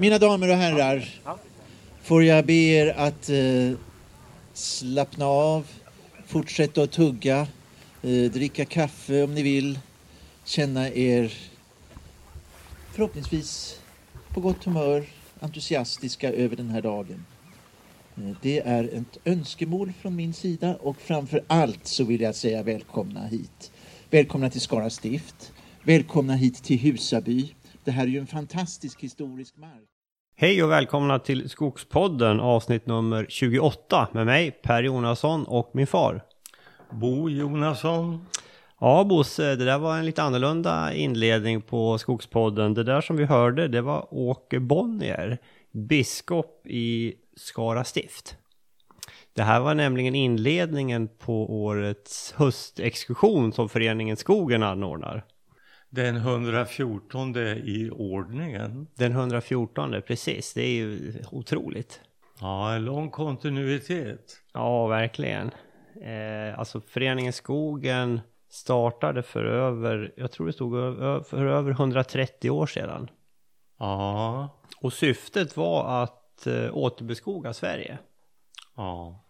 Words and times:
Mina 0.00 0.18
damer 0.18 0.48
och 0.48 0.56
herrar, 0.56 1.08
får 2.02 2.24
jag 2.24 2.46
be 2.46 2.52
er 2.52 2.94
att 2.96 3.28
eh, 3.28 3.78
slappna 4.54 5.26
av, 5.26 5.66
fortsätta 6.26 6.82
att 6.82 6.90
tugga, 6.92 7.46
eh, 8.02 8.30
dricka 8.32 8.64
kaffe 8.64 9.22
om 9.22 9.34
ni 9.34 9.42
vill, 9.42 9.78
känna 10.44 10.88
er 10.88 11.32
förhoppningsvis 12.92 13.80
på 14.34 14.40
gott 14.40 14.64
humör, 14.64 15.06
entusiastiska 15.40 16.32
över 16.32 16.56
den 16.56 16.70
här 16.70 16.82
dagen. 16.82 17.24
Eh, 18.16 18.36
Det 18.42 18.60
är 18.60 18.84
ett 18.84 19.18
önskemål 19.24 19.92
från 20.00 20.16
min 20.16 20.32
sida 20.34 20.76
och 20.76 20.96
framför 21.00 21.44
allt 21.46 21.86
så 21.86 22.04
vill 22.04 22.20
jag 22.20 22.34
säga 22.34 22.62
välkomna 22.62 23.26
hit. 23.26 23.70
Välkomna 24.10 24.50
till 24.50 24.60
Skara 24.60 24.90
stift. 24.90 25.52
Välkomna 25.82 26.34
hit 26.34 26.62
till 26.64 26.78
Husaby. 26.78 27.54
Det 27.88 27.92
här 27.92 28.04
är 28.04 28.08
ju 28.08 28.18
en 28.18 28.26
fantastisk 28.26 29.00
historisk 29.02 29.56
mark. 29.56 29.88
Hej 30.36 30.62
och 30.62 30.70
välkomna 30.70 31.18
till 31.18 31.48
Skogspodden 31.48 32.40
avsnitt 32.40 32.86
nummer 32.86 33.26
28 33.28 34.08
med 34.12 34.26
mig 34.26 34.50
Per 34.50 34.82
Jonasson 34.82 35.44
och 35.44 35.70
min 35.74 35.86
far. 35.86 36.22
Bo 36.90 37.28
Jonasson. 37.28 38.26
Ja 38.80 39.04
Bosse, 39.04 39.56
det 39.56 39.64
där 39.64 39.78
var 39.78 39.98
en 39.98 40.06
lite 40.06 40.22
annorlunda 40.22 40.94
inledning 40.94 41.62
på 41.62 41.98
Skogspodden. 41.98 42.74
Det 42.74 42.84
där 42.84 43.00
som 43.00 43.16
vi 43.16 43.24
hörde 43.24 43.68
det 43.68 43.80
var 43.80 44.14
Åke 44.14 44.60
Bonnier, 44.60 45.38
biskop 45.72 46.66
i 46.66 47.14
Skara 47.36 47.84
stift. 47.84 48.36
Det 49.32 49.42
här 49.42 49.60
var 49.60 49.74
nämligen 49.74 50.14
inledningen 50.14 51.08
på 51.08 51.62
årets 51.62 52.34
höstexkursion 52.36 53.52
som 53.52 53.68
föreningen 53.68 54.16
Skogen 54.16 54.62
anordnar. 54.62 55.24
Den 55.90 56.16
114 56.16 57.36
i 57.36 57.90
ordningen. 57.92 58.86
Den 58.94 59.12
114, 59.12 60.02
precis. 60.06 60.54
Det 60.54 60.62
är 60.62 60.72
ju 60.74 61.14
otroligt. 61.32 62.00
Ja, 62.40 62.74
en 62.74 62.84
lång 62.84 63.10
kontinuitet. 63.10 64.36
Ja, 64.52 64.86
verkligen. 64.86 65.50
Eh, 66.02 66.58
alltså 66.58 66.80
föreningen 66.80 67.32
Skogen 67.32 68.20
startade 68.50 69.22
för 69.22 69.44
över, 69.44 70.12
jag 70.16 70.32
tror 70.32 70.46
det 70.46 70.52
stod 70.52 70.72
för 71.26 71.46
över 71.46 71.70
130 71.70 72.50
år 72.50 72.66
sedan. 72.66 73.10
Ja, 73.78 74.48
Och 74.80 74.92
syftet 74.92 75.56
var 75.56 76.02
att 76.02 76.46
eh, 76.46 76.76
återbeskoga 76.76 77.52
Sverige. 77.52 77.98
ja. 78.76 79.24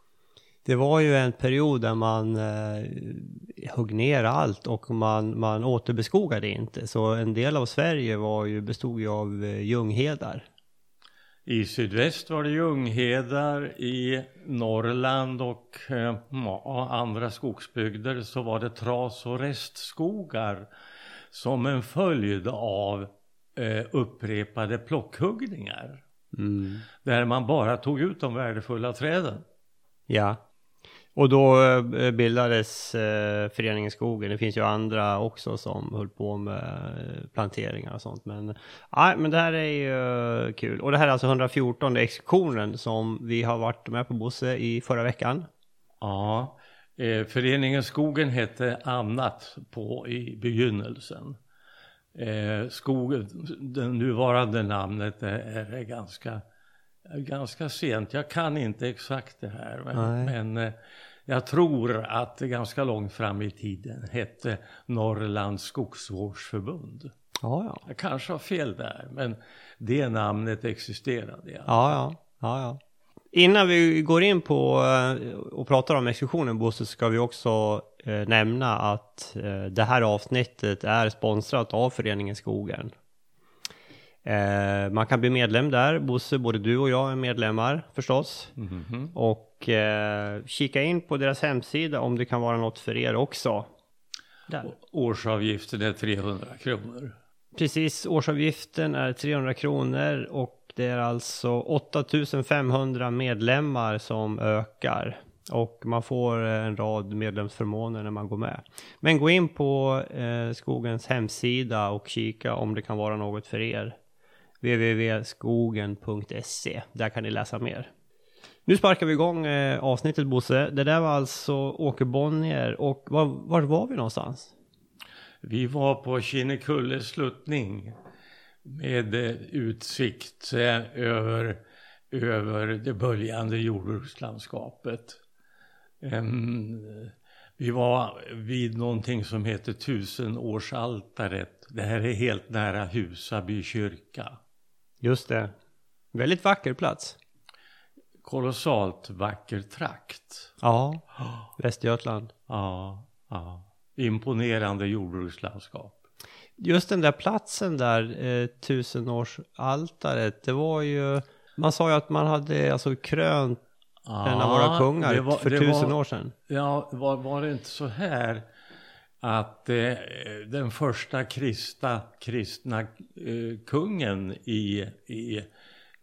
Det 0.68 0.76
var 0.76 1.00
ju 1.00 1.16
en 1.16 1.32
period 1.32 1.80
där 1.80 1.94
man 1.94 2.36
eh, 2.36 2.84
högg 3.76 3.94
ner 3.94 4.24
allt 4.24 4.66
och 4.66 4.90
man, 4.90 5.40
man 5.40 5.64
återbeskogade 5.64 6.48
inte. 6.48 6.86
Så 6.86 7.14
en 7.14 7.34
del 7.34 7.56
av 7.56 7.66
Sverige 7.66 8.16
var 8.16 8.44
ju, 8.44 8.60
bestod 8.60 9.00
ju 9.00 9.08
av 9.08 9.44
eh, 9.44 9.60
ljunghedar. 9.60 10.44
I 11.44 11.64
sydväst 11.64 12.30
var 12.30 12.42
det 12.42 12.50
Ljunghedar, 12.50 13.80
i 13.80 14.24
Norrland 14.46 15.42
och 15.42 15.78
eh, 15.88 16.16
andra 16.90 17.30
skogsbygder 17.30 18.22
så 18.22 18.42
var 18.42 18.60
det 18.60 18.70
tras 18.70 19.26
och 19.26 19.40
restskogar 19.40 20.66
som 21.30 21.66
en 21.66 21.82
följd 21.82 22.48
av 22.48 23.02
eh, 23.54 23.84
upprepade 23.92 24.78
plockhuggningar. 24.78 26.04
Mm. 26.38 26.78
Där 27.02 27.24
man 27.24 27.46
bara 27.46 27.76
tog 27.76 28.00
ut 28.00 28.20
de 28.20 28.34
värdefulla 28.34 28.92
träden. 28.92 29.44
Ja. 30.06 30.36
Och 31.18 31.28
då 31.28 31.62
eh, 31.62 32.10
bildades 32.10 32.94
eh, 32.94 33.48
Föreningen 33.48 33.90
Skogen. 33.90 34.30
Det 34.30 34.38
finns 34.38 34.56
ju 34.56 34.64
andra 34.64 35.18
också 35.18 35.56
som 35.56 35.94
höll 35.94 36.08
på 36.08 36.36
med 36.36 36.56
eh, 36.56 37.28
planteringar 37.34 37.94
och 37.94 38.02
sånt. 38.02 38.24
Men, 38.24 38.46
nej, 38.96 39.16
men 39.16 39.30
det 39.30 39.36
här 39.36 39.52
är 39.52 39.64
ju 39.64 40.52
kul. 40.52 40.80
Och 40.80 40.92
det 40.92 40.98
här 40.98 41.08
är 41.08 41.12
alltså 41.12 41.26
114 41.26 41.96
exkursionen 41.96 42.78
som 42.78 43.26
vi 43.26 43.42
har 43.42 43.58
varit 43.58 43.88
med 43.88 44.08
på 44.08 44.14
Bosse 44.14 44.56
i 44.56 44.80
förra 44.80 45.02
veckan. 45.02 45.44
Ja, 46.00 46.58
eh, 46.98 47.26
föreningen 47.26 47.82
Skogen 47.82 48.28
hette 48.28 48.80
annat 48.84 49.56
på 49.70 50.08
i 50.08 50.36
begynnelsen. 50.36 51.36
Eh, 52.18 52.68
skogen, 52.68 53.28
det 53.60 53.88
nuvarande 53.88 54.62
namnet 54.62 55.22
är, 55.22 55.74
är 55.74 55.82
ganska, 55.82 56.40
ganska 57.14 57.68
sent. 57.68 58.12
Jag 58.12 58.30
kan 58.30 58.56
inte 58.56 58.88
exakt 58.88 59.40
det 59.40 59.48
här. 59.48 59.80
Men, 59.84 60.72
jag 61.30 61.46
tror 61.46 62.04
att 62.08 62.36
det 62.36 62.48
ganska 62.48 62.84
långt 62.84 63.12
fram 63.12 63.42
i 63.42 63.50
tiden 63.50 64.08
hette 64.12 64.58
Norrlands 64.86 65.62
skogsvårdsförbund. 65.62 67.10
Ja, 67.42 67.64
ja. 67.64 67.82
Jag 67.86 67.96
kanske 67.96 68.32
har 68.32 68.38
fel 68.38 68.76
där, 68.76 69.08
men 69.12 69.36
det 69.78 70.08
namnet 70.08 70.64
existerade. 70.64 71.50
Ja. 71.50 71.62
Ja, 71.66 72.14
ja. 72.38 72.60
ja. 72.60 72.78
Innan 73.32 73.68
vi 73.68 74.02
går 74.02 74.22
in 74.22 74.40
på 74.40 74.82
eh, 74.84 75.38
och 75.38 75.68
pratar 75.68 75.94
om 75.94 76.06
exkursionen 76.06 76.58
Bosse 76.58 76.86
ska 76.86 77.08
vi 77.08 77.18
också 77.18 77.82
eh, 78.04 78.28
nämna 78.28 78.78
att 78.78 79.36
eh, 79.36 79.64
det 79.64 79.84
här 79.84 80.02
avsnittet 80.02 80.84
är 80.84 81.08
sponsrat 81.08 81.74
av 81.74 81.90
Föreningen 81.90 82.36
Skogen. 82.36 82.90
Eh, 84.24 84.90
man 84.90 85.06
kan 85.06 85.20
bli 85.20 85.30
medlem 85.30 85.70
där. 85.70 85.98
Bosse, 85.98 86.38
både 86.38 86.58
du 86.58 86.78
och 86.78 86.90
jag 86.90 87.12
är 87.12 87.16
medlemmar 87.16 87.82
förstås. 87.94 88.52
Mhm. 88.54 89.10
Och 89.14 89.68
eh, 89.68 90.44
kika 90.46 90.82
in 90.82 91.00
på 91.00 91.16
deras 91.16 91.42
hemsida 91.42 92.00
om 92.00 92.18
det 92.18 92.24
kan 92.24 92.40
vara 92.40 92.56
något 92.56 92.78
för 92.78 92.96
er 92.96 93.16
också. 93.16 93.64
Där. 94.48 94.64
Årsavgiften 94.92 95.82
är 95.82 95.92
300 95.92 96.46
kronor. 96.60 97.12
Precis, 97.58 98.06
årsavgiften 98.06 98.94
är 98.94 99.12
300 99.12 99.54
kronor 99.54 100.28
och 100.30 100.72
det 100.74 100.84
är 100.84 100.98
alltså 100.98 101.60
8500 101.60 103.10
medlemmar 103.10 103.98
som 103.98 104.38
ökar. 104.38 105.20
Och 105.52 105.82
man 105.84 106.02
får 106.02 106.38
en 106.38 106.76
rad 106.76 107.14
medlemsförmåner 107.14 108.02
när 108.02 108.10
man 108.10 108.28
går 108.28 108.36
med. 108.36 108.60
Men 109.00 109.18
gå 109.18 109.30
in 109.30 109.48
på 109.48 110.02
eh, 110.10 110.52
Skogens 110.52 111.06
hemsida 111.06 111.88
och 111.88 112.08
kika 112.08 112.54
om 112.54 112.74
det 112.74 112.82
kan 112.82 112.96
vara 112.96 113.16
något 113.16 113.46
för 113.46 113.60
er 113.60 113.96
www.skogen.se. 114.60 116.82
Där 116.92 117.08
kan 117.08 117.22
ni 117.22 117.30
läsa 117.30 117.58
mer. 117.58 117.90
Nu 118.64 118.76
sparkar 118.76 119.06
vi 119.06 119.12
igång 119.12 119.46
eh, 119.46 119.84
avsnittet 119.84 120.26
Bosse. 120.26 120.70
Det 120.70 120.84
där 120.84 121.00
var 121.00 121.08
alltså 121.08 121.54
Åke 121.54 122.04
Bonnier 122.04 122.80
och 122.80 123.06
var, 123.10 123.24
var 123.24 123.62
var 123.62 123.86
vi 123.86 123.96
någonstans? 123.96 124.54
Vi 125.40 125.66
var 125.66 125.94
på 125.94 126.20
Kinnekulle 126.20 127.00
sluttning 127.00 127.92
med 128.62 129.14
eh, 129.14 129.30
utsikt 129.52 130.52
eh, 130.52 130.98
över, 130.98 131.56
över 132.10 132.66
det 132.66 132.94
böljande 132.94 133.58
jordbrukslandskapet. 133.58 135.04
Um, 136.00 136.80
Vi 137.56 137.70
var 137.70 138.24
vid 138.34 138.78
någonting 138.78 139.24
som 139.24 139.44
heter 139.44 139.72
tusenårsaltaret. 139.72 141.66
Det 141.68 141.82
här 141.82 142.00
är 142.00 142.12
helt 142.12 142.50
nära 142.50 142.84
Husaby 142.84 143.62
kyrka. 143.62 144.38
Just 144.98 145.28
det. 145.28 145.50
Väldigt 146.12 146.44
vacker 146.44 146.74
plats. 146.74 147.16
Kolossalt 148.22 149.10
vacker 149.10 149.60
trakt. 149.62 150.52
Ja, 150.60 151.00
Västergötland. 151.58 152.32
Ja, 152.46 153.04
ja. 153.30 153.64
Imponerande 153.96 154.86
jordbrukslandskap. 154.86 155.94
Just 156.56 156.88
den 156.88 157.00
där 157.00 157.12
platsen 157.12 157.76
där, 157.76 158.24
eh, 158.26 158.46
tusenårsaltaret, 158.46 160.42
det 160.44 160.52
var 160.52 160.82
ju... 160.82 161.20
Man 161.56 161.72
sa 161.72 161.88
ju 161.90 161.94
att 161.96 162.08
man 162.08 162.26
hade 162.26 162.72
alltså 162.72 162.96
krönt 162.96 163.58
en 164.06 164.14
av 164.40 164.50
våra 164.50 164.78
kungar 164.78 165.18
var- 165.20 165.36
för 165.36 165.50
tusen 165.50 165.90
var- 165.90 165.92
år 165.98 166.04
sedan. 166.04 166.32
Ja, 166.46 166.88
var, 166.92 167.16
var 167.16 167.42
det 167.42 167.52
inte 167.52 167.64
så 167.68 167.86
här 167.86 168.42
att 169.20 169.68
eh, 169.68 169.94
den 170.46 170.70
första 170.70 171.24
kristna, 171.24 172.00
kristna 172.20 172.80
eh, 172.80 173.58
kungen 173.66 174.32
i, 174.32 174.86
i 175.06 175.38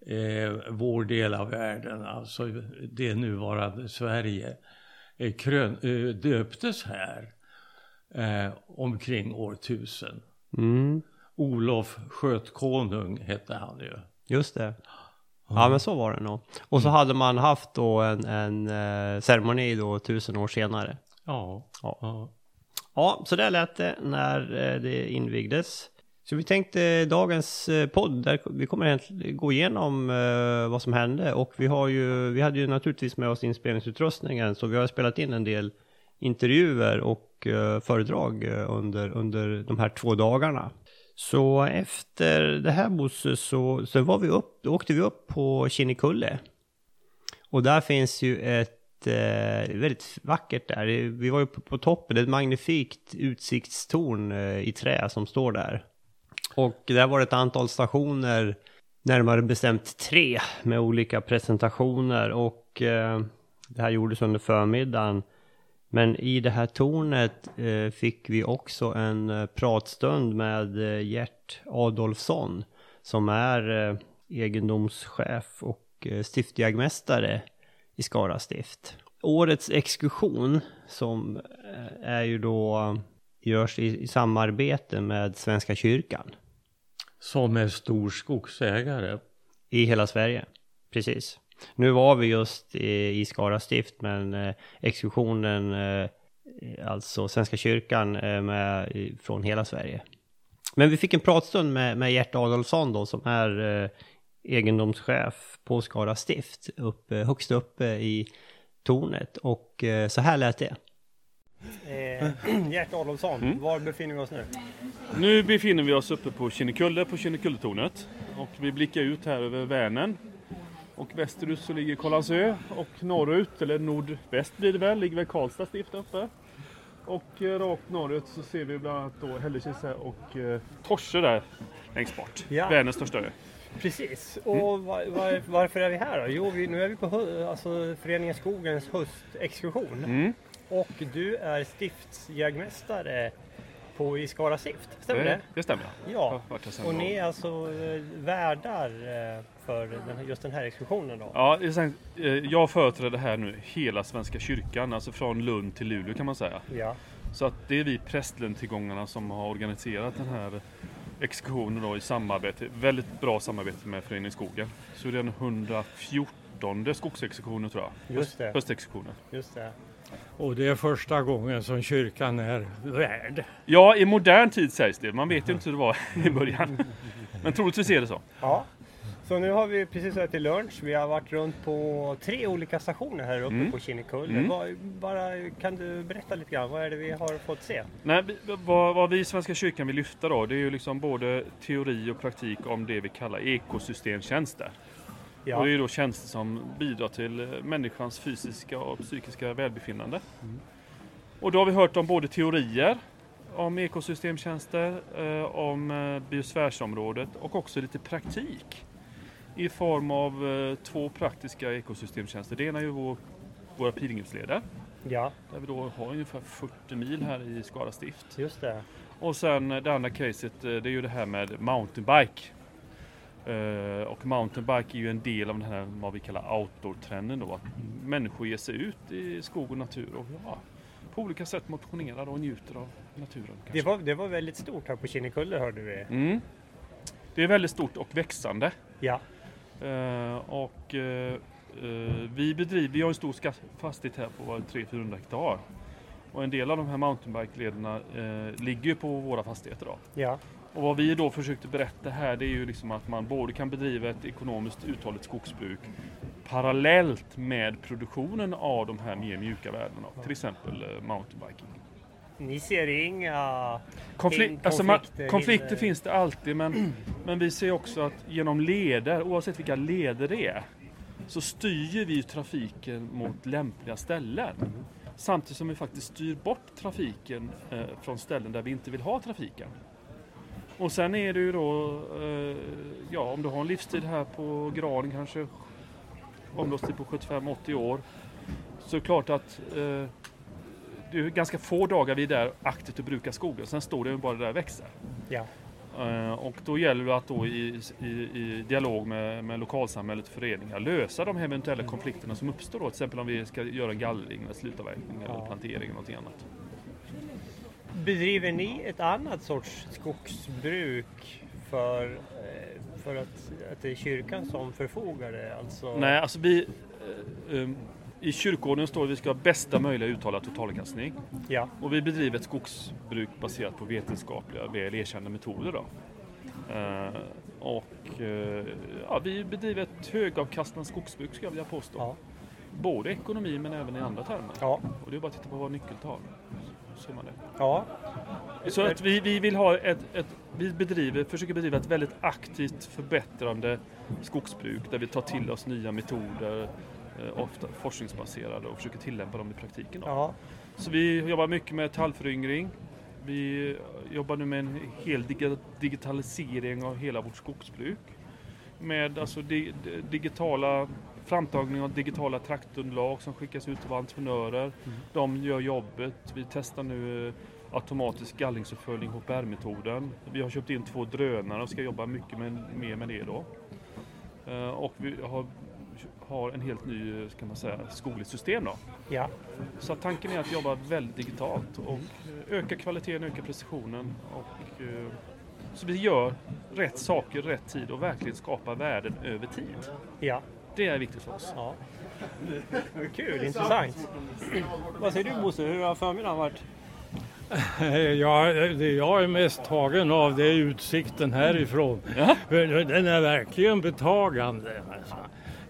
eh, 0.08 0.52
vår 0.70 1.06
del 1.06 1.34
av 1.34 1.50
världen, 1.50 2.06
alltså 2.06 2.46
det 2.92 3.16
nuvarande 3.16 3.90
Sverige, 3.90 4.58
eh, 5.18 5.34
krön, 5.34 5.78
eh, 5.82 6.16
döptes 6.16 6.84
här 6.84 7.34
eh, 8.16 8.54
omkring 8.68 9.34
år 9.34 9.54
1000. 9.54 10.22
Mm, 10.58 11.02
Olof 11.36 11.98
Skötkonung 12.10 13.18
hette 13.22 13.54
han 13.54 13.80
ju. 13.80 13.94
just 14.28 14.56
det. 14.56 14.74
Ja 15.50 15.70
men 15.70 15.80
så 15.80 15.96
var 15.96 16.14
det 16.14 16.24
nog. 16.24 16.40
Och 16.70 16.82
så 16.82 16.90
hade 16.90 17.14
man 17.14 17.38
haft 17.38 17.74
då 17.74 18.02
en, 18.02 18.26
en 18.26 18.68
ceremoni 19.22 19.76
då 19.76 20.00
tusen 20.00 20.38
år 20.38 20.48
senare. 20.48 20.98
Ja, 21.26 21.70
Ja. 21.82 21.98
ja. 22.02 22.35
Ja, 22.96 23.24
så 23.26 23.36
där 23.36 23.52
lät 23.52 23.76
det 23.76 23.96
när 24.02 24.42
eh, 24.42 24.82
det 24.82 25.10
invigdes. 25.10 25.90
Så 26.24 26.36
vi 26.36 26.44
tänkte 26.44 27.06
dagens 27.06 27.70
eh, 27.70 27.88
podd, 27.88 28.24
där 28.24 28.40
vi 28.46 28.66
kommer 28.66 29.02
gå 29.32 29.52
igenom 29.52 30.10
eh, 30.10 30.70
vad 30.70 30.82
som 30.82 30.94
hände 30.94 31.34
och 31.34 31.54
vi 31.58 31.68
har 31.68 31.88
ju, 31.88 32.30
vi 32.30 32.42
hade 32.42 32.60
ju 32.60 32.68
naturligtvis 32.68 33.18
med 33.18 33.30
oss 33.30 33.44
inspelningsutrustningen 33.44 34.56
så 34.56 34.68
vi 34.68 34.78
har 34.78 34.88
spelat 34.88 35.20
in 35.20 35.34
en 35.34 35.44
del 35.44 35.72
intervjuer 36.20 37.00
och 37.00 37.48
föredrag 37.84 38.44
under, 38.68 39.10
under 39.10 39.64
de 39.68 39.80
här 39.80 39.90
två 39.90 40.16
dagarna. 40.16 40.72
Så 41.16 41.64
efter 41.64 42.44
det 42.44 42.72
här 42.72 42.90
Bosse 42.90 43.36
så, 43.36 43.86
så 43.86 44.02
var 44.02 44.18
vi 44.18 44.28
upp, 44.28 44.60
då 44.64 44.74
åkte 44.74 44.94
vi 44.94 45.02
upp 45.02 45.28
på 45.28 45.70
Kinnekulle. 45.70 46.40
Och 47.50 47.64
där 47.64 47.82
finns 47.82 48.22
ju 48.22 48.38
ett 48.38 48.85
eh, 49.08 49.76
väldigt 49.76 50.18
vackert 50.22 50.68
där. 50.68 50.86
Vi 51.10 51.30
var 51.30 51.40
ju 51.40 51.46
på, 51.46 51.62
på 51.62 51.78
toppen, 51.78 52.18
ett 52.18 52.30
magnifikt 52.30 53.16
utsiktstorn 53.16 54.32
eh, 54.32 54.60
i 54.60 54.72
trä 54.72 55.10
som 55.10 55.28
står 55.28 55.52
där. 55.52 55.86
Och 56.56 56.84
där 56.86 57.08
var 57.08 57.20
det 57.20 57.24
ett 57.24 57.34
antal 57.34 57.70
stationer, 57.70 58.56
närmare 59.02 59.42
bestämt 59.42 59.98
tre, 59.98 60.40
med 60.64 60.80
olika 60.80 61.22
presentationer. 61.22 62.32
Och 62.32 62.82
eh, 62.82 63.22
det 63.68 63.82
här 63.82 63.90
gjordes 63.90 64.22
under 64.22 64.40
förmiddagen. 64.40 65.24
Men 65.90 66.16
i 66.16 66.40
det 66.40 66.50
här 66.50 66.66
tornet 66.66 67.50
eh, 67.58 67.92
fick 67.92 68.30
vi 68.30 68.44
också 68.44 68.86
en 68.86 69.30
eh, 69.30 69.46
pratstund 69.46 70.36
med 70.36 70.78
eh, 70.78 71.02
Gert 71.02 71.62
Adolfsson 71.66 72.64
som 73.02 73.30
är 73.30 73.90
eh, 73.90 73.98
egendomschef 74.30 75.64
och 75.64 75.86
eh, 76.02 76.24
stiftjägmästare 76.24 77.42
i 77.96 78.04
Skara 78.04 78.40
stift. 78.40 78.98
Årets 79.22 79.70
exkursion 79.70 80.62
som 80.88 81.38
eh, 81.38 82.10
är 82.10 82.24
ju 82.24 82.38
då 82.38 82.98
görs 83.42 83.80
i, 83.80 84.04
i 84.04 84.08
samarbete 84.08 85.02
med 85.02 85.36
Svenska 85.38 85.76
kyrkan 85.76 86.36
Som 87.20 87.58
är 87.58 87.68
stor 87.68 88.10
skogsägare. 88.10 89.20
i 89.70 89.86
hela 89.86 90.08
Sverige. 90.08 90.46
Precis. 90.94 91.40
Nu 91.76 91.92
var 91.92 92.16
vi 92.16 92.28
just 92.28 92.76
i, 92.76 93.20
i 93.20 93.26
Skara 93.26 93.60
stift 93.60 94.02
men 94.02 94.34
eh, 94.34 94.56
exkursionen, 94.82 95.74
eh, 95.74 96.10
alltså 96.86 97.28
Svenska 97.28 97.58
kyrkan 97.58 98.16
är 98.16 98.42
med 98.42 98.92
från 99.22 99.44
hela 99.44 99.66
Sverige. 99.66 100.02
Men 100.76 100.90
vi 100.90 100.98
fick 100.98 101.14
en 101.14 101.20
pratstund 101.20 101.74
med, 101.74 101.98
med 101.98 102.14
Gert 102.14 102.36
Adolfsson 102.36 102.94
då 102.94 103.06
som 103.06 103.22
är 103.26 103.84
eh, 103.84 103.90
egendomschef 104.44 105.55
på 105.66 105.82
Skara 105.82 106.16
stift 106.16 106.70
uppe, 106.78 107.16
högst 107.16 107.52
uppe 107.52 107.86
i 107.86 108.28
tornet 108.84 109.38
och 109.38 109.84
eh, 109.84 110.08
så 110.08 110.22
här 110.22 110.38
lät 110.38 110.58
det. 110.58 110.76
Eh, 111.88 112.30
Gert 112.72 112.94
Adolfsson, 112.94 113.42
Mm. 113.44 113.60
var 113.62 113.80
befinner 113.80 114.14
vi 114.16 114.20
oss 114.22 114.32
nu? 114.32 114.46
Nu 115.20 115.44
befinner 115.44 115.84
vi 115.84 115.94
oss 115.94 116.12
uppe 116.12 116.32
på 116.32 116.50
Kinnekulle, 116.50 117.06
på 117.06 117.18
Kinnekulletornet. 117.18 118.08
Och 118.38 118.50
vi 118.60 118.72
blickar 118.72 119.02
ut 119.02 119.26
här 119.26 119.42
över 119.42 119.66
Vänern. 119.66 120.18
Och 120.96 121.18
västerut 121.20 121.60
så 121.60 121.74
ligger 121.74 121.96
Kållandsö 121.96 122.56
och 122.70 122.88
norrut, 123.04 123.62
eller 123.62 123.80
nordväst 123.80 124.58
blir 124.58 124.74
det 124.74 124.80
väl, 124.80 125.00
ligger 125.00 125.16
väl 125.16 125.26
Karlstad 125.26 125.66
stift 125.66 125.94
uppe. 125.94 126.30
Och 127.06 127.42
eh, 127.42 127.60
rakt 127.60 127.90
norrut 127.90 128.24
så 128.28 128.44
ser 128.44 128.66
vi 128.66 128.78
bland 128.78 128.98
annat 128.98 129.14
då 129.22 129.38
Hällekis 129.38 129.76
och 130.00 130.38
eh, 130.38 130.62
Torse 130.88 131.22
där 131.22 131.42
längst 131.96 132.16
bort. 132.18 132.46
Ja. 132.50 132.70
Vänerns 132.70 132.96
största 132.96 133.20
ö. 133.20 133.30
Precis, 133.82 134.38
och 134.44 134.56
Mm. 134.56 134.86
var, 134.86 135.06
var, 135.06 135.42
varför 135.48 135.80
är 135.80 135.90
vi 135.90 135.98
här 135.98 136.22
då? 136.22 136.28
Jo, 136.34 136.50
vi, 136.50 136.68
nu 136.68 136.84
är 136.84 136.88
vi 136.88 136.96
på 136.96 137.06
alltså, 137.50 137.96
Föreningen 138.02 138.36
Skogens 138.36 138.90
höstexkursion. 138.90 140.04
Mm. 140.04 140.34
Och 140.70 140.88
du 141.14 141.36
är 141.36 141.64
stiftsjägmästare 141.64 143.32
på 143.98 144.18
i 144.18 144.28
Skara 144.28 144.58
stift, 144.58 144.90
stämmer 145.02 145.24
det? 145.24 145.30
Det, 145.30 145.40
det 145.54 145.64
stämmer. 145.64 145.86
Ja, 146.14 146.42
och 146.86 146.96
ni 146.96 147.14
är 147.14 147.24
alltså 147.24 147.48
eh, 147.48 148.02
värdar 148.18 148.90
eh, 148.90 149.44
för 149.66 149.88
den, 149.88 150.28
just 150.28 150.42
den 150.42 150.52
här 150.52 150.64
exkursionen 150.66 151.20
då? 151.20 151.32
Ja. 151.34 151.60
Eh, 152.16 152.26
jag 152.34 152.70
företräder 152.70 153.18
här 153.18 153.38
nu 153.38 153.56
hela 153.64 154.04
Svenska 154.04 154.40
kyrkan, 154.40 154.94
alltså 154.94 155.12
från 155.12 155.46
Lund 155.46 155.76
till 155.76 155.88
Luleå 155.88 156.14
kan 156.14 156.26
man 156.26 156.36
säga. 156.36 156.62
Ja, 156.78 156.96
Så 157.34 157.46
att 157.46 157.54
det 157.68 157.80
är 157.80 157.84
vi 157.84 157.98
prästlöntillgångarna 157.98 159.08
som 159.08 159.32
har 159.32 159.48
organiserat 159.50 160.14
den 160.18 160.28
här 160.28 160.62
exkursionen 161.22 161.84
då 161.84 161.98
i 161.98 162.02
samarbete, 162.02 162.68
väldigt 162.80 163.22
bra 163.22 163.40
samarbete 163.40 163.88
med 163.88 164.04
Föreningen 164.04 164.32
Skogen. 164.32 164.70
Så 164.96 165.08
det 165.08 165.20
är 165.20 165.24
den 165.24 165.34
114 165.40 166.96
skogsexkursionen 166.96 167.70
tror 167.70 167.84
jag. 167.84 168.18
Just 168.18 168.38
det. 168.38 168.52
Höstexkursionen. 168.54 169.14
just 169.32 169.56
det. 169.56 169.72
Och 170.38 170.56
det 170.56 170.68
är 170.68 170.76
första 170.76 171.22
gången 171.22 171.64
som 171.64 171.82
kyrkan 171.82 172.40
är 172.40 172.68
värd. 172.84 173.44
Ja, 173.66 173.96
i 173.96 174.06
modern 174.06 174.50
tid 174.50 174.74
sägs 174.74 174.98
det. 174.98 175.14
Man 175.14 175.30
vet 175.30 175.50
ju 175.50 175.54
inte 175.54 175.66
hur 175.70 175.72
det 175.72 175.80
var 175.80 175.98
i 176.26 176.30
början. 176.30 176.84
Men 177.44 177.54
troligtvis 177.54 177.90
är 177.90 178.02
det 178.02 178.08
så. 178.08 178.22
Ja, 178.42 178.66
så 179.28 179.40
nu 179.40 179.52
har 179.52 179.68
vi 179.68 179.86
precis 179.86 180.18
ätit 180.18 180.42
lunch. 180.42 180.80
Vi 180.84 180.94
har 180.94 181.08
varit 181.08 181.32
runt 181.32 181.56
på 181.64 182.16
tre 182.22 182.48
olika 182.48 182.80
stationer 182.80 183.24
här 183.24 183.42
uppe 183.42 183.56
Mm. 183.56 183.72
på 183.72 183.80
Kinnekulle. 183.80 184.40
Mm. 184.40 184.74
Bara, 185.00 185.50
kan 185.62 185.76
du 185.76 186.04
berätta 186.04 186.36
lite 186.36 186.52
grann, 186.52 186.70
vad 186.70 186.84
är 186.84 186.90
det 186.90 186.96
vi 186.96 187.12
har 187.12 187.38
fått 187.38 187.62
se? 187.64 187.84
Nej, 188.04 188.24
vad, 188.66 188.96
vad 188.96 189.10
vi 189.10 189.20
i 189.20 189.26
Svenska 189.26 189.54
kyrkan 189.56 189.88
vill 189.88 189.96
lyfta 189.96 190.30
då, 190.30 190.46
det 190.46 190.56
är 190.56 190.60
ju 190.60 190.70
liksom 190.72 191.00
både 191.00 191.44
teori 191.62 192.12
och 192.12 192.20
praktik 192.22 192.60
om 192.68 192.86
det 192.86 193.00
vi 193.00 193.10
kallar 193.10 193.40
ekosystemtjänster. 193.48 194.72
Ja, 195.48 195.58
Och 195.58 195.66
det 195.66 195.74
är 195.74 195.78
då 195.78 195.88
tjänster 195.88 196.28
som 196.28 196.62
bidrar 196.80 197.08
till 197.08 197.40
eh, 197.40 197.48
människans 197.64 198.20
fysiska 198.20 198.80
och 198.80 199.00
psykiska 199.00 199.54
välbefinnande. 199.54 200.20
Och 201.40 201.52
då 201.52 201.60
har 201.60 201.66
vi 201.66 201.72
hört 201.72 201.98
om 201.98 202.06
både 202.08 202.28
teorier 202.28 202.98
om 203.56 203.78
ekosystemtjänster, 203.80 205.02
eh, 205.18 205.56
om 205.56 205.92
eh, 205.92 206.30
biosfärsområdet 206.30 207.30
och 207.40 207.56
också 207.56 207.82
lite 207.82 208.00
praktik 208.00 208.85
i 209.56 209.70
form 209.70 210.12
av 210.12 210.48
eh, 210.48 210.76
två 210.76 211.10
praktiska 211.10 211.74
ekosystemtjänster. 211.74 212.56
Det 212.56 212.64
ena 212.64 212.80
är 212.80 212.84
ju 212.84 212.90
vår, 212.90 213.18
våra 213.78 213.92
pilgrimsleder 213.92 214.62
ja, 215.10 215.32
där 215.52 215.60
vi 215.60 215.68
då 215.68 215.92
har 215.98 216.12
ungefär 216.12 216.40
40 216.40 216.96
mil 216.96 217.24
här 217.24 217.58
i 217.58 217.64
Skara 217.64 217.92
stift. 217.92 218.38
just 218.38 218.62
det. 218.62 218.84
Och 219.20 219.36
sen 219.36 219.72
eh, 219.72 219.84
det 219.84 219.94
andra 219.94 220.10
caset, 220.10 220.64
eh, 220.64 220.72
det 220.72 220.90
är 220.90 220.92
ju 220.92 221.02
det 221.02 221.10
här 221.10 221.26
med 221.26 221.62
mountainbike. 221.62 222.42
Eh, 223.46 224.04
och 224.04 224.26
mountainbike 224.26 224.98
är 224.98 225.00
ju 225.00 225.10
en 225.10 225.22
del 225.22 225.50
av 225.50 225.60
den 225.60 225.70
här 225.72 225.88
vad 225.90 226.14
vi 226.14 226.20
kallar 226.20 226.58
outdoor-trenden 226.60 227.40
då. 227.40 227.54
Att 227.54 227.62
människor 228.04 228.48
ger 228.48 228.58
sig 228.58 228.76
ut 228.76 229.12
i 229.12 229.42
skog 229.42 229.72
och 229.72 229.78
natur 229.78 230.16
och 230.16 230.26
ja, 230.46 230.58
på 231.14 231.22
olika 231.22 231.46
sätt 231.46 231.70
motionerar 231.70 232.30
och 232.30 232.40
njuter 232.40 232.76
av 232.76 232.88
naturen. 233.16 233.56
Det 233.72 233.82
var, 233.82 233.98
det 233.98 234.14
var 234.14 234.28
väldigt 234.28 234.58
stort 234.58 234.88
här 234.88 234.96
på 234.96 235.08
Kinnekulle 235.08 235.60
hörde 235.60 235.82
vi. 235.82 236.06
Mm. 236.10 236.42
Det 237.36 237.44
är 237.44 237.48
väldigt 237.48 237.72
stort 237.72 237.98
och 237.98 238.08
växande. 238.18 238.72
Ja, 239.00 239.20
och 240.48 240.96
eh, 240.96 241.34
eh, 241.34 242.30
vi 242.36 242.56
bedriver, 242.56 242.94
vi 242.94 243.02
har 243.02 243.10
en 243.10 243.16
stor 243.16 243.36
fastighet 243.78 244.18
här 244.18 244.30
på 244.38 244.58
300-400 244.58 245.16
hektar. 245.16 245.60
Och 246.32 246.44
en 246.44 246.50
del 246.50 246.72
av 246.72 246.78
de 246.78 246.88
här 246.88 246.98
mountainbike-lederna 246.98 247.96
eh, 247.96 248.64
ligger 248.64 248.84
ju 248.84 248.96
på 248.96 249.08
våra 249.08 249.44
fastigheter 249.44 249.86
då. 249.86 249.98
ja, 250.14 250.40
Och 250.74 250.82
vad 250.82 250.98
vi 250.98 251.16
då 251.16 251.30
försökte 251.30 251.68
berätta 251.68 252.10
här 252.10 252.36
det 252.36 252.46
är 252.46 252.50
ju 252.50 252.66
liksom 252.66 252.92
att 252.92 253.08
man 253.08 253.28
både 253.28 253.54
kan 253.54 253.70
bedriva 253.70 254.10
ett 254.10 254.26
ekonomiskt 254.26 254.86
uthålligt 254.86 255.26
skogsbruk 255.26 255.80
parallellt 256.50 257.38
med 257.38 257.82
produktionen 257.82 258.54
av 258.54 258.88
de 258.88 259.00
här 259.00 259.16
mer 259.16 259.38
mjuka 259.38 259.72
värdena. 259.72 260.08
Till 260.22 260.32
exempel 260.32 260.84
eh, 260.84 261.08
mountainbiking. 261.08 261.68
Ni 262.38 262.60
ser 262.60 262.88
inga... 262.88 263.80
Konflik- 264.18 264.50
In- 264.52 264.60
alltså 264.64 264.84
man, 264.84 264.98
konflikter, 265.00 265.28
konflikter 265.28 265.66
hinder. 265.68 265.80
finns 265.80 266.02
det 266.02 266.14
alltid 266.14 266.56
men, 266.56 266.94
men 267.26 267.40
vi 267.40 267.52
ser 267.52 267.72
också 267.72 268.02
att 268.02 268.14
genom 268.28 268.60
leder, 268.60 269.22
oavsett 269.22 269.60
vilka 269.60 269.76
leder 269.76 270.28
det 270.28 270.48
är, 270.48 270.64
så 271.28 271.42
styr 271.42 272.06
vi 272.06 272.24
trafiken 272.24 273.10
mot 273.14 273.46
lämpliga 273.46 273.98
ställen. 273.98 274.56
Samtidigt 275.16 275.58
som 275.58 275.68
vi 275.68 275.76
faktiskt 275.76 276.08
styr 276.08 276.36
bort 276.44 276.76
trafiken 276.82 277.52
eh, 277.72 277.80
från 278.02 278.18
ställen 278.18 278.52
där 278.52 278.62
vi 278.62 278.72
inte 278.72 278.92
vill 278.92 279.02
ha 279.02 279.20
trafiken. 279.22 279.68
Och 280.78 280.92
sen 280.92 281.16
är 281.16 281.34
det 281.34 281.40
ju 281.40 281.52
då, 281.52 282.02
eh, 282.22 282.58
ja 283.12 283.22
om 283.22 283.42
du 283.42 283.50
har 283.50 283.62
en 283.62 283.68
livstid 283.68 284.04
här 284.04 284.24
på 284.24 284.72
granen 284.76 285.12
kanske, 285.12 285.48
omloppstid 286.56 286.98
på 286.98 287.04
75-80 287.04 287.74
år, 287.74 288.00
så 288.86 288.96
är 288.96 289.00
det 289.00 289.06
klart 289.06 289.30
att 289.30 289.60
eh, 289.76 290.06
det 291.22 291.28
är 291.28 291.30
ganska 291.30 291.58
få 291.58 291.88
dagar 291.88 292.16
vi 292.16 292.24
är 292.24 292.28
där 292.28 292.52
aktivt 292.64 293.00
och 293.00 293.06
brukar 293.06 293.32
skogen. 293.32 293.66
Sen 293.68 293.82
står 293.82 294.04
det 294.04 294.10
ju 294.10 294.18
bara 294.18 294.38
där 294.38 294.50
och 294.50 294.56
växer. 294.56 294.88
Ja, 295.30 295.46
Eh, 296.00 296.32
och 296.34 296.56
då 296.66 296.78
gäller 296.78 297.06
det 297.06 297.16
att 297.16 297.28
då 297.28 297.48
i, 297.48 297.80
i, 298.00 298.06
i 298.06 298.66
dialog 298.68 299.08
med, 299.08 299.44
med 299.44 299.60
lokalsamhället 299.60 300.26
och 300.28 300.34
föreningar 300.34 300.80
lösa 300.80 301.26
de 301.26 301.38
eventuella 301.38 301.84
konflikterna 301.84 302.36
som 302.36 302.50
uppstår 302.50 302.80
då. 302.80 302.86
Till 302.86 302.94
exempel 302.94 303.20
om 303.20 303.28
vi 303.28 303.46
ska 303.46 303.64
göra 303.64 303.92
en 303.92 304.00
gallring, 304.00 304.44
eller 304.44 304.54
slutavverkning 304.54 305.22
eller 305.24 305.34
Ja. 305.34 305.46
plantering 305.46 305.76
eller 305.76 305.88
någonting 305.88 306.16
annat. 306.16 306.46
bedriver 308.06 308.52
ni 308.52 308.82
ett 308.86 309.00
annat 309.00 309.42
sorts 309.44 309.88
skogsbruk 309.92 311.44
för, 311.70 312.06
eh, 312.14 312.82
för 313.04 313.16
att, 313.16 313.52
att 313.72 313.82
det 313.82 313.92
är 313.92 313.96
kyrkan 313.96 314.46
som 314.46 314.74
förfogar 314.74 315.32
det? 315.32 315.56
Alltså, 315.58 315.98
Nej, 315.98 316.20
alltså 316.20 316.40
vi... 316.40 316.66
um, 317.50 317.76
I 318.26 318.32
kyrkoordningen 318.32 318.88
står 318.88 319.02
det 319.02 319.06
att 319.06 319.12
vi 319.12 319.16
ska 319.16 319.30
ha 319.30 319.34
bästa 319.44 319.80
möjliga 319.80 320.10
uttalad 320.10 320.44
totalavkastning. 320.44 321.14
Ja, 321.48 321.70
Och 321.82 321.94
vi 321.94 322.02
bedriver 322.02 322.38
ett 322.38 322.44
skogsbruk 322.44 323.30
baserat 323.42 323.78
på 323.78 323.86
vetenskapliga, 323.86 324.68
väl 324.68 324.96
erkända 324.96 325.30
metoder. 325.30 325.72
Då. 325.72 325.86
Eh, 326.74 327.10
och 327.60 328.22
eh, 328.22 328.66
ja, 329.10 329.20
vi 329.24 329.44
bedriver 329.44 329.82
ett 329.82 330.08
högavkastande 330.08 330.86
skogsbruk 330.86 331.30
skulle 331.34 331.46
jag 331.46 331.52
vilja 331.52 331.66
påstå. 331.66 331.98
ja, 332.00 332.16
Både 332.82 333.12
ekonomi 333.12 333.60
men 333.60 333.74
även 333.74 333.96
i 333.96 334.00
andra 334.00 334.24
termer. 334.24 334.52
ja, 334.60 334.80
Och 335.06 335.12
det 335.12 335.18
är 335.18 335.22
bara 335.22 335.28
att 335.28 335.34
titta 335.34 335.50
på 335.50 335.56
våra 335.56 335.70
nyckeltal. 335.70 336.20
Så 336.96 337.04
ser 337.04 337.14
man 337.14 337.26
det. 337.26 337.32
ja, 337.60 337.86
Så 338.68 338.82
att 338.82 339.02
vi, 339.02 339.20
vi 339.20 339.40
vill 339.40 339.56
ha 339.56 339.78
ett, 339.78 340.06
ett 340.14 340.36
vi 340.58 340.72
bedriver, 340.72 341.24
försöker 341.24 341.54
bedriva 341.54 341.78
ett 341.78 341.86
väldigt 341.92 342.16
aktivt 342.22 342.86
förbättrande 342.86 343.80
skogsbruk 344.22 344.92
där 344.92 344.98
vi 344.98 345.08
tar 345.08 345.22
till 345.22 345.52
oss 345.52 345.68
nya 345.68 345.92
metoder, 345.92 346.70
ofta 347.36 347.68
forskningsbaserade 347.68 348.68
och 348.68 348.78
försöker 348.78 348.98
tillämpa 349.00 349.38
dem 349.38 349.52
i 349.52 349.54
praktiken. 349.54 350.02
Ja, 350.06 350.34
Så 350.76 350.92
vi 350.92 351.20
jobbar 351.30 351.48
mycket 351.48 351.72
med 351.76 351.92
tallföryngring. 351.92 352.70
Vi 353.26 353.78
jobbar 354.12 354.36
nu 354.38 354.46
med 354.46 354.60
en 354.60 354.80
hel 355.04 355.24
digitalisering 355.80 356.84
av 356.84 356.96
hela 356.98 357.22
vårt 357.22 357.36
skogsbruk. 357.36 357.98
Med 358.80 359.20
alltså 359.20 359.42
di- 359.42 359.74
di- 359.84 360.02
digitala 360.12 360.88
framtagning 361.26 361.82
av 361.82 361.94
digitala 361.94 362.40
traktunderlag 362.40 363.22
som 363.22 363.34
skickas 363.34 363.68
ut 363.68 363.82
till 363.82 363.92
entreprenörer. 363.94 364.72
De 365.14 365.38
gör 365.38 365.60
jobbet. 365.60 366.34
Vi 366.36 366.46
testar 366.52 366.84
nu 366.84 367.28
eh, 367.28 367.34
automatisk 367.72 368.38
gallringsuppföljning, 368.38 369.10
HPR-metoden. 369.10 370.12
Vi 370.34 370.42
har 370.42 370.50
köpt 370.50 370.70
in 370.70 370.84
två 370.84 371.06
drönare 371.06 371.62
och 371.62 371.70
ska 371.70 371.82
jobba 371.82 372.06
mycket 372.06 372.40
med, 372.40 372.64
mer 372.76 372.96
med 372.96 373.08
det 373.08 373.24
då. 373.24 373.46
Eh, 374.52 374.70
Och 374.70 374.94
vi 374.98 375.16
har, 375.22 375.46
har 376.28 376.52
en 376.52 376.62
helt 376.62 376.86
ny, 376.86 377.24
eh, 377.24 377.30
ska 377.30 377.46
man 377.46 377.56
säga, 377.56 377.80
skogligt 377.90 378.28
system 378.28 378.64
då. 378.64 378.76
ja. 379.10 379.30
Så 379.80 379.94
att 379.94 380.02
tanken 380.02 380.32
är 380.32 380.40
att 380.40 380.52
jobba 380.52 380.76
väldigt 380.76 381.16
digitalt 381.16 381.78
och 381.86 382.00
eh, 382.50 382.58
öka 382.58 382.76
kvaliteten, 382.76 383.24
öka 383.24 383.42
precisionen. 383.42 384.16
Och, 384.34 384.82
eh, 384.82 385.08
så 385.74 385.86
vi 385.86 385.96
gör 385.96 386.34
rätt 386.76 386.98
saker 386.98 387.42
rätt 387.42 387.68
tid 387.68 387.92
och 387.92 388.04
verkligen 388.04 388.36
skapar 388.36 388.76
värden 388.76 389.14
över 389.24 389.48
tid. 389.48 389.90
ja. 390.20 390.42
Det 390.76 390.88
är 390.88 390.98
viktigt 390.98 391.22
för 391.22 391.34
oss. 391.36 391.54
ja. 391.56 391.74
Kul, 393.16 393.44
intressant. 393.44 394.10
Vad 395.00 395.14
säger 395.14 395.36
du 395.36 395.42
Bosse, 395.42 395.64
hur 395.64 395.84
har 395.84 395.96
förmiddagen 395.96 396.38
varit? 396.38 396.64
Ja, 398.20 398.46
det 398.78 398.92
jag 398.92 399.24
är 399.24 399.28
mest 399.28 399.64
tagen 399.64 400.12
av 400.12 400.36
det 400.36 400.44
är 400.44 400.54
utsikten 400.54 401.34
härifrån. 401.34 402.02
För 402.50 402.86
Den 402.86 403.08
är 403.08 403.22
verkligen 403.22 403.82
betagande. 403.82 404.82
Alltså. 404.98 405.16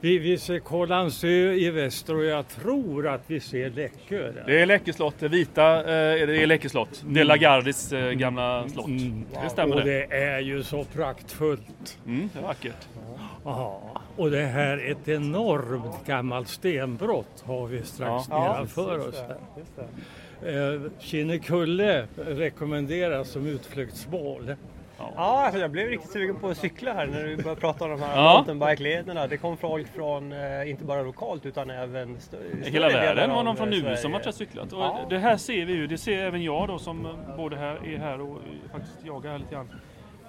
Vi, 0.05 0.17
vi 0.17 0.37
ser 0.37 0.59
Kållandsö 0.59 1.27
i 1.53 1.69
väster 1.69 2.15
och 2.15 2.25
jag 2.25 2.47
tror 2.47 3.07
att 3.07 3.21
vi 3.27 3.39
ser 3.39 3.69
Läckö. 3.69 4.31
där. 4.31 4.43
Det 4.47 4.61
är 4.61 4.65
Läckö 4.65 4.93
slott, 4.93 5.15
det 5.19 5.27
vita 5.27 5.79
eh, 5.79 6.27
det 6.27 6.43
är 6.43 6.47
Läckö 6.47 6.69
slott. 6.69 7.03
Det 7.07 7.19
är 7.19 7.23
Lagardis 7.23 7.93
eh, 7.93 8.11
gamla 8.11 8.69
slott. 8.69 8.87
Det 9.43 9.49
stämmer 9.49 9.75
och 9.75 9.85
det. 9.85 10.07
det 10.09 10.15
är 10.15 10.39
ju 10.39 10.63
så 10.63 10.83
praktfullt. 10.83 11.99
Mm, 12.05 12.29
det 12.33 12.39
är 12.39 12.43
vackert. 12.43 12.87
Ja, 13.43 14.01
och 14.15 14.31
det 14.31 14.41
här 14.41 14.77
är 14.77 14.91
ett 14.91 15.07
enormt 15.07 16.05
gammalt 16.05 16.47
stenbrott 16.47 17.43
har 17.45 17.67
vi 17.67 17.83
strax 17.83 18.29
nedanför 18.29 19.07
oss. 19.07 19.15
Här. 19.27 19.37
Just 19.57 19.71
det. 19.75 19.85
Eh, 20.53 20.81
Kinnekulle 20.99 22.07
rekommenderas 22.15 23.29
som 23.29 23.47
utflyktsmål. 23.47 24.55
Ja, 25.17 25.43
alltså 25.45 25.59
jag 25.59 25.71
blev 25.71 25.87
riktigt 25.87 26.11
sugen 26.11 26.35
på 26.35 26.47
att 26.49 26.57
cykla 26.57 26.93
här 26.93 27.07
när 27.07 27.23
du 27.23 27.35
började 27.37 27.61
prata 27.61 27.83
om 27.85 27.91
de 27.91 28.01
här 28.01 28.15
Ja. 28.15 28.33
mountainbike-lederna. 28.33 29.27
Det 29.27 29.37
kom 29.37 29.57
folk 29.57 29.87
från, 29.87 30.31
eh, 30.31 30.69
inte 30.69 30.83
bara 30.83 31.01
lokalt 31.01 31.45
utan 31.45 31.69
även 31.69 32.19
större 32.19 32.41
hela 32.63 32.89
världen 32.89 33.29
var 33.29 33.43
någon 33.43 33.55
från 33.57 33.73
eh, 33.73 33.83
nu 33.83 33.95
som 33.97 34.13
har 34.13 34.31
cyklat. 34.31 34.67
Ja. 34.71 34.99
Det 35.09 35.17
här 35.17 35.37
ser 35.37 35.65
vi 35.65 35.73
ju, 35.73 35.87
det 35.87 35.97
ser 35.97 36.19
även 36.19 36.43
jag 36.43 36.67
då 36.67 36.79
som 36.79 37.05
eh, 37.05 37.11
både 37.37 37.55
här, 37.55 37.75
är 37.93 37.97
här 37.97 38.21
och 38.21 38.37
faktiskt 38.71 39.05
jagar 39.05 39.31
här 39.31 39.39
lite 39.39 39.51
grann. 39.55 39.69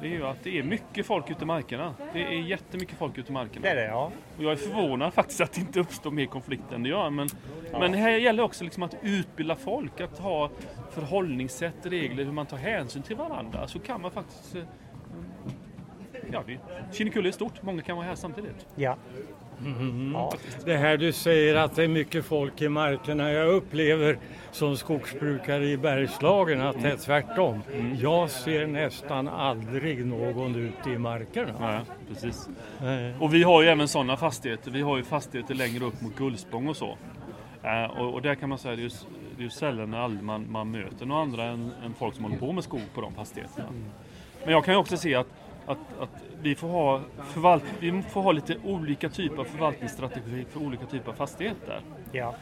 Det 0.00 0.06
är 0.06 0.10
ju 0.10 0.26
att 0.26 0.42
det 0.44 0.58
är 0.58 0.62
mycket 0.62 1.06
folk 1.06 1.30
ute 1.30 1.42
i 1.42 1.46
markerna. 1.46 1.94
Det 2.12 2.22
är 2.22 2.30
jättemycket 2.40 2.98
folk 2.98 3.18
ute 3.18 3.30
i 3.30 3.32
markerna. 3.32 3.62
Det 3.62 3.68
är 3.70 3.76
det, 3.76 3.84
ja. 3.86 4.10
Och 4.38 4.44
jag 4.44 4.52
är 4.52 4.56
förvånad 4.56 5.14
faktiskt 5.14 5.40
att 5.40 5.52
det 5.52 5.60
inte 5.60 5.80
uppstår 5.80 6.10
mer 6.10 6.26
konflikt 6.26 6.72
än 6.72 6.82
det 6.82 6.88
gör. 6.88 7.10
Men, 7.10 7.28
men 7.72 7.92
det 7.92 7.98
här 7.98 8.10
gäller 8.10 8.42
också 8.42 8.64
liksom 8.64 8.82
att 8.82 8.94
utbilda 9.02 9.56
folk, 9.56 10.00
att 10.00 10.18
ha 10.18 10.50
förhållningssätt, 10.90 11.74
regler, 11.86 12.24
hur 12.24 12.32
man 12.32 12.46
tar 12.46 12.56
hänsyn 12.56 13.02
till 13.02 13.16
varandra. 13.16 13.68
Så 13.68 13.78
kan 13.78 14.00
man 14.00 14.10
faktiskt... 14.10 14.54
eh, 14.54 14.62
Ja, 16.32 16.42
det, 16.46 16.58
Kinnekulle 16.96 17.28
är 17.28 17.32
stort, 17.32 17.62
många 17.62 17.82
kan 17.82 17.96
vara 17.96 18.06
här 18.06 18.14
samtidigt. 18.14 18.66
Ja. 18.74 18.96
Ja. 20.14 20.32
Det 20.64 20.76
här 20.76 20.96
du 20.96 21.12
säger 21.12 21.54
att 21.54 21.76
det 21.76 21.84
är 21.84 21.88
mycket 21.88 22.24
folk 22.24 22.62
i 22.62 22.68
markerna. 22.68 23.32
Jag 23.32 23.48
upplever 23.48 24.18
som 24.52 24.76
skogsbrukare 24.76 25.66
i 25.66 25.76
Bergslagen 25.76 26.60
att 26.60 26.82
det 26.82 26.88
är 26.90 26.96
tvärtom. 26.96 27.62
Jag 28.00 28.30
ser 28.30 28.66
nästan 28.66 29.28
aldrig 29.28 30.06
någon 30.06 30.54
ute 30.54 30.90
i 30.90 30.98
markerna. 30.98 31.52
Ja, 31.60 31.80
precis. 32.08 32.48
Eh, 32.80 33.22
Och 33.22 33.34
vi 33.34 33.42
har 33.42 33.62
ju 33.62 33.68
även 33.68 33.88
sådana 33.88 34.16
fastigheter. 34.16 34.70
Vi 34.70 34.80
har 34.82 34.96
ju 34.96 35.02
fastigheter 35.04 35.54
längre 35.54 35.84
upp 35.84 36.00
mot 36.00 36.16
Gullspång 36.16 36.68
och 36.68 36.76
så. 36.76 36.96
Eh, 37.62 37.84
och, 38.00 38.14
och 38.14 38.22
där 38.22 38.34
kan 38.34 38.48
man 38.48 38.58
säga 38.58 38.72
att 38.72 38.78
det 39.36 39.42
är 39.42 39.44
ju, 39.44 39.50
sällan 39.50 39.94
aldrig 39.94 40.22
man, 40.22 40.46
man 40.50 40.70
möter 40.70 41.06
några 41.06 41.22
andra 41.22 41.44
än, 41.44 41.70
än 41.84 41.94
folk 41.98 42.14
som 42.14 42.24
håller 42.24 42.36
på 42.38 42.52
med 42.52 42.64
skog 42.64 42.80
på 42.94 43.00
de 43.00 43.14
fastigheterna. 43.14 43.68
Men 44.44 44.52
jag 44.52 44.64
kan 44.64 44.74
ju 44.74 44.80
också 44.80 44.96
se 44.96 45.14
att, 45.14 45.26
att, 45.66 45.78
att 46.00 46.10
vi, 46.42 46.54
får 46.54 46.68
ha 46.68 47.00
förvalt, 47.32 47.64
vi 47.80 48.02
får 48.02 48.22
ha 48.22 48.32
lite 48.32 48.56
olika 48.64 49.08
typer 49.08 49.36
av 49.36 49.44
förvaltningsstrategi 49.44 50.44
för 50.50 50.60
olika 50.60 50.86
typer 50.86 51.10
av 51.10 51.14
fastigheter. 51.14 51.80
ja. 52.12 52.34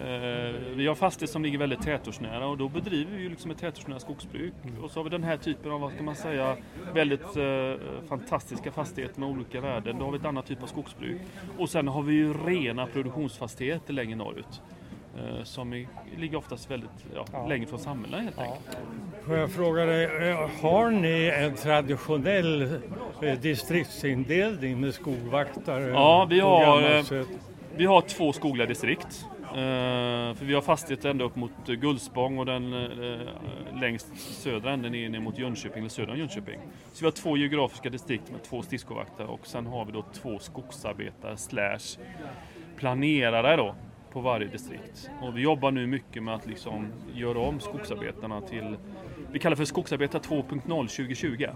Eh, 0.00 0.54
vi 0.74 0.86
har 0.86 0.94
fastigheter 0.94 1.32
som 1.32 1.42
ligger 1.42 1.58
väldigt 1.58 1.82
tätortsnära 1.82 2.46
och 2.46 2.58
då 2.58 2.68
bedriver 2.68 3.16
vi 3.16 3.28
liksom 3.28 3.50
ett 3.50 3.58
tätortsnära 3.58 4.00
skogsbruk. 4.00 4.52
Och 4.82 4.90
så 4.90 4.98
har 4.98 5.04
vi 5.04 5.10
den 5.10 5.24
här 5.24 5.36
typen 5.36 5.72
av, 5.72 5.80
vad 5.80 5.92
ska 5.92 6.02
man 6.02 6.16
säga, 6.16 6.56
väldigt 6.94 7.36
eh, 7.36 7.74
fantastiska 8.08 8.72
fastigheter 8.72 9.20
med 9.20 9.28
olika 9.28 9.60
värden. 9.60 9.98
Då 9.98 10.04
har 10.04 10.12
vi 10.12 10.18
ett 10.18 10.24
annat 10.24 10.46
typ 10.46 10.62
av 10.62 10.66
skogsbruk. 10.66 11.20
Och 11.58 11.70
sen 11.70 11.88
har 11.88 12.02
vi 12.02 12.14
ju 12.14 12.32
rena 12.32 12.86
produktionsfastigheter 12.86 13.92
längre 13.92 14.16
norrut. 14.16 14.62
Eh, 15.18 15.42
som 15.44 15.72
är, 15.72 15.86
ligger 16.16 16.36
oftast 16.38 16.70
väldigt 16.70 16.90
ja, 17.14 17.24
Ja. 17.32 17.46
längre 17.46 17.66
från 17.66 17.78
samhällena 17.78 18.22
helt 18.22 18.38
enkelt. 18.38 18.78
Får 19.26 19.36
jag 19.36 19.50
fråga 19.52 19.84
dig, 19.84 20.28
eh, 20.28 20.48
har 20.62 20.90
ni 20.90 21.32
en 21.36 21.54
traditionell 21.54 22.62
eh, 23.22 23.38
distriktsindelning 23.40 24.80
med 24.80 24.94
skogvaktare? 24.94 25.88
Ja, 25.88 26.26
vi 26.30 26.40
har? 26.40 27.04
Vi 27.76 27.86
har 27.86 28.00
två 28.00 28.32
skogliga 28.32 28.66
distrikt. 28.66 29.26
För 30.34 30.44
vi 30.44 30.54
har 30.54 30.60
fastigheter 30.62 31.10
ända 31.10 31.24
upp 31.24 31.36
mot 31.36 31.66
Gullspång 31.66 32.38
och 32.38 32.46
den 32.46 32.70
längst 33.80 34.06
södra 34.16 34.72
änden 34.72 34.94
är 34.94 35.08
ner 35.08 35.20
mot 35.20 35.38
Jönköping, 35.38 35.78
eller 35.78 35.88
södra 35.90 36.16
Jönköping. 36.16 36.60
Så 36.92 37.00
vi 37.00 37.06
har 37.06 37.12
två 37.12 37.36
geografiska 37.36 37.90
distrikt 37.90 38.30
med 38.30 38.42
två 38.42 38.62
stiskovakter 38.62 39.26
och 39.30 39.46
sen 39.46 39.66
har 39.66 39.84
vi 39.84 39.92
då 39.92 40.04
två 40.12 40.38
skogsarbetare 40.38 41.36
slash 41.36 41.98
planerare 42.76 43.56
då 43.56 43.74
på 44.12 44.20
varje 44.20 44.46
distrikt. 44.46 45.10
Och 45.20 45.36
vi 45.36 45.40
jobbar 45.40 45.70
nu 45.70 45.86
mycket 45.86 46.22
med 46.22 46.34
att 46.34 46.46
liksom 46.46 46.86
göra 47.14 47.38
om 47.38 47.60
skogsarbetarna 47.60 48.40
till, 48.40 48.76
vi 49.32 49.38
kallar 49.38 49.56
för 49.56 49.64
skogsarbetare 49.64 50.22
2.0 50.22 50.62
2020. 50.66 51.46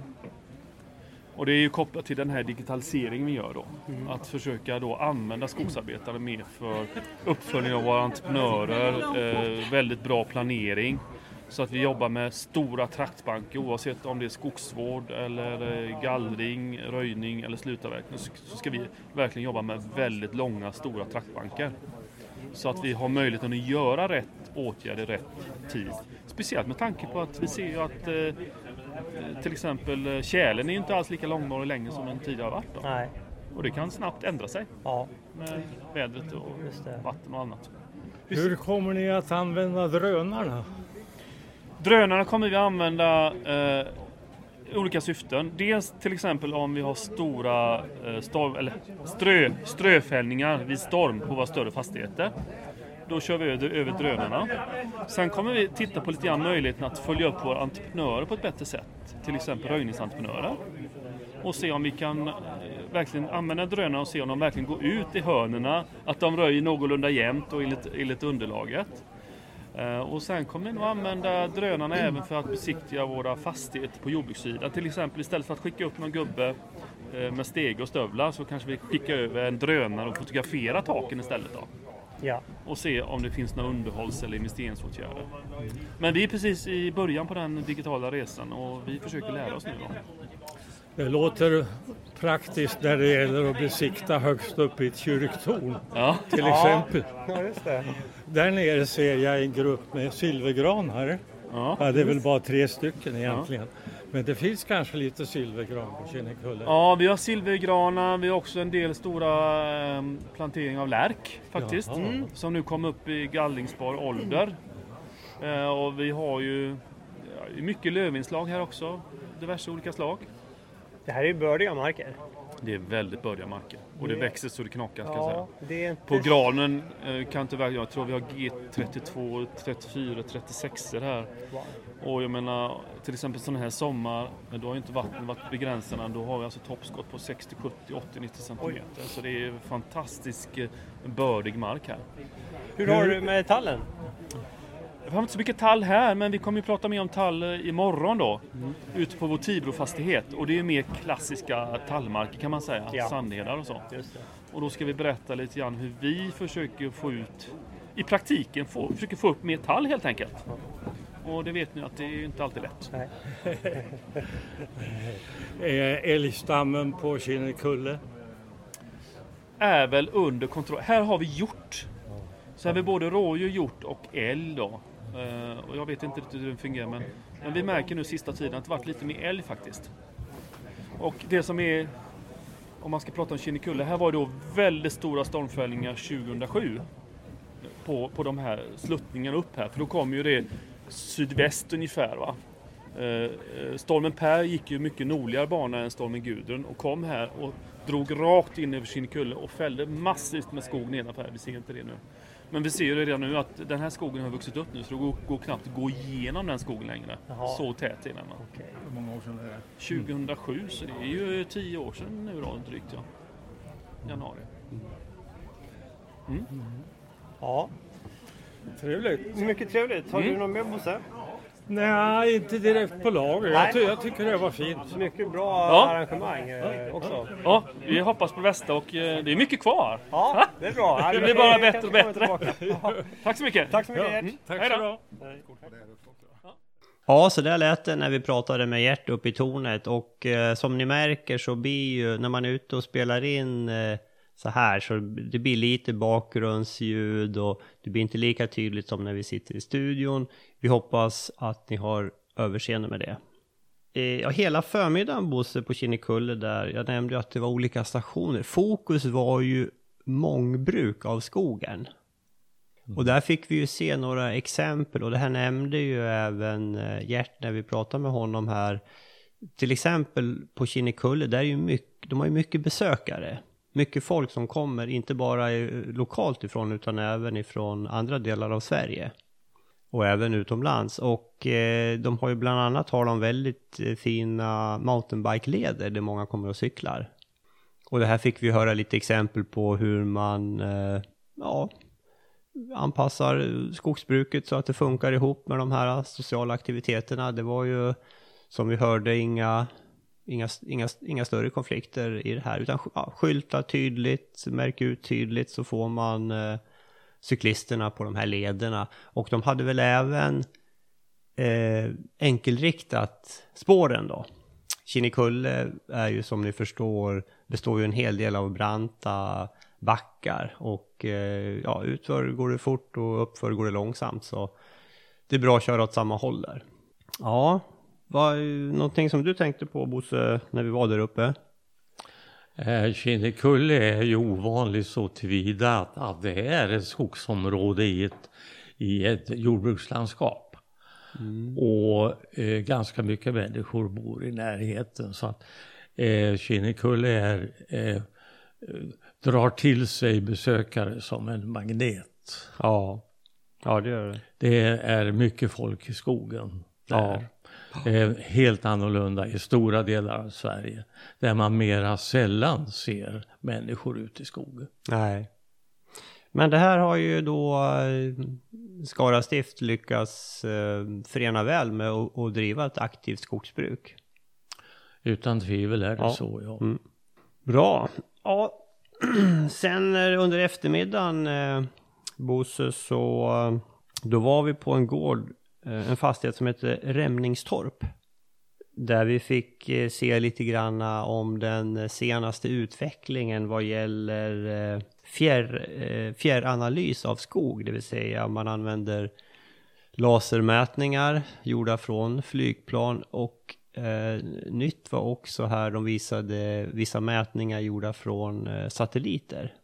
Och 1.36 1.46
det 1.46 1.52
är 1.52 1.60
ju 1.60 1.68
kopplat 1.68 2.04
till 2.04 2.16
den 2.16 2.30
här 2.30 2.42
digitaliseringen 2.42 3.26
vi 3.26 3.32
gör 3.32 3.54
då. 3.54 3.64
Att 4.08 4.26
försöka 4.26 4.78
då 4.78 4.96
använda 4.96 5.48
skogsarbetare 5.48 6.18
mer 6.18 6.44
för 6.58 6.86
uppföljning 7.24 7.74
av 7.74 7.82
våra 7.82 8.00
entreprenörer, 8.00 9.18
eh, 9.18 9.70
väldigt 9.70 10.02
bra 10.02 10.24
planering. 10.24 10.98
Så 11.48 11.62
att 11.62 11.70
vi 11.72 11.80
jobbar 11.80 12.08
med 12.08 12.34
stora 12.34 12.86
traktbanker 12.86 13.58
oavsett 13.58 14.06
om 14.06 14.18
det 14.18 14.24
är 14.24 14.28
skogsvård 14.28 15.10
eller 15.10 15.84
eh, 15.84 16.00
gallring, 16.02 16.80
röjning 16.80 17.40
eller 17.40 17.56
slutavverkning. 17.56 18.18
Så 18.18 18.56
ska 18.56 18.70
vi 18.70 18.80
verkligen 19.12 19.44
jobba 19.44 19.62
med 19.62 19.82
väldigt 19.96 20.34
långa, 20.34 20.72
stora 20.72 21.04
traktbanker. 21.04 21.70
Så 22.52 22.68
att 22.68 22.84
vi 22.84 22.92
har 22.92 23.08
möjligheten 23.08 23.52
att 23.52 23.58
göra 23.58 24.08
rätt 24.08 24.26
åtgärd 24.54 24.98
i 24.98 25.04
rätt 25.04 25.24
tid. 25.68 25.90
Speciellt 26.26 26.66
med 26.66 26.78
tanke 26.78 27.06
på 27.06 27.20
att 27.20 27.42
vi 27.42 27.48
ser 27.48 27.66
ju 27.66 27.80
att 27.80 28.08
eh, 28.08 29.42
till 29.42 29.52
exempel 29.52 30.06
eh, 30.06 30.22
tjälen 30.22 30.70
är 30.70 30.74
inte 30.74 30.94
alls 30.94 31.10
lika 31.10 31.26
långvarig 31.26 31.66
längre 31.66 31.92
som 31.92 32.06
den 32.06 32.18
tidigare 32.18 32.50
varit. 32.50 32.74
Då. 32.74 32.80
Nej. 32.80 33.08
Och 33.56 33.62
det 33.62 33.70
kan 33.70 33.90
snabbt 33.90 34.24
ändra 34.24 34.48
sig 34.48 34.66
Ja, 34.84 35.06
med 35.38 35.62
vädret 35.94 36.32
och 36.32 36.50
vatten 37.04 37.34
och 37.34 37.40
annat. 37.40 37.70
Hur 38.28 38.56
kommer 38.56 38.94
ni 38.94 39.10
att 39.10 39.32
använda 39.32 39.88
drönarna? 39.88 40.64
Drönarna 41.78 42.24
kommer 42.24 42.48
vi 42.48 42.56
använda 42.56 43.26
eh, 43.26 43.86
olika 44.74 45.00
syften. 45.00 45.52
Dels 45.56 45.94
till 46.00 46.12
exempel 46.12 46.54
om 46.54 46.74
vi 46.74 46.80
har 46.80 46.94
stora 46.94 47.76
eh, 47.78 48.20
storm, 48.20 48.56
eller 48.56 48.72
strö, 49.04 49.50
ströfällningar 49.64 50.64
vid 50.64 50.78
storm 50.78 51.20
på 51.20 51.34
våra 51.34 51.46
större 51.46 51.70
fastigheter. 51.70 52.30
Då 53.08 53.20
kör 53.20 53.38
vi 53.38 53.50
över, 53.50 53.70
över 53.70 53.92
drönarna. 53.92 54.48
Sen 55.08 55.30
kommer 55.30 55.52
vi 55.52 55.68
titta 55.68 56.00
på 56.00 56.10
lite 56.10 56.26
grann 56.26 56.42
möjligheten 56.42 56.84
att 56.84 56.98
följa 56.98 57.26
upp 57.26 57.44
våra 57.44 57.60
entreprenörer 57.60 58.24
på 58.24 58.34
ett 58.34 58.42
bättre 58.42 58.64
sätt. 58.64 59.16
Till 59.24 59.34
exempel 59.34 59.68
röjningsentreprenörer. 59.68 60.56
Och 61.42 61.54
se 61.54 61.72
om 61.72 61.82
vi 61.82 61.90
kan 61.90 62.28
eh, 62.28 62.34
verkligen 62.92 63.28
använda 63.28 63.66
drönarna 63.66 64.00
och 64.00 64.08
se 64.08 64.20
om 64.20 64.28
de 64.28 64.38
verkligen 64.38 64.68
går 64.68 64.84
ut 64.84 65.06
i 65.14 65.20
hörnerna. 65.20 65.84
Att 66.04 66.20
de 66.20 66.36
röjer 66.36 66.62
någorlunda 66.62 67.10
jämnt 67.10 67.52
och 67.52 67.62
enligt, 67.62 67.86
enligt 67.94 68.22
underlaget. 68.22 69.04
Eh, 69.76 69.98
Och 70.00 70.22
sen 70.22 70.44
kommer 70.44 70.66
vi 70.66 70.72
nog 70.72 70.84
använda 70.84 71.48
drönarna 71.48 71.96
även 71.96 72.22
för 72.22 72.34
att 72.38 72.46
besiktiga 72.50 73.06
våra 73.06 73.36
fastigheter 73.36 73.98
på 74.00 74.10
jordbrukssidan. 74.10 74.70
Till 74.70 74.86
exempel 74.86 75.20
istället 75.20 75.46
för 75.46 75.54
att 75.54 75.60
skicka 75.60 75.84
upp 75.84 75.98
någon 75.98 76.10
gubbe 76.12 76.54
eh, 77.14 77.32
med 77.32 77.46
stege 77.46 77.82
och 77.82 77.88
stövlar 77.88 78.32
så 78.32 78.44
kanske 78.44 78.68
vi 78.68 78.76
skickar 78.76 79.14
över 79.14 79.44
en 79.44 79.58
drönare 79.58 80.08
och 80.08 80.16
fotograferar 80.16 80.82
taken 80.82 81.20
istället. 81.20 81.50
Då. 81.54 81.60
Ja. 82.20 82.40
och 82.66 82.78
se 82.78 83.02
om 83.02 83.22
det 83.22 83.30
finns 83.30 83.56
några 83.56 83.70
underhålls 83.70 84.22
eller 84.22 84.36
investeringsåtgärder. 84.36 85.22
Men 85.98 86.14
vi 86.14 86.24
är 86.24 86.28
precis 86.28 86.66
i 86.66 86.92
början 86.92 87.26
på 87.26 87.34
den 87.34 87.62
digitala 87.66 88.10
resan 88.10 88.52
och 88.52 88.80
vi 88.86 88.98
försöker 89.00 89.32
lära 89.32 89.54
oss 89.54 89.64
nu. 89.66 89.72
Då. 89.80 89.94
Det 91.02 91.08
låter 91.08 91.66
praktiskt 92.20 92.82
när 92.82 92.96
det 92.96 93.06
gäller 93.06 93.50
att 93.50 93.58
besikta 93.58 94.18
högst 94.18 94.58
upp 94.58 94.80
i 94.80 94.86
ett 94.86 94.96
kyrktorn 94.96 95.76
Ja. 95.94 96.16
till 96.30 96.46
exempel. 96.46 97.04
ja, 97.28 97.42
just 97.42 97.64
det. 97.64 97.84
Där 98.28 98.50
nere 98.50 98.86
ser 98.86 99.16
jag 99.16 99.42
en 99.42 99.52
grupp 99.52 99.94
med 99.94 100.12
silvergranar. 100.12 101.18
Ja. 101.52 101.76
Ja, 101.80 101.92
det 101.92 102.00
är 102.00 102.04
väl 102.04 102.20
bara 102.20 102.40
tre 102.40 102.68
stycken 102.68 103.16
egentligen. 103.16 103.66
Men 104.10 104.24
det 104.24 104.34
finns 104.34 104.64
kanske 104.64 104.96
lite 104.96 105.26
silvergran 105.26 105.86
på 105.86 106.12
Kinnekulle. 106.12 106.64
ja, 106.64 106.94
vi 106.94 107.06
har 107.06 107.16
silvergranar, 107.16 108.18
vi 108.18 108.28
har 108.28 108.36
också 108.36 108.60
en 108.60 108.70
del 108.70 108.94
stora 108.94 109.96
eh, 109.96 110.02
planteringar 110.34 110.80
av 110.80 110.88
lärk 110.88 111.40
faktiskt. 111.50 111.96
Mm. 111.96 112.24
Som 112.34 112.52
nu 112.52 112.62
kommer 112.62 112.88
upp 112.88 113.08
i 113.08 113.26
gallringsbar 113.26 113.94
ålder. 113.94 114.56
Eh, 115.42 115.66
och 115.66 116.00
vi 116.00 116.10
har 116.10 116.40
ju 116.40 116.76
ja, 117.36 117.62
mycket 117.62 117.92
lövinslag 117.92 118.46
här 118.46 118.60
också, 118.60 119.00
diverse 119.40 119.70
olika 119.70 119.92
slag. 119.92 120.18
Det 121.04 121.12
här 121.12 121.22
är 121.22 121.26
ju 121.26 121.34
bördiga 121.34 121.74
marker. 121.74 122.16
Det 122.60 122.74
är 122.74 122.78
väldigt 122.78 123.22
bördiga 123.22 123.46
marker 123.46 123.78
och 124.00 124.08
det 124.08 124.14
Det- 124.14 124.20
växer 124.20 124.48
så 124.48 124.62
det 124.62 124.68
knakar 124.68 125.04
ska 125.04 125.14
jag 125.14 125.24
säga. 125.24 125.36
Ja, 125.36 125.48
det 125.68 125.84
är 125.84 125.90
inte... 125.90 126.02
På 126.06 126.18
granen 126.18 126.82
eh, 127.06 127.24
kan 127.30 127.46
tyvärr, 127.46 127.70
jag 127.70 127.90
tror 127.90 128.04
vi 128.04 128.12
har 128.12 128.20
G32, 128.20 129.46
34, 129.64 130.22
36 130.28 130.92
här. 130.92 131.26
Wow. 131.52 131.62
Och 132.04 132.22
jag 132.22 132.30
menar, 132.30 132.80
till 133.04 133.14
exempel 133.14 133.40
sån 133.40 133.56
här 133.56 133.70
sommar, 133.70 134.28
men 134.50 134.60
då 134.60 134.66
har 134.66 134.74
ju 134.74 134.78
inte 134.78 134.92
vattnet 134.92 135.22
varit 135.22 135.50
begränsande. 135.50 136.08
Då 136.18 136.24
har 136.24 136.38
vi 136.38 136.44
alltså 136.44 136.60
toppskott 136.66 137.10
på 137.10 137.18
60, 137.18 137.56
70, 137.62 137.74
80, 137.94 138.20
90 138.20 138.42
centimeter. 138.42 139.02
Så 139.02 139.20
det 139.20 139.28
är 139.44 139.52
fantastisk 139.68 140.58
eh, 140.58 140.68
bördig 141.04 141.56
mark 141.58 141.88
här. 141.88 141.98
Hur 142.76 142.86
har 142.86 143.04
du 143.04 143.20
med 143.20 143.46
tallen? 143.46 143.80
Vi 145.08 145.12
har 145.12 145.20
inte 145.20 145.32
så 145.32 145.38
mycket 145.38 145.58
tall 145.58 145.82
här, 145.82 146.14
men 146.14 146.32
vi 146.32 146.38
kommer 146.38 146.58
ju 146.58 146.62
prata 146.62 146.88
mer 146.88 147.00
om 147.00 147.08
tall 147.08 147.42
eh, 147.42 147.68
imorgon 147.68 148.18
då. 148.18 148.40
Mm. 148.54 148.74
Ute 148.94 149.16
på 149.16 149.26
vår 149.26 149.38
Tibrofastighet. 149.38 150.32
Och 150.32 150.46
det 150.46 150.58
är 150.58 150.62
mer 150.62 150.84
klassiska 151.02 151.78
tallmarker 151.88 152.38
kan 152.38 152.50
man 152.50 152.60
säga. 152.60 152.84
Ja. 152.92 153.08
Sandhedar 153.08 153.56
och 153.56 153.66
så. 153.66 153.82
Just 153.92 154.14
det. 154.14 154.20
Och 154.52 154.60
då 154.60 154.70
ska 154.70 154.84
vi 154.84 154.94
berätta 154.94 155.34
lite 155.34 155.58
grann 155.58 155.74
hur 155.74 155.92
vi 156.00 156.30
försöker 156.30 156.90
få 156.90 157.12
ut, 157.12 157.50
i 157.94 158.02
praktiken, 158.02 158.66
få, 158.66 158.92
försöker 158.92 159.16
få 159.16 159.28
upp 159.28 159.42
mer 159.42 159.56
tall 159.56 159.86
helt 159.86 160.04
enkelt. 160.04 160.46
Och 161.24 161.44
det 161.44 161.52
vet 161.52 161.74
ni 161.74 161.82
att 161.82 161.96
det 161.96 162.04
är 162.04 162.08
ju 162.08 162.24
inte 162.24 162.44
alltid 162.44 162.62
lätt. 162.62 162.92
Är 165.62 165.94
älgstammen 166.14 166.92
på 166.92 167.18
Kinnekulle? 167.18 167.98
Är 169.58 169.86
väl 169.86 170.10
under 170.12 170.46
kontroll. 170.46 170.80
Här 170.82 171.02
har 171.02 171.18
vi 171.18 171.26
hjort. 171.26 171.86
Så 172.56 172.68
här 172.68 172.74
har 172.74 172.74
vi 172.74 172.82
både 172.82 173.10
rådjur, 173.10 173.48
hjort 173.48 173.84
och 173.84 174.06
älg 174.12 174.54
då. 174.54 174.80
Eh, 175.16 175.58
och 175.70 175.76
jag 175.76 175.86
vet 175.86 176.02
inte 176.02 176.20
riktigt 176.20 176.40
hur 176.40 176.46
den 176.46 176.56
fungerar 176.56 176.86
men, 176.86 177.02
men 177.42 177.52
vi 177.52 177.62
märker 177.62 177.94
nu 177.94 178.04
sista 178.04 178.32
tiden 178.32 178.54
att 178.54 178.64
det 178.64 178.70
varit 178.70 178.86
lite 178.86 179.04
mer 179.04 179.20
älg 179.20 179.42
faktiskt. 179.42 179.90
Och 180.98 181.14
det 181.28 181.42
som 181.42 181.60
är, 181.60 181.88
om 182.80 182.90
man 182.90 183.00
ska 183.00 183.12
prata 183.12 183.34
om 183.34 183.38
Kinnekulle, 183.38 183.84
här 183.84 183.98
var 183.98 184.12
det 184.12 184.18
då 184.18 184.28
väldigt 184.54 184.92
stora 184.92 185.24
stormfällningar 185.24 185.94
2007. 185.94 186.80
På, 187.84 188.08
på 188.08 188.22
de 188.22 188.38
här 188.38 188.64
sluttningarna 188.76 189.36
upp 189.36 189.56
här, 189.56 189.68
för 189.68 189.78
då 189.78 189.86
kom 189.86 190.14
ju 190.14 190.22
det 190.22 190.44
sydväst 190.88 191.72
ungefär 191.72 192.16
va. 192.16 192.34
Eh, 192.98 193.04
eh, 193.04 193.76
stormen 193.76 194.12
Per 194.12 194.42
gick 194.42 194.70
ju 194.70 194.78
mycket 194.78 195.06
nordligare 195.06 195.46
bana 195.46 195.78
än 195.78 195.90
stormen 195.90 196.22
Gudrun 196.22 196.64
och 196.64 196.76
kom 196.76 197.04
här 197.04 197.30
och 197.40 197.54
drog 197.86 198.20
rakt 198.20 198.58
in 198.58 198.74
över 198.74 198.86
Kinnekulle 198.86 199.34
och 199.34 199.50
fällde 199.50 199.86
massivt 199.86 200.52
med 200.52 200.64
skog 200.64 200.90
nedanför 200.90 201.22
här. 201.22 201.30
Vi 201.30 201.38
ser 201.38 201.56
inte 201.56 201.72
det 201.72 201.84
nu. 201.84 201.92
Men 202.50 202.62
vi 202.62 202.70
ser 202.70 202.84
ju 202.84 202.94
redan 202.94 203.20
nu 203.20 203.36
att 203.36 203.68
den 203.68 203.80
här 203.80 203.90
skogen 203.90 204.22
har 204.22 204.30
vuxit 204.30 204.56
upp 204.56 204.66
nu 204.72 204.82
så 204.82 204.94
det 204.94 205.00
går, 205.00 205.16
går 205.28 205.38
knappt 205.38 205.66
att 205.68 205.74
gå 205.74 205.90
igenom 205.90 206.46
den 206.46 206.58
skogen 206.58 206.86
längre. 206.86 207.18
Jaha. 207.26 207.48
Så 207.48 207.72
tät 207.72 208.06
är 208.06 208.12
den. 208.14 208.24
Okej. 208.52 208.66
Hur 208.88 209.00
många 209.00 209.16
år 209.16 209.20
sedan 209.20 209.38
är 209.38 209.44
det? 209.44 210.04
2007 210.04 210.68
så 210.68 210.84
det 210.84 210.92
är 210.92 211.06
ju 211.06 211.44
10 211.44 211.78
år 211.78 211.92
sedan 211.92 212.24
nu 212.26 212.40
då 212.40 212.58
drygt 212.68 212.86
ja. 212.94 213.00
Januari. 214.08 214.40
Ja, 217.40 217.68
Trevligt. 218.80 219.36
mycket 219.36 219.70
trevligt. 219.70 220.12
Har 220.12 220.20
Mm. 220.20 220.32
du 220.34 220.38
något 220.40 220.50
mer 220.50 220.64
Bosse? 220.64 220.98
Nej, 221.68 222.34
inte 222.34 222.58
direkt 222.58 223.02
på 223.02 223.10
lager. 223.10 223.48
Jag, 223.50 223.72
ty 223.72 223.80
jag 223.82 224.00
tycker 224.00 224.24
det 224.24 224.36
var 224.36 224.50
fint. 224.50 224.96
Mycket 224.96 225.32
bra 225.32 225.68
Ja. 225.70 225.88
arrangemang 225.90 226.50
eh, 226.50 226.94
också. 226.94 227.28
Ja, 227.44 227.64
vi 227.86 228.00
hoppas 228.00 228.32
på 228.32 228.36
det 228.40 228.42
bästa 228.48 228.74
och 228.74 228.94
eh, 228.94 229.24
det 229.24 229.32
är 229.32 229.36
mycket 229.36 229.60
kvar. 229.60 230.00
Ja, 230.10 230.46
det 230.60 230.66
är 230.66 230.72
bra. 230.72 230.98
Ja, 231.02 231.12
Det 231.12 231.20
blir 231.20 231.34
bara 231.34 231.58
bättre 231.58 231.86
och 231.86 231.92
bättre. 231.92 232.28
Tack 233.24 233.36
så 233.38 233.44
mycket! 233.44 233.70
Tack 233.70 233.86
så 233.86 233.92
mycket 233.92 234.06
Ja, 234.12 234.20
Gert. 234.22 234.34
tack 234.46 234.60
Hej 234.60 234.70
så 234.70 234.76
då. 234.76 234.82
bra. 234.82 235.32
Ja, 237.06 237.30
så 237.30 237.40
där 237.40 237.58
lät 237.58 237.84
det 237.84 237.96
när 237.96 238.10
vi 238.10 238.20
pratade 238.20 238.66
med 238.66 238.82
Gert 238.82 239.08
uppe 239.08 239.28
i 239.28 239.32
tornet 239.32 239.86
och 239.86 240.26
eh, 240.26 240.54
som 240.54 240.78
ni 240.78 240.84
märker 240.84 241.38
så 241.38 241.54
blir 241.54 241.94
ju 241.96 242.18
när 242.18 242.28
man 242.28 242.44
är 242.44 242.48
ute 242.48 242.76
och 242.76 242.84
spelar 242.84 243.24
in 243.24 243.68
eh, 243.68 243.98
så 244.34 244.48
här 244.48 244.80
så 244.80 244.94
det 245.32 245.38
blir 245.38 245.56
lite 245.56 245.92
bakgrundsljud 245.92 247.36
och 247.38 247.60
det 247.84 247.90
blir 247.90 248.02
inte 248.02 248.18
lika 248.18 248.46
tydligt 248.46 248.88
som 248.88 249.04
när 249.04 249.12
vi 249.12 249.22
sitter 249.22 249.56
i 249.56 249.60
studion. 249.60 250.26
Vi 250.60 250.68
hoppas 250.68 251.30
att 251.36 251.70
ni 251.70 251.76
har 251.76 252.10
överseende 252.36 252.88
med 252.88 253.00
det. 253.00 253.16
Eh, 253.92 254.20
ja, 254.20 254.28
hela 254.28 254.62
förmiddagen 254.62 255.30
Bosse 255.30 255.62
på 255.62 255.74
Kinnekulle 255.74 256.34
där, 256.34 256.66
jag 256.66 256.88
nämnde 256.88 257.14
ju 257.14 257.20
att 257.20 257.30
det 257.30 257.40
var 257.40 257.48
olika 257.48 257.84
stationer. 257.84 258.42
Fokus 258.42 259.04
var 259.04 259.40
ju 259.40 259.70
mångbruk 260.04 261.04
av 261.04 261.20
skogen. 261.20 261.88
Och 262.96 263.04
där 263.04 263.20
fick 263.20 263.50
vi 263.50 263.54
ju 263.54 263.66
se 263.66 263.96
några 263.96 264.34
exempel 264.34 265.02
och 265.02 265.10
det 265.10 265.18
här 265.18 265.28
nämnde 265.28 265.78
ju 265.78 266.02
även 266.02 266.74
eh, 266.74 267.10
Gert 267.10 267.42
när 267.42 267.52
vi 267.52 267.62
pratade 267.62 268.02
med 268.02 268.12
honom 268.12 268.48
här. 268.48 268.80
Till 269.56 269.72
exempel 269.72 270.38
på 270.54 270.66
Kinnekulle, 270.66 271.26
där 271.26 271.38
är 271.38 271.42
ju 271.42 271.56
mycket, 271.56 272.10
de 272.10 272.18
har 272.18 272.26
ju 272.26 272.32
mycket 272.32 272.60
besökare. 272.60 273.38
Mycket 273.72 274.04
folk 274.04 274.30
som 274.30 274.46
kommer, 274.46 274.86
inte 274.86 275.14
bara 275.14 275.52
eh, 275.52 275.70
lokalt 275.86 276.44
ifrån 276.44 276.72
utan 276.72 276.98
även 276.98 277.36
ifrån 277.36 277.86
andra 277.86 278.18
delar 278.18 278.50
av 278.50 278.60
Sverige. 278.60 279.10
Och 279.96 280.06
även 280.06 280.34
utomlands. 280.34 280.98
Och 280.98 281.46
eh, 281.46 281.98
de 281.98 282.18
har 282.18 282.28
ju 282.28 282.34
bland 282.34 282.60
annat 282.60 282.90
har 282.90 283.04
de 283.04 283.20
väldigt 283.20 283.80
eh, 283.80 283.94
fina 283.94 284.78
mountainbike-leder 284.78 285.90
där 285.90 286.00
många 286.00 286.26
kommer 286.26 286.48
och 286.48 286.56
cyklar. 286.56 287.10
Och 287.90 287.98
det 287.98 288.06
här 288.06 288.18
fick 288.18 288.42
vi 288.42 288.50
höra 288.50 288.74
lite 288.74 288.96
exempel 288.96 289.44
på 289.44 289.76
hur 289.76 290.04
man, 290.04 290.60
eh, 290.60 291.02
ja, 291.34 291.70
anpassar 292.74 293.48
skogsbruket 293.72 294.46
så 294.46 294.56
att 294.56 294.66
det 294.66 294.72
funkar 294.72 295.12
ihop 295.12 295.48
med 295.48 295.58
de 295.58 295.72
här 295.72 296.02
sociala 296.02 296.54
aktiviteterna. 296.54 297.32
Det 297.32 297.42
var 297.42 297.64
ju 297.64 297.94
som 298.48 298.68
vi 298.68 298.76
hörde 298.76 299.16
inga, 299.16 299.66
inga, 300.26 300.48
inga, 300.66 300.88
inga 301.00 301.24
större 301.24 301.50
konflikter 301.50 302.26
i 302.26 302.34
det 302.34 302.40
här 302.44 302.60
utan 302.60 302.78
ja, 302.94 303.12
skylta 303.16 303.62
tydligt, 303.62 304.44
märk 304.46 304.80
ut 304.80 305.02
tydligt 305.02 305.50
så 305.50 305.64
får 305.64 305.88
man 305.88 306.30
eh, 306.30 306.58
cyklisterna 307.28 307.90
på 307.90 308.04
de 308.04 308.16
här 308.16 308.26
lederna. 308.26 308.88
Och 309.02 309.28
de 309.30 309.42
hade 309.42 309.64
väl 309.64 309.78
även 309.78 310.44
eh, 311.36 311.90
enkelriktat 312.18 313.42
spåren 313.54 314.08
då. 314.08 314.24
Kinnekulle 314.84 315.72
är 315.88 316.08
ju 316.08 316.22
som 316.22 316.42
ni 316.42 316.52
förstår, 316.52 317.24
består 317.46 317.78
ju 317.78 317.84
en 317.84 317.92
hel 317.92 318.16
del 318.16 318.36
av 318.36 318.52
branta 318.52 319.48
backar 319.78 320.56
och 320.58 321.04
eh, 321.04 321.60
ja, 321.64 321.84
utför 321.84 322.28
går 322.28 322.50
det 322.50 322.58
fort 322.58 322.96
och 322.96 323.22
uppför 323.22 323.50
går 323.50 323.64
det 323.64 323.70
långsamt 323.70 324.24
så 324.24 324.50
det 325.28 325.36
är 325.36 325.40
bra 325.40 325.56
att 325.56 325.62
köra 325.62 325.82
åt 325.82 325.94
samma 325.94 326.16
håll 326.16 326.42
där. 326.42 326.64
Ja, 327.18 327.60
var 328.06 328.36
någonting 328.72 329.10
som 329.10 329.24
du 329.24 329.34
tänkte 329.34 329.66
på 329.66 329.86
Bosse 329.86 330.40
när 330.50 330.62
vi 330.62 330.70
var 330.70 330.88
där 330.88 330.98
uppe? 330.98 331.34
Eh, 332.56 332.92
Kinnekulle 332.92 333.74
är 333.74 334.02
ju 334.02 334.16
ovanligt 334.16 334.86
så 334.86 335.08
tillvida 335.08 335.78
att, 335.78 335.98
att 335.98 336.22
det 336.22 336.46
är 336.46 336.68
ett 336.68 336.86
skogsområde 336.86 337.84
i 337.84 338.04
ett, 338.04 338.30
i 338.76 339.06
ett 339.06 339.30
jordbrukslandskap. 339.30 340.56
Och 341.56 342.38
eh, 342.38 342.60
ganska 342.60 343.02
mycket 343.02 343.34
människor 343.34 343.88
bor 343.88 344.24
i 344.24 344.32
närheten 344.32 345.14
så 345.14 345.26
att 345.26 345.44
eh, 345.96 346.36
Kinnekulle 346.36 347.08
är, 347.08 347.50
eh, 347.68 348.02
drar 349.24 349.50
till 349.50 349.86
sig 349.86 350.20
besökare 350.20 351.00
som 351.00 351.28
en 351.28 351.50
magnet. 351.50 352.50
Ja, 352.58 353.04
ja 353.64 353.80
det 353.80 353.90
gör 353.90 354.08
det. 354.08 354.20
Det 354.38 354.58
är 354.68 355.12
mycket 355.12 355.50
folk 355.50 355.88
i 355.88 355.94
skogen 355.94 356.64
där. 356.88 357.18
Det 357.18 357.28
är 357.84 358.18
helt 358.18 358.64
annorlunda 358.64 359.26
i 359.26 359.38
stora 359.38 359.82
delar 359.82 360.18
av 360.24 360.28
Sverige. 360.30 360.84
Där 361.18 361.34
man 361.34 361.56
mera 361.56 361.96
sällan 361.96 362.66
ser 362.66 363.24
människor 363.40 363.98
ute 363.98 364.22
i 364.22 364.24
skogen. 364.24 364.66
Nej. 364.90 365.30
Men 366.32 366.50
det 366.50 366.58
här 366.58 366.78
har 366.78 366.96
ju 366.96 367.20
då 367.20 367.54
eh, 367.64 368.24
Skara 368.86 369.22
stift 369.22 369.60
lyckats 369.60 370.44
eh, 370.44 370.84
förena 371.06 371.42
väl 371.42 371.72
med 371.72 371.90
att 371.90 372.34
driva 372.34 372.66
ett 372.66 372.78
aktivt 372.78 373.20
skogsbruk. 373.20 373.94
Utan 375.02 375.40
tvivel 375.40 375.82
är 375.82 375.88
det 375.96 376.02
Ja. 376.02 376.10
så 376.10 376.40
ja. 376.44 376.58
Mm. 376.60 376.78
Bra. 377.44 377.88
Ja, 378.24 378.52
sen 379.50 379.94
eh, 379.96 380.22
under 380.22 380.38
eftermiddagen 380.38 381.26
eh, 381.26 381.62
Bosse, 382.16 382.72
så 382.72 383.28
eh, 383.52 383.58
då 384.02 384.20
var 384.20 384.42
vi 384.42 384.54
på 384.54 384.72
en 384.72 384.86
gård, 384.86 385.18
eh, 385.20 385.26
Eh, 385.66 385.90
en 385.90 385.96
fastighet 385.96 386.36
som 386.36 386.46
heter 386.46 386.80
Rämningstorp. 386.82 387.84
Där 388.72 389.04
vi 389.04 389.20
fick 389.20 389.68
eh, 389.68 389.88
se 389.88 390.20
lite 390.20 390.44
grann 390.44 390.82
om 390.82 391.38
den 391.38 391.88
senaste 391.88 392.48
utvecklingen 392.48 393.48
vad 393.48 393.62
gäller 393.62 394.46
eh, 394.74 394.80
fjärr, 395.04 396.14
fjärranalys 396.18 397.04
av 397.04 397.16
skog, 397.16 397.64
det 397.64 397.72
vill 397.72 397.82
säga 397.82 398.28
man 398.28 398.48
använder 398.48 399.10
lasermätningar 399.96 401.22
gjorda 401.42 401.78
från 401.78 402.22
flygplan 402.22 403.02
och 403.10 403.56
eh, 403.72 404.22
nytt 404.46 404.92
var 404.92 405.00
också 405.00 405.46
här 405.46 405.70
de 405.70 405.84
visade 405.84 406.66
vissa 406.72 407.00
mätningar 407.00 407.60
gjorda 407.60 407.92
från 407.92 408.46
eh, 408.46 408.68
satelliter. 408.68 409.54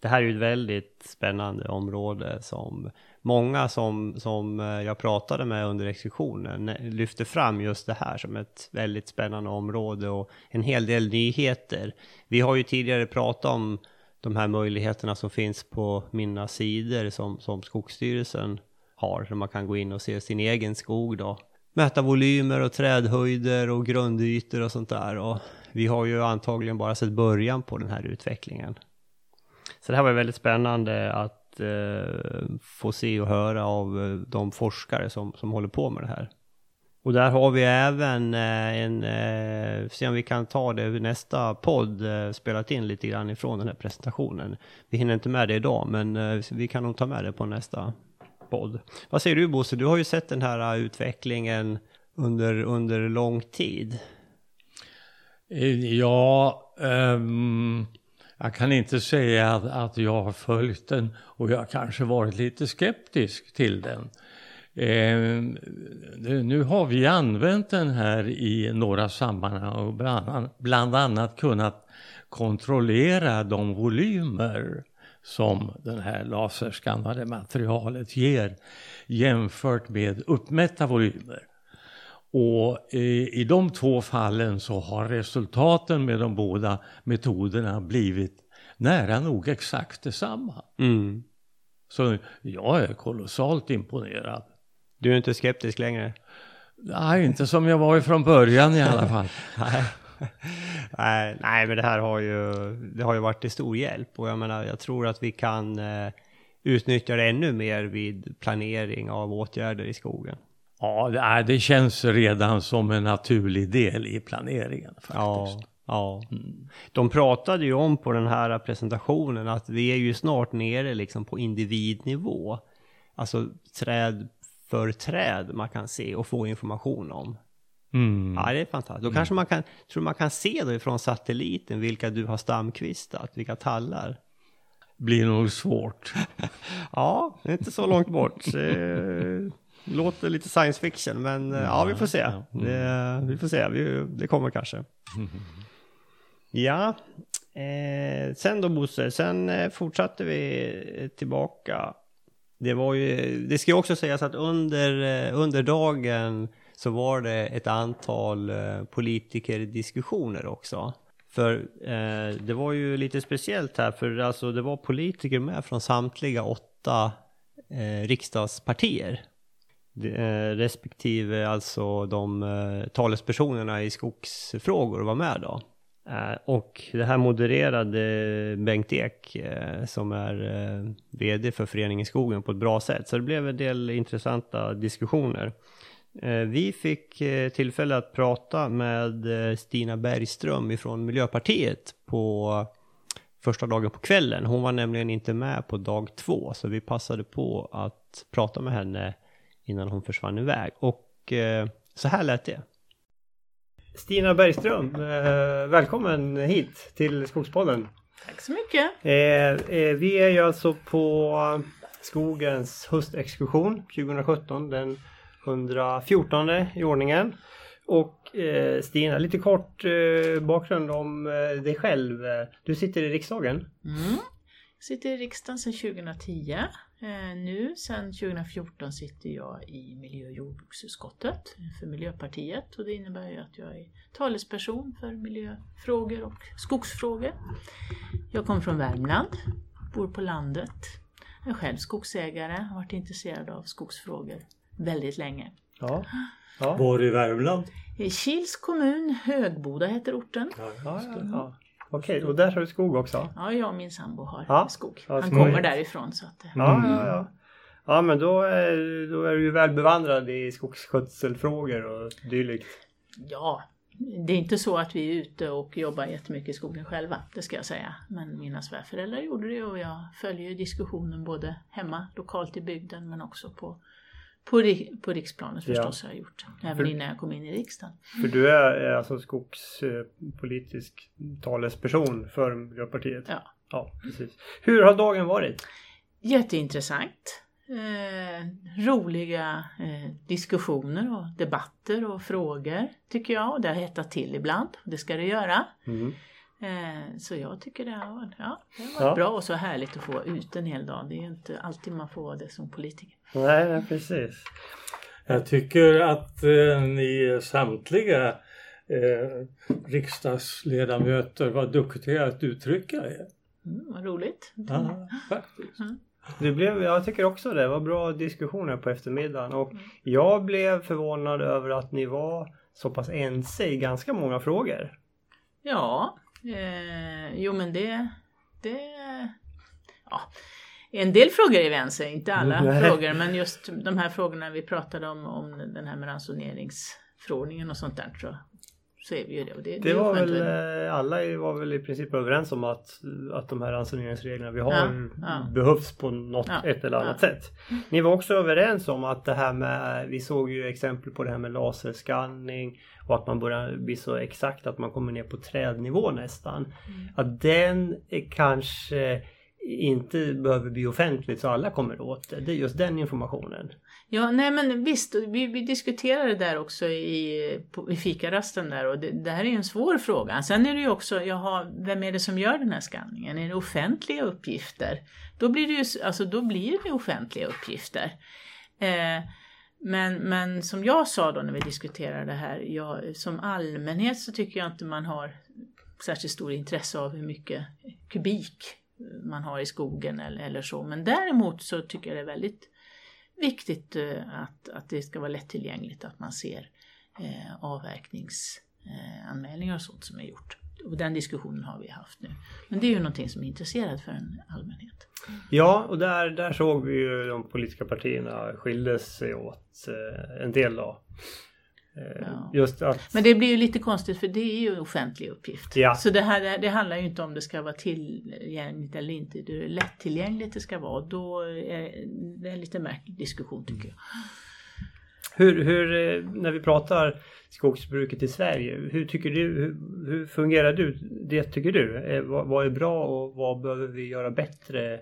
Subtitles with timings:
[0.00, 2.90] Det här är ju ett väldigt spännande område som
[3.22, 8.36] många som, som eh, jag pratade med under exekutionen lyfte fram just det här som
[8.36, 11.94] ett väldigt spännande område och en hel del nyheter.
[12.28, 13.78] Vi har ju tidigare pratat om
[14.20, 18.60] de här möjligheterna som finns på mina sidor som, som Skogsstyrelsen
[18.94, 21.38] har, där man kan gå in och se sin egen skog då.
[21.72, 25.16] Mäta volymer och trädhöjder och grundytor och sånt där.
[25.16, 25.38] Och
[25.72, 28.74] vi har ju antagligen bara sett början på den här utvecklingen.
[29.80, 34.52] Så det här var väldigt spännande att eh, få se och höra av eh, de
[34.52, 36.30] forskare som, som håller på med det här.
[37.04, 41.54] Och där har vi även eh, en, eh, se om vi kan ta det nästa
[41.54, 44.56] podd, eh, spelat in lite grann ifrån den här presentationen.
[44.90, 47.46] Vi hinner inte med det idag, men eh, vi kan nog ta med det på
[47.46, 47.92] nästa
[48.50, 48.78] podd.
[49.10, 49.76] Vad säger du Bosse?
[49.76, 51.78] Du har ju sett den här uh, utvecklingen
[52.14, 53.98] under, under lång tid.
[55.50, 57.86] Eh, ja, um,
[58.42, 62.36] jag kan inte säga att, att jag har följt den och jag har kanske varit
[62.36, 64.10] lite skeptisk till den.
[64.74, 65.16] Eh,
[66.42, 71.86] nu har vi använt den här i några sammanhang och bland annat, bland annat kunnat
[72.28, 74.84] kontrollera de volymer
[75.22, 78.56] som det här laserskannade materialet ger
[79.06, 81.51] jämfört med uppmätta volymer.
[82.32, 88.38] Och i de två fallen så har resultaten med de båda metoderna blivit
[88.76, 90.64] nära nog exakt detsamma.
[90.78, 91.22] Mm.
[91.88, 94.42] Så jag är kolossalt imponerad.
[94.98, 96.12] Du är inte skeptisk längre?
[96.76, 99.28] Nej, inte som jag var från början i alla fall.
[100.98, 104.28] nej, nej, men det här har ju, det har ju varit till stor hjälp och
[104.28, 106.12] jag menar, jag tror att vi kan eh,
[106.62, 110.36] utnyttja det ännu mer vid planering av åtgärder i skogen.
[110.82, 115.12] Ja, det, känns redan som en naturlig del i planeringen faktiskt.
[115.16, 115.60] Ja.
[115.86, 116.68] Ja, mm.
[116.92, 121.24] de pratade ju om på den här presentationen att vi är ju snart nere liksom
[121.24, 122.58] på individnivå.
[123.14, 123.46] Alltså
[123.78, 124.28] träd
[124.70, 127.38] för träd man kan se och få information om.
[127.92, 128.34] Mm.
[128.34, 129.02] Ja, det är fantastiskt.
[129.02, 129.14] Då mm.
[129.14, 133.56] kanske man kan, tror man kan se då ifrån satelliten vilka du har stamkvistat, vilka
[133.56, 134.16] tallar.
[134.96, 136.14] Blir nog svårt.
[136.92, 138.44] ja, det är inte så långt bort.
[139.84, 142.18] Låter lite science fiction, men ja, ja vi får se.
[142.18, 142.46] Ja.
[142.54, 142.66] Mm.
[142.66, 144.84] Det, vi får se, vi, det kommer kanske.
[146.54, 146.94] Ja,
[147.54, 151.94] eh, sen då Bosse, sen eh, fortsatte vi tillbaka.
[152.58, 157.46] Det var ju, det ska också sägas att under, eh, under dagen så var det
[157.46, 160.92] ett antal eh, politikerdiskussioner också.
[161.28, 165.80] För eh, det var ju lite speciellt här, för alltså det var politiker med från
[165.80, 167.12] samtliga åtta
[167.70, 169.20] eh, riksdagspartier.
[170.00, 175.60] Eh, respektive alltså de eh, talespersonerna i skogsfrågor var med då.
[176.10, 179.36] Eh, och det här modererade Bengt Ek
[179.86, 183.08] som är VD för Föreningen Skogen på ett bra sätt.
[183.08, 185.52] Så det blev en del intressanta diskussioner.
[186.46, 187.22] Vi fick
[187.54, 189.24] tillfälle att prata med
[189.58, 192.66] Stina Bergström ifrån Miljöpartiet på
[193.44, 194.46] första dagen på kvällen.
[194.46, 198.72] Hon var nämligen inte med på dag två, så vi passade på att prata med
[198.72, 199.14] henne
[199.72, 200.70] innan hon försvann iväg.
[200.78, 201.32] Och
[201.94, 202.60] så här lät det.
[203.94, 204.92] Stina Bergström,
[205.70, 207.88] välkommen hit till Skogspodden.
[208.26, 208.90] Tack så mycket.
[210.00, 211.62] Vi är ju alltså på
[212.00, 214.98] Skogens höstexkursion 2017, den
[215.46, 217.36] 114 i ordningen.
[217.86, 222.18] Och eh, Stina, lite kort eh, bakgrund om eh, dig själv.
[222.64, 223.56] Du sitter i riksdagen.
[223.84, 224.16] Mm.
[224.76, 226.56] Jag sitter i riksdagen sedan 2010.
[227.02, 233.30] Eh, nu sedan 2014 sitter jag i miljö och jordbruksutskottet för Miljöpartiet och det innebär
[233.30, 237.32] ju att jag är talesperson för miljöfrågor och skogsfrågor.
[238.30, 239.28] Jag kommer från Värmland,
[239.94, 240.70] bor på landet.
[241.44, 244.38] Jag är själv skogsägare, har varit intresserad av skogsfrågor
[244.78, 245.52] väldigt länge.
[245.80, 246.04] Ja.
[246.60, 246.76] Ja.
[246.76, 247.64] Var i Värmland?
[247.98, 250.50] I Kils kommun, Högboda heter orten.
[250.58, 251.54] Ja, ja, ja,
[251.92, 253.28] Okej, okay, och där har du skog också?
[253.36, 254.68] Ja, jag och min sambo har ja.
[254.68, 255.04] skog.
[255.08, 256.12] Han kommer därifrån.
[256.12, 256.90] Så att, ja, mm.
[256.90, 257.28] ja, ja.
[257.86, 262.66] ja, men då är, då är du ju väl bevandrad i skogsskötselfrågor och dylikt.
[263.16, 263.62] Ja,
[264.26, 267.42] det är inte så att vi är ute och jobbar jättemycket i skogen själva, det
[267.42, 267.94] ska jag säga.
[268.08, 273.10] Men mina svärföräldrar gjorde det och jag följer ju diskussionen både hemma, lokalt i bygden,
[273.10, 273.82] men också på,
[274.44, 274.62] på,
[275.02, 276.46] på riksplanet förstås har jag gjort.
[276.62, 277.96] Även För- innan jag kom in i riksdagen.
[278.22, 281.10] För du är är alltså skogspolitisk
[281.42, 283.24] talesperson för Miljöpartiet?
[283.28, 283.42] Ja.
[283.70, 284.30] Ja, precis.
[284.62, 285.66] Hur har dagen varit?
[286.20, 287.42] Jätteintressant.
[287.68, 288.46] Eh,
[288.86, 293.52] roliga eh, diskussioner och debatter och frågor tycker jag.
[293.52, 294.68] Och det har hettat till ibland.
[294.84, 295.66] Det ska det göra.
[295.86, 296.12] Mm.
[296.62, 299.14] Eh, så jag tycker det har, ja, det har varit Ja.
[299.14, 301.06] bra och så härligt att få ute en hel dag.
[301.08, 303.14] Det är ju inte alltid man får det som politiker.
[303.34, 304.44] Nej, nej, precis.
[305.26, 308.28] Jag tycker att eh, ni samtliga
[308.88, 309.46] eh,
[309.86, 313.26] riksdagsledamöter var duktiga att uttrycka er.
[313.66, 314.52] Mm, vad roligt.
[314.54, 315.78] Ja, faktiskt.
[316.38, 317.68] Det blev, jag tycker också det.
[317.68, 319.72] var bra diskussioner på eftermiddagen och
[320.02, 324.98] jag blev förvånad över att ni var så pass ense i ganska många frågor.
[325.62, 328.08] Ja, eh, jo men det,
[328.62, 328.78] det,
[330.10, 330.20] ja.
[330.94, 332.82] En del frågor är vi ense, inte alla Nej.
[332.82, 337.76] frågor, men just de här frågorna vi pratade om, om den här med ransoneringsförordningen och
[337.76, 338.36] sånt där, så,
[339.02, 339.52] så är vi ju det.
[339.52, 340.40] Och det, Det är var väl,
[340.86, 343.00] eh, alla var väl i princip överens om att,
[343.32, 345.46] att de här ransoneringsreglerna vi har Ja, ja.
[345.54, 347.42] behövs på något Ja, ett eller annat sätt.
[347.88, 351.30] Ni var också överens om att det här med, vi såg ju exempel på det
[351.30, 355.36] här med laserskanning och att man börjar bli så exakt att man kommer ner på
[355.36, 356.56] trädnivå nästan.
[356.64, 357.08] Mm.
[357.16, 359.22] Att den är kanske
[359.68, 362.40] inte behöver bli offentligt så alla kommer åt det.
[362.40, 363.70] Det är just den informationen.
[364.14, 368.86] Ja, nej men visst, vi, vi diskuterade det där också i, på, i fikarasten där
[368.86, 370.42] och det, det här är ju en svår fråga.
[370.42, 373.38] Sen är det ju också, jaha, vem är det som gör den här skanningen?
[373.38, 374.98] Är det offentliga uppgifter?
[375.38, 378.04] Då blir det ju, alltså då blir det offentliga uppgifter.
[378.80, 379.22] Eh,
[379.80, 384.32] men, men som jag sa då när vi diskuterade det här, jag, som allmänhet så
[384.32, 385.36] tycker jag inte man har
[386.04, 387.62] särskilt stor intresse av hur mycket
[388.08, 388.58] kubik
[389.24, 390.82] man har i skogen eller, eller så.
[390.82, 392.68] Men däremot så tycker jag det är väldigt
[393.42, 396.68] viktigt eh, att, att det ska vara lättillgängligt, att man ser
[397.20, 400.56] eh, avverkningsanmälningar eh, och sånt som är gjort.
[400.84, 402.28] Och den diskussionen har vi haft nu.
[402.68, 405.08] Men det är ju någonting som är intresserat för en allmänhet.
[405.50, 410.52] Ja, och där, där såg vi ju de politiska partierna skildes sig åt eh, en
[410.52, 411.02] del då.
[411.96, 412.64] Eh, Ja.
[412.80, 415.76] Att Men det blir ju lite konstigt för det är ju offentlig uppgift.
[415.76, 415.94] Ja.
[415.94, 419.42] Så det, här, det handlar ju inte om det ska vara tillgängligt eller inte.
[419.42, 421.06] Det är lättillgängligt det ska vara.
[421.06, 421.92] Då är
[422.42, 423.96] det är en lite märklig diskussion tycker jag.
[425.36, 429.76] hur, hur, eh, när vi pratar skogsbruket i Sverige, hur tycker du, hur,
[430.06, 431.96] hur fungerar du, det tycker du?
[431.96, 435.00] Eh, vad, vad är bra och vad behöver vi göra bättre?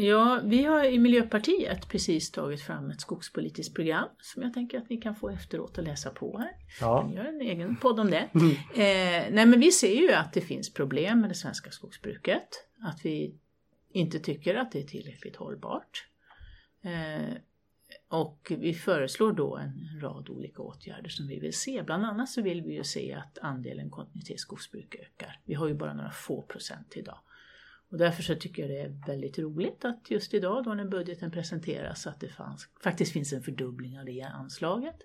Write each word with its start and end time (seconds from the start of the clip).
Ja, 0.00 0.40
vi 0.44 0.64
har 0.64 0.84
i 0.84 0.98
Miljöpartiet 0.98 1.88
precis 1.88 2.30
tagit 2.30 2.62
fram 2.62 2.90
ett 2.90 3.00
skogspolitiskt 3.00 3.74
program 3.74 4.08
som 4.20 4.42
jag 4.42 4.54
tänker 4.54 4.78
att 4.78 4.90
ni 4.90 4.96
kan 4.96 5.14
få 5.14 5.30
efteråt 5.30 5.78
att 5.78 5.84
läsa 5.84 6.10
på 6.10 6.38
här. 6.38 6.50
Ja. 6.80 7.06
Vi 7.08 7.16
gör 7.16 7.24
en 7.24 7.40
egen 7.40 7.76
podd 7.76 8.00
om 8.00 8.10
det. 8.10 8.28
Mm. 8.34 8.50
Eh, 8.50 9.34
nej 9.34 9.46
men 9.46 9.60
vi 9.60 9.70
ser 9.70 10.00
ju 10.00 10.12
att 10.12 10.32
det 10.32 10.40
finns 10.40 10.74
problem 10.74 11.20
med 11.20 11.30
det 11.30 11.34
svenska 11.34 11.70
skogsbruket. 11.70 12.48
Att 12.82 13.04
vi 13.04 13.34
inte 13.90 14.18
tycker 14.18 14.54
att 14.54 14.72
det 14.72 14.78
är 14.78 14.86
tillräckligt 14.86 15.36
hållbart. 15.36 16.06
Eh, 16.82 17.34
och 18.08 18.52
vi 18.58 18.74
föreslår 18.74 19.32
då 19.32 19.56
en 19.56 20.00
rad 20.02 20.28
olika 20.28 20.62
åtgärder 20.62 21.08
som 21.08 21.26
vi 21.26 21.38
vill 21.38 21.54
se. 21.54 21.82
Bland 21.82 22.04
annat 22.04 22.28
så 22.28 22.42
vill 22.42 22.62
vi 22.62 22.74
ju 22.74 22.84
se 22.84 23.14
att 23.14 23.38
andelen 23.38 23.90
kontinuitetsskogsbruk 23.90 24.94
ökar. 24.94 25.40
Vi 25.44 25.54
har 25.54 25.68
ju 25.68 25.74
bara 25.74 25.94
några 25.94 26.10
få 26.10 26.42
procent 26.42 26.96
idag. 26.96 27.18
Och 27.90 27.98
därför 27.98 28.22
så 28.22 28.34
tycker 28.34 28.62
jag 28.62 28.70
det 28.70 28.80
är 28.80 29.06
väldigt 29.06 29.38
roligt 29.38 29.84
att 29.84 30.10
just 30.10 30.34
idag 30.34 30.64
då 30.64 30.74
när 30.74 30.84
budgeten 30.84 31.30
presenteras 31.30 32.06
att 32.06 32.20
det 32.20 32.28
fanns, 32.28 32.68
faktiskt 32.82 33.12
finns 33.12 33.32
en 33.32 33.42
fördubbling 33.42 33.98
av 33.98 34.04
det 34.04 34.22
anslaget 34.22 34.96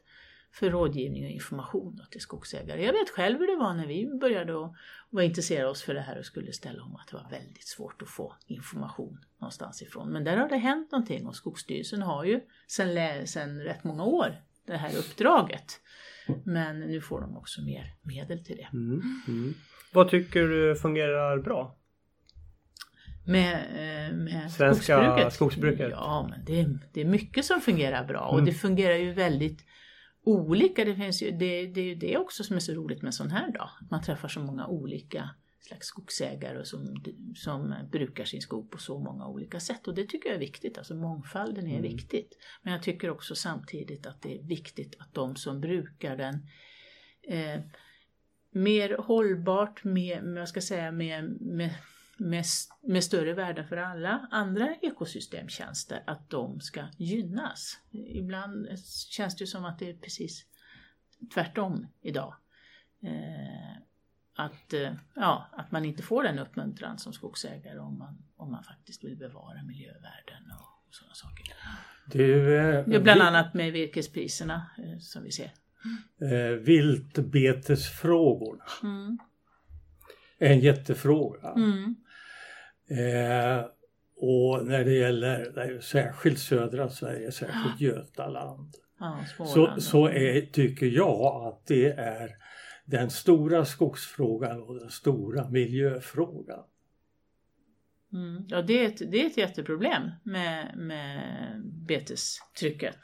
för 0.54 0.70
rådgivning 0.70 1.26
och 1.26 1.32
information 1.32 2.02
till 2.12 2.22
skogsägare. 2.22 2.86
Jag 2.86 2.94
vet 2.94 3.10
själv 3.10 3.40
hur 3.40 3.48
det 3.48 3.56
var 3.56 3.74
när 3.74 3.88
vi 3.88 4.20
började 4.22 4.66
att 4.66 4.74
var 5.10 5.22
intresserade 5.22 5.70
oss 5.70 5.84
för 5.84 5.94
det 5.94 6.02
här 6.02 6.20
och 6.20 6.26
skulle 6.26 6.54
ställa 6.54 6.84
om 6.84 6.96
att 6.96 7.08
det 7.08 7.16
var 7.16 7.30
väldigt 7.30 7.68
svårt 7.68 8.02
att 8.02 8.10
få 8.10 8.36
information 8.48 9.26
någonstans 9.40 9.82
ifrån. 9.82 10.12
Men 10.12 10.24
där 10.24 10.38
har 10.38 10.50
det 10.50 10.58
hänt 10.58 10.92
någonting 10.92 11.28
och 11.28 11.36
Skogsstyrelsen 11.36 12.02
har 12.02 12.24
ju 12.24 12.42
sedan, 12.68 13.28
sedan 13.28 13.60
rätt 13.60 13.84
många 13.84 14.04
år 14.04 14.36
det 14.68 14.78
här 14.78 14.98
uppdraget. 14.98 15.80
Men 16.46 16.80
nu 16.80 17.02
får 17.02 17.22
de 17.22 17.38
också 17.38 17.62
mer 17.62 17.96
medel 18.02 18.46
till 18.46 18.58
det. 18.58 18.70
Mm. 18.74 19.02
Mm. 19.28 19.54
Vad 19.94 20.10
tycker 20.10 20.48
du 20.48 20.76
fungerar 20.76 21.38
bra? 21.40 21.78
Med, 23.26 23.54
eh, 23.54 24.16
med 24.16 24.52
Svenska 24.52 24.84
skogsbruket. 24.96 25.34
skogsbruket. 25.34 25.90
Ja, 25.92 26.28
men 26.30 26.46
det, 26.46 26.60
är- 26.60 26.80
det 26.94 27.02
är 27.02 27.06
mycket 27.06 27.46
som 27.46 27.62
fungerar 27.62 28.06
bra 28.06 28.20
och 28.22 28.34
Mm. 28.34 28.46
det 28.46 28.52
fungerar 28.54 28.96
ju 28.96 29.14
väldigt 29.14 29.66
olika. 30.24 30.86
Det, 30.86 30.96
finns 30.96 31.24
ju, 31.24 31.32
det, 31.32 31.68
det 31.68 31.82
är 31.82 31.86
ju 31.86 31.96
det 31.96 32.18
också 32.18 32.44
som 32.44 32.56
är 32.56 32.60
så 32.60 32.74
roligt 32.74 33.02
med 33.02 33.08
en 33.08 33.14
sån 33.14 33.32
här 33.32 33.52
dag. 33.52 33.70
Man 33.92 34.02
träffar 34.02 34.28
så 34.28 34.40
många 34.40 34.68
olika 34.68 35.30
slags 35.60 35.88
skogsägare 35.88 36.66
som, 36.66 37.04
som 37.36 37.76
brukar 37.92 38.26
sin 38.26 38.42
skog 38.42 38.72
på 38.72 38.78
så 38.78 39.00
många 39.00 39.28
olika 39.28 39.60
sätt. 39.60 39.88
Och 39.88 39.96
det 39.96 40.06
tycker 40.08 40.30
jag 40.30 40.36
är 40.36 40.40
viktigt. 40.40 40.78
Alltså 40.78 40.96
mångfalden 40.96 41.66
är 41.68 41.70
Mm. 41.78 41.82
viktigt. 41.82 42.38
Men 42.62 42.74
jag 42.74 42.84
tycker 42.84 43.10
också 43.10 43.36
samtidigt 43.36 44.06
att 44.06 44.22
det 44.22 44.40
är 44.40 44.44
viktigt 44.44 44.96
att 45.00 45.14
de 45.14 45.36
som 45.36 45.62
brukar 45.62 46.18
den 46.18 46.48
eh, 47.28 47.62
mer 48.52 48.98
hållbart, 48.98 49.84
med, 49.84 50.24
vad 50.24 50.50
ska 50.50 50.58
jag 50.58 50.64
säga, 50.64 50.92
med, 50.92 51.42
med, 51.42 51.70
med, 52.24 52.46
med 52.82 53.04
större 53.04 53.34
värden 53.34 53.68
för 53.68 53.78
alla 53.78 54.28
andra 54.32 54.76
ekosystemtjänster, 54.82 56.04
att 56.08 56.30
de 56.30 56.62
ska 56.62 56.88
gynnas. 56.98 57.78
Ibland 57.92 58.68
känns 59.10 59.36
det 59.36 59.48
som 59.48 59.66
att 59.66 59.80
det 59.80 59.90
är 59.90 59.94
precis 59.94 60.46
tvärtom 61.34 61.88
idag. 62.02 62.36
Eh, 63.04 63.78
att, 64.36 64.74
eh, 64.74 64.94
ja, 65.16 65.50
att 65.52 65.72
man 65.72 65.86
inte 65.86 66.04
får 66.04 66.24
den 66.24 66.40
uppmuntran 66.40 67.00
som 67.00 67.14
skogsägare 67.14 67.80
om 67.80 67.98
man, 67.98 68.24
om 68.36 68.52
man 68.52 68.64
faktiskt 68.64 69.04
vill 69.04 69.18
bevara 69.18 69.64
miljövärden 69.64 70.52
och, 70.60 70.70
sådana 70.96 71.14
saker. 71.14 71.46
Du, 72.06 72.58
eh, 72.58 73.02
bland 73.02 73.22
annat 73.22 73.54
med 73.54 73.72
virkespriserna 73.72 74.70
eh, 74.78 74.98
som 75.00 75.24
vi 75.24 75.32
ser. 75.32 75.52
eh, 76.22 76.58
viltbetesfrågorna. 76.60 78.64
Mm. 78.84 79.20
En 80.38 80.60
jättefråga. 80.60 81.50
Mm. 81.50 81.96
Eh, 82.90 83.66
och 84.16 84.68
när 84.68 84.84
det 84.84 84.94
gäller 84.94 85.70
ju 85.70 85.82
särskilt 85.82 86.40
södra 86.40 86.90
Sverige, 86.90 87.32
särskilt 87.32 87.82
Götaland. 87.82 88.74
Ja, 89.00 89.26
Så, 89.46 89.82
så 89.82 90.08
är, 90.08 90.42
tycker 90.42 90.86
jag 90.86 91.48
att 91.48 91.68
det 91.68 91.86
är 91.92 92.30
den 92.86 93.10
stora 93.10 93.66
skogsfrågan 93.66 94.64
och 94.64 94.80
den 94.80 94.90
stora 94.90 95.50
miljöfrågan. 95.50 96.64
Mm. 98.14 98.46
Ja, 98.48 98.62
det 98.62 98.86
är, 98.86 98.88
ett, 98.88 99.12
det 99.12 99.22
är 99.22 99.26
ett 99.26 99.38
jätteproblem 99.38 100.04
med, 100.24 100.78
med 100.78 101.22
betestrycket. 101.66 102.98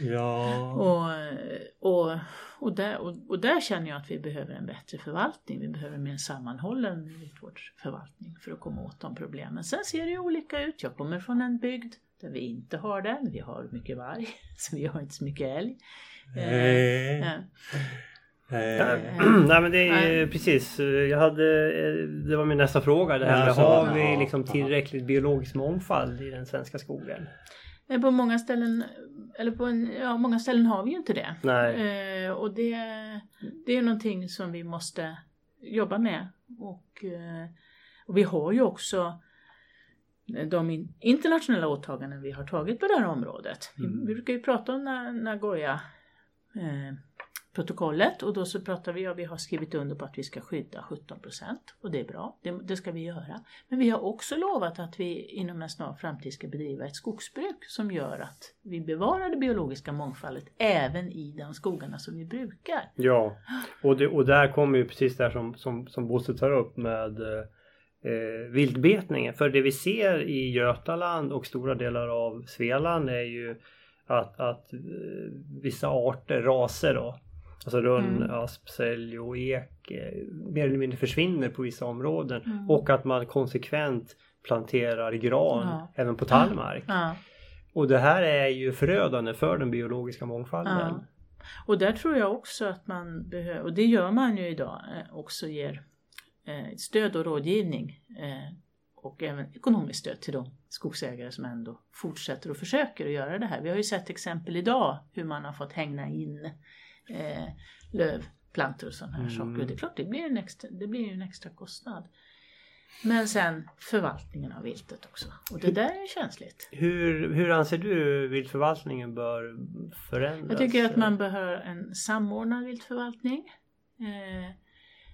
Ja, 0.00 0.72
Och, 0.72 2.02
och, 2.02 2.18
och, 2.60 2.74
där, 2.76 2.98
och, 2.98 3.16
och 3.28 3.40
där 3.40 3.60
känner 3.60 3.88
jag 3.88 3.96
att 3.96 4.10
vi 4.10 4.18
behöver 4.18 4.54
en 4.54 4.66
bättre 4.66 4.98
förvaltning. 4.98 5.60
Vi 5.60 5.68
behöver 5.68 5.94
en 5.94 6.02
mer 6.02 6.16
sammanhållen 6.16 7.04
viltvårdsförvaltning 7.04 8.36
för 8.40 8.52
att 8.52 8.60
komma 8.60 8.82
åt 8.82 9.00
de 9.00 9.14
problemen. 9.14 9.64
Sen 9.64 9.84
ser 9.84 10.04
det 10.04 10.10
ju 10.10 10.18
olika 10.18 10.62
ut. 10.62 10.82
Jag 10.82 10.96
kommer 10.96 11.20
från 11.20 11.40
en 11.42 11.58
bygd 11.58 11.94
där 12.20 12.30
vi 12.30 12.38
inte 12.38 12.76
har 12.76 13.02
den. 13.02 13.30
Vi 13.32 13.38
har 13.38 13.68
mycket 13.72 13.96
varg, 13.96 14.28
så 14.56 14.76
vi 14.76 14.86
har 14.86 15.00
inte 15.00 15.14
så 15.14 15.24
mycket 15.24 15.56
älg. 15.56 15.76
Nej. 16.36 17.20
Eh, 17.20 17.32
eh, 17.32 18.98
Nej 19.46 19.60
men 19.62 19.70
det 19.70 19.88
är 19.88 19.92
Nej. 19.92 20.26
precis. 20.26 20.78
Jag 21.10 21.18
hade, 21.18 22.06
det 22.06 22.36
var 22.36 22.44
min 22.44 22.58
nästa 22.58 22.80
fråga. 22.80 23.18
Det 23.18 23.26
här 23.26 23.38
med, 23.38 23.48
Alltså, 23.48 23.62
har 23.62 23.94
vi 23.94 24.16
liksom 24.16 24.44
tillräckligt 24.44 25.06
biologisk 25.06 25.54
mångfald 25.54 26.20
i 26.20 26.30
den 26.30 26.46
svenska 26.46 26.78
skogen? 26.78 27.28
Eh, 27.90 28.00
På 28.00 28.10
många 28.10 28.38
ställen, 28.38 28.84
eller 29.38 29.50
på 29.50 29.64
en, 29.66 29.92
ja, 30.00 30.16
många 30.16 30.38
ställen 30.38 30.66
har 30.66 30.84
vi 30.84 30.90
ju 30.90 30.96
inte 30.96 31.12
det. 31.12 31.34
Eh, 32.26 32.30
och 32.32 32.54
det, 32.54 32.70
det 33.66 33.72
är 33.76 33.82
någonting 33.82 34.28
som 34.28 34.52
vi 34.52 34.64
måste 34.64 35.16
jobba 35.60 35.98
med. 35.98 36.28
Och, 36.58 37.04
eh, 37.04 37.46
och 38.06 38.16
vi 38.16 38.22
har 38.22 38.52
ju 38.52 38.62
också 38.62 39.18
de 40.50 40.70
in, 40.70 40.94
internationella 41.00 41.68
åtaganden 41.68 42.22
vi 42.22 42.30
har 42.30 42.46
tagit 42.46 42.80
på 42.80 42.86
det 42.86 42.94
här 42.98 43.06
området. 43.06 43.72
Vi, 43.76 43.86
vi 44.06 44.14
brukar 44.14 44.32
ju 44.32 44.40
prata 44.42 44.72
om 44.74 44.88
Na- 44.88 45.12
Nagoya 45.22 45.80
eh, 46.54 46.94
protokollet 47.58 48.22
och 48.22 48.34
då 48.34 48.44
så 48.44 48.60
pratar 48.60 48.92
vi, 48.92 49.02
ja 49.02 49.14
vi 49.14 49.24
har 49.24 49.36
skrivit 49.36 49.74
under 49.74 49.96
på 49.96 50.04
att 50.04 50.18
vi 50.18 50.22
ska 50.22 50.40
skydda 50.40 50.82
17 50.82 51.20
procent 51.20 51.76
och 51.82 51.90
det 51.90 52.00
är 52.00 52.04
bra, 52.04 52.38
det, 52.42 52.50
det 52.62 52.76
ska 52.76 52.92
vi 52.92 53.04
göra. 53.04 53.40
Men 53.68 53.78
vi 53.78 53.90
har 53.90 54.04
också 54.04 54.36
lovat 54.36 54.78
att 54.78 55.00
vi 55.00 55.24
inom 55.24 55.62
en 55.62 55.68
snar 55.68 55.94
framtid 55.94 56.32
ska 56.32 56.48
bedriva 56.48 56.86
ett 56.86 56.94
skogsbruk 56.94 57.64
som 57.68 57.90
gör 57.90 58.18
att 58.18 58.54
vi 58.62 58.80
bevarar 58.80 59.30
det 59.30 59.36
biologiska 59.36 59.92
mångfaldet 59.92 60.44
även 60.58 61.12
i 61.12 61.34
de 61.38 61.54
skogarna 61.54 61.98
som 61.98 62.16
vi 62.16 62.24
brukar. 62.24 62.80
Ja, 62.94 63.36
och, 63.82 63.96
det, 63.96 64.08
och 64.08 64.26
där 64.26 64.52
kommer 64.52 64.78
ju 64.78 64.84
precis 64.84 65.16
det 65.16 65.24
här 65.24 65.30
som, 65.30 65.54
som, 65.54 65.86
som 65.86 66.08
Bosse 66.08 66.34
tar 66.34 66.50
upp 66.50 66.76
med 66.76 67.20
eh, 67.20 67.44
eh 68.12 68.50
viltbetningen. 68.50 69.34
För 69.34 69.48
det 69.48 69.60
vi 69.60 69.72
ser 69.72 70.22
i 70.22 70.50
Götaland 70.50 71.32
och 71.32 71.46
stora 71.46 71.74
delar 71.74 72.08
av 72.08 72.42
Svealand 72.46 73.08
är 73.08 73.24
ju 73.24 73.56
att, 74.06 74.40
att 74.40 74.72
eh, 74.72 74.80
vissa 75.62 75.88
arter, 75.88 76.42
raser 76.42 76.94
då, 76.94 77.18
alltså 77.64 77.80
rönn, 77.80 78.16
Mm. 78.16 78.30
asp, 78.30 78.68
sälj 78.68 79.18
och 79.18 79.38
ek 79.38 79.90
eh, 79.90 80.12
mer 80.52 80.66
eller 80.66 80.78
mindre 80.78 80.96
försvinner 80.98 81.48
på 81.48 81.62
vissa 81.62 81.84
områden. 81.86 82.42
Mm. 82.42 82.70
Och 82.70 82.90
att 82.90 83.04
man 83.04 83.26
konsekvent 83.26 84.16
planterar 84.44 85.12
gran 85.12 85.66
Ja. 85.66 85.92
även 85.94 86.16
på 86.16 86.24
tallmark. 86.24 86.84
Ja. 86.88 87.16
Och 87.72 87.88
det 87.88 87.98
här 87.98 88.22
är 88.22 88.48
ju 88.48 88.72
förödande 88.72 89.34
för 89.34 89.58
den 89.58 89.70
biologiska 89.70 90.26
mångfalden. 90.26 90.78
Ja. 90.78 91.04
Och 91.66 91.78
där 91.78 91.92
tror 91.92 92.16
jag 92.16 92.32
också 92.32 92.64
att 92.66 92.86
man 92.86 93.28
behöver, 93.28 93.60
och 93.62 93.72
det 93.72 93.84
gör 93.84 94.10
man 94.10 94.36
ju 94.36 94.48
idag, 94.48 94.82
eh, 94.96 95.16
också 95.16 95.46
ger 95.46 95.82
eh, 96.46 96.76
stöd 96.76 97.16
och 97.16 97.24
rådgivning 97.24 98.00
och 99.08 99.22
även 99.22 99.54
ekonomiskt 99.54 100.00
stöd 100.00 100.20
till 100.20 100.32
de 100.32 100.50
skogsägare 100.68 101.32
som 101.32 101.44
ändå 101.44 101.80
fortsätter 101.92 102.50
och 102.50 102.56
försöker 102.56 103.06
att 103.06 103.12
göra 103.12 103.38
det 103.38 103.46
här. 103.46 103.60
Vi 103.60 103.68
har 103.68 103.76
ju 103.76 103.82
sett 103.84 104.10
exempel 104.10 104.56
idag 104.56 104.98
hur 105.12 105.24
man 105.24 105.44
har 105.44 105.52
fått 105.52 105.72
hängna 105.72 106.08
in 106.08 106.44
eh, 107.10 107.44
lövplantor 107.92 108.86
och 108.86 108.94
sådana 108.94 109.16
här 109.16 109.22
Mm. 109.24 109.36
saker. 109.36 109.60
Och 109.60 109.66
det 109.66 109.74
är 109.74 109.78
klart, 109.78 109.96
det 109.96 110.04
blir, 110.04 110.24
en 110.24 110.38
extra, 110.38 110.70
det 110.70 110.86
blir 110.86 111.00
ju 111.06 111.12
en 111.12 111.22
extra 111.22 111.50
kostnad. 111.50 112.08
Men 113.04 113.28
sen 113.28 113.68
förvaltningen 113.78 114.52
av 114.52 114.62
viltet 114.62 115.04
också. 115.10 115.28
Och 115.52 115.60
det 115.60 115.70
där 115.70 116.02
är 116.02 116.06
känsligt. 116.14 116.68
Hur, 116.72 117.34
hur 117.34 117.50
anser 117.50 117.78
du 117.78 118.28
viltförvaltningen 118.28 119.14
bör 119.14 119.56
förändras? 120.10 120.50
Jag 120.50 120.58
tycker 120.58 120.84
att 120.84 120.96
man 120.96 121.16
behöver 121.16 121.52
en 121.60 121.94
samordnad 121.94 122.64
viltförvaltning. 122.64 123.44
Eh, 124.00 124.50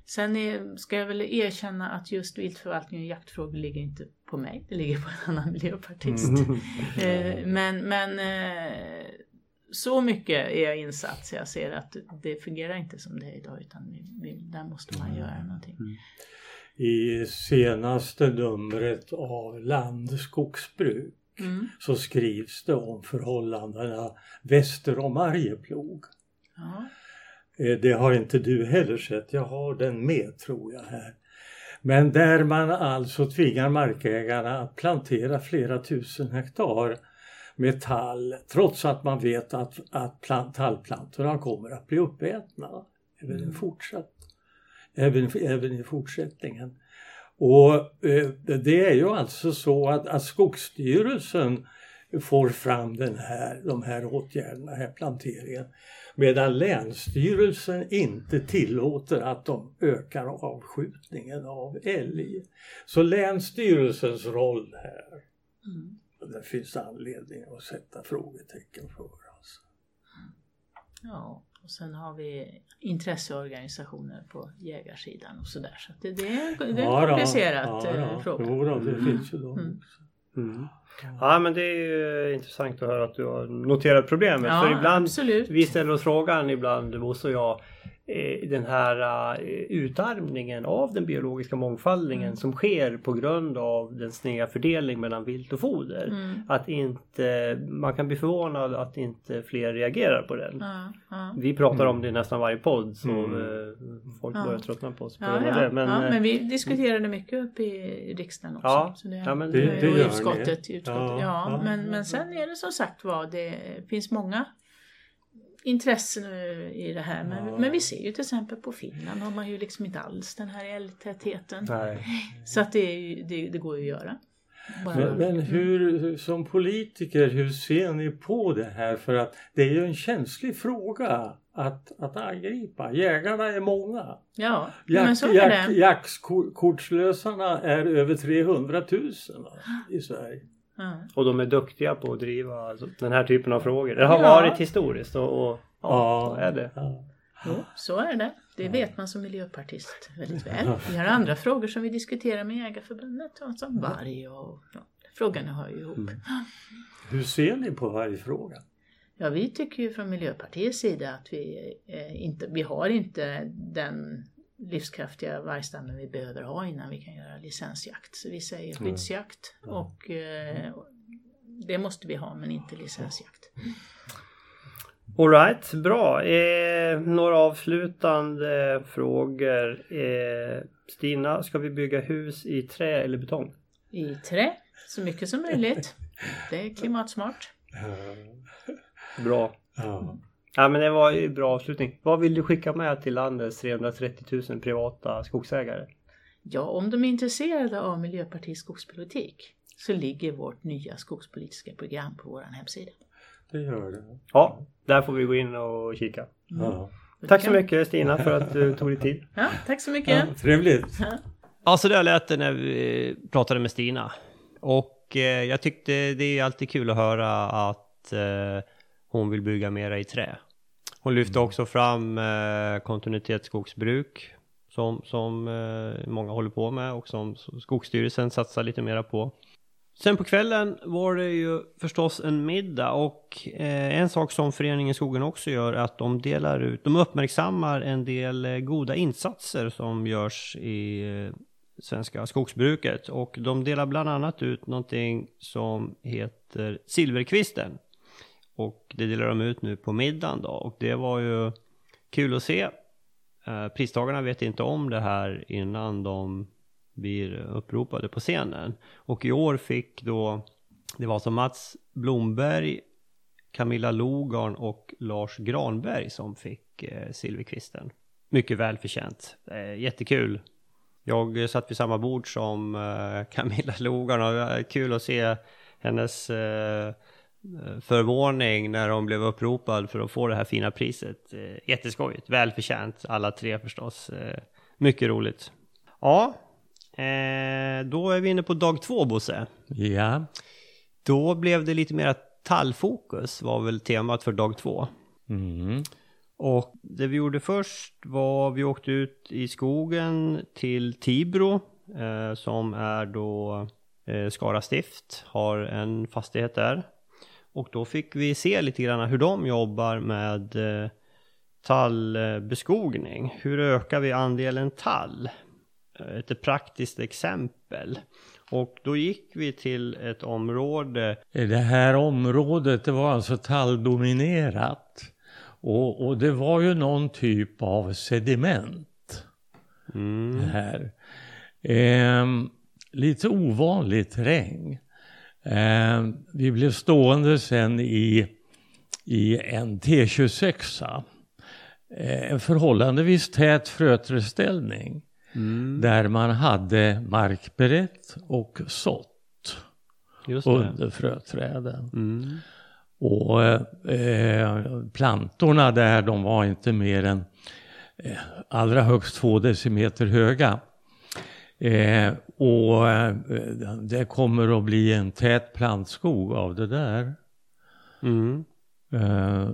sen 0.06 0.36
är, 0.36 0.76
ska 0.76 0.96
jag 0.96 1.06
väl 1.06 1.20
erkänna 1.20 1.90
att 1.90 2.12
just 2.12 2.38
viltförvaltning 2.38 3.00
och 3.00 3.06
jaktfrågor 3.06 3.56
ligger 3.56 3.80
inte 3.80 4.06
på 4.30 4.36
mig. 4.36 4.64
Det 4.68 4.74
ligger 4.74 4.96
på 4.96 5.08
en 5.08 5.38
annan 5.38 5.52
miljöpartist. 5.52 6.28
Mm. 6.28 6.60
Eh, 7.02 7.46
men 7.46 7.88
men 7.88 8.18
eh, 8.18 9.06
så 9.72 10.00
mycket 10.00 10.50
är 10.50 10.62
jag 10.62 10.76
insatt 10.76 11.26
så 11.26 11.36
jag 11.36 11.48
ser 11.48 11.70
att 11.70 11.96
det 12.22 12.44
fungerar 12.44 12.76
inte 12.76 12.98
som 12.98 13.20
det 13.20 13.26
är 13.26 13.36
idag 13.36 13.60
utan 13.60 13.90
vi, 13.90 14.10
vi, 14.22 14.32
där 14.40 14.64
måste 14.64 14.98
man 14.98 15.16
göra 15.16 15.42
någonting. 15.42 15.76
I 16.76 17.26
senaste 17.26 18.28
numret 18.28 19.12
av 19.12 19.60
Land 19.60 20.20
skogsbruk 20.20 21.14
Mm. 21.38 21.68
så 21.78 21.96
skrivs 21.96 22.64
det 22.64 22.74
om 22.74 23.02
förhållandena 23.02 24.10
väster 24.42 24.98
om 24.98 25.16
Arjeplog. 25.16 26.04
Ja. 26.56 26.88
Eh, 27.58 27.78
Det 27.78 27.92
har 27.92 28.12
inte 28.12 28.38
du 28.38 28.64
heller 28.66 28.96
sett, 28.96 29.32
jag 29.32 29.44
har 29.44 29.74
den 29.74 30.06
med 30.06 30.38
tror 30.38 30.72
jag 30.72 30.82
här. 30.82 31.14
Men 31.82 32.12
där 32.12 32.44
man 32.44 32.70
alltså 32.70 33.30
tvingar 33.30 33.68
markägarna 33.68 34.58
att 34.58 34.76
plantera 34.76 35.40
flera 35.40 35.78
tusen 35.82 36.30
hektar 36.30 36.98
med 37.56 37.80
tall 37.80 38.34
trots 38.52 38.84
att 38.84 39.04
man 39.04 39.18
vet 39.18 39.54
att, 39.54 39.80
att 39.90 40.20
plant, 40.20 40.54
tallplantorna 40.54 41.38
kommer 41.38 41.70
att 41.70 41.86
bli 41.86 41.98
uppätna 41.98 42.86
även, 43.22 43.50
i, 43.50 43.52
fortsatt, 43.52 44.12
även, 44.96 45.30
även 45.40 45.72
i 45.72 45.82
fortsättningen. 45.82 46.78
Och 47.38 47.74
eh, 48.04 48.28
det 48.64 48.86
är 48.86 48.94
ju 48.94 49.08
alltså 49.08 49.52
så 49.52 49.88
att, 49.88 50.06
att 50.06 50.22
Skogsstyrelsen 50.22 51.66
får 52.20 52.48
fram 52.48 52.96
den 52.96 53.18
här, 53.18 53.62
de 53.64 53.82
här 53.82 54.04
åtgärderna, 54.04 54.70
den 54.70 54.80
här 54.80 54.92
planteringen. 54.92 55.64
Medan 56.16 56.58
Länsstyrelsen 56.58 57.86
inte 57.90 58.40
tillåter 58.40 59.20
att 59.20 59.44
de 59.44 59.74
ökar 59.80 60.26
avskjutningen 60.26 61.46
av 61.46 61.78
älg. 61.82 62.44
Så 62.86 63.02
Länsstyrelsens 63.02 64.26
roll 64.26 64.74
här, 64.82 65.22
Mm. 65.66 65.98
det 66.32 66.42
finns 66.42 66.76
anledning 66.76 67.42
att 67.56 67.62
sätta 67.62 68.02
frågetecken 68.02 68.88
för. 68.96 69.04
Alltså. 69.36 69.60
ja, 71.02 71.42
och 71.62 71.70
sen 71.70 71.94
har 71.94 72.14
vi 72.14 72.62
intresseorganisationer 72.80 74.24
på 74.28 74.50
jägarsidan 74.58 75.38
och 75.38 75.46
sådär. 75.48 75.76
Så 75.78 75.92
det, 76.00 76.12
det 76.12 76.28
är, 76.28 76.58
det 76.58 76.64
är 76.64 76.68
en 76.68 76.76
Ja 76.76 77.00
då, 77.00 77.06
komplicerat 77.08 77.84
ja 77.84 77.96
eh, 77.96 78.20
fråga. 78.20 78.44
Jo 78.48 78.64
då, 78.64 78.78
det 78.78 79.04
finns 79.04 79.34
ju 79.34 79.38
de 79.38 79.58
Mm. 79.58 79.80
Mm. 80.36 80.68
Ja 81.20 81.38
men 81.38 81.54
det 81.54 81.62
är 81.62 81.74
ju 81.74 82.34
intressant 82.34 82.82
att 82.82 82.88
höra 82.88 83.04
att 83.04 83.14
du 83.14 83.24
har 83.24 83.46
noterat 83.46 84.08
problemet. 84.08 84.52
Ja, 84.52 84.62
För 84.62 84.78
ibland, 84.78 85.04
absolut. 85.04 85.48
vi 85.48 85.62
ställer 85.62 85.90
oss 85.92 86.02
frågan 86.02 86.50
ibland, 86.50 87.00
Bosse 87.00 87.28
och 87.28 87.34
jag, 87.34 87.60
den 88.48 88.66
här 88.66 89.34
eh, 89.40 89.46
utarmningen 89.68 90.66
av 90.66 90.92
den 90.92 91.06
biologiska 91.06 91.56
mångfalden 91.56 92.22
Mm. 92.22 92.36
som 92.36 92.52
sker 92.52 92.96
på 92.96 93.12
grund 93.12 93.58
av 93.58 93.96
den 93.96 94.12
sneda 94.12 94.46
fördelning 94.46 95.00
mellan 95.00 95.24
vilt 95.24 95.52
och 95.52 95.60
foder. 95.60 96.06
Mm. 96.06 96.40
Att 96.48 96.68
inte, 96.68 97.58
man 97.68 97.94
kan 97.94 98.06
bli 98.08 98.16
förvånad 98.16 98.74
att 98.74 98.96
inte 98.96 99.42
fler 99.42 99.72
reagerar 99.72 100.22
på 100.22 100.36
den. 100.36 100.56
Ja, 100.60 100.92
ja. 101.10 101.34
Vi 101.38 101.56
pratar 101.56 101.86
om 101.86 102.02
det 102.02 102.08
i 102.08 102.12
nästan 102.12 102.40
varje 102.40 102.56
podd 102.56 102.96
så 102.96 103.10
Mm. 103.10 103.34
eh, 103.40 103.74
folk 104.20 104.36
Ja. 104.36 104.44
börjar 104.44 104.58
tröttna 104.58 104.90
på 104.92 105.04
oss 105.04 105.18
på 105.18 105.24
Ja, 105.24 105.46
ja. 105.46 105.60
det. 105.60 105.70
Men, 105.72 105.88
ja, 105.88 106.04
eh, 106.04 106.10
men 106.10 106.22
vi 106.22 106.38
diskuterade 106.38 107.08
mycket 107.08 107.44
uppe 107.44 107.62
i 107.62 108.14
riksdagen 108.18 108.56
också. 108.56 108.68
Ja, 108.68 108.92
så 108.96 109.08
det, 109.08 109.16
ja, 109.16 109.34
men 109.34 109.50
det- 109.52 109.62
och 109.68 109.74
det 109.80 109.86
gör 109.86 109.94
ni. 109.94 110.00
utskottet, 110.00 110.70
i 110.70 110.76
utskottet. 110.76 111.02
Ja, 111.02 111.20
Ja, 111.20 111.46
ja. 111.50 111.60
men, 111.64 111.84
men 111.90 112.04
sen 112.04 112.32
är 112.32 112.46
det 112.46 112.56
som 112.56 112.72
sagt 112.72 113.04
var, 113.04 113.26
det 113.26 113.54
finns 113.88 114.10
många 114.10 114.44
intressen 115.64 116.24
i 116.72 116.92
det 116.92 117.00
här. 117.00 117.24
Men, 117.24 117.46
Ja. 117.46 117.58
men 117.58 117.70
vi 117.72 117.80
ser 117.80 118.02
ju 118.02 118.12
till 118.12 118.22
exempel 118.22 118.58
på 118.58 118.72
Finland 118.72 119.20
har 119.22 119.30
man 119.30 119.48
ju 119.48 119.58
liksom 119.58 119.84
inte 119.86 120.00
alls 120.00 120.34
den 120.34 120.48
här 120.48 120.64
älgtätheten. 120.76 121.66
Så 122.44 122.60
att 122.60 122.72
det, 122.72 122.92
ju, 122.94 123.22
det, 123.22 123.48
det 123.48 123.58
går 123.58 123.78
ju 123.78 123.82
att 123.82 124.00
göra. 124.00 124.18
Bara- 124.84 124.96
Men, 124.96 125.18
men 125.18 125.40
hur, 125.40 126.16
som 126.16 126.44
politiker, 126.44 127.28
hur 127.28 127.48
ser 127.48 127.92
ni 127.92 128.10
på 128.10 128.52
det 128.52 128.64
här? 128.64 128.96
För 128.96 129.14
att 129.14 129.34
det 129.54 129.62
är 129.62 129.70
ju 129.70 129.84
en 129.84 129.94
känslig 129.94 130.56
fråga 130.56 131.32
att, 131.52 131.92
att 132.00 132.16
angripa. 132.16 132.92
Jägarna 132.92 133.46
är 133.46 133.60
många. 133.60 134.18
Ja, 134.36 134.70
men 134.86 134.94
Jakt, 135.04 135.18
så 135.18 135.26
är 135.32 135.48
det. 135.68 135.72
jaktkortslösarna 135.74 137.60
är 137.60 137.86
över 137.86 138.14
300 138.14 138.82
000 138.90 139.12
va, 139.44 139.52
i 139.90 140.00
Sverige. 140.00 140.40
Ja. 140.76 140.96
Och 141.14 141.24
de 141.24 141.40
är 141.40 141.46
duktiga 141.46 141.94
på 141.94 142.12
att 142.12 142.20
driva 142.20 142.60
alltså, 142.60 142.88
den 142.98 143.12
här 143.12 143.24
typen 143.24 143.52
av 143.52 143.60
frågor. 143.60 143.94
Det 143.94 144.06
har 144.06 144.16
Ja. 144.22 144.22
varit 144.22 144.58
historiskt 144.60 145.16
och, 145.16 145.50
och 145.50 145.58
ja, 145.82 146.32
så 146.34 146.40
är 146.40 146.52
det. 146.52 146.70
Ja. 146.74 147.04
Jo, 147.46 147.54
så 147.76 147.98
är 147.98 148.16
det. 148.16 148.34
Det 148.56 148.68
vet 148.68 148.96
man 148.96 149.08
som 149.08 149.22
miljöpartist 149.22 150.10
väldigt 150.18 150.46
väl. 150.46 150.66
Vi 150.90 150.96
har 150.96 151.04
andra 151.04 151.36
frågor 151.36 151.68
som 151.68 151.82
vi 151.82 151.88
diskuterar 151.88 152.44
med 152.44 152.56
Jägarförbundet, 152.56 153.32
som 153.56 153.80
varg 153.80 154.28
och 154.28 154.62
ja, 154.74 154.80
frågorna 155.18 155.52
hör 155.54 155.68
ju 155.68 155.80
ihop. 155.80 156.10
Hur 157.10 157.22
ser 157.22 157.56
ni 157.56 157.70
på 157.70 157.88
vargfrågan? 157.88 158.62
Ja, 159.16 159.28
vi 159.30 159.50
tycker 159.50 159.82
ju 159.82 159.90
från 159.92 160.10
Miljöpartiets 160.10 160.78
sida 160.78 161.10
att 161.14 161.28
vi, 161.32 161.74
eh, 161.86 162.22
inte, 162.24 162.46
vi 162.50 162.62
har 162.62 162.88
inte 162.88 163.44
den 163.54 164.24
livskraftiga 164.70 165.42
vargstammen 165.42 165.96
vi 165.96 166.06
behöver 166.06 166.42
ha 166.42 166.66
innan 166.66 166.90
vi 166.90 167.00
kan 167.00 167.14
göra 167.14 167.36
licensjakt. 167.36 168.16
Så 168.16 168.30
vi 168.30 168.40
säger 168.40 168.74
skyddsjakt 168.74 169.56
och 169.66 170.10
eh, 170.10 170.74
det 171.66 171.78
måste 171.78 172.06
vi 172.06 172.14
ha 172.14 172.34
men 172.34 172.50
inte 172.50 172.76
licensjakt. 172.76 173.50
Alright, 175.18 175.74
bra. 175.74 176.22
Eh, 176.22 177.00
några 177.00 177.38
avslutande 177.38 178.82
frågor. 178.86 179.92
Eh, 179.92 180.62
Stina, 180.88 181.42
ska 181.42 181.58
vi 181.58 181.70
bygga 181.70 182.00
hus 182.00 182.46
i 182.46 182.62
trä 182.62 183.02
eller 183.02 183.18
betong? 183.18 183.54
I 183.90 184.14
trä, 184.14 184.56
så 184.88 185.00
mycket 185.00 185.28
som 185.28 185.42
möjligt. 185.42 185.96
Det 186.50 186.66
är 186.66 186.74
klimatsmart. 186.74 187.50
Bra. 189.24 189.56
Ja. 189.76 190.18
Ja 190.56 190.68
men 190.68 190.80
det 190.80 190.90
var 190.90 191.10
ju 191.10 191.28
bra 191.28 191.54
avslutning. 191.54 191.98
Vad 192.02 192.20
vill 192.20 192.34
du 192.34 192.42
skicka 192.42 192.72
med 192.72 193.02
till 193.02 193.14
landets 193.14 193.60
330 193.60 194.42
000 194.48 194.60
privata 194.60 195.24
skogsägare? 195.24 195.86
Ja, 196.42 196.60
om 196.60 196.90
de 196.90 197.04
är 197.04 197.08
intresserade 197.08 197.80
av 197.80 198.00
Miljöpartiets 198.00 198.60
skogspolitik 198.60 199.54
så 199.76 199.92
ligger 199.92 200.32
vårt 200.32 200.64
nya 200.64 200.96
skogspolitiska 200.96 201.72
program 201.78 202.16
på 202.16 202.30
vår 202.30 202.42
hemsida. 202.42 202.92
Det 203.50 203.60
gör 203.60 203.92
det. 203.92 204.18
Ja, 204.32 204.66
där 204.86 205.02
får 205.02 205.12
vi 205.12 205.24
gå 205.24 205.34
in 205.34 205.54
och 205.54 205.96
kika. 205.96 206.26
Ja. 206.46 206.90
Tack 207.28 207.42
så 207.42 207.50
mycket 207.50 207.86
Stina 207.86 208.18
för 208.18 208.40
att 208.40 208.52
du 208.52 208.74
tog 208.74 208.88
dig 208.88 209.00
tid. 209.00 209.26
Ja, 209.34 209.46
tack 209.66 209.80
så 209.80 209.90
mycket. 209.90 210.28
Ja, 210.28 210.34
trevligt. 210.34 210.98
Ja, 211.64 211.76
så 211.76 211.88
där 211.88 212.02
lät 212.02 212.28
det 212.28 212.36
när 212.36 212.52
vi 212.52 213.16
pratade 213.30 213.60
med 213.60 213.70
Stina. 213.70 214.12
Och 214.60 215.16
eh, 215.16 215.44
jag 215.44 215.60
tyckte 215.60 216.14
det 216.14 216.38
är 216.38 216.44
alltid 216.44 216.70
kul 216.70 216.90
att 216.90 216.96
höra 216.96 217.44
att 217.44 218.12
eh, 218.12 218.68
hon 219.08 219.30
vill 219.30 219.42
bygga 219.42 219.70
mera 219.70 219.98
i 219.98 220.04
trä. 220.04 220.36
Hon 221.04 221.14
lyfte 221.14 221.38
också 221.38 221.66
fram 221.66 222.18
eh, 222.18 222.78
kontinuitetsskogsbruk 222.84 224.30
som, 224.70 225.02
som 225.04 225.48
eh, 225.48 226.08
många 226.08 226.32
håller 226.32 226.50
på 226.50 226.70
med 226.70 226.92
och 226.92 227.08
som 227.08 227.36
Skogsstyrelsen 227.36 228.30
satsar 228.30 228.62
lite 228.62 228.82
mera 228.82 229.02
på. 229.02 229.30
Sen 230.02 230.16
på 230.16 230.24
kvällen 230.24 230.78
var 230.82 231.16
det 231.16 231.30
ju 231.30 231.60
förstås 231.80 232.20
en 232.20 232.46
middag 232.46 232.92
och 232.92 233.48
eh, 233.54 234.00
en 234.00 234.08
sak 234.08 234.32
som 234.32 234.52
Föreningen 234.52 234.94
Skogen 234.94 235.22
också 235.22 235.50
gör 235.50 235.72
är 235.72 235.80
att 235.80 235.98
de 235.98 236.22
delar 236.22 236.60
ut, 236.60 236.84
de 236.84 236.96
uppmärksammar 236.96 237.80
en 237.80 238.04
del 238.04 238.44
eh, 238.44 238.58
goda 238.58 238.94
insatser 238.94 239.68
som 239.68 240.06
görs 240.06 240.56
i 240.56 241.02
eh, 241.02 241.34
svenska 241.78 242.26
skogsbruket 242.26 243.08
och 243.08 243.36
de 243.38 243.64
delar 243.64 243.86
bland 243.86 244.08
annat 244.08 244.42
ut 244.42 244.66
någonting 244.66 245.26
som 245.38 245.94
heter 246.02 246.78
Silverkvisten. 246.86 247.78
Och 248.54 248.94
det 248.94 249.06
delar 249.06 249.26
de 249.26 249.40
ut 249.40 249.62
nu 249.62 249.76
på 249.76 249.92
middagen 249.92 250.42
då 250.42 250.48
och 250.48 250.76
det 250.80 250.94
var 250.94 251.18
ju 251.18 251.52
kul 252.10 252.34
att 252.34 252.42
se. 252.42 252.68
Eh, 253.44 253.68
pristagarna 253.68 254.22
vet 254.22 254.42
inte 254.42 254.62
om 254.62 254.90
det 254.90 255.00
här 255.00 255.44
innan 255.48 256.02
de 256.02 256.46
blir 256.94 257.34
uppropade 257.34 258.08
på 258.08 258.20
scenen. 258.20 258.74
Och 258.94 259.24
i 259.24 259.32
år 259.32 259.56
fick 259.56 260.02
då, 260.02 260.46
det 260.96 261.06
var 261.06 261.18
som 261.18 261.34
Mats 261.34 261.76
Blomberg, 261.92 262.80
Camilla 263.50 263.90
Logarn 263.90 264.54
och 264.54 264.94
Lars 264.98 265.36
Granberg 265.36 266.10
som 266.10 266.36
fick 266.36 266.82
eh, 266.82 267.12
Silverkvisten. 267.12 267.90
Mycket 268.28 268.58
välförtjänt. 268.58 269.36
Eh, 269.46 269.74
jättekul. 269.74 270.40
Jag 271.02 271.50
satt 271.50 271.70
vid 271.70 271.76
samma 271.76 271.98
bord 271.98 272.32
som 272.32 272.74
eh, 272.74 273.24
Camilla 273.34 273.74
Logarn 273.78 274.22
och 274.22 274.32
det 274.32 274.44
var 274.44 274.62
kul 274.62 274.92
att 274.92 275.02
se 275.02 275.36
hennes 275.78 276.30
eh, 276.30 276.94
förvåning 277.80 278.70
när 278.70 278.88
hon 278.88 279.06
blev 279.06 279.22
uppropad 279.22 279.90
för 279.90 280.00
att 280.00 280.10
få 280.10 280.26
det 280.26 280.34
här 280.34 280.44
fina 280.44 280.70
priset. 280.70 281.32
Eh, 281.32 281.68
jätteskojigt, 281.68 282.30
välförtjänt 282.30 283.04
alla 283.08 283.30
tre 283.30 283.58
förstås. 283.58 284.10
Eh, 284.10 284.38
mycket 284.78 285.08
roligt. 285.08 285.52
Ja, 286.00 286.34
Eh, 286.96 287.84
då 287.84 288.10
är 288.10 288.20
vi 288.20 288.28
inne 288.28 288.42
på 288.42 288.54
dag 288.54 288.82
två, 288.82 289.04
Bosse. 289.04 289.46
Ja. 289.66 290.24
Då 291.02 291.34
blev 291.34 291.64
det 291.64 291.74
lite 291.74 291.94
mer 291.94 292.14
tallfokus, 292.42 293.42
var 293.42 293.60
väl 293.60 293.80
temat 293.80 294.22
för 294.22 294.32
dag 294.32 294.58
två. 294.58 294.86
Mm. 295.28 295.82
Och 296.36 296.72
det 296.82 297.06
vi 297.06 297.16
gjorde 297.16 297.40
först 297.40 297.94
var 298.04 298.50
vi 298.50 298.64
åkte 298.64 298.90
ut 298.90 299.26
i 299.30 299.48
skogen 299.48 300.40
till 300.54 301.00
Tibro, 301.00 301.60
eh, 301.98 302.34
som 302.34 302.74
är 302.74 303.06
då 303.06 303.66
eh, 304.06 304.28
Skara 304.28 304.62
stift, 304.62 305.24
har 305.26 305.58
en 305.58 306.06
fastighet 306.06 306.54
där. 306.54 306.82
Och 307.54 307.68
då 307.72 307.84
fick 307.84 308.16
vi 308.16 308.34
se 308.34 308.62
lite 308.62 308.82
grann 308.82 309.08
hur 309.08 309.18
de 309.18 309.46
jobbar 309.46 309.98
med 309.98 310.56
eh, 310.56 310.90
tallbeskogning. 311.62 313.38
Hur 313.42 313.60
ökar 313.60 314.00
vi 314.00 314.12
andelen 314.12 314.70
tall? 314.70 315.28
ett 316.00 316.42
praktiskt 316.42 316.98
exempel. 316.98 317.98
Och 318.50 318.76
då 318.84 318.96
gick 318.96 319.30
vi 319.34 319.52
till 319.52 319.94
ett 319.94 320.22
område. 320.22 321.16
Det 321.32 321.56
här 321.56 321.94
området 321.94 322.84
det 322.84 322.92
var 322.92 323.12
alltså 323.12 323.36
talldominerat. 323.36 325.00
Och, 325.60 326.06
och 326.06 326.18
det 326.18 326.30
var 326.30 326.60
ju 326.60 326.74
någon 326.74 327.08
typ 327.08 327.62
av 327.62 327.92
sediment. 327.92 329.24
Mm. 329.94 330.40
Här. 330.40 330.92
Eh, 331.62 332.26
lite 332.92 333.28
ovanlig 333.28 334.10
terräng. 334.10 334.78
Eh, 335.44 336.08
vi 336.32 336.52
blev 336.52 336.70
stående 336.70 337.38
sen 337.38 337.80
i, 337.80 338.26
i 339.04 339.38
en 339.38 339.80
T26. 339.80 341.02
Eh, 341.96 342.32
en 342.32 342.40
förhållandevis 342.40 343.30
tät 343.30 343.68
fröträdställning. 343.68 345.02
Mm. 345.32 345.80
Där 345.80 346.08
man 346.08 346.30
hade 346.30 347.00
markberett 347.08 348.16
och 348.28 348.60
sått 348.66 349.10
under 350.26 350.90
fröträden. 350.90 351.90
Mm. 351.92 352.36
Och 353.00 353.42
eh, 353.92 354.64
plantorna 354.92 355.70
där 355.70 356.02
de 356.02 356.22
var 356.22 356.44
inte 356.44 356.72
mer 356.72 357.04
än 357.04 357.24
eh, 357.98 358.16
allra 358.50 358.82
högst 358.82 359.16
två 359.16 359.38
decimeter 359.38 360.06
höga. 360.06 360.60
Eh, 361.64 362.14
och 362.36 362.88
eh, 362.88 363.14
det 363.82 364.04
kommer 364.04 364.58
att 364.58 364.64
bli 364.64 364.92
en 364.92 365.12
tät 365.12 365.52
plantskog 365.52 366.32
av 366.32 366.54
det 366.54 366.66
där. 366.66 367.14
Mm. 368.02 368.44
Eh, 368.92 369.50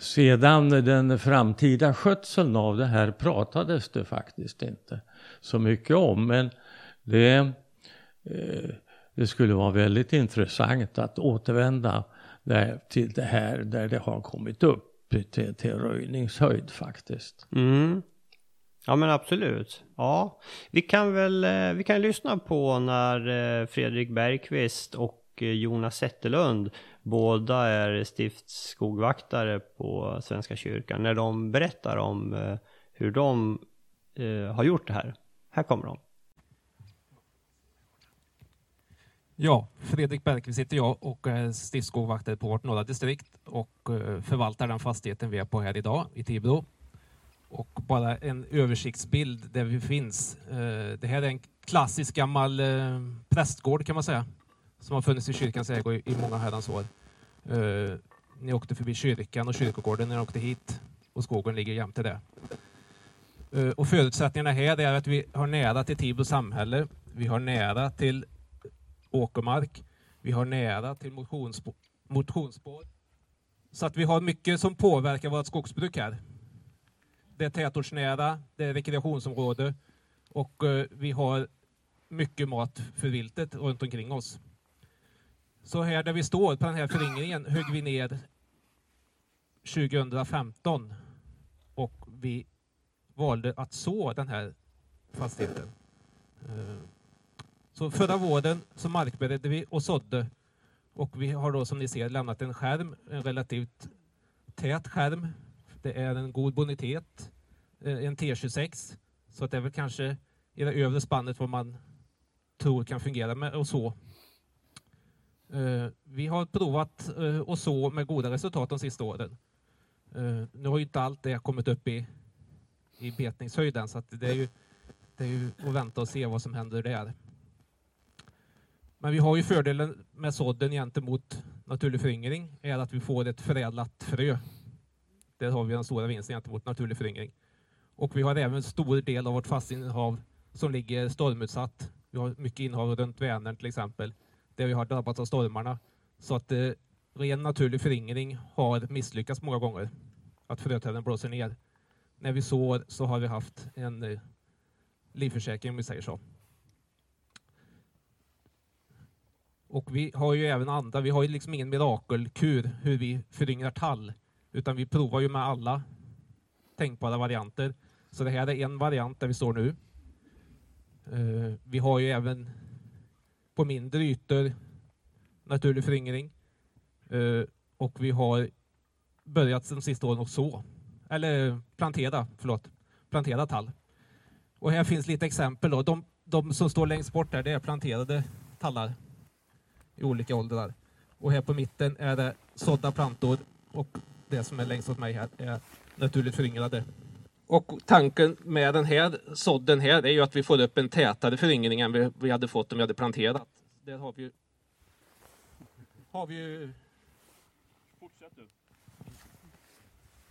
sedan 0.00 0.70
den 0.70 1.18
framtida 1.18 1.94
skötseln 1.94 2.56
av 2.56 2.76
det 2.76 2.86
här 2.86 3.10
pratades 3.10 3.88
det 3.88 4.04
faktiskt 4.04 4.62
inte 4.62 5.00
så 5.40 5.58
mycket 5.58 5.96
om. 5.96 6.26
Men 6.26 6.50
det, 7.02 7.34
eh, 8.24 8.70
det 9.14 9.26
skulle 9.26 9.54
vara 9.54 9.70
väldigt 9.70 10.12
intressant 10.12 10.98
att 10.98 11.18
återvända 11.18 12.04
där, 12.42 12.80
till 12.90 13.10
det 13.10 13.22
här 13.22 13.58
där 13.58 13.88
det 13.88 13.98
har 13.98 14.20
kommit 14.20 14.62
upp 14.62 14.84
till, 15.30 15.54
till 15.54 15.74
röjningshöjd 15.74 16.70
faktiskt. 16.70 17.46
Mm. 17.52 18.02
Ja 18.86 18.96
men 18.96 19.10
absolut. 19.10 19.84
Ja, 19.96 20.40
vi 20.70 20.82
kan 20.82 21.12
väl 21.12 21.44
eh, 21.44 21.72
vi 21.72 21.84
kan 21.84 22.00
lyssna 22.00 22.38
på 22.38 22.78
när 22.78 23.28
eh, 23.60 23.66
Fredrik 23.66 24.10
Bergqvist 24.10 24.94
och 24.94 25.24
eh, 25.36 25.48
Jonas 25.48 25.96
Zetterlund 25.96 26.70
båda 27.02 27.56
är 27.56 28.04
stiftsskogvaktare 28.04 29.60
på 29.60 30.18
Svenska 30.22 30.56
kyrkan 30.56 31.02
när 31.02 31.14
de 31.14 31.52
berättar 31.52 31.96
om 31.96 32.56
hur 32.92 33.10
de 33.10 33.58
har 34.54 34.64
gjort 34.64 34.86
det 34.86 34.92
här. 34.92 35.14
Här 35.50 35.62
kommer 35.62 35.86
de. 35.86 35.98
Ja, 39.36 39.68
Fredrik 39.78 40.24
Bergqvist 40.24 40.58
heter 40.58 40.76
jag 40.76 40.96
och 41.00 41.26
är 41.26 41.52
stiftsskogvaktare 41.52 42.36
på 42.36 42.48
vårt 42.48 42.64
norra 42.64 42.84
distrikt 42.84 43.26
och 43.44 43.78
förvaltar 44.22 44.68
den 44.68 44.78
fastigheten 44.78 45.30
vi 45.30 45.38
är 45.38 45.44
på 45.44 45.60
här 45.60 45.76
idag 45.76 46.06
i 46.14 46.24
Tibro. 46.24 46.64
Och 47.50 47.68
bara 47.74 48.16
en 48.16 48.44
översiktsbild 48.50 49.50
där 49.50 49.64
vi 49.64 49.80
finns. 49.80 50.36
Eh, 50.50 50.98
det 50.98 51.06
här 51.06 51.22
är 51.22 51.26
en 51.28 51.40
klassisk 51.64 52.14
gammal 52.14 52.60
eh, 52.60 53.00
prästgård 53.28 53.86
kan 53.86 53.94
man 53.94 54.02
säga 54.02 54.26
som 54.80 54.94
har 54.94 55.02
funnits 55.02 55.28
i 55.28 55.32
kyrkans 55.32 55.70
ägo 55.70 55.92
i 55.92 56.16
många 56.20 56.36
herrans 56.36 56.68
år. 56.68 56.84
Eh, 57.50 57.98
ni 58.40 58.52
åkte 58.52 58.74
förbi 58.74 58.94
kyrkan 58.94 59.48
och 59.48 59.54
kyrkogården 59.54 60.08
när 60.08 60.16
ni 60.16 60.22
åkte 60.22 60.38
hit 60.38 60.80
och 61.12 61.24
skogen 61.24 61.54
ligger 61.54 61.72
jämte 61.72 62.02
det. 62.02 62.20
Och 63.76 63.88
förutsättningarna 63.88 64.52
här 64.52 64.80
är 64.80 64.94
att 64.94 65.06
vi 65.06 65.24
har 65.34 65.46
nära 65.46 65.84
till 65.84 65.96
Tibro 65.96 66.24
samhälle. 66.24 66.86
Vi 67.14 67.26
har 67.26 67.38
nära 67.38 67.90
till 67.90 68.24
åkermark. 69.10 69.84
Vi 70.22 70.32
har 70.32 70.44
nära 70.44 70.94
till 70.94 71.12
motionsspår, 71.12 71.74
motionsspår. 72.08 72.84
Så 73.72 73.86
att 73.86 73.96
vi 73.96 74.04
har 74.04 74.20
mycket 74.20 74.60
som 74.60 74.74
påverkar 74.74 75.28
vårt 75.28 75.46
skogsbruk 75.46 75.96
här. 75.96 76.16
Det 77.40 77.46
är 77.46 77.50
tätortsnära, 77.50 78.42
det 78.56 78.64
är 78.64 78.74
rekreationsområde 78.74 79.74
och 80.28 80.64
eh, 80.64 80.86
vi 80.90 81.10
har 81.10 81.48
mycket 82.08 82.48
mat 82.48 82.82
för 82.94 83.08
viltet 83.08 83.54
runt 83.54 83.82
omkring 83.82 84.12
oss. 84.12 84.40
Så 85.62 85.82
här 85.82 86.02
där 86.02 86.12
vi 86.12 86.24
står 86.24 86.56
på 86.56 86.66
den 86.66 86.74
här 86.74 86.88
föryngringen 86.88 87.46
högg 87.46 87.64
vi 87.72 87.82
ner 87.82 88.18
2015 89.74 90.94
och 91.74 92.06
vi 92.08 92.46
valde 93.14 93.54
att 93.56 93.72
så 93.72 94.12
den 94.12 94.28
här 94.28 94.54
fastigheten. 95.12 95.68
Eh, 96.48 96.76
så 97.72 97.90
förra 97.90 98.16
våren 98.16 98.62
så 98.74 98.88
markberedde 98.88 99.48
vi 99.48 99.64
och 99.68 99.82
sådde 99.82 100.26
och 100.92 101.22
vi 101.22 101.30
har 101.30 101.52
då 101.52 101.64
som 101.64 101.78
ni 101.78 101.88
ser 101.88 102.08
lämnat 102.08 102.42
en 102.42 102.54
skärm, 102.54 102.96
en 103.10 103.22
relativt 103.22 103.88
tät 104.54 104.88
skärm. 104.88 105.26
Det 105.82 105.92
är 105.92 106.14
en 106.14 106.32
god 106.32 106.54
bonitet, 106.54 107.30
eh, 107.80 108.04
en 108.04 108.16
T26 108.16 108.96
så 109.28 109.44
att 109.44 109.50
det 109.50 109.56
är 109.56 109.60
väl 109.60 109.72
kanske 109.72 110.16
i 110.54 110.64
det 110.64 110.72
övre 110.72 111.00
spannet 111.00 111.38
vad 111.38 111.48
man 111.48 111.76
tror 112.58 112.84
kan 112.84 113.00
fungera 113.00 113.34
med 113.34 113.54
och 113.54 113.66
så. 113.66 113.86
Eh, 115.52 115.86
vi 116.04 116.26
har 116.26 116.46
provat 116.46 117.08
eh, 117.18 117.40
och 117.40 117.58
så 117.58 117.90
med 117.90 118.06
goda 118.06 118.30
resultat 118.30 118.68
de 118.68 118.78
sista 118.78 119.04
åren. 119.04 119.36
Nu 120.52 120.68
har 120.68 120.78
ju 120.78 120.84
inte 120.84 121.00
allt 121.00 121.22
det 121.22 121.42
kommit 121.42 121.68
upp 121.68 121.88
i, 121.88 122.06
i 122.98 123.10
betningshöjden 123.10 123.88
så 123.88 123.98
att 123.98 124.10
det 124.10 124.28
är 124.28 124.34
ju 124.34 124.48
det 125.20 125.24
är 125.24 125.28
ju 125.28 125.50
att 125.58 125.74
vänta 125.74 126.00
och 126.00 126.08
se 126.08 126.26
vad 126.26 126.42
som 126.42 126.54
händer 126.54 126.82
där. 126.82 127.12
Men 128.98 129.12
vi 129.12 129.18
har 129.18 129.36
ju 129.36 129.42
fördelen 129.42 130.04
med 130.12 130.34
sådden 130.34 130.70
gentemot 130.70 131.42
naturlig 131.64 132.00
föryngring 132.00 132.56
är 132.62 132.78
att 132.78 132.92
vi 132.92 133.00
får 133.00 133.28
ett 133.28 133.40
förädlat 133.40 134.02
frö. 134.02 134.38
Där 135.40 135.50
har 135.50 135.64
vi 135.64 135.74
den 135.74 135.84
stora 135.84 136.06
vinsten 136.06 136.34
gentemot 136.34 136.66
naturlig 136.66 136.96
föryngring. 136.96 137.32
Och 137.96 138.16
vi 138.16 138.22
har 138.22 138.36
även 138.36 138.62
stor 138.62 139.02
del 139.02 139.26
av 139.26 139.32
vårt 139.32 139.46
fastighetsinnehav 139.46 140.20
som 140.52 140.72
ligger 140.72 141.08
stormutsatt. 141.08 141.92
Vi 142.10 142.18
har 142.18 142.34
mycket 142.38 142.60
innehav 142.60 142.96
runt 142.96 143.20
Vänern 143.20 143.56
till 143.56 143.66
exempel, 143.66 144.14
där 144.54 144.66
vi 144.66 144.72
har 144.72 144.84
drabbats 144.84 145.20
av 145.20 145.24
stormarna. 145.24 145.78
Så 146.18 146.34
att 146.34 146.52
eh, 146.52 146.70
ren 147.14 147.42
naturlig 147.42 147.80
föryngring 147.80 148.38
har 148.54 148.86
misslyckats 148.90 149.42
många 149.42 149.58
gånger. 149.58 149.90
Att 150.46 150.60
fröträden 150.60 151.02
blåser 151.02 151.28
ner. 151.28 151.56
När 152.18 152.32
vi 152.32 152.42
sår 152.42 152.84
så 152.88 153.04
har 153.06 153.18
vi 153.18 153.26
haft 153.26 153.68
en 153.74 154.02
eh, 154.02 154.20
livförsäkring 155.12 155.70
om 155.70 155.76
vi 155.76 155.82
säger 155.82 156.02
så. 156.02 156.20
Och 159.68 159.96
vi 159.96 160.12
har 160.14 160.34
ju 160.34 160.46
även 160.46 160.68
andra, 160.68 161.00
vi 161.00 161.10
har 161.10 161.22
ju 161.22 161.28
liksom 161.28 161.54
ingen 161.54 161.68
mirakelkur 161.68 162.70
hur 162.82 162.98
vi 162.98 163.20
föryngrar 163.30 163.70
tall, 163.70 164.12
utan 164.52 164.76
vi 164.76 164.86
provar 164.86 165.20
ju 165.20 165.28
med 165.28 165.42
alla 165.42 165.82
tänkbara 166.76 167.18
varianter. 167.18 167.74
Så 168.10 168.24
det 168.24 168.30
här 168.30 168.50
är 168.50 168.64
en 168.64 168.78
variant 168.78 169.20
där 169.20 169.26
vi 169.26 169.34
står 169.34 169.52
nu. 169.52 169.76
Uh, 171.12 171.54
vi 171.64 171.78
har 171.78 171.98
ju 171.98 172.10
även 172.10 172.50
på 173.54 173.64
mindre 173.64 174.04
ytor 174.04 174.52
naturlig 175.44 175.84
föryngring. 175.84 176.32
Uh, 177.12 177.44
och 177.76 178.04
vi 178.04 178.10
har 178.10 178.50
börjat 179.24 179.68
de 179.68 179.82
sista 179.82 180.06
åren 180.06 180.20
att 180.20 180.30
så, 180.30 180.64
eller 181.10 181.60
plantera, 181.76 182.26
förlåt, 182.38 182.70
plantera 183.10 183.46
tall. 183.46 183.70
Och 184.58 184.72
här 184.72 184.84
finns 184.84 185.06
lite 185.06 185.26
exempel. 185.26 185.70
Då. 185.70 185.82
De, 185.82 186.04
de 186.24 186.54
som 186.54 186.70
står 186.70 186.86
längst 186.86 187.12
bort 187.12 187.30
där, 187.30 187.42
det 187.42 187.50
är 187.50 187.58
planterade 187.58 188.24
tallar 188.58 188.94
i 189.96 190.02
olika 190.02 190.36
åldrar. 190.36 190.74
Och 191.08 191.32
här 191.32 191.42
på 191.42 191.54
mitten 191.54 191.96
är 191.98 192.16
det 192.16 192.34
sådda 192.54 192.92
plantor 192.92 193.38
och 193.72 193.98
det 194.30 194.44
som 194.44 194.60
är 194.60 194.66
längst 194.66 194.88
åt 194.88 194.98
mig 194.98 195.12
här 195.12 195.28
är 195.38 195.60
naturligt 195.96 196.34
föryngrade. 196.34 196.84
Och 197.46 197.72
tanken 197.86 198.36
med 198.40 198.74
den 198.74 198.84
här 198.84 199.20
sådden 199.34 199.80
här 199.80 200.06
är 200.06 200.10
ju 200.10 200.20
att 200.20 200.36
vi 200.36 200.42
får 200.42 200.60
upp 200.60 200.78
en 200.78 200.88
tätare 200.88 201.36
föryngring 201.36 201.80
än 201.80 201.92
vi, 201.92 202.10
vi 202.20 202.30
hade 202.30 202.48
fått 202.48 202.72
om 202.72 202.78
vi 202.78 202.82
hade 202.82 202.94
planterat. 202.94 203.48
Där 203.84 203.98
har 203.98 204.12
vi 204.12 204.22
ju... 204.22 204.30
Har 206.10 206.26
vi 206.26 206.34
ju... 206.34 206.72
Fortsätt 208.00 208.32
du. 208.36 208.46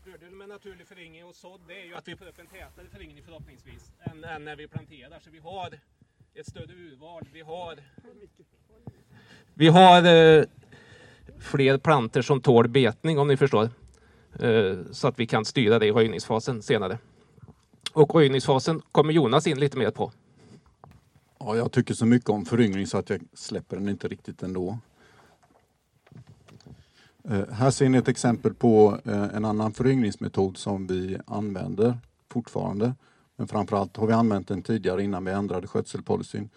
Fördelen 0.03 0.37
med 0.37 0.49
naturlig 0.49 0.87
föryngring 0.87 1.25
och 1.25 1.35
sådd 1.35 1.61
det 1.67 1.81
är 1.81 1.85
ju 1.85 1.95
att 1.95 2.07
vi 2.07 2.15
får 2.15 2.25
upp 2.25 2.39
en 2.39 2.47
tätare 2.47 2.85
föryngring 2.91 3.23
förhoppningsvis 3.23 3.91
än, 3.99 4.23
än 4.23 4.45
när 4.45 4.55
vi 4.55 4.67
planterar. 4.67 5.19
Så 5.19 5.29
vi 5.29 5.39
har 5.39 5.79
ett 6.33 6.47
större 6.47 6.73
urval. 6.73 7.23
Vi 7.33 7.41
har 7.41 7.79
vi 9.53 9.67
har 9.67 10.05
eh, 10.05 10.43
fler 11.39 11.77
planter 11.77 12.21
som 12.21 12.41
tål 12.41 12.67
betning 12.67 13.19
om 13.19 13.27
ni 13.27 13.37
förstår. 13.37 13.69
Eh, 14.39 14.77
så 14.91 15.07
att 15.07 15.19
vi 15.19 15.27
kan 15.27 15.45
styra 15.45 15.79
det 15.79 15.85
i 15.85 15.91
röjningsfasen 15.91 16.61
senare. 16.61 16.97
Och 17.93 18.15
röjningsfasen 18.15 18.81
kommer 18.91 19.13
Jonas 19.13 19.47
in 19.47 19.59
lite 19.59 19.77
mer 19.77 19.91
på. 19.91 20.11
Ja, 21.39 21.55
jag 21.55 21.71
tycker 21.71 21.93
så 21.93 22.05
mycket 22.05 22.29
om 22.29 22.45
föryngring 22.45 22.87
så 22.87 22.97
att 22.97 23.09
jag 23.09 23.21
släpper 23.33 23.77
den 23.77 23.89
inte 23.89 24.07
riktigt 24.07 24.43
ändå. 24.43 24.77
Eh, 27.23 27.49
här 27.51 27.71
ser 27.71 27.89
ni 27.89 27.97
ett 27.97 28.07
exempel 28.07 28.53
på 28.53 28.99
eh, 29.05 29.23
en 29.23 29.45
annan 29.45 29.73
föryngringsmetod 29.73 30.57
som 30.57 30.87
vi 30.87 31.17
använder 31.27 31.97
fortfarande. 32.29 32.93
Men 33.35 33.47
framförallt 33.47 33.97
har 33.97 34.07
vi 34.07 34.13
använt 34.13 34.47
den 34.47 34.61
tidigare 34.61 35.03
innan 35.03 35.25
vi 35.25 35.31
ändrade 35.31 35.67
skötselpolicyn. 35.67 36.49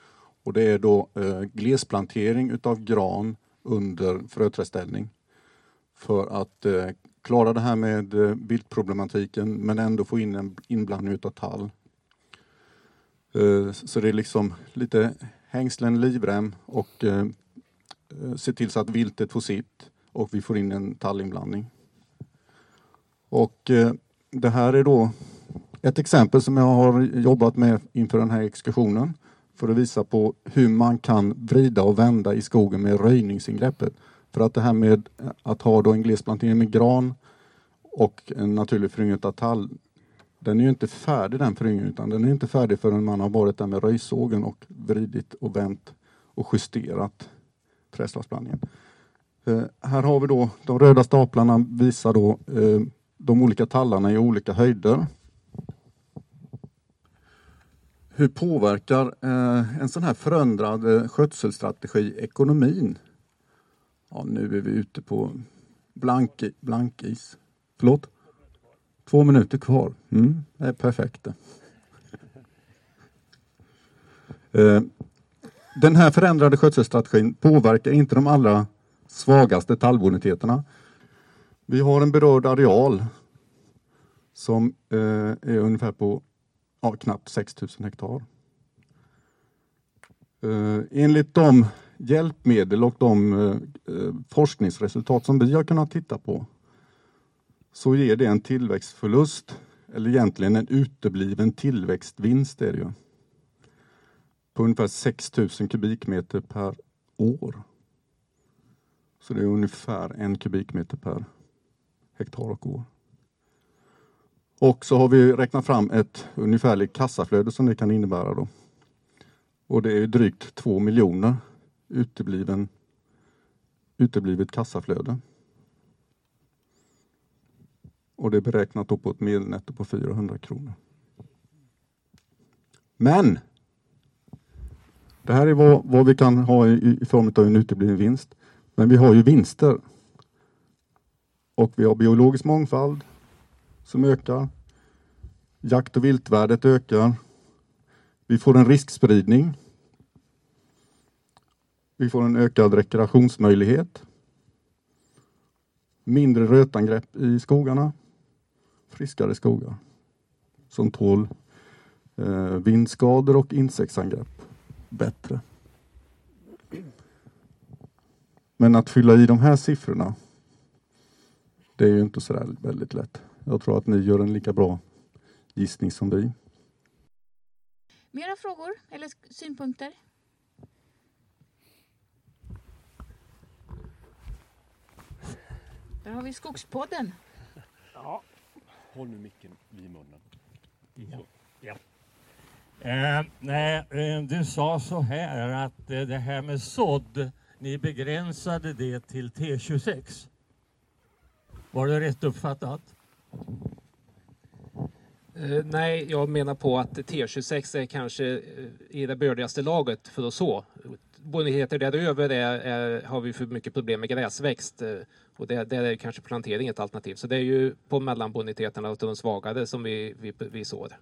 Och 0.45 0.53
det 0.53 0.63
är 0.63 0.79
då 0.79 1.09
glesplantering 1.53 2.51
utav 2.51 2.81
gran 2.81 3.37
under 3.63 4.29
fröträdställning. 4.29 5.11
För 5.95 6.41
att 6.43 6.67
klara 7.23 7.53
det 7.53 7.61
här 7.61 7.77
med 7.77 8.15
eh, 8.15 8.37
viltproblematiken 8.37 9.53
men 9.55 9.79
ändå 9.79 10.05
få 10.05 10.19
in 10.19 10.35
en 10.35 10.57
inblandning 10.69 11.19
av 11.23 11.31
tall. 11.31 11.71
Eh, 13.35 13.73
så 13.73 14.01
det 14.01 14.09
är 14.09 14.13
liksom 14.13 14.55
lite 14.73 15.15
hängslen, 15.49 16.01
livrem 16.01 16.55
och 16.67 17.05
eh, 17.05 17.27
se 18.37 18.53
till 18.53 18.71
så 18.71 18.81
att 18.81 18.91
viltet 18.91 19.33
får 19.33 19.41
sitt 19.41 19.91
och 20.13 20.35
vi 20.35 20.43
får 20.43 20.59
in 20.59 20.73
en 20.73 20.95
tallinblandning. 20.95 21.71
Och 23.29 23.71
det 24.31 24.49
här 24.49 24.73
är 24.73 24.85
då 24.85 25.11
ett 25.83 25.99
exempel 25.99 26.43
som 26.43 26.57
jag 26.57 26.65
har 26.65 27.01
jobbat 27.01 27.57
med 27.57 27.81
inför 27.93 28.19
den 28.19 28.31
här 28.31 28.43
exkursionen 28.43 29.15
för 29.55 29.69
att 29.69 29.77
visa 29.77 30.05
på 30.05 30.35
hur 30.45 30.69
man 30.69 30.99
kan 30.99 31.35
vrida 31.47 31.83
och 31.83 31.99
vända 31.99 32.35
i 32.35 32.43
skogen 32.43 32.83
med 32.83 33.01
röjningsingreppet. 33.01 33.95
För 34.33 34.41
att 34.41 34.55
det 34.55 34.61
här 34.61 34.73
med 34.73 35.09
att 35.43 35.63
ha 35.63 35.83
då 35.83 35.93
en 35.93 36.03
glesplantering 36.03 36.59
med 36.59 36.71
gran 36.71 37.15
och 37.83 38.33
en 38.37 38.55
naturlig 38.55 38.91
föryngring 38.91 39.19
av 39.23 39.33
tall, 39.33 39.69
den 40.39 40.61
är 40.61 40.65
ju 40.65 40.71
inte 40.71 40.87
färdig 40.87 41.41
den 41.41 41.57
föryngringen 41.57 41.93
utan 41.93 42.11
den 42.11 42.25
är 42.25 42.31
inte 42.31 42.47
färdig 42.47 42.81
förrän 42.81 43.05
man 43.05 43.21
har 43.21 43.29
varit 43.29 43.59
där 43.59 43.67
med 43.67 43.85
röjsågen 43.85 44.45
och 44.45 44.67
vridit 44.69 45.35
och 45.35 45.57
vänt 45.57 45.93
och 46.35 46.49
justerat 46.53 47.29
trädslagsblandningen. 47.91 48.61
Eh, 49.45 49.63
här 49.81 50.03
har 50.03 50.21
vi 50.21 50.27
då 50.27 50.49
de 50.67 50.79
röda 50.79 51.05
staplarna 51.05 51.67
visar 51.71 52.13
då 52.13 52.31
eh, 52.31 52.81
de 53.17 53.43
olika 53.43 53.67
tallarna 53.67 54.13
i 54.13 54.19
olika 54.19 54.53
höjder 54.53 55.07
hur 58.15 58.29
påverkar 58.29 59.15
eh, 59.21 59.81
en 59.81 59.89
sån 59.89 60.03
här 60.03 60.15
förändrad 60.15 60.97
eh, 60.97 61.09
skötselstrategi 61.09 62.15
ekonomin? 62.19 62.99
Ja, 64.15 64.25
nu 64.25 64.57
är 64.57 64.61
vi 64.61 64.71
ute 64.71 65.03
på 65.03 65.31
blank, 65.95 66.43
blankis. 66.61 67.39
Förlåt? 67.79 68.11
Två 69.05 69.25
minuter 69.25 69.59
kvar. 69.59 69.95
Mm, 70.11 70.45
det 70.57 70.67
är 70.67 70.73
perfekt. 70.73 71.27
Eh, 74.55 74.83
den 75.81 75.97
här 75.97 76.11
förändrade 76.11 76.57
skötselstrategin 76.57 77.35
påverkar 77.35 77.93
inte 77.93 78.15
de 78.15 78.27
allra 78.27 78.67
svagaste 79.07 79.77
tallboniteterna. 79.77 80.65
Vi 81.67 81.81
har 81.81 82.03
en 82.03 82.13
berörd 82.13 82.47
areal 82.47 83.05
som 84.33 84.75
eh, 84.89 84.99
är 85.43 85.59
ungefär 85.59 85.93
på 85.93 86.23
ja, 86.81 86.93
knappt 86.93 87.29
6000 87.29 87.85
hektar. 87.85 88.23
Eh, 90.43 90.81
enligt 90.91 91.35
de 91.35 91.67
hjälpmedel 92.03 92.85
och 92.85 92.95
de 92.99 93.33
eh, 93.33 93.57
eh, 93.95 94.15
forskningsresultat 94.29 95.27
som 95.27 95.39
vi 95.39 95.53
har 95.53 95.65
kunnat 95.65 95.91
titta 95.91 96.19
på 96.19 96.47
så 97.73 97.97
ger 97.97 98.17
det 98.17 98.27
en 98.27 98.41
tillväxtförlust, 98.41 99.59
eller 99.95 100.11
egentligen 100.11 100.57
en 100.57 100.69
utebliven 100.69 101.53
tillväxtvinst 101.53 102.63
är 102.63 102.73
det 102.73 102.79
ju. 102.79 102.91
På 104.55 104.65
ungefär 104.65 104.87
6000 104.87 105.69
kubikmeter 105.69 106.41
per 106.41 106.77
år. 107.17 107.63
Så 109.21 109.35
det 109.35 109.41
är 109.41 109.47
ungefär 109.47 110.15
en 110.19 110.39
kubikmeter 110.39 110.97
per 110.97 111.25
hektar 112.19 112.51
och 112.51 112.67
år. 112.67 112.83
Och 114.61 114.85
så 114.85 114.99
har 114.99 115.09
vi 115.09 115.33
räknat 115.33 115.67
fram 115.67 115.91
ett 115.91 116.29
ungefärligt 116.35 116.93
kassaflöde 116.93 117.53
som 117.53 117.67
det 117.67 117.75
kan 117.75 117.91
innebära. 117.91 118.35
Då. 118.35 118.49
Och 119.67 119.83
det 119.83 119.93
är 119.99 120.07
drygt 120.07 120.55
2 120.55 120.79
miljoner 120.79 121.37
utebliven, 121.93 122.69
uteblivet 123.99 124.51
kassaflöde. 124.51 125.19
Och 128.17 128.31
det 128.31 128.37
är 128.37 128.41
beräknat 128.41 128.89
på 129.03 129.11
ett 129.11 129.21
medelnetto 129.21 129.73
på 129.73 129.85
400 129.85 130.39
kronor. 130.39 130.73
Men! 132.97 133.39
Det 135.23 135.33
här 135.33 135.47
är 135.47 135.55
vad, 135.55 135.83
vad 135.85 136.07
vi 136.07 136.15
kan 136.15 136.39
ha 136.39 136.69
i, 136.69 136.99
i 137.01 137.05
form 137.05 137.33
av 137.37 137.47
en 137.47 137.57
utebliven 137.57 137.97
vinst. 137.97 138.35
Men 138.75 138.89
vi 138.89 138.97
har 138.97 139.15
ju 139.15 139.23
vinster. 139.23 139.79
Och 141.55 141.73
vi 141.77 141.85
har 141.85 141.95
biologisk 141.95 142.45
mångfald 142.45 143.05
som 143.85 144.05
ökar. 144.05 144.49
Jakt 145.61 145.97
och 145.97 146.05
viltvärdet 146.05 146.65
ökar. 146.65 147.13
Vi 148.27 148.39
får 148.39 148.57
en 148.57 148.67
riskspridning. 148.67 149.59
Vi 152.03 152.11
får 152.11 152.23
en 152.23 152.37
ökad 152.37 152.75
rekreationsmöjlighet. 152.75 154.03
Mindre 156.05 156.47
rötangrepp 156.47 157.17
i 157.17 157.41
skogarna. 157.41 157.93
Friskare 158.89 159.35
skogar 159.35 159.75
som 160.69 160.91
tål 160.91 161.29
eh, 162.17 162.47
vindskador 162.47 163.37
och 163.37 163.53
insektsangrepp 163.53 164.43
bättre. 164.89 165.41
Men 168.57 168.75
att 168.75 168.91
fylla 168.91 169.15
i 169.15 169.27
de 169.27 169.39
här 169.39 169.57
siffrorna, 169.57 170.15
det 171.77 171.85
är 171.85 171.89
ju 171.89 172.01
inte 172.01 172.21
så 172.21 172.57
väldigt 172.61 172.95
lätt. 172.95 173.23
Jag 173.45 173.63
tror 173.63 173.79
att 173.79 173.87
ni 173.87 173.97
gör 173.97 174.19
en 174.19 174.33
lika 174.33 174.53
bra 174.53 174.79
gissning 175.55 175.91
som 175.91 176.11
vi. 176.11 176.33
Mera 178.11 178.37
frågor 178.37 178.71
eller 178.91 179.09
synpunkter? 179.31 179.93
Där 186.05 186.11
har 186.11 186.23
vi 186.23 186.33
Skogspodden. 186.33 187.13
Ja. 187.95 188.23
Håll 188.93 189.09
nu 189.09 189.19
micken 189.19 189.57
vid 189.71 189.91
munnen. 189.91 190.21
Ja. 190.95 191.19
ja. 191.61 191.77
Eh, 192.91 193.27
nej, 193.41 193.87
eh, 193.91 194.23
du 194.23 194.45
sa 194.45 194.81
så 194.81 195.01
här 195.01 195.49
att 195.49 195.91
eh, 195.91 196.01
det 196.01 196.19
här 196.19 196.43
med 196.43 196.63
sådd, 196.63 197.31
ni 197.59 197.79
begränsade 197.79 198.73
det 198.73 199.07
till 199.07 199.29
T26. 199.31 200.29
Var 201.71 201.87
det 201.87 202.01
rätt 202.01 202.25
uppfattat? 202.25 202.83
Eh, 205.35 205.65
nej, 205.65 206.07
jag 206.11 206.29
menar 206.29 206.55
på 206.55 206.79
att 206.79 206.93
T26 206.93 207.79
är 207.79 207.87
kanske 207.87 208.25
i 208.91 209.07
det 209.07 209.17
bördigaste 209.17 209.63
laget 209.63 210.09
för 210.09 210.29
att 210.29 210.35
så. 210.35 210.65
Boniteter 211.17 211.79
däröver 211.79 212.31
är, 212.31 212.59
är, 212.59 213.03
har 213.03 213.21
vi 213.21 213.33
för 213.33 213.47
mycket 213.47 213.75
problem 213.75 214.01
med 214.01 214.09
gräsväxt 214.09 214.83
och 215.43 215.49
där, 215.49 215.65
där 215.65 215.85
är 215.85 215.97
kanske 215.97 216.23
plantering 216.23 216.69
ett 216.69 216.81
alternativ. 216.81 217.15
Så 217.15 217.27
det 217.27 217.37
är 217.37 217.41
ju 217.41 217.75
på 217.89 218.01
mellanboniteterna 218.01 218.91
och 218.91 218.97
de 218.97 219.17
svagare 219.17 219.67
som 219.67 219.83
vi, 219.83 220.15
vi, 220.21 220.33
vi 220.39 220.65
sår. 220.65 220.97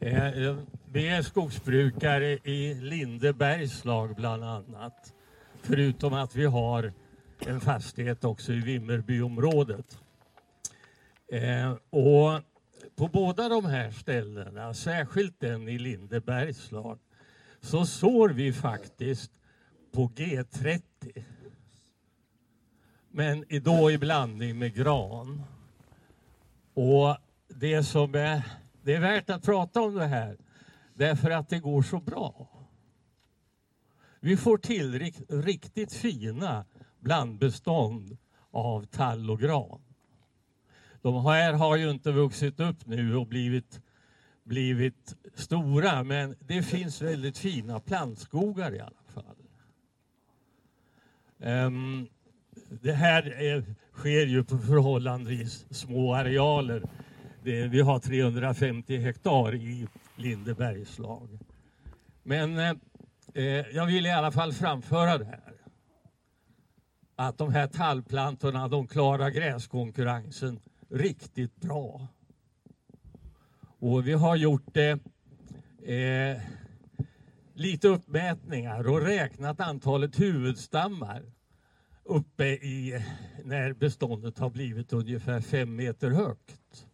Eh, 0.00 0.56
vi 0.92 1.08
är 1.08 1.22
skogsbrukare 1.22 2.30
i 2.30 2.74
Lindebergslag 2.74 4.14
bland 4.16 4.44
annat. 4.44 5.12
Förutom 5.62 6.14
att 6.14 6.36
vi 6.36 6.44
har 6.44 6.92
en 7.46 7.60
fastighet 7.60 8.24
också 8.24 8.52
i 8.52 8.60
Vimmerbyområdet. 8.60 9.98
Eh, 11.32 11.72
och 11.90 12.40
på 12.96 13.08
båda 13.08 13.48
de 13.48 13.64
här 13.64 13.90
ställena, 13.90 14.74
särskilt 14.74 15.40
den 15.40 15.68
i 15.68 15.78
Lindebergslag, 15.78 16.98
så 17.60 17.86
sår 17.86 18.28
vi 18.28 18.52
faktiskt 18.52 19.32
på 19.92 20.08
G30. 20.08 21.24
Men 23.10 23.44
då 23.62 23.90
i 23.90 23.98
blandning 23.98 24.58
med 24.58 24.74
gran. 24.74 25.42
Och 26.74 27.16
det 27.48 27.84
som 27.84 28.14
är, 28.14 28.42
det 28.82 28.94
är 28.94 29.00
värt 29.00 29.30
att 29.30 29.42
prata 29.42 29.80
om 29.80 29.94
det 29.94 30.06
här 30.06 30.36
därför 30.94 31.30
att 31.30 31.48
det 31.48 31.58
går 31.58 31.82
så 31.82 32.00
bra. 32.00 32.48
Vi 34.20 34.36
får 34.36 34.58
till 34.58 35.12
riktigt 35.28 35.92
fina 35.92 36.64
blandbestånd 36.98 38.16
av 38.50 38.84
tall 38.84 39.30
och 39.30 39.40
gran. 39.40 39.80
De 41.02 41.24
här 41.24 41.52
har 41.52 41.76
ju 41.76 41.90
inte 41.90 42.12
vuxit 42.12 42.60
upp 42.60 42.86
nu 42.86 43.16
och 43.16 43.26
blivit, 43.26 43.80
blivit 44.44 45.16
stora 45.34 46.04
men 46.04 46.36
det 46.40 46.62
finns 46.62 47.02
väldigt 47.02 47.38
fina 47.38 47.80
plantskogar 47.80 48.74
i 48.74 48.80
alla 48.80 49.02
fall. 49.06 49.36
Um, 51.38 52.08
det 52.70 52.92
här 52.92 53.22
är, 53.42 53.64
sker 53.92 54.26
ju 54.26 54.44
på 54.44 54.58
förhållandevis 54.58 55.66
små 55.70 56.14
arealer. 56.14 56.82
Det, 57.42 57.68
vi 57.68 57.80
har 57.80 57.98
350 57.98 58.96
hektar 58.96 59.54
i 59.54 59.88
Lindebergslag. 60.16 61.38
Men 62.22 62.58
eh, 62.58 62.74
eh, 63.34 63.44
jag 63.72 63.86
vill 63.86 64.06
i 64.06 64.10
alla 64.10 64.32
fall 64.32 64.52
framföra 64.52 65.18
det 65.18 65.24
här. 65.24 65.54
Att 67.16 67.38
de 67.38 67.52
här 67.52 67.66
tallplantorna 67.66 68.68
de 68.68 68.86
klarar 68.86 69.30
gräskonkurrensen 69.30 70.60
riktigt 70.90 71.56
bra. 71.56 72.06
Och 73.78 74.06
vi 74.06 74.12
har 74.12 74.36
gjort 74.36 74.76
eh, 74.76 75.94
eh, 75.96 76.40
lite 77.54 77.88
uppmätningar 77.88 78.88
och 78.88 79.02
räknat 79.02 79.60
antalet 79.60 80.20
huvudstammar 80.20 81.22
uppe 82.10 82.44
i 82.46 83.04
när 83.44 83.72
beståndet 83.72 84.38
har 84.38 84.50
blivit 84.50 84.92
ungefär 84.92 85.40
fem 85.40 85.76
meter 85.76 86.10
högt. 86.10 86.86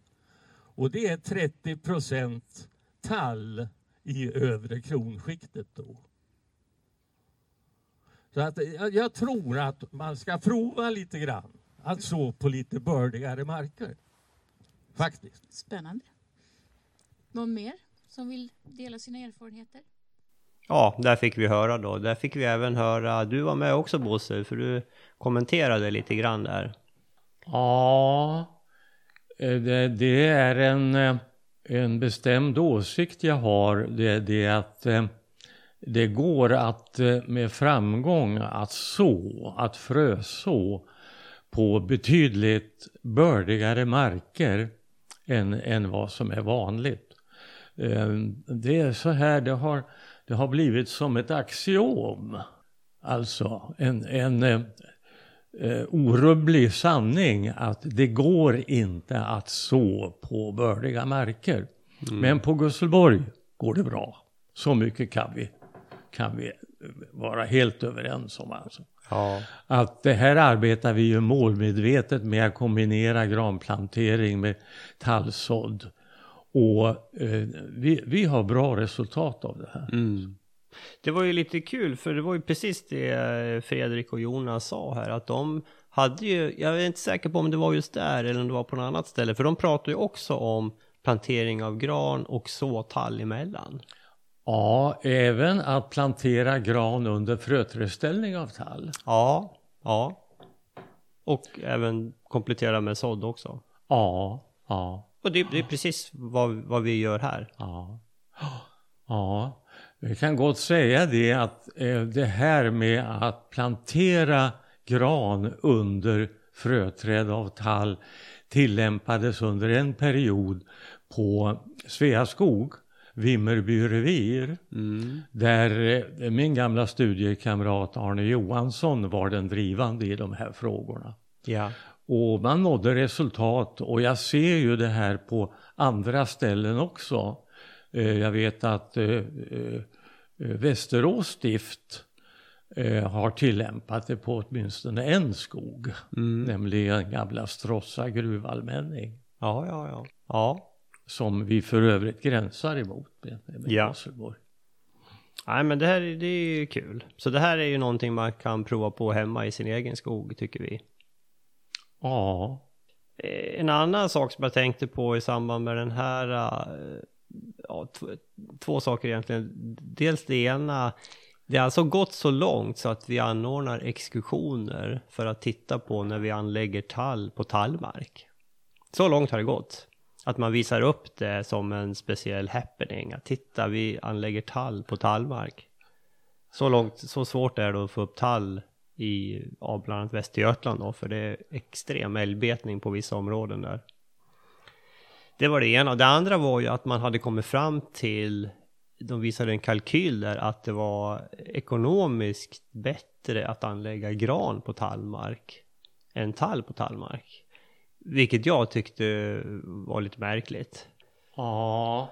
Och 0.49 0.91
det 0.91 1.07
är 1.07 1.17
30 1.17 1.77
procent 1.77 2.69
tall 3.01 3.69
i 4.03 4.33
övre 4.33 4.81
kronskiktet 4.81 5.67
då. 5.75 5.97
Så 8.35 8.41
att 8.41 8.59
jag, 8.75 8.95
jag 8.95 9.12
tror 9.14 9.59
att 9.59 9.93
man 9.93 10.17
ska 10.17 10.39
prova 10.39 10.91
lite 10.91 11.19
grann 11.19 11.53
att 11.83 12.03
så 12.03 12.33
på 12.33 12.49
lite 12.49 12.81
bördigare 12.81 13.45
marker. 13.45 13.97
Faktiskt. 14.95 15.53
Spännande. 15.53 16.05
Någon 17.33 17.55
mer 17.55 17.75
som 18.09 18.29
vill 18.29 18.53
dela 18.62 18.99
sina 18.99 19.19
erfarenheter? 19.19 19.83
Ja, 20.69 20.95
där 20.99 21.17
fick 21.17 21.39
vi 21.39 21.47
höra 21.47 21.79
då. 21.79 21.99
Där 21.99 22.14
fick 22.14 22.37
vi 22.37 22.45
även 22.45 22.77
höra, 22.77 23.25
du 23.25 23.41
var 23.41 23.55
med 23.55 23.75
också 23.75 23.99
Bosse, 23.99 24.45
för 24.45 24.57
du 24.57 24.83
kommenterade 25.19 25.91
lite 25.91 26.14
grann 26.14 26.45
där. 26.45 26.73
Ja, 27.47 28.39
eh, 29.39 29.55
det, 29.55 29.89
det 29.89 30.29
är 30.29 30.57
en, 30.57 30.95
eh, 30.95 31.17
en 31.64 32.01
bestämd 32.01 32.59
åsikt 32.59 33.25
jag 33.25 33.35
har. 33.35 33.77
Det, 33.77 34.21
det 34.21 34.45
är 34.45 34.57
att 34.57 34.87
eh, 34.87 35.05
det 35.81 36.07
går 36.07 36.53
att 36.53 37.01
med 37.27 37.53
framgång 37.53 38.39
att 38.39 38.73
så, 38.73 39.55
att 39.59 39.77
fröså 39.77 40.87
på 41.51 41.81
betydligt 41.81 42.87
bördigare 43.03 43.85
marker 43.85 44.69
än, 45.27 45.55
än 45.55 45.91
vad 45.91 46.11
som 46.11 46.31
är 46.31 46.41
vanligt. 46.41 47.03
Det 48.47 48.81
är 48.81 48.93
så 48.93 49.11
här, 49.11 49.41
det 49.41 49.51
har 49.51 49.85
det 50.29 50.35
har 50.35 50.49
blivit 50.49 50.89
som 50.89 51.16
ett 51.16 51.31
axiom. 51.31 52.39
Alltså 53.03 53.74
en, 53.79 54.07
en 54.07 54.43
eh, 54.43 54.61
eh, 55.61 55.85
orubblig 55.91 56.72
sanning 56.72 57.53
att 57.57 57.81
det 57.83 58.07
går 58.07 58.62
inte 58.66 59.20
att 59.20 59.49
så 59.49 60.16
på 60.22 60.53
bördiga 60.53 61.07
marker. 61.07 61.66
Mm. 62.09 62.20
Men 62.20 62.41
på 62.41 62.55
Gusselborg 62.55 63.22
går 63.57 63.74
det 63.74 63.85
bra. 63.85 64.22
Så 64.55 64.74
mycket 64.74 65.11
kan 65.11 65.33
vi, 65.35 65.51
kan 66.11 66.37
vi 66.37 66.53
vara 67.12 67.45
helt 67.45 67.83
överens 67.83 68.41
om. 68.41 68.53
Alltså. 68.53 68.83
Ja. 69.11 69.43
Att 69.66 70.03
det 70.03 70.12
här 70.12 70.37
arbetar 70.37 70.93
vi 70.93 71.03
ju 71.03 71.20
målmedvetet 71.20 72.22
med 72.22 72.47
att 72.47 72.55
kombinera 72.55 73.27
granplantering 73.27 74.41
med 74.41 74.55
tallsådd 74.99 75.91
och 76.57 76.88
eh, 77.22 77.48
vi, 77.68 78.02
vi 78.07 78.24
har 78.24 78.42
bra 78.42 78.76
resultat 78.76 79.44
av 79.44 79.59
det 79.59 79.70
här. 79.72 79.88
Mm. 79.92 80.36
Det 81.00 81.11
var 81.11 81.22
ju 81.22 81.32
lite 81.32 81.61
kul 81.61 81.96
för 81.96 82.14
det 82.14 82.22
var 82.22 82.34
ju 82.34 82.40
precis 82.40 82.88
det 82.88 83.11
eh, 83.11 83.61
Fredrik 83.61 84.12
och 84.12 84.20
Jonas 84.20 84.66
sa 84.66 84.94
här 84.94 85.11
att 85.11 85.26
de 85.26 85.62
hade 85.88 86.26
ju, 86.26 86.54
jag 86.59 86.82
är 86.82 86.86
inte 86.86 86.98
säker 86.98 87.28
på 87.28 87.38
om 87.38 87.50
det 87.50 87.57
var 87.57 87.72
just 87.72 87.92
där 87.92 88.24
eller 88.24 88.40
om 88.40 88.46
det 88.46 88.54
var 88.54 88.64
på 88.64 88.76
något 88.76 88.82
annat 88.82 89.07
ställe 89.07 89.34
för 89.34 89.44
de 89.44 89.57
pratade 89.57 89.90
ju 89.90 89.96
också 89.96 90.34
om 90.34 90.72
plantering 91.04 91.64
av 91.64 91.76
gran 91.76 92.24
och 92.24 92.48
så 92.48 92.82
tall 92.82 93.20
emellan. 93.20 93.80
Ja, 94.44 95.00
även 95.02 95.61
att 95.61 95.90
plantera 95.90 96.59
gran 96.59 97.07
under 97.07 97.36
fröträdställning 97.36 98.36
av 98.36 98.46
tall. 98.46 98.90
Ja, 99.07 99.57
ja. 99.84 100.22
Och 101.24 101.61
även 101.62 102.12
komplettera 102.22 102.80
med 102.80 102.98
sådd 102.98 103.24
också. 103.24 103.61
Ja, 103.88 104.44
ja. 104.68 105.09
Och 105.23 105.33
det, 105.33 105.47
det 105.51 105.59
är 105.59 105.62
precis 105.62 106.11
vad, 106.12 106.55
vad 106.55 106.83
vi 106.83 107.01
gör 107.01 107.19
här. 107.19 107.53
Ja. 107.59 108.01
ja, 109.09 109.62
vi 110.01 110.17
kan 110.17 110.37
gott 110.37 110.59
säga 110.59 111.07
det 111.07 111.33
att 111.33 111.69
eh, 111.77 112.03
det 112.03 112.25
här 112.25 112.71
med 112.71 113.25
att 113.25 113.51
plantera 113.51 114.51
gran 114.87 115.53
under 115.62 116.29
fröträd 116.55 117.31
av 117.31 117.49
tall 117.49 117.97
tillämpades 118.49 119.43
under 119.43 119.69
en 119.69 119.95
period 119.95 120.64
på 121.17 121.61
Sveaskog, 121.87 122.75
Vimmerby 123.14 123.89
revir, 123.89 124.57
mm. 124.73 125.21
där 125.33 126.05
eh, 126.21 126.31
min 126.31 126.55
gamla 126.55 126.87
studiekamrat 126.87 127.97
Arne 127.97 128.23
Johansson 128.23 129.11
var 129.11 129.31
den 129.31 129.49
drivande 129.49 130.07
i 130.07 130.17
de 130.17 130.33
här 130.33 130.53
frågorna. 130.53 131.14
Ja. 131.47 131.73
Och 132.07 132.42
man 132.42 132.62
nådde 132.62 132.94
resultat 132.94 133.80
och 133.80 134.00
jag 134.00 134.18
ser 134.18 134.57
ju 134.57 134.76
det 134.76 134.88
här 134.88 135.16
på 135.16 135.54
andra 135.74 136.26
ställen 136.26 136.78
också. 136.78 137.36
Eh, 137.92 138.18
jag 138.18 138.30
vet 138.30 138.64
att 138.64 138.96
eh, 138.96 139.04
eh, 139.04 139.80
Västerås 140.36 141.28
stift 141.28 142.02
har 143.11 143.30
tillämpat 143.30 144.07
det 144.07 144.16
på 144.16 144.36
åtminstone 144.36 145.04
en 145.04 145.34
skog. 145.34 145.90
Mm. 146.16 146.44
Nämligen 146.44 147.11
gamla 147.11 147.46
Stråssa 147.46 148.11
gruvallmänning. 148.11 149.18
Ja, 149.38 149.66
ja, 149.66 149.88
ja. 149.88 150.07
ja. 150.28 150.72
Som 151.07 151.46
vi 151.46 151.62
för 151.62 151.82
övrigt 151.82 152.22
gränsar 152.22 152.76
emot 152.76 153.11
med, 153.22 153.38
med 153.46 153.72
ja. 153.72 153.86
Hasselborg. 153.86 154.36
Nej 155.46 155.64
men 155.64 155.78
det 155.78 155.86
här 155.86 156.00
det 156.00 156.26
är 156.26 156.59
ju 156.59 156.66
kul. 156.66 157.04
Så 157.16 157.30
det 157.30 157.40
här 157.40 157.59
är 157.59 157.66
ju 157.66 157.78
någonting 157.78 158.14
man 158.14 158.32
kan 158.32 158.64
prova 158.64 158.90
på 158.90 159.12
hemma 159.12 159.46
i 159.46 159.52
sin 159.52 159.66
egen 159.66 159.96
skog 159.96 160.36
tycker 160.36 160.61
vi. 160.61 160.80
Ja. 162.07 162.59
Eh, 163.16 163.61
en 163.61 163.68
annan 163.68 164.09
sak 164.09 164.32
som 164.32 164.42
jag 164.44 164.52
tänkte 164.52 164.86
på 164.86 165.16
i 165.16 165.20
samband 165.20 165.64
med 165.64 165.76
den 165.76 165.90
här, 165.90 166.28
eh, 166.30 166.98
ja, 167.68 167.86
två 168.61 168.80
saker 168.80 169.09
egentligen. 169.09 169.50
Dels 169.80 170.24
det 170.24 170.36
ena, 170.36 170.92
det 171.46 171.57
har 171.57 171.64
alltså 171.64 171.84
gått 171.84 172.12
så 172.12 172.30
långt 172.30 172.78
så 172.78 172.88
att 172.88 173.09
vi 173.09 173.18
anordnar 173.18 173.80
exkursioner 173.80 175.00
för 175.09 175.26
att 175.26 175.40
titta 175.40 175.78
på 175.78 176.04
när 176.04 176.18
vi 176.18 176.30
anlägger 176.30 176.82
tall 176.82 177.30
på 177.30 177.44
tallmark. 177.44 178.26
Så 178.92 179.09
långt 179.09 179.30
har 179.30 179.38
det 179.38 179.44
gått. 179.44 179.88
Att 180.24 180.38
man 180.38 180.52
visar 180.52 180.80
upp 180.80 181.16
det 181.16 181.44
som 181.44 181.72
en 181.72 181.94
speciell 181.94 182.48
happening. 182.48 183.12
Att 183.12 183.24
titta, 183.24 183.68
vi 183.68 183.98
anlägger 184.02 184.40
tall 184.40 184.84
på 184.84 184.96
tallmark. 184.96 185.68
Så 186.52 186.68
långt, 186.68 186.98
så 186.98 187.24
svårt 187.24 187.59
är 187.59 187.72
det 187.72 187.84
att 187.84 187.90
få 187.90 188.00
upp 188.00 188.16
tall 188.16 188.61
i 188.97 189.42
ja, 189.61 189.82
bland 189.84 190.01
annat 190.01 190.14
Västergötland 190.14 190.80
då, 190.80 190.92
för 190.92 191.09
det 191.09 191.16
är 191.16 191.36
extrem 191.51 192.16
älgbetning 192.16 192.80
på 192.80 192.90
vissa 192.90 193.16
områden 193.16 193.62
där. 193.62 193.80
Det 195.38 195.49
var 195.49 195.61
det 195.61 195.68
ena. 195.68 195.94
Det 195.94 196.07
andra 196.07 196.38
var 196.38 196.61
ju 196.61 196.66
att 196.66 196.84
man 196.84 197.01
hade 197.01 197.18
kommit 197.18 197.44
fram 197.44 197.80
till, 197.92 198.49
de 198.99 199.20
visade 199.20 199.53
en 199.53 199.59
kalkyl 199.59 200.20
där, 200.20 200.36
att 200.36 200.64
det 200.64 200.72
var 200.72 201.28
ekonomiskt 201.38 202.72
bättre 202.72 203.49
att 203.49 203.64
anlägga 203.64 204.12
gran 204.12 204.61
på 204.61 204.72
tallmark 204.72 205.62
än 206.14 206.32
tall 206.32 206.62
på 206.62 206.72
tallmark. 206.72 207.42
Vilket 207.99 208.47
jag 208.47 208.70
tyckte 208.70 209.40
var 209.64 210.01
lite 210.01 210.20
märkligt. 210.20 210.88
Ja. 211.36 212.11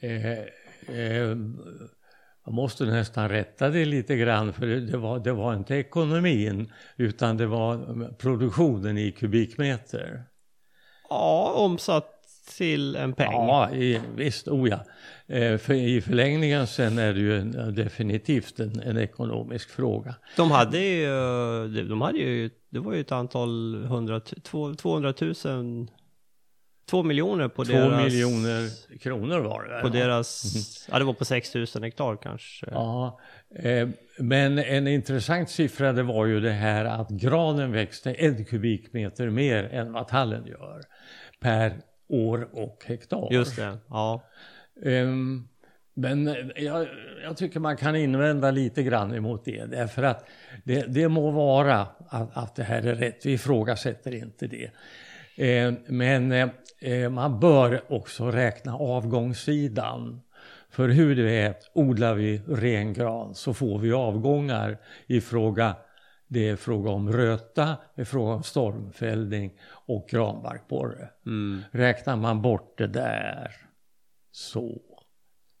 Eh, 0.00 0.38
eh, 0.96 1.36
jag 2.50 2.54
måste 2.54 2.84
nästan 2.84 3.28
rätta 3.28 3.68
det 3.68 3.84
lite 3.84 4.16
grann 4.16 4.52
för 4.52 4.66
det 4.66 4.96
var, 4.96 5.18
det 5.18 5.32
var 5.32 5.54
inte 5.54 5.74
ekonomin 5.74 6.72
utan 6.96 7.36
det 7.36 7.46
var 7.46 8.08
produktionen 8.18 8.98
i 8.98 9.12
kubikmeter. 9.12 10.22
Ja, 11.08 11.52
omsatt 11.56 12.10
till 12.56 12.96
en 12.96 13.12
peng. 13.12 13.32
Ja, 13.32 13.70
i, 13.70 14.00
visst, 14.16 14.48
oh 14.48 14.68
ja. 14.68 14.84
Eh, 15.36 15.58
för 15.58 15.74
I 15.74 16.00
förlängningen 16.00 16.66
sen 16.66 16.98
är 16.98 17.12
det 17.12 17.20
ju 17.20 17.38
en, 17.38 17.74
definitivt 17.74 18.60
en, 18.60 18.80
en, 18.80 18.98
ekonomisk 18.98 19.70
fråga. 19.70 20.14
De 20.36 20.50
hade 20.50 20.78
ju, 20.78 21.08
de 21.88 22.00
hade 22.00 22.18
ju, 22.18 22.50
det 22.70 22.78
var 22.78 22.94
ju 22.94 23.00
ett 23.00 23.12
antal 23.12 23.84
hundra, 23.84 24.20
200 24.76 25.14
000 25.44 25.88
Två 26.90 27.02
miljoner 27.02 27.48
på 27.48 27.64
Två 27.64 27.72
deras... 27.72 28.04
miljoner 28.04 28.68
kronor 28.98 29.38
var 29.38 29.62
det. 29.62 29.80
På 29.80 29.86
ja. 29.96 30.02
deras... 30.02 30.54
Mm. 30.54 30.92
Ja, 30.92 30.98
det 30.98 31.04
var 31.04 31.12
på 31.12 31.24
6000 31.24 31.82
hektar 31.82 32.16
kanske. 32.16 32.66
Ja, 32.70 33.20
eh, 33.54 33.88
men 34.18 34.58
en 34.58 34.86
intressant 34.86 35.50
siffra 35.50 35.92
det 35.92 36.02
var 36.02 36.26
ju 36.26 36.40
det 36.40 36.52
här 36.52 36.84
att 36.84 37.10
granen 37.10 37.72
växte 37.72 38.12
en 38.12 38.44
kubikmeter 38.44 39.30
mer 39.30 39.64
än 39.64 39.92
vad 39.92 40.08
tallen 40.08 40.46
gör. 40.46 40.80
Per 41.40 41.72
år 42.08 42.48
och 42.52 42.84
hektar. 42.86 43.28
Just 43.30 43.56
det, 43.56 43.78
ja. 43.88 44.22
Eh, 44.82 45.08
men 45.94 46.36
jag, 46.56 46.86
jag, 47.22 47.36
tycker 47.36 47.60
man 47.60 47.76
kan 47.76 47.96
invända 47.96 48.50
lite 48.50 48.82
grann 48.82 49.14
emot 49.14 49.44
det. 49.44 49.64
Därför 49.64 50.02
att 50.02 50.28
det, 50.64 50.86
det 50.88 51.08
må 51.08 51.30
vara 51.30 51.86
att, 52.08 52.36
att 52.36 52.56
det 52.56 52.62
här 52.62 52.86
är 52.86 52.94
rätt. 52.94 53.26
Vi 53.26 53.32
ifrågasätter 53.32 54.14
inte 54.14 54.46
det. 54.46 54.70
Eh, 55.40 55.72
men 55.86 56.32
eh, 56.78 57.10
man 57.10 57.40
bör 57.40 57.92
också 57.92 58.30
räkna 58.30 58.76
avgångssidan. 58.76 60.20
För 60.70 60.88
hur 60.88 61.16
det 61.16 61.40
är, 61.40 61.54
odlar 61.72 62.14
vi 62.14 62.42
rengran 62.48 63.34
så 63.34 63.54
får 63.54 63.78
vi 63.78 63.92
avgångar 63.92 64.78
i 65.06 65.20
fråga 65.20 65.76
det 66.32 66.48
är 66.48 66.56
fråga 66.56 66.90
om 66.90 67.12
röta, 67.12 67.76
det 67.94 68.00
är 68.00 68.04
fråga 68.04 68.32
om 68.32 68.42
stormfällning 68.42 69.60
och 69.70 70.08
granbarkborre. 70.10 71.08
Mm. 71.26 71.62
Räknar 71.72 72.16
man 72.16 72.42
bort 72.42 72.78
det 72.78 72.86
där 72.86 73.50
så 74.30 74.80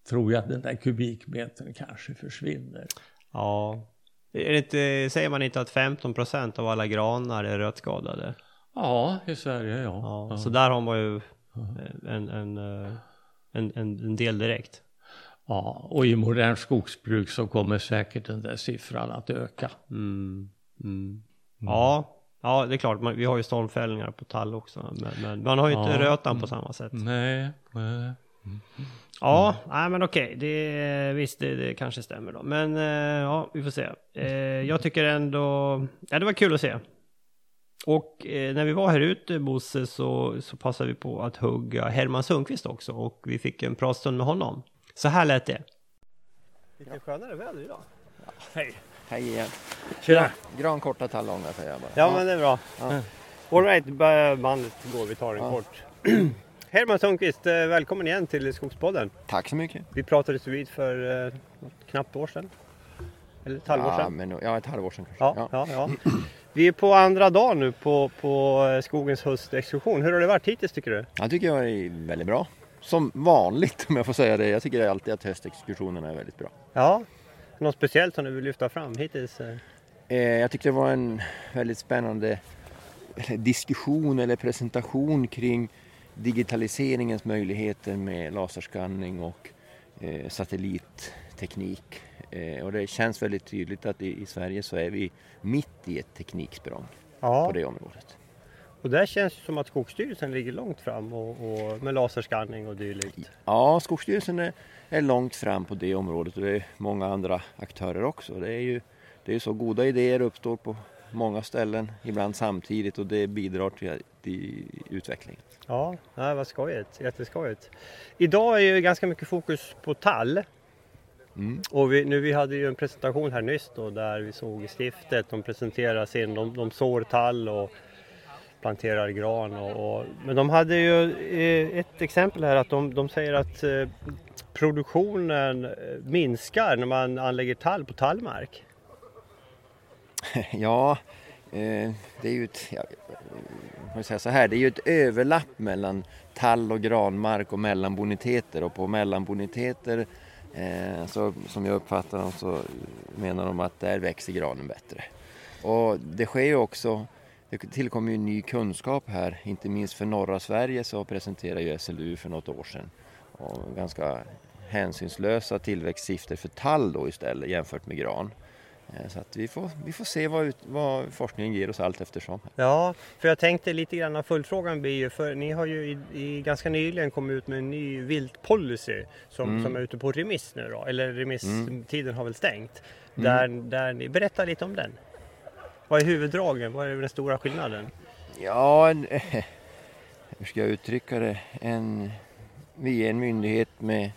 tror 0.08 0.32
jag 0.32 0.42
att 0.42 0.48
den 0.48 0.62
där 0.62 0.74
kubikmetern 0.74 1.74
kanske 1.74 2.14
försvinner. 2.14 2.86
Ja, 3.32 3.86
inte, 4.32 5.08
säger 5.10 5.28
man 5.28 5.42
inte 5.42 5.60
att 5.60 5.70
15% 5.70 6.58
av 6.58 6.68
alla 6.68 6.86
granar 6.86 7.44
är 7.44 7.58
rötskadade? 7.58 8.34
Ja, 8.74 9.18
i 9.26 9.36
Sverige 9.36 9.82
ja. 9.82 10.00
ja, 10.02 10.28
ja. 10.30 10.36
Så 10.36 10.48
där 10.48 10.70
har 10.70 10.80
man 10.80 10.98
ju 10.98 11.20
en, 12.08 12.28
en, 12.28 12.58
eh, 12.58 12.92
en, 13.52 13.72
en, 13.74 14.00
en 14.00 14.16
del 14.16 14.38
direkt. 14.38 14.82
Ja, 15.46 15.86
och 15.90 16.06
i 16.06 16.16
modernt 16.16 16.58
skogsbruk 16.58 17.28
så 17.28 17.46
kommer 17.46 17.78
säkert 17.78 18.26
den 18.26 18.42
där 18.42 18.56
siffran 18.56 19.10
att 19.10 19.30
öka. 19.30 19.70
Mm. 19.90 20.50
Mm. 20.84 21.22
Ja, 21.58 22.16
ja, 22.42 22.66
det 22.66 22.74
är 22.74 22.78
klart. 22.78 23.00
Man, 23.00 23.16
vi 23.16 23.24
har 23.24 23.36
ju 23.36 23.42
stormfällningar 23.42 24.10
på 24.10 24.24
tall 24.24 24.54
också. 24.54 24.94
Men, 25.00 25.10
men 25.22 25.42
man 25.42 25.58
har 25.58 25.68
ju 25.68 25.74
inte 25.74 25.90
ja. 25.90 25.98
rötan 25.98 26.40
på 26.40 26.46
samma 26.46 26.72
sätt. 26.72 26.92
Nej, 26.92 27.50
nej. 27.70 28.12
Ja, 29.20 29.56
nej 29.68 29.90
men 29.90 30.02
okej, 30.02 30.36
det, 30.36 31.12
visst 31.12 31.38
det, 31.38 31.54
det 31.54 31.74
kanske 31.74 32.02
stämmer 32.02 32.32
då. 32.32 32.42
Men 32.42 32.76
eh, 32.76 33.22
ja, 33.22 33.50
vi 33.54 33.62
får 33.62 33.70
se. 33.70 33.88
Eh, 34.14 34.32
jag 34.68 34.82
tycker 34.82 35.04
ändå, 35.04 35.86
ja 36.10 36.18
det 36.18 36.24
var 36.24 36.32
kul 36.32 36.54
att 36.54 36.60
se. 36.60 36.76
Och 37.86 38.26
eh, 38.26 38.54
när 38.54 38.64
vi 38.64 38.72
var 38.72 38.88
här 38.88 39.00
ute 39.00 39.38
Bosse 39.38 39.86
så, 39.86 40.40
så 40.42 40.56
passade 40.56 40.88
vi 40.88 40.94
på 40.94 41.22
att 41.22 41.36
hugga 41.36 41.88
Herman 41.88 42.22
Sundqvist 42.22 42.66
också 42.66 42.92
och 42.92 43.22
vi 43.26 43.38
fick 43.38 43.62
en 43.62 43.74
pratstund 43.74 44.16
med 44.16 44.26
honom. 44.26 44.62
Så 44.94 45.08
här 45.08 45.24
lät 45.24 45.46
det. 45.46 45.62
Lite 46.78 47.00
skönare 47.00 47.34
väder 47.34 47.60
idag. 47.60 47.80
Ja. 48.26 48.32
Hej! 48.54 48.72
Hej 49.08 49.28
igen. 49.28 49.48
Tjena! 50.00 50.30
Gran 50.58 50.80
korta 50.80 51.08
tallånga 51.08 51.52
säger 51.52 51.70
jag 51.70 51.80
bara. 51.80 51.90
Ja, 51.94 52.06
ja, 52.06 52.16
men 52.16 52.26
det 52.26 52.32
är 52.32 52.38
bra. 52.38 52.58
Ja. 52.80 53.00
Alright, 53.50 53.84
bandet 54.40 54.72
går, 54.92 55.06
vi 55.06 55.14
tar 55.14 55.34
den 55.34 55.44
ja. 55.44 55.50
kort. 55.50 55.82
Herman 56.70 56.98
Sundqvist, 56.98 57.46
eh, 57.46 57.52
välkommen 57.52 58.06
igen 58.06 58.26
till 58.26 58.54
Skogspodden. 58.54 59.10
Tack 59.26 59.48
så 59.48 59.56
mycket. 59.56 59.82
Vi 59.94 60.02
pratades 60.02 60.46
vid 60.46 60.68
för 60.68 61.26
eh, 61.26 61.32
knappt 61.90 62.16
år 62.16 62.26
sedan. 62.26 62.50
Eller 63.44 63.56
ett 63.56 63.68
halvår 63.68 63.90
sedan? 63.90 64.00
Ja, 64.00 64.08
men, 64.08 64.38
ja 64.42 64.58
ett 64.58 64.66
halvår 64.66 64.90
sedan 64.90 65.06
kanske. 65.18 65.40
Ja, 65.40 65.48
ja. 65.52 65.66
ja, 66.04 66.12
Vi 66.52 66.66
är 66.66 66.72
på 66.72 66.94
andra 66.94 67.30
dagen 67.30 67.60
nu 67.60 67.72
på, 67.72 68.10
på 68.20 68.64
eh, 68.76 68.80
Skogens 68.80 69.22
höstexkursion. 69.22 70.02
Hur 70.02 70.12
har 70.12 70.20
det 70.20 70.26
varit 70.26 70.48
hittills 70.48 70.72
tycker 70.72 70.90
du? 70.90 71.04
Jag 71.16 71.30
tycker 71.30 71.62
det 71.62 71.70
är 71.70 72.06
väldigt 72.06 72.26
bra. 72.26 72.46
Som 72.80 73.10
vanligt 73.14 73.86
om 73.88 73.96
jag 73.96 74.06
får 74.06 74.12
säga 74.12 74.36
det. 74.36 74.48
Jag 74.48 74.62
tycker 74.62 74.88
alltid 74.88 75.14
att 75.14 75.24
höstexkursionerna 75.24 76.10
är 76.10 76.14
väldigt 76.14 76.38
bra. 76.38 76.48
Ja, 76.72 77.02
något 77.58 77.74
speciellt 77.74 78.14
som 78.14 78.24
du 78.24 78.30
vill 78.30 78.44
lyfta 78.44 78.68
fram 78.68 78.96
hittills? 78.96 79.40
Eh, 80.08 80.18
jag 80.18 80.50
tyckte 80.50 80.68
det 80.68 80.72
var 80.72 80.90
en 80.90 81.22
väldigt 81.52 81.78
spännande 81.78 82.38
diskussion 83.36 84.18
eller 84.18 84.36
presentation 84.36 85.26
kring 85.26 85.68
digitaliseringens 86.14 87.24
möjligheter 87.24 87.96
med 87.96 88.34
laserskanning 88.34 89.22
och 89.22 89.48
eh, 90.00 90.28
satellitteknik 90.28 92.00
Eh, 92.04 92.09
och 92.62 92.72
det 92.72 92.86
känns 92.86 93.22
väldigt 93.22 93.44
tydligt 93.44 93.86
att 93.86 94.02
i, 94.02 94.26
Sverige 94.26 94.62
så 94.62 94.76
är 94.76 94.90
vi 94.90 95.10
mitt 95.40 95.68
i 95.84 95.98
ett 95.98 96.14
tekniksprång 96.14 96.86
ja. 97.20 97.46
på 97.46 97.52
det 97.52 97.64
området. 97.64 98.16
Och 98.82 98.90
där 98.90 99.06
känns 99.06 99.36
det 99.36 99.42
som 99.42 99.58
att 99.58 99.66
Skogsstyrelsen 99.66 100.32
ligger 100.32 100.52
långt 100.52 100.80
fram 100.80 101.12
och, 101.12 101.30
och 101.30 101.82
med 101.82 101.94
laserskanning 101.94 102.68
och 102.68 102.76
dylikt. 102.76 103.30
Ja, 103.44 103.80
Skogsstyrelsen 103.80 104.38
är, 104.38 104.52
är, 104.88 105.00
långt 105.00 105.36
fram 105.36 105.64
på 105.64 105.74
det 105.74 105.94
området 105.94 106.36
och 106.36 106.42
det 106.42 106.56
är 106.56 106.66
många 106.76 107.06
andra 107.06 107.42
aktörer 107.56 108.04
också. 108.04 108.34
Det 108.34 108.52
är 108.52 108.60
ju 108.60 108.80
det 109.24 109.34
är 109.34 109.38
så 109.38 109.52
goda 109.52 109.86
idéer 109.86 110.20
uppstår 110.20 110.56
på 110.56 110.76
många 111.10 111.42
ställen, 111.42 111.92
ibland 112.02 112.36
samtidigt 112.36 112.98
och 112.98 113.06
det 113.06 113.26
bidrar 113.26 113.70
till, 113.70 114.02
till 114.22 114.64
utvecklingen. 114.90 115.42
Ja, 115.66 115.96
nej, 116.14 116.34
vad 116.34 116.46
skojigt, 116.46 117.00
jätteskojigt. 117.00 117.70
Idag 118.18 118.56
är 118.56 118.74
ju 118.74 118.80
ganska 118.80 119.06
mycket 119.06 119.28
fokus 119.28 119.76
på 119.82 119.94
tall 119.94 120.42
Mm. 121.40 121.62
Och 121.70 121.92
vi, 121.92 122.04
nu, 122.04 122.20
vi 122.20 122.32
hade 122.32 122.56
ju 122.56 122.68
en 122.68 122.74
presentation 122.74 123.32
här 123.32 123.42
nyss 123.42 123.70
då, 123.74 123.90
där 123.90 124.20
vi 124.20 124.32
såg 124.32 124.66
stiftet, 124.78 125.26
de 125.30 125.42
presenterar 125.42 126.06
sin, 126.06 126.34
de, 126.34 126.56
de 126.56 126.70
sår 126.70 127.02
tall 127.02 127.48
och 127.48 127.72
planterar 128.60 129.08
gran. 129.08 129.54
Och, 129.54 129.98
och, 130.00 130.04
men 130.26 130.36
de 130.36 130.50
hade 130.50 130.76
ju 130.76 131.02
eh, 131.72 131.78
ett 131.78 132.02
exempel 132.02 132.44
här 132.44 132.56
att 132.56 132.70
de, 132.70 132.94
de 132.94 133.08
säger 133.08 133.34
att 133.34 133.62
eh, 133.62 133.88
produktionen 134.52 135.64
eh, 135.64 135.70
minskar 136.04 136.76
när 136.76 136.86
man 136.86 137.18
anlägger 137.18 137.54
tall 137.54 137.84
på 137.84 137.92
tallmark. 137.92 138.64
Ja, 140.52 140.98
eh, 141.52 141.90
det 142.20 142.28
är 142.28 142.32
ju 142.32 142.44
ett, 142.44 142.66
ja, 142.70 142.82
jag 143.94 144.04
säga 144.04 144.18
så 144.18 144.30
här, 144.30 144.48
det 144.48 144.56
är 144.56 144.58
ju 144.58 144.68
ett 144.68 144.86
överlapp 144.86 145.58
mellan 145.58 146.04
tall 146.34 146.72
och 146.72 146.80
granmark 146.80 147.52
och 147.52 147.58
mellanboniteter 147.58 148.62
och 148.62 148.74
på 148.74 148.86
mellanboniteter 148.86 150.06
Eh, 150.54 151.06
så, 151.06 151.34
som 151.48 151.66
jag 151.66 151.74
uppfattar 151.74 152.18
dem 152.18 152.32
så 152.32 152.58
menar 153.16 153.46
de 153.46 153.60
att 153.60 153.80
där 153.80 153.98
växer 153.98 154.32
granen 154.32 154.66
bättre. 154.66 155.04
Och 155.62 156.00
det 156.00 156.26
sker 156.26 156.44
ju 156.44 156.56
också, 156.56 157.06
det 157.50 157.58
tillkommer 157.58 158.12
ju 158.12 158.18
ny 158.18 158.42
kunskap 158.42 159.04
här, 159.06 159.40
inte 159.44 159.68
minst 159.68 159.94
för 159.94 160.06
norra 160.06 160.40
Sverige 160.40 160.84
så 160.84 161.04
presenterade 161.04 161.62
ju 161.62 161.78
SLU 161.78 162.16
för 162.16 162.28
något 162.28 162.48
år 162.48 162.64
sedan 162.64 162.90
och 163.32 163.76
ganska 163.76 164.18
hänsynslösa 164.68 165.58
tillväxtsiffror 165.58 166.36
för 166.36 166.48
tall 166.48 166.92
då 166.92 167.08
istället 167.08 167.50
jämfört 167.50 167.86
med 167.86 167.96
gran. 167.96 168.30
Eh, 168.96 169.08
Så 169.08 169.20
vi, 169.34 169.48
får, 169.48 169.70
vi 169.84 169.92
får 169.92 170.04
se 170.04 170.28
vad, 170.28 170.46
ut, 170.46 170.56
vad 170.66 171.12
forskningen 171.12 171.52
ger 171.52 171.70
oss 171.70 171.80
allt 171.80 172.00
eftersom. 172.00 172.40
Ja, 172.56 172.94
för 173.18 173.28
jag 173.28 173.38
tänkte 173.38 173.72
lite 173.72 173.96
grann, 173.96 174.22
följdfrågan 174.24 174.82
blir 174.82 174.92
ju, 174.94 175.10
för 175.10 175.34
ni 175.34 175.52
har 175.52 175.66
ju 175.66 175.90
i, 175.90 175.98
i 176.22 176.42
ganska 176.42 176.70
nyligen 176.70 177.10
kommit 177.10 177.34
ut 177.34 177.46
med 177.46 177.58
en 177.58 177.70
ny 177.70 178.00
viltpolicy 178.00 179.04
som, 179.28 179.48
Mm. 179.50 179.62
som 179.62 179.76
är 179.76 179.80
ute 179.80 179.98
på 179.98 180.12
remiss 180.12 180.52
nu 180.54 180.68
då, 180.70 180.84
eller 180.84 181.12
remisstiden 181.12 182.14
har 182.14 182.24
väl 182.24 182.34
stängt. 182.34 182.82
Mm. 183.16 183.24
Där, 183.24 183.48
där 183.70 183.92
ni, 183.92 184.08
berätta 184.08 184.44
lite 184.44 184.64
om 184.64 184.76
den. 184.76 184.92
Vad 185.88 186.02
är 186.02 186.06
huvuddragen? 186.06 186.72
Vad 186.72 186.86
är 186.88 186.96
den 186.96 187.08
stora 187.08 187.38
skillnaden? 187.38 187.86
Ja, 188.42 188.90
en, 188.90 189.06
hur 190.38 190.46
ska 190.46 190.60
jag 190.60 190.68
uttrycka 190.68 191.18
det? 191.18 191.38
En, 191.60 192.10
vi 192.74 193.06
är 193.06 193.10
en 193.10 193.18
myndighet 193.20 193.68
med, 193.78 194.10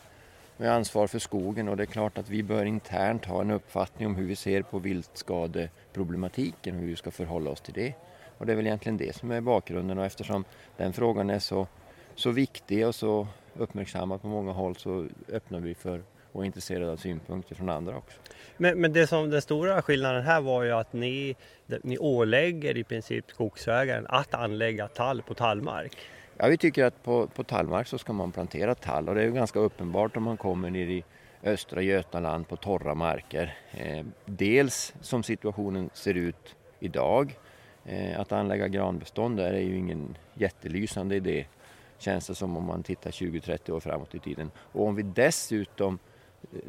med 0.64 0.72
ansvar 0.72 1.08
för 1.08 1.20
skogen 1.20 1.68
och 1.68 1.78
det 1.78 1.84
är 1.84 1.88
klart 1.88 2.18
att 2.18 2.30
vi 2.30 2.44
bör 2.44 2.66
internt 2.66 3.26
ha 3.26 3.42
en 3.42 3.52
uppfattning 3.52 4.08
om 4.08 4.16
hur 4.16 4.28
vi 4.28 4.36
ser 4.36 4.62
på 4.62 4.80
viltskadeproblematiken 4.80 6.76
och 6.76 6.82
hur 6.82 6.88
vi 6.88 6.96
ska 6.96 7.12
förhålla 7.12 7.50
oss 7.50 7.62
till 7.62 7.74
det. 7.74 7.94
Och 8.38 8.46
det 8.46 8.52
är 8.52 8.56
väl 8.56 8.68
egentligen 8.68 8.98
det 8.98 9.16
som 9.16 9.32
är 9.32 9.42
bakgrunden 9.42 9.98
och 9.98 10.06
eftersom 10.06 10.46
den 10.78 10.94
frågan 10.94 11.30
är 11.30 11.40
så, 11.40 11.68
så 12.16 12.32
viktig 12.32 12.88
och 12.88 12.96
så 12.96 13.28
uppmärksammad 13.58 14.22
på 14.22 14.28
många 14.28 14.52
håll 14.52 14.76
så 14.76 15.08
öppnar 15.32 15.60
vi 15.60 15.76
för 15.76 16.04
och 16.32 16.42
är 16.42 16.46
intresserade 16.46 16.92
av 16.92 16.98
synpunkter 16.98 17.56
från 17.56 17.70
andra 17.70 17.98
också. 17.98 18.20
Men, 18.58 18.82
men 18.82 18.94
det 18.94 19.08
som 19.08 19.30
den 19.30 19.42
stora 19.42 19.82
skillnaden 19.82 20.24
här 20.24 20.42
var 20.42 20.64
ju 20.64 20.72
att 20.72 20.94
ni, 20.94 21.36
ni 21.84 21.98
ålägger 21.98 22.78
i 22.78 22.84
princip 22.84 23.32
skogsägaren 23.32 24.06
att 24.10 24.34
anlägga 24.34 24.88
tall 24.88 25.22
på 25.22 25.34
tallmark. 25.34 25.98
Ja, 26.38 26.48
vi 26.48 26.58
tycker 26.58 26.86
att 26.86 27.04
på, 27.04 27.28
på 27.28 27.44
tallmark 27.44 27.88
så 27.88 27.98
ska 27.98 28.14
man 28.14 28.32
plantera 28.32 28.76
tall 28.76 29.10
och 29.10 29.16
det 29.16 29.22
är 29.22 29.26
ju 29.26 29.32
ganska 29.32 29.60
uppenbart 29.60 30.18
om 30.18 30.24
man 30.24 30.38
kommer 30.38 30.70
ner 30.70 30.88
i 30.88 31.04
östra 31.44 31.82
Götaland 31.82 32.48
på 32.48 32.56
torra 32.56 32.96
marker. 32.96 33.58
Eh, 33.72 34.06
dels 34.26 34.94
som 35.02 35.24
situationen 35.24 35.90
ser 35.94 36.14
ut 36.14 36.56
idag. 36.80 37.38
Eh, 37.86 38.20
att 38.20 38.32
anlägga 38.32 38.68
granbestånd 38.68 39.38
där 39.38 39.54
är 39.54 39.62
ju 39.62 39.78
ingen 39.78 40.18
jättelysande 40.34 41.16
idé 41.16 41.46
känns 41.98 42.28
det 42.28 42.36
som 42.36 42.58
om 42.58 42.64
man 42.64 42.84
tittar 42.84 43.12
20-30 43.12 43.72
år 43.72 43.80
framåt 43.80 44.16
i 44.16 44.20
tiden. 44.20 44.52
Och 44.56 44.88
om 44.88 44.96
vi 44.96 45.04
dessutom 45.04 46.00
eh, 46.54 46.60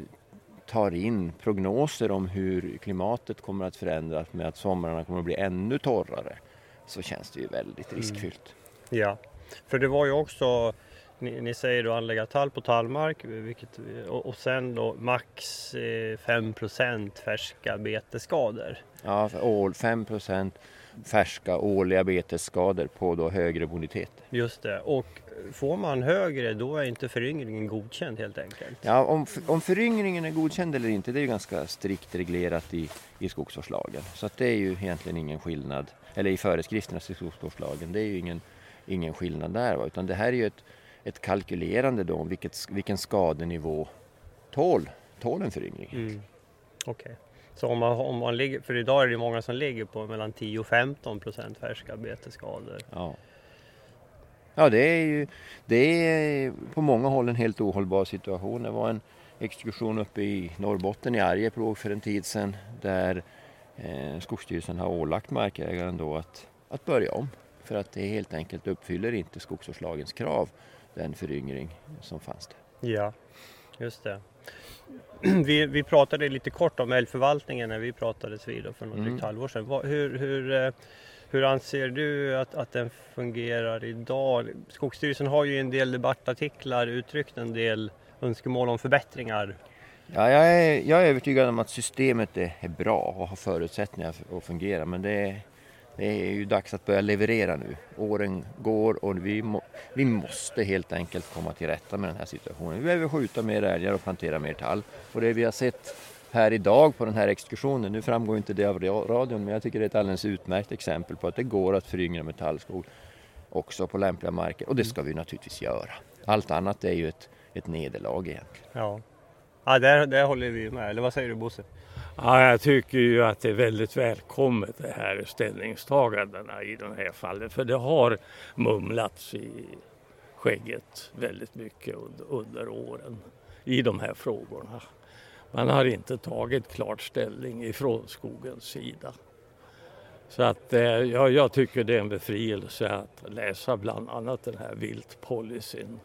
tar 0.66 0.94
in 0.94 1.32
prognoser 1.42 2.10
om 2.10 2.28
hur 2.28 2.78
klimatet 2.78 3.40
kommer 3.40 3.64
att 3.64 3.76
förändras 3.76 4.32
med 4.32 4.46
att 4.46 4.56
somrarna 4.56 5.04
kommer 5.04 5.18
att 5.18 5.24
bli 5.24 5.34
ännu 5.34 5.78
torrare 5.78 6.38
så 6.86 7.02
känns 7.02 7.30
det 7.30 7.40
ju 7.40 7.46
väldigt 7.46 7.92
riskfyllt. 7.92 8.54
Ja, 8.90 9.18
för 9.66 9.78
det 9.78 9.88
var 9.88 10.06
ju 10.06 10.12
också, 10.12 10.72
ni, 11.18 11.40
ni 11.40 11.54
säger 11.54 11.82
då 11.82 11.92
anlägga 11.92 12.26
tall 12.26 12.50
på 12.50 12.60
tallmark 12.60 13.24
vilket, 13.24 13.80
och, 14.08 14.26
och 14.26 14.36
sen 14.36 14.74
då 14.74 14.94
max 14.98 15.74
eh, 15.74 16.18
5 16.18 16.54
färska 17.24 17.78
betesskador. 17.78 18.76
Ja, 19.02 19.30
ål, 19.40 19.74
5 19.74 20.06
färska 21.04 21.56
årliga 21.56 22.04
betesskador 22.04 22.86
på 22.86 23.14
då 23.14 23.30
högre 23.30 23.66
bonitet. 23.66 24.10
Just 24.30 24.62
det, 24.62 24.80
och 24.80 25.06
får 25.52 25.76
man 25.76 26.02
högre 26.02 26.54
då 26.54 26.76
är 26.76 26.84
inte 26.84 27.08
föryngringen 27.08 27.66
godkänd 27.66 28.18
helt 28.18 28.38
enkelt. 28.38 28.78
Ja, 28.82 29.04
om, 29.04 29.26
om 29.46 29.60
föryngringen 29.60 30.24
är 30.24 30.30
godkänd 30.30 30.74
eller 30.74 30.88
inte 30.88 31.12
det 31.12 31.18
är 31.18 31.20
ju 31.22 31.26
ganska 31.26 31.66
strikt 31.66 32.14
reglerat 32.14 32.74
i, 32.74 32.88
i 33.18 33.28
skogsvårdslagen. 33.28 34.02
Så 34.14 34.26
att 34.26 34.36
det 34.36 34.46
är 34.46 34.56
ju 34.56 34.72
egentligen 34.72 35.16
ingen 35.16 35.40
skillnad, 35.40 35.86
eller 36.14 36.30
i 36.30 36.36
föreskrifterna 36.36 37.00
till 37.00 37.16
skogsvårdslagen, 37.16 37.92
det 37.92 38.00
är 38.00 38.04
ju 38.04 38.18
ingen, 38.18 38.40
ingen 38.86 39.14
skillnad 39.14 39.50
där. 39.50 39.76
Va? 39.76 39.86
Utan 39.86 40.06
det 40.06 40.14
här 40.14 40.28
är 40.28 40.32
ju 40.32 40.46
ett, 40.46 40.64
ett 41.04 41.20
kalkylerande 41.20 42.04
då 42.04 42.14
om 42.14 42.28
vilket, 42.28 42.66
vilken 42.70 42.98
skadenivå 42.98 43.88
tål, 44.50 44.90
tål 45.20 45.42
en 45.42 45.50
föryngring. 45.50 45.88
Mm. 45.92 46.22
Okej. 46.86 47.16
Så 47.54 47.68
om 47.68 47.78
man, 47.78 47.92
om 47.92 48.16
man 48.16 48.36
ligger, 48.36 48.60
för 48.60 48.76
idag 48.76 49.02
är 49.02 49.08
det 49.08 49.16
många 49.16 49.42
som 49.42 49.54
ligger 49.54 49.84
på 49.84 50.06
mellan 50.06 50.32
10 50.32 50.58
och 50.58 50.66
15 50.66 51.20
färska 51.60 51.96
betesskador. 51.96 52.78
Ja. 52.90 53.14
Ja, 54.54 54.70
det 54.70 54.78
är 54.78 55.04
ju 55.06 55.26
det 55.66 56.06
är 56.06 56.52
på 56.74 56.80
många 56.80 57.08
håll 57.08 57.28
en 57.28 57.36
helt 57.36 57.60
ohållbar 57.60 58.04
situation. 58.04 58.62
Det 58.62 58.70
var 58.70 58.90
en 58.90 59.00
exkursion 59.38 59.98
uppe 59.98 60.22
i 60.22 60.50
Norrbotten 60.56 61.14
i 61.14 61.20
Arjeplog 61.20 61.78
för 61.78 61.90
en 61.90 62.00
tid 62.00 62.24
sedan 62.24 62.56
där 62.80 63.22
eh, 63.76 64.18
Skogsstyrelsen 64.20 64.78
har 64.78 64.88
ålagt 64.88 65.30
markägaren 65.30 65.96
då 65.96 66.16
att, 66.16 66.46
att 66.68 66.84
börja 66.84 67.12
om 67.12 67.28
för 67.64 67.74
att 67.74 67.92
det 67.92 68.06
helt 68.06 68.34
enkelt 68.34 68.66
uppfyller 68.66 69.12
inte 69.12 69.40
skogsvårdslagens 69.40 70.12
krav, 70.12 70.48
den 70.94 71.14
föryngring 71.14 71.68
som 72.00 72.20
fanns 72.20 72.46
där. 72.46 72.90
Ja, 72.90 73.12
just 73.78 74.02
det. 74.04 74.20
Vi, 75.44 75.66
vi 75.66 75.82
pratade 75.82 76.28
lite 76.28 76.50
kort 76.50 76.80
om 76.80 76.92
älgförvaltningen 76.92 77.68
när 77.68 77.78
vi 77.78 77.92
pratades 77.92 78.48
vid 78.48 78.64
för 78.76 78.86
något 78.86 78.94
Mm. 78.98 79.08
drygt 79.08 79.22
halvår 79.24 79.48
sedan. 79.48 79.80
Hur, 79.84 80.18
hur, 80.18 80.52
eh, 80.52 80.72
hur 81.30 81.44
anser 81.44 81.88
du 81.88 82.36
att, 82.36 82.54
att 82.54 82.72
den 82.72 82.90
fungerar 83.14 83.84
idag? 83.84 84.48
Skogsstyrelsen 84.68 85.26
har 85.26 85.44
ju 85.44 85.54
i 85.56 85.58
en 85.58 85.70
del 85.70 85.92
debattartiklar 85.92 86.86
uttryckt 86.86 87.38
en 87.38 87.52
del 87.52 87.90
önskemål 88.20 88.68
om 88.68 88.78
förbättringar. 88.78 89.56
Ja, 90.06 90.30
jag, 90.30 90.46
är, 90.52 90.82
jag 90.88 91.02
är 91.02 91.06
övertygad 91.06 91.48
om 91.48 91.58
att 91.58 91.70
systemet 91.70 92.36
är, 92.36 92.56
är 92.60 92.68
bra 92.68 93.00
och 93.18 93.28
har 93.28 93.36
förutsättningar 93.36 94.12
för 94.12 94.36
att 94.36 94.44
fungera 94.44 94.84
men 94.84 95.02
det 95.02 95.10
är, 95.10 95.40
det 95.96 96.06
är 96.06 96.32
ju 96.32 96.44
dags 96.44 96.74
att 96.74 96.84
börja 96.84 97.00
leverera 97.00 97.56
nu. 97.56 97.76
Åren 97.96 98.44
går 98.58 99.04
och 99.04 99.26
vi, 99.26 99.42
må, 99.42 99.62
vi 99.94 100.04
måste 100.04 100.64
helt 100.64 100.92
enkelt 100.92 101.34
komma 101.34 101.52
till 101.52 101.66
rätta 101.66 101.96
med 101.96 102.10
den 102.10 102.16
här 102.16 102.24
situationen. 102.24 102.78
Vi 102.78 102.84
behöver 102.84 103.08
skjuta 103.08 103.42
mer 103.42 103.62
älgar 103.62 103.92
och 103.92 104.02
plantera 104.02 104.38
mer 104.38 104.54
tall. 104.54 104.82
Och 105.12 105.20
det 105.20 105.32
vi 105.32 105.44
har 105.44 105.52
sett 105.52 105.96
här 106.30 106.52
idag 106.52 106.96
på 106.96 107.04
den 107.04 107.14
här 107.14 107.28
exkursionen, 107.28 107.92
nu 107.92 108.02
framgår 108.02 108.36
inte 108.36 108.52
det 108.52 108.64
av 108.64 108.78
radion 108.80 109.44
men 109.44 109.54
jag 109.54 109.62
tycker 109.62 109.78
det 109.78 109.84
är 109.84 109.86
ett 109.86 109.94
alldeles 109.94 110.24
utmärkt 110.24 110.72
exempel 110.72 111.16
på 111.16 111.28
att 111.28 111.36
det 111.36 111.42
går 111.42 111.74
att 111.74 111.86
föryngra 111.86 112.22
med 112.22 112.36
tallskog 112.36 112.86
också 113.50 113.86
på 113.86 113.98
lämpliga 113.98 114.30
marker 114.30 114.68
och 114.68 114.76
det 114.76 114.84
ska 114.84 115.02
vi 115.02 115.14
naturligtvis 115.14 115.62
göra. 115.62 115.90
Allt 116.24 116.50
annat 116.50 116.84
är 116.84 116.92
ju 116.92 117.08
ett, 117.08 117.28
ett 117.54 117.66
nederlag 117.66 118.28
egentligen. 118.28 118.68
Ja, 118.72 119.00
ja 119.64 119.78
där, 119.78 120.06
där 120.06 120.24
håller 120.24 120.50
vi 120.50 120.70
med. 120.70 120.90
Eller 120.90 121.02
vad 121.02 121.12
säger 121.12 121.28
du 121.28 121.34
Bosse? 121.34 121.62
Ja, 122.16 122.50
jag 122.50 122.60
tycker 122.60 122.98
ju 122.98 123.24
att 123.24 123.40
det 123.40 123.48
är 123.48 123.54
väldigt 123.54 123.96
välkommet 123.96 124.78
det 124.78 124.92
här 124.96 125.24
ställningstagandena 125.26 126.62
i 126.62 126.76
det 126.76 126.94
här 126.96 127.12
fallet. 127.12 127.52
För 127.52 127.64
det 127.64 127.76
har 127.76 128.18
mumlats 128.54 129.34
i 129.34 129.50
skägget 130.36 131.12
väldigt 131.18 131.54
mycket 131.54 131.94
under, 131.94 132.24
under 132.28 132.68
åren 132.68 133.18
i 133.64 133.82
de 133.82 134.00
här 134.00 134.14
frågorna. 134.14 134.82
Man 135.50 135.68
har 135.68 135.84
inte 135.84 136.16
tagit 136.16 136.68
klart 136.68 137.02
ställning 137.02 137.64
ifrån 137.64 138.08
skogens 138.08 138.64
sida. 138.64 139.12
Så 140.28 140.42
att 140.42 140.72
eh, 140.72 140.82
ja, 140.82 141.28
jag 141.28 141.52
tycker 141.52 141.84
det 141.84 141.94
är 141.94 142.00
en 142.00 142.08
befrielse 142.08 142.88
att 142.88 143.24
läsa 143.28 143.76
bland 143.76 144.08
annat 144.10 144.42
den 144.42 144.58
här 144.58 144.74
viltpolicyn. 144.74 146.00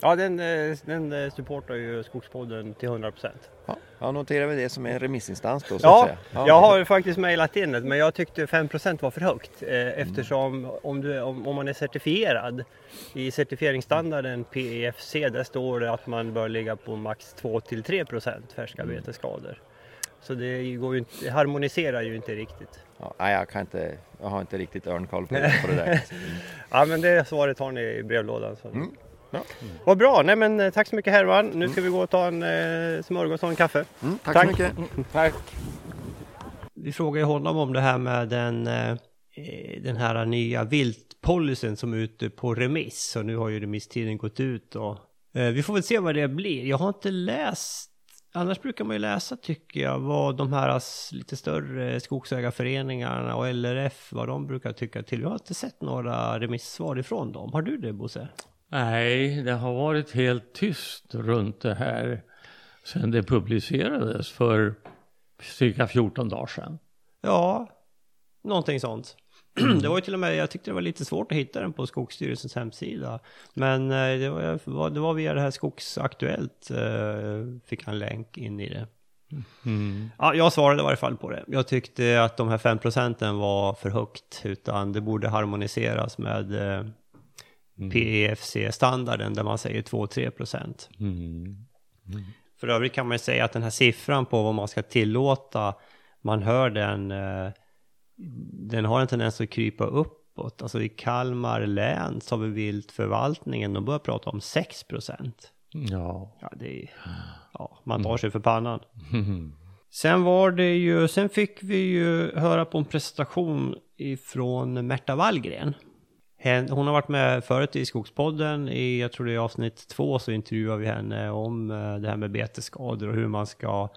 Ja, 0.00 0.16
den, 0.16 0.40
eh, 0.40 0.76
den 0.84 1.12
eh, 1.12 1.30
supportar 1.32 1.74
ju 1.74 2.02
Skogspodden 2.02 2.74
till 2.74 2.88
100 2.88 3.10
procent. 3.12 3.50
Ja, 3.66 3.76
jag 3.98 4.14
noterar 4.14 4.46
vi 4.46 4.56
det 4.62 4.68
som 4.68 4.86
är 4.86 4.98
remissinstans 4.98 5.62
då 5.68 5.68
så 5.68 5.74
att 5.74 5.82
Ja, 5.82 6.16
säga. 6.32 6.46
jag 6.46 6.60
har 6.60 6.84
faktiskt 6.84 7.18
mejlat 7.18 7.56
in 7.56 7.72
det 7.72 7.80
men 7.80 7.98
jag 7.98 8.14
tyckte 8.14 8.46
5% 8.46 9.02
var 9.02 9.10
för 9.10 9.20
högt 9.20 9.62
eh, 9.62 9.98
eftersom 10.00 10.70
om, 10.82 11.00
du, 11.00 11.20
om, 11.20 11.46
om 11.48 11.56
man 11.56 11.68
är 11.68 11.72
certifierad 11.72 12.64
i 13.14 13.30
certifieringsstandarden 13.30 14.44
PEFC 14.44 15.12
där 15.12 15.42
står 15.44 15.80
det 15.80 15.90
att 15.92 16.06
man 16.06 16.32
bör 16.32 16.48
ligga 16.48 16.76
på 16.76 16.96
max 16.96 17.34
2-3% 17.42 18.40
färska 18.56 18.84
betesskador. 18.84 19.62
Så 20.20 20.34
det, 20.34 20.74
går 20.74 20.92
ju 20.94 20.98
inte, 20.98 21.12
det 21.24 21.30
harmoniserar 21.30 22.02
ju 22.02 22.16
inte 22.16 22.34
riktigt. 22.34 22.80
Ja, 22.98 23.14
nej, 23.18 23.34
jag, 23.34 23.48
kan 23.48 23.60
inte, 23.60 23.92
jag 24.20 24.28
har 24.28 24.40
inte 24.40 24.58
riktigt 24.58 24.86
örnkoll 24.86 25.26
på, 25.26 25.34
det- 25.34 25.54
på 25.62 25.66
det 25.70 25.74
där. 25.76 26.00
ja 26.70 26.84
men 26.84 27.00
det 27.00 27.28
svaret 27.28 27.58
har 27.58 27.72
ni 27.72 27.80
i 27.80 28.02
brevlådan. 28.02 28.56
Så. 28.62 28.68
Mm. 28.68 28.90
Ja. 29.30 29.42
Vad 29.84 29.98
bra, 29.98 30.22
nej 30.24 30.36
men 30.36 30.60
eh, 30.60 30.70
tack 30.70 30.88
så 30.88 30.96
mycket 30.96 31.12
Herman. 31.12 31.46
Nu 31.46 31.68
ska 31.68 31.80
vi 31.80 31.88
gå 31.88 32.00
och 32.00 32.10
ta 32.10 32.26
en 32.26 32.42
eh, 32.42 33.02
smörgås 33.02 33.42
och 33.42 33.48
en 33.48 33.56
kaffe. 33.56 33.84
Mm, 34.02 34.18
tack, 34.24 34.42
så 34.42 34.46
mycket. 34.46 34.72
Tack. 35.12 35.34
Vi 36.74 36.92
frågade 36.92 37.26
honom 37.26 37.56
om 37.56 37.72
det 37.72 37.80
här 37.80 37.98
med 37.98 38.28
den, 38.28 38.66
eh, 38.66 38.96
den 39.82 39.96
här 39.96 40.24
nya 40.24 40.64
viltpolicyn 40.64 41.76
som 41.76 41.92
är 41.92 41.96
ute 41.96 42.30
på 42.30 42.54
remiss. 42.54 43.16
Och 43.16 43.26
nu 43.26 43.36
har 43.36 43.48
ju 43.48 43.60
remisstiden 43.60 44.18
gått 44.18 44.40
ut 44.40 44.76
och 44.76 44.96
eh, 45.34 45.48
vi 45.48 45.62
får 45.62 45.74
väl 45.74 45.82
se 45.82 45.98
vad 45.98 46.14
det 46.14 46.28
blir. 46.28 46.66
Jag 46.66 46.78
har 46.78 46.88
inte 46.88 47.10
läst 47.10 47.90
annars 48.32 48.60
brukar 48.60 48.84
man 48.84 48.94
ju 48.94 48.98
läsa, 48.98 49.36
tycker 49.36 49.80
jag, 49.80 49.98
vad 49.98 50.36
de 50.36 50.52
här 50.52 50.82
lite 51.14 51.36
större 51.36 52.00
skogsägarföreningarna 52.00 53.36
och 53.36 53.54
LRF, 53.54 54.12
vad 54.12 54.28
de 54.28 54.46
brukar 54.46 54.72
tycka 54.72 55.02
till. 55.02 55.20
Jag 55.20 55.28
har 55.28 55.34
inte 55.34 55.54
sett 55.54 55.82
några 55.82 56.40
remissvar 56.40 56.98
ifrån 56.98 57.32
dem. 57.32 57.52
Har 57.52 57.62
du 57.62 57.76
det, 57.76 57.92
Bosse? 57.92 58.28
Nej, 58.70 59.42
det 59.42 59.52
har 59.52 59.74
varit 59.74 60.10
helt 60.10 60.52
tyst 60.52 61.14
runt 61.14 61.60
det 61.60 61.74
här 61.74 62.22
sedan 62.84 63.10
det 63.10 63.22
publicerades 63.22 64.30
för 64.30 64.74
cirka 65.42 65.86
14 65.86 66.28
dagar 66.28 66.46
sedan. 66.46 66.78
Ja, 67.20 67.68
någonting 68.44 68.80
sånt. 68.80 69.16
Det 69.82 69.88
var 69.88 69.96
ju 69.96 70.00
till 70.00 70.14
och 70.14 70.20
med, 70.20 70.36
jag 70.36 70.50
tyckte 70.50 70.70
det 70.70 70.74
var 70.74 70.80
lite 70.80 71.04
svårt 71.04 71.32
att 71.32 71.38
hitta 71.38 71.60
den 71.60 71.72
på 71.72 71.86
Skogsstyrelsens 71.86 72.54
hemsida. 72.54 73.20
Men 73.54 73.90
eh, 73.90 74.18
det 74.18 74.30
var, 74.66 74.90
det 74.90 75.00
var 75.00 75.14
via 75.14 75.34
det 75.34 75.40
här 75.40 75.50
Skogsaktuellt, 75.50 76.70
eh, 76.70 77.60
fick 77.66 77.84
han 77.84 77.98
länk 77.98 78.38
in 78.38 78.60
i 78.60 78.68
det. 78.68 78.86
Mm. 79.66 80.10
Ja, 80.18 80.34
jag 80.34 80.52
svarade 80.52 80.80
i 80.80 80.84
varje 80.84 80.96
fall 80.96 81.16
på 81.16 81.30
det. 81.30 81.44
Jag 81.46 81.68
tyckte 81.68 82.22
att 82.22 82.36
de 82.36 82.48
här 82.48 82.58
5 82.58 82.78
procenten 82.78 83.38
var 83.38 83.74
för 83.74 83.90
högt, 83.90 84.40
utan 84.44 84.92
det 84.92 85.00
borde 85.00 85.28
harmoniseras 85.28 86.18
med 86.18 86.52
eh, 87.80 87.88
PEFC-standarden 87.90 89.34
där 89.34 89.42
man 89.42 89.58
säger 89.58 89.82
2-3 89.82 90.30
procent. 90.30 90.90
Mm. 91.00 91.66
För 92.60 92.68
övrigt 92.68 92.92
kan 92.92 93.06
man 93.08 93.14
ju 93.14 93.18
säga 93.18 93.44
att 93.44 93.52
den 93.52 93.62
här 93.62 93.70
siffran 93.70 94.26
på 94.26 94.42
vad 94.42 94.54
man 94.54 94.68
ska 94.68 94.82
tillåta, 94.82 95.74
man 96.22 96.42
hör 96.42 96.70
den, 96.70 97.10
eh, 97.10 97.52
den 98.52 98.84
har 98.84 99.00
en 99.00 99.06
tendens 99.06 99.40
att 99.40 99.50
krypa 99.50 99.84
uppåt. 99.84 100.62
Alltså 100.62 100.82
i 100.82 100.88
Kalmar 100.88 101.66
län 101.66 102.20
så 102.20 102.36
har 102.36 102.42
vi 102.42 102.50
viltförvaltningen, 102.50 103.72
de 103.72 103.84
börjar 103.84 103.98
prata 103.98 104.30
om 104.30 104.40
6 104.40 104.84
procent. 104.84 105.52
Ja. 105.72 106.36
Ja, 106.40 106.52
det 106.56 106.82
är, 106.82 106.90
ja, 107.52 107.78
man 107.84 108.02
tar 108.02 108.16
sig 108.16 108.30
för 108.30 108.40
pannan. 108.40 108.80
Mm. 109.12 109.52
Sen 109.90 110.22
var 110.22 110.50
det 110.50 110.74
ju, 110.74 111.08
sen 111.08 111.28
fick 111.28 111.62
vi 111.62 111.76
ju 111.76 112.36
höra 112.36 112.64
på 112.64 112.78
en 112.78 112.84
presentation 112.84 113.74
ifrån 113.96 114.86
Märta 114.86 115.16
Wallgren. 115.16 115.74
Hon 116.42 116.86
har 116.86 116.92
varit 116.92 117.08
med 117.08 117.44
förut 117.44 117.76
i 117.76 117.86
Skogspodden, 117.86 118.68
i, 118.68 119.00
jag 119.00 119.12
tror 119.12 119.26
det 119.26 119.32
är 119.32 119.38
avsnitt 119.38 119.88
två 119.88 120.18
så 120.18 120.30
intervjuar 120.30 120.76
vi 120.76 120.86
henne 120.86 121.30
om 121.30 121.70
eh, 121.70 121.96
det 121.96 122.08
här 122.08 122.16
med 122.16 122.30
betesskador 122.30 123.08
och 123.08 123.14
hur 123.14 123.28
man 123.28 123.46
ska 123.46 123.88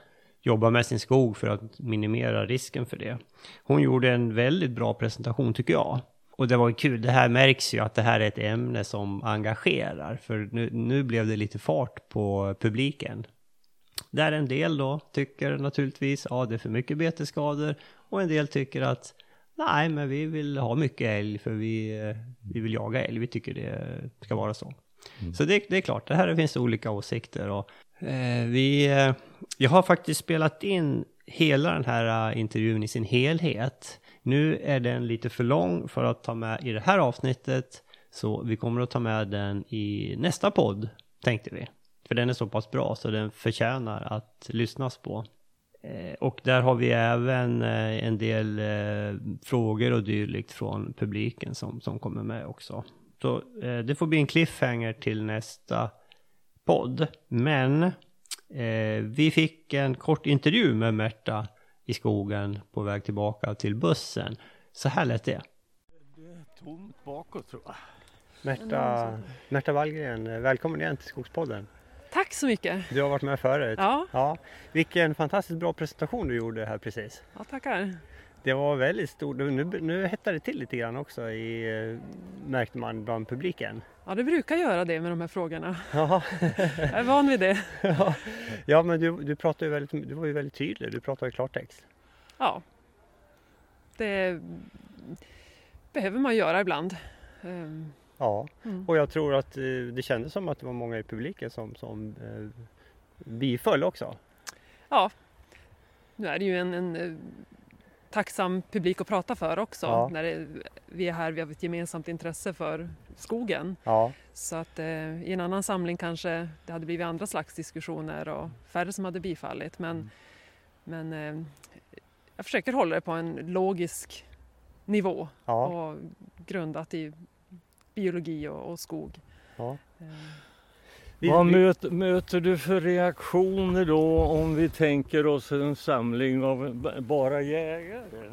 jobba 0.42 0.70
med 0.70 0.86
sin 0.86 1.00
skog 1.00 1.38
för 1.38 1.48
att 1.48 1.80
minimera 1.80 2.46
risken 2.46 2.86
för 2.86 2.98
det. 2.98 3.18
Hon 3.64 3.82
gjorde 3.82 4.12
en 4.12 4.36
väldigt 4.36 4.72
bra 4.72 4.94
presentation 4.94 5.54
tycker 5.54 5.74
jag. 5.74 6.00
Och 6.32 6.48
det 6.48 6.58
var 6.58 6.72
kul, 6.72 7.02
det 7.02 7.12
här 7.12 7.30
märks 7.30 7.74
ju 7.74 7.80
att 7.80 7.94
det 7.94 8.02
här 8.02 8.20
är 8.20 8.28
ett 8.28 8.38
ämne 8.38 8.84
som 8.84 9.24
engagerar, 9.24 10.16
för 10.16 10.50
nu, 10.52 10.70
nu 10.72 11.04
blev 11.04 11.28
det 11.28 11.36
lite 11.36 11.60
fart 11.60 12.10
på 12.10 12.56
publiken. 12.60 13.26
Där 14.12 14.32
en 14.32 14.48
del 14.48 14.78
då 14.78 15.00
tycker 15.14 15.58
naturligtvis, 15.58 16.28
ja 16.30 16.46
det 16.46 16.56
är 16.56 16.60
för 16.60 16.70
mycket 16.70 16.98
betesskador 16.98 17.76
och 17.94 18.22
en 18.22 18.28
del 18.28 18.48
tycker 18.48 18.82
att 18.82 19.14
nej 19.56 19.90
men 19.90 20.10
vi 20.10 20.26
vill 20.26 20.58
ha 20.58 20.76
mycket 20.76 21.08
älg 21.08 21.38
för 21.38 21.52
vi, 21.52 22.00
eh, 22.00 22.16
vi 22.54 22.60
vill 22.60 22.74
jaga 22.74 23.06
älg, 23.06 23.20
vi 23.20 23.28
tycker 23.28 23.54
det 23.54 24.26
ska 24.26 24.36
vara 24.36 24.54
så. 24.54 24.74
Så 25.34 25.44
det, 25.44 25.66
det 25.70 25.78
är 25.78 25.82
klart, 25.82 26.08
det 26.08 26.16
här 26.16 26.36
finns 26.36 26.58
olika 26.58 26.92
åsikter 26.92 27.50
och 27.50 27.70
eh, 28.00 28.46
vi, 28.46 28.86
eh, 28.86 29.14
jag 29.58 29.70
har 29.70 29.84
faktiskt 29.84 30.20
spelat 30.20 30.64
in 30.64 31.06
hela 31.26 31.74
den 31.74 31.86
här 31.86 32.32
eh, 32.32 32.40
intervjun 32.40 32.84
i 32.84 32.88
sin 32.88 33.04
helhet. 33.04 34.00
Nu 34.22 34.58
är 34.64 34.80
den 34.80 35.08
lite 35.08 35.30
för 35.30 35.44
lång 35.44 35.88
för 35.88 36.04
att 36.04 36.24
ta 36.24 36.34
med 36.34 36.68
i 36.68 36.72
det 36.72 36.80
här 36.80 37.00
avsnittet 37.00 37.84
så 38.12 38.44
vi 38.44 38.58
kommer 38.58 38.82
att 38.82 38.92
ta 38.92 39.00
med 39.00 39.28
den 39.28 39.64
i 39.68 40.16
nästa 40.18 40.52
podd 40.52 40.90
tänkte 41.24 41.50
vi. 41.54 41.68
För 42.08 42.16
den 42.16 42.30
är 42.30 42.34
så 42.34 42.48
pass 42.48 42.72
bra 42.72 42.96
så 42.96 43.12
den 43.12 43.32
förtjänar 43.32 44.02
att 44.02 44.50
lyssnas 44.50 44.98
på. 44.98 45.26
Eh, 45.84 46.14
Och 46.14 46.42
där 46.44 46.62
har 46.62 46.76
vi 46.76 46.92
även 46.92 47.62
eh, 47.62 48.08
en 48.08 48.18
del 48.18 48.60
eh, 48.60 49.20
frågor 49.44 49.92
och 49.92 50.04
dylikt 50.04 50.52
från 50.52 50.94
publiken 50.94 51.56
som, 51.56 51.82
som 51.82 52.00
kommer 52.00 52.24
med 52.24 52.46
också. 52.46 52.84
Så 53.22 53.44
det 53.86 53.96
får 53.96 54.08
bli 54.08 54.18
en 54.18 54.28
cliffhanger 54.28 54.94
till 54.94 55.24
nästa 55.24 55.90
podd. 56.66 57.08
Men 57.28 57.92
vi 59.04 59.32
fick 59.34 59.74
en 59.74 59.96
kort 59.96 60.26
intervju 60.26 60.74
med 60.74 60.94
Märta 60.94 61.48
i 61.86 61.94
skogen 61.94 62.60
på 62.72 62.82
väg 62.82 63.04
tillbaka 63.04 63.56
till 63.56 63.76
bussen. 63.76 64.36
Så 64.72 64.90
här 64.90 65.06
lät 65.06 65.24
det. 65.24 65.42
Tomt 66.60 66.96
bakåt 67.06 67.50
tror 67.50 67.62
jag. 67.66 67.76
Märta, 68.42 69.20
Märta 69.50 69.74
Wallgren, 69.74 70.42
välkommen 70.42 70.82
igen 70.82 70.98
till 70.98 71.08
Skogspodden. 71.08 71.68
Tack 72.12 72.34
så 72.34 72.48
mycket. 72.48 72.90
Du 72.90 73.02
har 73.02 73.10
varit 73.10 73.22
med 73.22 73.40
förut. 73.40 73.80
Ja. 73.82 74.08
ja. 74.12 74.38
Vilken 74.72 75.16
fantastiskt 75.16 75.60
bra 75.60 75.74
presentation 75.74 76.28
du 76.28 76.36
gjorde 76.36 76.66
här 76.66 76.78
precis. 76.78 77.24
Ja, 77.38 77.44
tackar. 77.44 77.96
Det 78.44 78.54
var 78.54 78.76
väldigt 78.76 79.10
stort. 79.10 79.38
Nu, 79.38 79.64
nu 79.64 80.08
hettar 80.08 80.34
det 80.34 80.40
till 80.40 80.60
lite 80.60 80.78
grann 80.78 80.98
också 80.98 81.30
i, 81.30 81.80
eh, 81.92 82.00
märkte 82.48 82.78
man 82.78 83.06
bland 83.06 83.28
publiken. 83.28 83.82
Ja, 84.06 84.16
det 84.16 84.24
brukar 84.24 84.56
göra 84.56 84.86
det 84.86 85.00
med 85.00 85.12
de 85.12 85.22
här 85.22 85.28
frågorna. 85.28 85.76
Ja. 85.94 86.24
Jag 86.78 86.94
är 86.94 87.04
van 87.04 87.28
vid 87.28 87.40
det. 87.40 87.64
ja. 87.82 88.16
ja, 88.66 88.84
men 88.84 89.00
du, 89.00 89.24
du, 89.24 89.36
pratade 89.36 89.66
ju 89.66 89.72
väldigt, 89.72 90.10
du 90.10 90.16
var 90.16 90.26
ju 90.26 90.34
väldigt 90.34 90.54
tydlig. 90.54 90.92
Du 90.92 91.00
pratade 91.00 91.30
i 91.30 91.32
klartext. 91.32 91.86
Ja. 92.38 92.62
Det 93.98 94.42
behöver 95.94 96.20
man 96.20 96.36
göra 96.36 96.62
ibland. 96.62 96.96
Ja, 98.22 98.48
Mm. 98.64 98.86
och 98.88 98.98
jag 98.98 99.10
tror 99.10 99.34
att 99.36 99.58
eh, 99.58 99.64
det 99.94 100.02
kändes 100.02 100.34
som 100.34 100.50
att 100.50 100.60
det 100.60 100.66
var 100.66 100.74
många 100.74 101.00
i 101.00 101.04
publiken 101.04 101.50
som, 101.50 101.76
som 101.76 102.16
eh, 102.24 102.64
biföll 103.18 103.84
också. 103.84 104.16
Ja, 104.90 105.10
nu 106.16 106.28
är 106.28 106.40
det 106.40 106.46
ju 106.46 106.58
en, 106.58 106.74
en 106.74 106.96
eh, 106.96 107.14
tacksam 108.10 108.62
publik 108.72 109.02
att 109.02 109.08
prata 109.08 109.36
för 109.36 109.60
också. 109.60 109.86
Ja. 109.86 110.10
När 110.12 110.24
det, 110.24 110.48
vi 110.86 111.08
är 111.08 111.14
här, 111.14 111.32
vi 111.32 111.42
har 111.42 111.52
ett 111.52 111.64
gemensamt 111.64 112.08
intresse 112.08 112.54
för 112.54 112.90
skogen. 113.16 113.76
Ja. 113.84 114.12
Så 114.34 114.56
att 114.56 114.80
eh, 114.80 115.24
i 115.24 115.34
en 115.34 115.42
annan 115.42 115.64
samling 115.64 115.98
kanske 115.98 116.50
det 116.66 116.72
hade 116.74 116.86
blivit 116.86 117.06
andra 117.06 117.28
slags 117.28 117.54
diskussioner 117.56 118.28
och 118.30 118.50
färre 118.68 118.94
som 118.94 119.06
hade 119.06 119.20
bifallit. 119.20 119.80
Men, 119.80 120.10
men 120.84 121.14
eh, 121.14 121.44
jag 122.36 122.46
försöker 122.46 122.74
hålla 122.74 122.96
det 122.96 123.02
på 123.02 123.12
en 123.12 123.32
logisk 123.36 124.26
nivå 124.86 125.28
Ja. 125.46 125.66
och 125.68 125.98
grundat 126.46 126.94
i 126.94 127.12
biologi 127.96 128.48
och, 128.48 128.72
och 128.72 128.80
skog. 128.80 129.20
Ja. 129.56 129.78
Eh, 130.00 131.32
Vad 131.32 131.46
möter, 131.46 131.90
möter 131.90 132.40
du 132.40 132.58
för 132.58 132.82
reaktioner 132.82 133.86
då 133.86 134.22
om 134.24 134.56
vi 134.56 134.70
tänker 134.70 135.26
oss 135.28 135.52
en 135.52 135.76
samling 135.76 136.44
av 136.44 136.74
bara 137.02 137.42
jägare? 137.42 138.32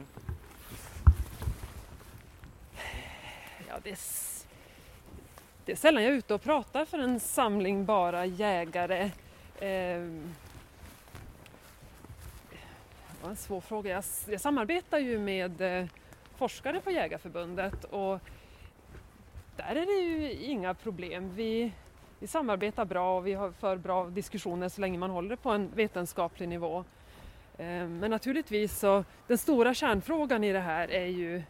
Ja, 3.69 3.75
det, 3.83 3.91
är, 3.91 3.99
det 5.65 5.73
är 5.73 5.77
sällan 5.77 6.03
jag 6.03 6.13
är 6.13 6.17
ute 6.17 6.35
och 6.35 6.43
pratar 6.43 6.85
för 6.85 6.99
en 6.99 7.21
samling 7.21 7.85
bara 7.85 8.27
jägare. 8.27 9.11
Ehm, 9.61 10.35
det 12.51 13.23
var 13.23 13.31
en 13.31 13.37
svår 13.37 13.61
fråga. 13.61 13.91
Jag, 13.91 14.05
jag 14.29 14.41
samarbetar 14.41 14.99
ju 14.99 15.19
med 15.19 15.61
eh, 15.61 15.87
forskare 16.37 16.81
på 16.81 16.91
Jägarförbundet 16.91 17.85
och 17.85 18.21
där 19.59 19.77
är 19.77 19.87
det 19.87 19.93
ju 19.93 20.33
inga 20.33 20.75
problem. 20.75 21.35
Vi, 21.35 21.73
vi 22.19 22.27
samarbetar 22.27 22.85
bra 22.85 23.17
och 23.17 23.27
vi 23.27 23.35
har 23.35 23.51
för 23.51 23.77
bra 23.77 24.07
diskussioner 24.07 24.69
så 24.69 24.81
länge 24.81 24.99
man 24.99 25.11
håller 25.11 25.31
det 25.31 25.37
på 25.37 25.51
en 25.51 25.71
vetenskaplig 25.75 26.49
nivå. 26.49 26.85
Eh, 27.57 27.89
men 27.89 28.11
naturligtvis 28.11 28.79
så, 28.79 29.05
den 29.27 29.39
stora 29.39 29.75
kärnfrågan 29.75 30.45
i 30.45 30.53
det 30.53 30.61
här 30.61 30.91
är 30.91 31.07
ju 31.07 31.43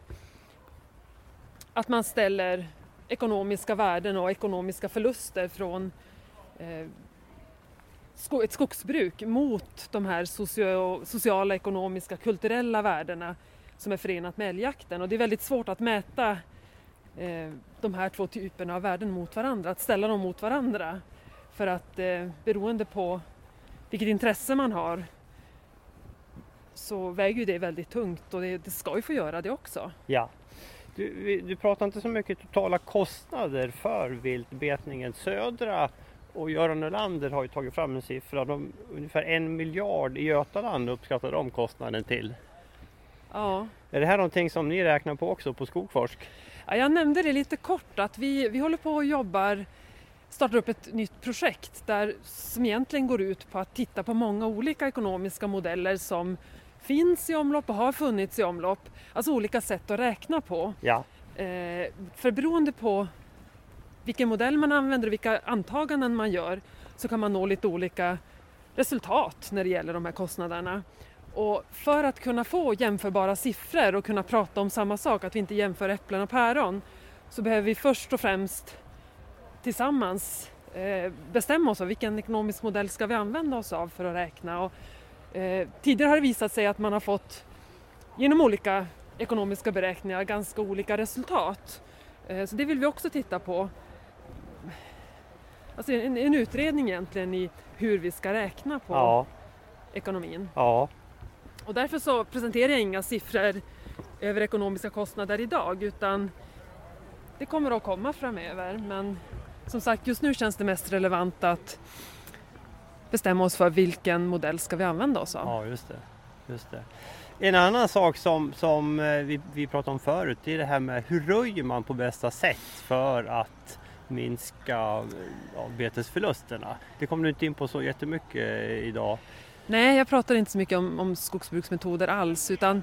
att 1.72 1.88
man 1.88 2.04
ställer 2.04 2.68
ekonomiska 3.08 3.74
värden 3.74 4.16
och 4.16 4.30
ekonomiska 4.30 4.88
förluster 4.88 5.48
från 5.48 5.92
eh, 6.58 6.86
ett 8.44 8.52
skogsbruk 8.52 9.22
mot 9.22 9.88
de 9.90 10.06
här 10.06 10.24
sociala, 11.04 11.54
ekonomiska, 11.54 12.16
kulturella 12.16 12.82
värdena 12.82 13.36
som 13.78 13.92
är 13.92 13.96
förenat 13.96 14.36
med 14.36 14.48
älgjakten. 14.48 15.02
Och 15.02 15.08
det 15.08 15.16
är 15.16 15.18
väldigt 15.18 15.42
svårt 15.42 15.68
att 15.68 15.80
mäta 15.80 16.38
eh, 17.18 17.50
de 17.80 17.94
här 17.94 18.08
två 18.08 18.26
typerna 18.26 18.74
av 18.76 18.82
värden 18.82 19.10
mot 19.10 19.36
varandra, 19.36 19.70
att 19.70 19.80
ställa 19.80 20.08
dem 20.08 20.20
mot 20.20 20.42
varandra. 20.42 21.00
För 21.52 21.66
att 21.66 21.98
eh, 21.98 22.28
beroende 22.44 22.84
på 22.84 23.20
vilket 23.90 24.08
intresse 24.08 24.54
man 24.54 24.72
har 24.72 25.04
så 26.74 27.10
väger 27.10 27.38
ju 27.38 27.44
det 27.44 27.58
väldigt 27.58 27.90
tungt 27.90 28.34
och 28.34 28.40
det, 28.40 28.58
det 28.58 28.70
ska 28.70 28.96
ju 28.96 29.02
få 29.02 29.12
göra 29.12 29.42
det 29.42 29.50
också. 29.50 29.90
Ja. 30.06 30.28
Du, 30.96 31.14
vi- 31.14 31.40
du 31.40 31.56
pratar 31.56 31.86
inte 31.86 32.00
så 32.00 32.08
mycket 32.08 32.38
totala 32.40 32.78
kostnader 32.78 33.68
för 33.70 34.10
viltbetningen. 34.10 35.12
Södra 35.12 35.88
och 36.32 36.50
Göran 36.50 36.82
Ölander 36.82 37.30
har 37.30 37.42
ju 37.42 37.48
tagit 37.48 37.74
fram 37.74 37.96
en 37.96 38.02
siffra. 38.02 38.44
De, 38.44 38.72
ungefär 38.96 39.22
en 39.22 39.56
miljard 39.56 40.18
i 40.18 40.22
Götaland 40.22 40.90
uppskattar 40.90 41.32
de 41.32 41.50
kostnaden 41.50 42.04
till. 42.04 42.34
Ja. 43.32 43.66
Är 43.90 44.00
det 44.00 44.06
här 44.06 44.16
någonting 44.16 44.50
som 44.50 44.68
ni 44.68 44.84
räknar 44.84 45.14
på 45.14 45.30
också 45.30 45.52
på 45.52 45.66
Skogforsk? 45.66 46.18
Ja, 46.70 46.76
jag 46.76 46.92
nämnde 46.92 47.22
det 47.22 47.32
lite 47.32 47.56
kort 47.56 47.98
att 47.98 48.18
vi, 48.18 48.48
vi 48.48 48.58
håller 48.58 48.76
på 48.76 48.94
och 48.94 49.04
jobbar 49.04 49.66
startar 50.30 50.56
upp 50.56 50.68
ett 50.68 50.94
nytt 50.94 51.20
projekt 51.20 51.86
där, 51.86 52.14
som 52.24 52.66
egentligen 52.66 53.06
går 53.06 53.20
ut 53.20 53.50
på 53.50 53.58
att 53.58 53.74
titta 53.74 54.02
på 54.02 54.14
många 54.14 54.46
olika 54.46 54.88
ekonomiska 54.88 55.46
modeller 55.46 55.96
som 55.96 56.36
finns 56.80 57.30
i 57.30 57.34
omlopp 57.34 57.68
och 57.68 57.74
har 57.74 57.92
funnits 57.92 58.38
i 58.38 58.42
omlopp. 58.42 58.90
Alltså 59.12 59.32
olika 59.32 59.60
sätt 59.60 59.90
att 59.90 59.98
räkna 59.98 60.40
på. 60.40 60.74
Ja. 60.80 61.04
Eh, 61.36 61.86
för 62.14 62.30
beroende 62.30 62.72
på 62.72 63.06
vilken 64.04 64.28
modell 64.28 64.58
man 64.58 64.72
använder 64.72 65.08
och 65.08 65.12
vilka 65.12 65.40
antaganden 65.44 66.14
man 66.14 66.30
gör 66.30 66.60
så 66.96 67.08
kan 67.08 67.20
man 67.20 67.32
nå 67.32 67.46
lite 67.46 67.66
olika 67.66 68.18
resultat 68.74 69.48
när 69.52 69.64
det 69.64 69.70
gäller 69.70 69.92
de 69.94 70.04
här 70.04 70.12
kostnaderna. 70.12 70.82
Och 71.34 71.62
för 71.70 72.04
att 72.04 72.20
kunna 72.20 72.44
få 72.44 72.74
jämförbara 72.74 73.36
siffror 73.36 73.94
och 73.94 74.04
kunna 74.04 74.22
prata 74.22 74.60
om 74.60 74.70
samma 74.70 74.96
sak, 74.96 75.24
att 75.24 75.34
vi 75.34 75.38
inte 75.38 75.54
jämför 75.54 75.88
äpplen 75.88 76.20
och 76.20 76.30
päron, 76.30 76.82
så 77.30 77.42
behöver 77.42 77.62
vi 77.62 77.74
först 77.74 78.12
och 78.12 78.20
främst 78.20 78.76
tillsammans 79.62 80.50
eh, 80.74 81.12
bestämma 81.32 81.70
oss 81.70 81.78
för 81.78 81.84
vilken 81.86 82.18
ekonomisk 82.18 82.62
modell 82.62 82.88
ska 82.88 83.06
vi 83.06 83.14
använda 83.14 83.56
oss 83.56 83.72
av 83.72 83.88
för 83.88 84.04
att 84.04 84.14
räkna. 84.14 84.60
Och, 84.62 84.72
eh, 85.36 85.68
tidigare 85.82 86.08
har 86.08 86.16
det 86.16 86.22
visat 86.22 86.52
sig 86.52 86.66
att 86.66 86.78
man 86.78 86.92
har 86.92 87.00
fått 87.00 87.44
genom 88.16 88.40
olika 88.40 88.86
ekonomiska 89.18 89.72
beräkningar 89.72 90.22
ganska 90.22 90.60
olika 90.62 90.96
resultat. 90.96 91.82
Eh, 92.28 92.46
så 92.46 92.56
det 92.56 92.64
vill 92.64 92.78
vi 92.78 92.86
också 92.86 93.10
titta 93.10 93.38
på. 93.38 93.68
Alltså 95.76 95.92
en, 95.92 96.16
en 96.16 96.34
utredning 96.34 96.88
egentligen 96.90 97.34
i 97.34 97.50
hur 97.76 97.98
vi 97.98 98.10
ska 98.10 98.32
räkna 98.32 98.78
på 98.78 98.94
Ja. 98.94 99.26
ekonomin. 99.92 100.48
Ja. 100.54 100.88
Och 101.68 101.74
därför 101.74 101.98
så 101.98 102.24
presenterar 102.24 102.72
jag 102.72 102.80
inga 102.80 103.02
siffror 103.02 103.60
över 104.20 104.40
ekonomiska 104.40 104.90
kostnader 104.90 105.40
idag 105.40 105.82
utan 105.82 106.30
det 107.38 107.46
kommer 107.46 107.70
att 107.70 107.82
komma 107.82 108.12
framöver. 108.12 108.78
Men 108.78 109.18
som 109.66 109.80
sagt, 109.80 110.06
just 110.06 110.22
nu 110.22 110.34
känns 110.34 110.56
det 110.56 110.64
mest 110.64 110.92
relevant 110.92 111.44
att 111.44 111.78
bestämma 113.10 113.44
oss 113.44 113.56
för 113.56 113.70
vilken 113.70 114.26
modell 114.26 114.58
ska 114.58 114.76
vi 114.76 114.84
använda 114.84 115.20
oss 115.20 115.34
av. 115.34 115.46
Ja, 115.46 115.66
just 115.66 115.88
det. 115.88 115.96
Just 116.46 116.70
det. 116.70 116.84
En 117.46 117.54
annan 117.54 117.88
sak 117.88 118.16
som, 118.16 118.52
som 118.52 119.00
eh, 119.00 119.18
vi, 119.18 119.40
vi 119.54 119.66
pratade 119.66 119.92
om 119.92 119.98
förut, 119.98 120.38
det 120.44 120.54
är 120.54 120.58
det 120.58 120.64
här 120.64 120.80
med 120.80 121.04
hur 121.06 121.20
röjer 121.20 121.62
man 121.62 121.82
på 121.82 121.94
bästa 121.94 122.30
sätt 122.30 122.56
för 122.58 123.24
att 123.24 123.78
minska 124.08 124.78
eh, 124.78 125.04
ja, 125.54 125.68
betesförlusterna. 125.76 126.76
Det 126.98 127.06
kommer 127.06 127.22
du 127.22 127.28
inte 127.28 127.46
in 127.46 127.54
på 127.54 127.68
så 127.68 127.82
jättemycket 127.82 128.36
eh, 128.36 128.88
idag. 128.88 129.18
Nej, 129.70 129.96
jag 129.96 130.08
pratar 130.08 130.34
inte 130.34 130.50
så 130.50 130.58
mycket 130.58 130.78
om, 130.78 131.00
om 131.00 131.16
skogsbruksmetoder 131.16 132.08
alls 132.08 132.50
utan 132.50 132.82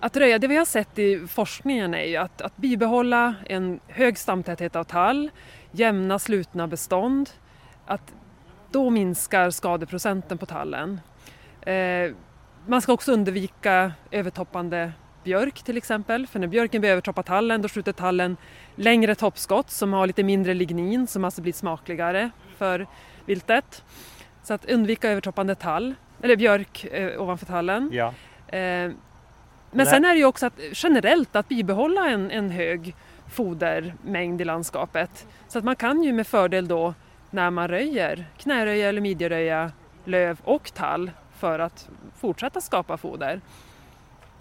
att 0.00 0.16
röja, 0.16 0.38
det 0.38 0.46
vi 0.46 0.56
har 0.56 0.64
sett 0.64 0.98
i 0.98 1.26
forskningen 1.26 1.94
är 1.94 2.04
ju 2.04 2.16
att, 2.16 2.40
att 2.40 2.56
bibehålla 2.56 3.34
en 3.46 3.80
hög 3.88 4.18
stamtäthet 4.18 4.76
av 4.76 4.84
tall, 4.84 5.30
jämna 5.70 6.18
slutna 6.18 6.66
bestånd, 6.66 7.30
att 7.86 8.14
då 8.70 8.90
minskar 8.90 9.50
skadeprocenten 9.50 10.38
på 10.38 10.46
tallen. 10.46 11.00
Eh, 11.60 12.12
man 12.66 12.82
ska 12.82 12.92
också 12.92 13.12
undvika 13.12 13.92
övertoppande 14.10 14.92
björk 15.24 15.62
till 15.62 15.76
exempel, 15.76 16.26
för 16.26 16.38
när 16.38 16.46
björken 16.46 16.80
börjar 16.80 16.92
övertoppa 16.92 17.22
tallen 17.22 17.62
då 17.62 17.68
skjuter 17.68 17.92
tallen 17.92 18.36
längre 18.76 19.14
toppskott 19.14 19.70
som 19.70 19.92
har 19.92 20.06
lite 20.06 20.22
mindre 20.22 20.54
lignin 20.54 21.06
som 21.06 21.24
alltså 21.24 21.42
blir 21.42 21.52
smakligare 21.52 22.30
för 22.58 22.86
viltet. 23.26 23.84
Så 24.44 24.54
att 24.54 24.70
undvika 24.70 25.10
övertoppande 25.10 25.54
tall, 25.54 25.94
eller 26.22 26.36
björk 26.36 26.84
eh, 26.84 27.22
ovanför 27.22 27.46
tallen. 27.46 27.90
Ja. 27.92 28.06
Eh, 28.46 28.90
men 29.70 29.86
sen 29.86 30.04
är 30.04 30.12
det 30.12 30.18
ju 30.18 30.24
också 30.24 30.46
att 30.46 30.60
generellt 30.72 31.36
att 31.36 31.48
bibehålla 31.48 32.08
en, 32.10 32.30
en 32.30 32.50
hög 32.50 32.94
fodermängd 33.30 34.40
i 34.40 34.44
landskapet. 34.44 35.26
Så 35.48 35.58
att 35.58 35.64
man 35.64 35.76
kan 35.76 36.02
ju 36.02 36.12
med 36.12 36.26
fördel 36.26 36.68
då 36.68 36.94
när 37.30 37.50
man 37.50 37.68
röjer 37.68 38.24
knäröja 38.38 38.88
eller 38.88 39.00
midjeröja 39.00 39.72
löv 40.04 40.38
och 40.44 40.74
tall 40.74 41.10
för 41.38 41.58
att 41.58 41.88
fortsätta 42.20 42.60
skapa 42.60 42.96
foder. 42.96 43.40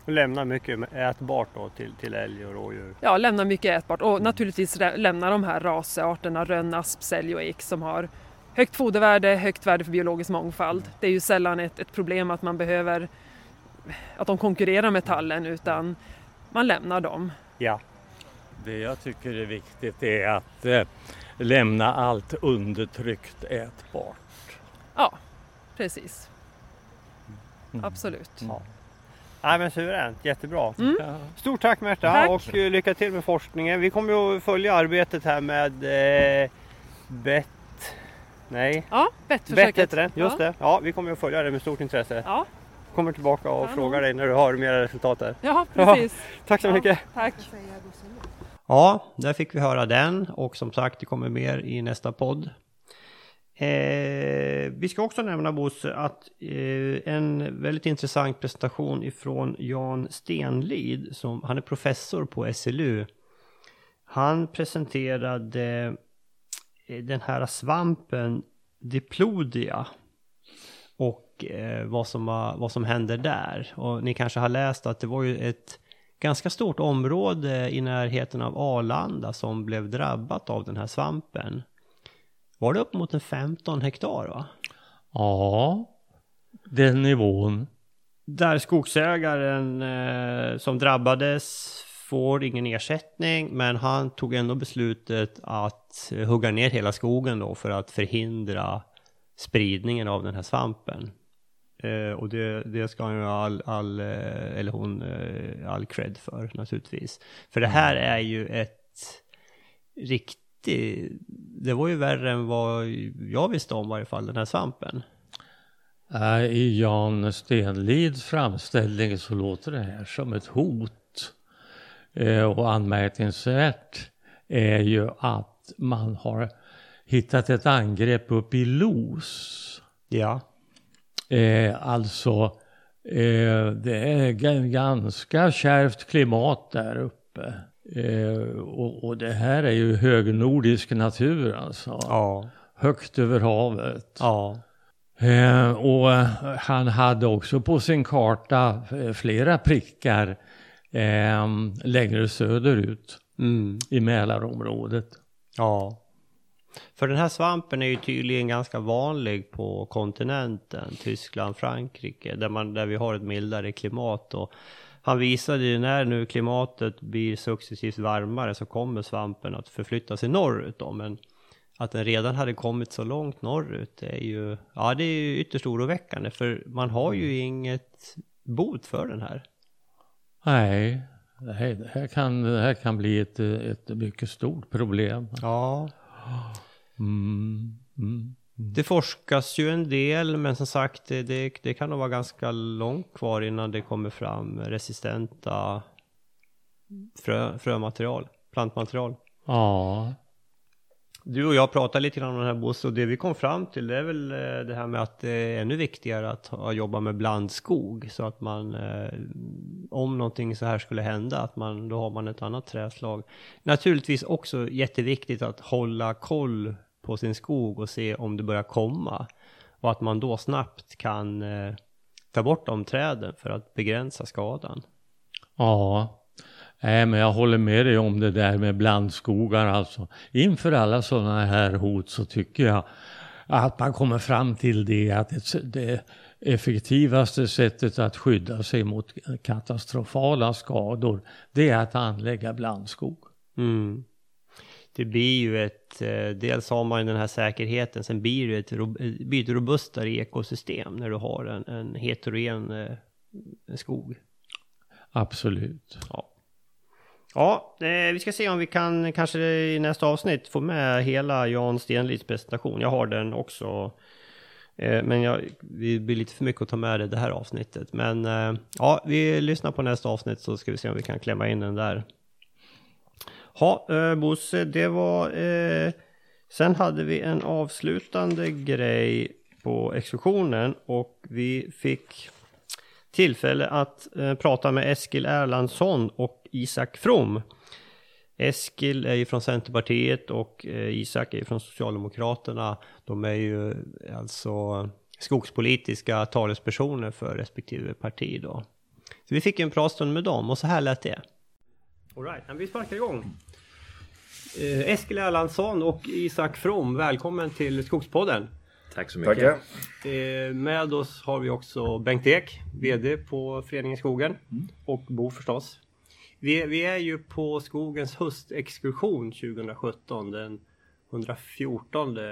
Lämna 0.06 0.45
mycket 0.45 0.93
ätbart 0.93 1.47
då 1.54 1.70
till, 1.70 1.93
till 1.99 2.14
älg 2.14 2.45
och 2.45 2.54
rådjur. 2.54 2.95
Ja, 2.99 3.18
lämna 3.18 3.45
mycket 3.45 3.78
ätbart 3.78 4.01
och 4.01 4.22
naturligtvis 4.22 4.78
rä- 4.78 4.97
lämna 4.97 5.30
de 5.30 5.43
här 5.43 5.60
rasearterna 5.60 6.45
rönn, 6.45 6.74
asp, 6.74 7.04
sälj 7.04 7.36
och 7.36 7.43
ek 7.43 7.62
som 7.62 7.82
har 7.82 8.10
högt 8.56 8.76
fodervärde, 8.76 9.36
högt 9.36 9.68
värde 9.68 9.84
för 9.84 9.91
biologisk 9.91 10.30
mångfald. 10.30 10.84
Det 10.99 11.08
är 11.08 11.12
ju 11.12 11.20
sällan 11.20 11.60
ett, 11.60 11.80
ett 11.80 11.91
problem 11.93 12.32
att 12.32 12.41
man 12.41 12.58
behöver 12.58 13.08
att 14.18 14.28
de 14.28 14.38
konkurrerar 14.38 14.91
med 14.91 15.06
tallen 15.06 15.45
utan 15.45 15.95
man 16.49 16.68
lämnar 16.68 17.01
dem. 17.01 17.32
Ja. 17.58 17.80
Det 18.66 18.78
jag 18.78 19.04
tycker 19.04 19.34
är 19.34 19.45
viktigt 19.45 20.04
är 20.04 20.28
att 20.28 20.66
eh, 20.66 20.88
lämna 21.38 21.93
allt 21.93 22.34
undertryckt 22.41 23.43
ätbart. 23.43 24.18
Ja, 24.95 25.14
precis. 25.78 26.30
Mm. 27.74 27.86
Absolut. 27.86 28.32
Ja. 28.39 28.62
Nej 29.41 29.60
men 29.60 29.72
suveränt, 29.72 30.26
jättebra. 30.26 30.74
Mm. 30.80 30.97
Stort 31.36 31.62
tack 31.62 31.82
Märta 31.82 32.12
Tack. 32.12 32.30
och 32.30 32.54
lycka 32.54 32.93
till 32.93 33.12
med 33.12 33.24
forskningen. 33.24 33.80
Vi 33.80 33.89
kommer 33.89 34.14
ju 34.14 34.38
att 34.38 34.43
följa 34.43 34.74
arbetet 34.74 35.24
här 35.24 35.41
med 35.41 35.74
eh, 36.43 36.49
BET. 37.08 37.47
Nej, 38.54 38.84
Ja, 38.91 39.10
BET 39.28 39.41
bettförsöket. 39.45 39.78
heter 39.78 39.97
det, 39.97 40.22
just 40.22 40.39
ja. 40.39 40.45
det. 40.45 40.54
Ja, 40.60 40.80
vi 40.84 40.91
kommer 40.91 41.12
att 41.12 41.20
följa 41.20 41.43
det 41.43 41.51
med 41.51 41.62
stort 41.62 41.82
intresse. 41.82 42.24
Ja. 42.26 42.45
Kommer 42.95 43.12
tillbaka 43.12 43.49
och 43.49 43.62
Kanon. 43.62 43.76
frågar 43.76 44.01
dig 44.01 44.14
när 44.14 44.28
du 44.28 44.34
har 44.34 44.54
mera 44.54 44.82
resultat 44.84 45.20
där. 45.20 45.36
Ja, 45.41 45.66
precis. 45.74 46.16
Tack 46.47 46.62
så 46.62 46.68
Ja, 46.68 46.74
mycket. 46.74 46.99
Tack. 47.14 47.34
Ja, 48.68 49.06
där 49.16 49.34
fick 49.34 49.56
vi 49.56 49.60
höra 49.60 49.86
den 49.86 50.28
och 50.34 50.58
som 50.58 50.72
sagt 50.72 50.99
det 50.99 51.06
kommer 51.06 51.30
mer 51.30 51.60
i 51.66 51.82
nästa 51.82 52.12
podd. 52.12 52.49
Eh, 53.56 54.72
vi 54.78 54.89
ska 54.91 55.01
också 55.04 55.22
nämna 55.22 55.51
Bosse 55.51 55.93
att 55.93 56.30
eh, 56.41 57.14
en 57.14 57.62
väldigt 57.62 57.86
intressant 57.86 58.39
presentation 58.39 59.04
ifrån 59.04 59.56
Jan 59.60 60.08
Stenlid 60.10 61.08
som 61.16 61.43
han 61.43 61.58
är 61.58 61.62
professor 61.62 62.26
på 62.26 62.54
SLU. 62.54 63.06
Han 64.06 64.47
presenterade 64.47 65.64
eh, 65.64 65.93
den 66.88 67.21
här 67.21 67.45
svampen 67.45 68.43
Diplodia 68.79 69.88
och 70.97 71.45
eh, 71.45 71.86
vad, 71.86 72.07
som, 72.07 72.25
var- 72.25 72.57
vad 72.57 72.71
som 72.71 72.84
händer 72.84 73.17
där. 73.17 73.73
Och 73.75 74.03
ni 74.03 74.13
kanske 74.13 74.39
har 74.39 74.49
läst 74.49 74.86
att 74.86 74.99
det 74.99 75.07
var 75.07 75.23
ju 75.23 75.38
ett 75.38 75.79
ganska 76.19 76.49
stort 76.49 76.79
område 76.79 77.69
i 77.75 77.81
närheten 77.81 78.41
av 78.41 78.57
Arlanda 78.57 79.34
som 79.34 79.65
blev 79.65 79.89
drabbat 79.89 80.49
av 80.49 80.63
den 80.63 80.77
här 80.77 80.88
svampen. 80.88 81.63
Var 82.57 82.73
det 82.73 82.79
upp 82.79 82.93
mot 82.93 83.13
en 83.13 83.19
15 83.19 83.81
hektar 83.81 84.27
va? 84.27 84.45
Ja, 85.13 85.86
den 86.65 87.01
nivån. 87.01 87.67
Där 88.25 88.57
skogsägaren 88.57 89.82
eh, 89.82 90.58
som 90.58 90.79
drabbades 90.79 91.78
får 92.13 92.43
ingen 92.43 92.65
ersättning 92.65 93.49
men 93.57 93.75
han 93.75 94.09
tog 94.09 94.33
ändå 94.33 94.55
beslutet 94.55 95.39
att 95.43 96.13
hugga 96.27 96.51
ner 96.51 96.69
hela 96.69 96.91
skogen 96.91 97.39
då 97.39 97.55
för 97.55 97.69
att 97.69 97.91
förhindra 97.91 98.81
spridningen 99.37 100.07
av 100.07 100.23
den 100.23 100.35
här 100.35 100.41
svampen. 100.41 101.11
Eh, 101.83 102.11
och 102.11 102.29
det, 102.29 102.63
det 102.63 102.87
ska 102.87 103.03
han 103.03 103.15
ju 103.15 103.23
all, 103.23 103.61
all, 103.65 103.99
eh, 103.99 104.59
eller 104.59 104.71
hon, 104.71 105.01
eh, 105.01 105.71
all 105.71 105.85
cred 105.85 106.17
för 106.17 106.51
naturligtvis. 106.53 107.19
För 107.49 107.61
det 107.61 107.67
här 107.67 107.95
är 107.95 108.19
ju 108.19 108.45
ett 108.45 109.23
riktigt, 109.95 111.11
det 111.61 111.73
var 111.73 111.87
ju 111.87 111.95
värre 111.95 112.31
än 112.31 112.47
vad 112.47 112.87
jag 113.29 113.49
visste 113.49 113.73
om 113.73 113.85
i 113.85 113.89
varje 113.89 114.05
fall, 114.05 114.25
den 114.25 114.37
här 114.37 114.45
svampen. 114.45 115.01
I 116.49 116.81
Jan 116.81 117.33
Stenlids 117.33 118.23
framställning 118.23 119.17
så 119.17 119.35
låter 119.35 119.71
det 119.71 119.79
här 119.79 120.05
som 120.05 120.33
ett 120.33 120.45
hot. 120.45 121.03
Eh, 122.13 122.43
och 122.43 122.73
anmärkningsvärt 122.73 124.09
är 124.47 124.79
ju 124.79 125.09
att 125.19 125.73
man 125.77 126.15
har 126.15 126.49
hittat 127.05 127.49
ett 127.49 127.65
angrepp 127.65 128.25
uppe 128.27 128.57
i 128.57 128.65
Los. 128.65 129.81
Ja. 130.09 130.41
Eh, 131.29 131.87
alltså, 131.87 132.43
eh, 133.09 133.65
det 133.71 133.97
är 133.97 134.31
ganska 134.63 135.51
kärvt 135.51 136.09
klimat 136.09 136.71
där 136.71 136.97
uppe. 136.97 137.53
Eh, 137.95 138.59
och, 138.59 139.03
och 139.03 139.17
det 139.17 139.33
här 139.33 139.63
är 139.63 139.71
ju 139.71 139.95
högnordisk 139.95 140.91
natur 140.91 141.55
alltså. 141.55 141.99
Ja. 142.01 142.49
Högt 142.75 143.19
över 143.19 143.39
havet. 143.39 144.17
Ja. 144.19 144.59
Eh, 145.17 145.71
och 145.71 146.09
han 146.59 146.87
hade 146.87 147.27
också 147.27 147.61
på 147.61 147.79
sin 147.79 148.03
karta 148.03 148.81
eh, 148.91 149.13
flera 149.13 149.57
prickar 149.57 150.37
eh, 150.93 151.47
längre 151.83 152.29
söderut 152.29 153.20
Mm. 153.39 153.79
i 153.89 153.99
Mälarområdet. 153.99 155.09
Ja. 155.57 155.99
För 156.95 157.07
den 157.07 157.17
här 157.17 157.29
svampen 157.29 157.82
är 157.82 157.87
ju 157.87 157.95
tydligen 157.95 158.47
ganska 158.47 158.79
vanlig 158.79 159.51
på 159.51 159.86
kontinenten, 159.86 160.95
Tyskland, 160.99 161.57
Frankrike, 161.57 162.36
där, 162.36 162.49
man, 162.49 162.74
där 162.74 162.86
vi 162.86 162.95
har 162.95 163.15
ett 163.15 163.21
mildare 163.21 163.71
klimat. 163.71 164.33
Och 164.33 164.53
han 165.01 165.20
visade 165.20 165.63
ju 165.63 165.79
när 165.79 166.05
nu 166.05 166.25
klimatet 166.25 167.01
blir 167.01 167.36
successivt 167.36 167.97
varmare 167.97 168.55
så 168.55 168.65
kommer 168.65 169.01
svampen 169.01 169.55
att 169.55 169.70
förflytta 169.70 170.17
sig 170.17 170.29
norrut 170.29 170.79
då, 170.79 170.91
men 170.91 171.17
att 171.78 171.91
den 171.91 172.05
redan 172.05 172.36
hade 172.36 172.53
kommit 172.53 172.91
så 172.91 173.03
långt 173.03 173.41
norrut 173.41 173.97
det 173.99 174.05
är 174.05 174.24
ju, 174.24 174.57
ja 174.75 174.93
det 174.93 175.03
är 175.03 175.21
ju 175.21 175.37
ytterst 175.37 175.65
oroväckande 175.65 176.32
för 176.32 176.63
man 176.65 176.89
har 176.89 177.13
ju 177.13 177.37
inget 177.37 178.15
bot 178.43 178.86
för 178.86 179.07
den 179.07 179.21
här. 179.21 179.43
Nej, 180.43 181.01
det 181.39 181.53
här, 181.53 182.07
kan, 182.07 182.43
det 182.43 182.61
här 182.61 182.74
kan 182.74 182.97
bli 182.97 183.20
ett, 183.20 183.39
ett 183.39 183.89
mycket 183.89 184.29
stort 184.29 184.70
problem. 184.70 185.28
Ja. 185.41 185.89
Mm, 186.99 187.79
mm. 187.97 188.36
Det 188.55 188.83
forskas 188.83 189.57
ju 189.57 189.70
en 189.70 189.89
del 189.89 190.37
men 190.37 190.55
som 190.55 190.67
sagt 190.67 191.05
det, 191.07 191.24
det, 191.24 191.59
det 191.63 191.74
kan 191.74 191.89
nog 191.89 191.99
vara 191.99 192.09
ganska 192.09 192.51
långt 192.51 193.13
kvar 193.13 193.41
innan 193.41 193.71
det 193.71 193.82
kommer 193.82 194.09
fram 194.09 194.59
resistenta 194.59 195.83
frö, 197.24 197.59
frömaterial, 197.59 198.28
plantmaterial. 198.51 199.15
Ja. 199.45 200.13
Du 201.24 201.45
och 201.45 201.55
jag 201.55 201.71
pratade 201.71 202.00
lite 202.00 202.20
grann 202.20 202.29
om 202.29 202.37
den 202.37 202.45
här 202.45 202.54
Bosse 202.54 202.87
och 202.87 202.93
det 202.93 203.05
vi 203.05 203.17
kom 203.17 203.36
fram 203.36 203.66
till 203.66 203.87
det 203.87 203.97
är 203.97 204.04
väl 204.04 204.32
eh, 204.32 204.37
det 204.37 204.75
här 204.75 204.87
med 204.87 205.01
att 205.01 205.20
det 205.20 205.29
är 205.29 205.62
ännu 205.62 205.75
viktigare 205.75 206.32
att 206.32 206.47
ha, 206.47 206.71
jobba 206.71 207.00
med 207.00 207.16
blandskog 207.16 208.08
så 208.12 208.25
att 208.25 208.41
man 208.41 208.75
eh, 208.75 209.13
om 209.91 210.17
någonting 210.17 210.55
så 210.55 210.66
här 210.66 210.79
skulle 210.79 211.01
hända 211.01 211.39
att 211.39 211.55
man 211.55 211.89
då 211.89 212.00
har 212.00 212.09
man 212.09 212.28
ett 212.28 212.41
annat 212.41 212.67
träslag. 212.67 213.24
Naturligtvis 213.63 214.24
också 214.24 214.70
jätteviktigt 214.70 215.41
att 215.41 215.59
hålla 215.59 216.13
koll 216.13 216.75
på 217.01 217.17
sin 217.17 217.36
skog 217.36 217.79
och 217.79 217.89
se 217.89 218.16
om 218.16 218.37
det 218.37 218.43
börjar 218.43 218.63
komma 218.63 219.28
och 219.79 219.91
att 219.91 220.01
man 220.01 220.20
då 220.20 220.37
snabbt 220.37 220.95
kan 220.95 221.41
eh, 221.41 221.75
ta 222.32 222.43
bort 222.43 222.66
de 222.66 222.86
träden 222.86 223.33
för 223.37 223.50
att 223.50 223.74
begränsa 223.74 224.25
skadan. 224.25 224.82
Ja, 225.55 226.22
Nej, 226.84 227.05
men 227.05 227.20
jag 227.20 227.32
håller 227.32 227.58
med 227.58 227.86
dig 227.86 227.97
om 227.97 228.20
det 228.20 228.32
där 228.32 228.58
med 228.58 228.78
blandskogar 228.78 229.66
alltså. 229.66 230.08
Inför 230.32 230.72
alla 230.72 231.01
sådana 231.01 231.46
här 231.46 231.74
hot 231.74 232.10
så 232.10 232.26
tycker 232.26 232.66
jag 232.66 232.86
att 233.47 233.80
man 233.80 233.93
kommer 233.93 234.18
fram 234.18 234.55
till 234.55 234.86
det 234.86 235.12
att 235.12 235.55
det 235.64 236.05
effektivaste 236.39 237.47
sättet 237.47 238.00
att 238.00 238.18
skydda 238.18 238.64
sig 238.64 238.84
mot 238.84 239.14
katastrofala 239.42 240.54
skador 240.54 241.22
det 241.51 241.70
är 241.70 241.78
att 241.78 241.96
anlägga 241.96 242.54
blandskog. 242.54 243.18
Mm. 243.58 244.04
Det 244.96 245.05
blir 245.05 245.42
ju 245.42 245.64
ett, 245.64 246.01
eh, 246.01 246.30
dels 246.30 246.70
har 246.70 246.84
man 246.84 247.05
den 247.05 247.18
här 247.18 247.28
säkerheten, 247.28 248.04
sen 248.04 248.22
blir 248.22 248.47
det 248.47 248.58
ett, 248.58 248.70
blir 249.28 249.43
ett 249.43 249.50
robustare 249.50 250.10
ekosystem 250.10 250.96
när 250.96 251.10
du 251.10 251.16
har 251.16 251.46
en, 251.46 251.76
en 251.76 251.96
heterogen 251.96 252.72
en 252.72 252.97
eh, 253.68 253.76
skog. 253.76 254.16
Absolut. 255.12 255.97
Ja. 256.10 256.33
Ja, 257.36 257.76
eh, 257.80 258.14
vi 258.14 258.20
ska 258.20 258.32
se 258.32 258.50
om 258.50 258.60
vi 258.60 258.66
kan 258.66 259.12
kanske 259.12 259.39
i 259.39 259.80
nästa 259.80 260.05
avsnitt 260.05 260.47
få 260.47 260.62
med 260.62 261.04
hela 261.04 261.47
Jan 261.47 261.80
Stenlids 261.80 262.24
presentation. 262.24 262.82
Jag 262.82 262.89
har 262.89 263.08
den 263.08 263.34
också. 263.34 263.92
Eh, 264.76 265.04
men 265.04 265.22
jag, 265.22 265.42
det 265.62 266.00
blir 266.00 266.16
lite 266.16 266.34
för 266.34 266.43
mycket 266.43 266.62
att 266.62 266.70
ta 266.70 266.76
med 266.76 267.00
det, 267.00 267.08
det 267.08 267.18
här 267.18 267.30
avsnittet. 267.30 267.93
Men 267.93 268.26
eh, 268.26 268.54
ja, 268.80 269.04
vi 269.05 269.42
lyssnar 269.42 269.72
på 269.72 269.82
nästa 269.82 270.10
avsnitt 270.10 270.39
så 270.39 270.58
ska 270.58 270.72
vi 270.72 270.78
se 270.78 270.89
om 270.89 270.96
vi 270.96 271.04
kan 271.04 271.20
klämma 271.20 271.47
in 271.47 271.60
den 271.60 271.76
där. 271.76 272.04
Ja, 273.60 273.88
eh, 273.89 274.16
Bosse, 274.16 274.66
det 274.66 274.88
var... 274.88 275.32
Eh, 275.32 275.92
sen 276.50 276.76
hade 276.76 277.04
vi 277.04 277.20
en 277.20 277.43
avslutande 277.43 278.51
grej 278.51 279.32
på 279.64 279.93
exkursionen 279.93 280.76
och 280.86 281.20
vi 281.30 281.72
fick 281.78 282.30
tillfälle 283.13 283.67
att 283.67 284.15
eh, 284.17 284.33
prata 284.33 284.71
med 284.71 284.91
Eskil 284.91 285.25
Erlandsson 285.25 286.09
och 286.09 286.47
Isak 286.51 286.97
From. 286.97 287.41
Eskil 288.37 289.05
är 289.05 289.13
ju 289.13 289.25
från 289.25 289.41
Centerpartiet 289.41 290.31
och 290.31 290.65
eh, 290.65 290.89
Isak 290.89 291.33
är 291.33 291.37
ju 291.37 291.45
från 291.45 291.59
Socialdemokraterna. 291.59 292.77
De 293.05 293.25
är 293.25 293.33
ju 293.33 293.71
eh, 293.71 294.17
alltså 294.17 294.89
skogspolitiska 295.19 296.25
talespersoner 296.25 297.11
för 297.11 297.35
respektive 297.35 297.93
parti 297.93 298.41
då. 298.41 298.63
Så 299.09 299.35
vi 299.35 299.41
fick 299.41 299.59
en 299.59 299.71
pratstund 299.71 300.13
med 300.13 300.23
dem 300.23 300.49
och 300.49 300.57
så 300.57 300.67
här 300.67 300.81
lät 300.81 301.01
det. 301.01 301.21
Alright, 302.15 302.43
vi 302.55 302.67
sparkar 302.67 302.95
igång. 302.95 303.37
Eh, 304.59 304.91
Eskil 304.91 305.17
Erlandsson 305.17 305.83
och 305.83 306.01
Isak 306.07 306.57
From, 306.57 306.97
välkommen 306.97 307.49
till 307.49 307.85
Skogspodden. 307.85 308.47
Tack 308.93 309.11
så 309.11 309.20
mycket. 309.20 309.36
Tackar. 309.36 310.11
Eh, 310.11 310.53
med 310.53 310.93
oss 310.93 311.21
har 311.21 311.39
vi 311.39 311.49
också 311.49 311.99
Bengt 311.99 312.28
Ek, 312.28 312.61
VD 312.82 313.17
på 313.17 313.61
Föreningen 313.61 313.97
Skogen 313.97 314.37
mm. 314.51 314.67
och 314.86 315.03
Bo 315.07 315.29
förstås. 315.29 315.79
Vi, 316.39 316.65
vi, 316.65 316.86
är 316.86 316.97
ju 316.97 317.17
på 317.17 317.59
Skogens 317.59 318.15
höstexkursion 318.15 319.32
2017, 319.32 320.32
den 320.32 320.59
114 321.11 322.17
eh, 322.17 322.24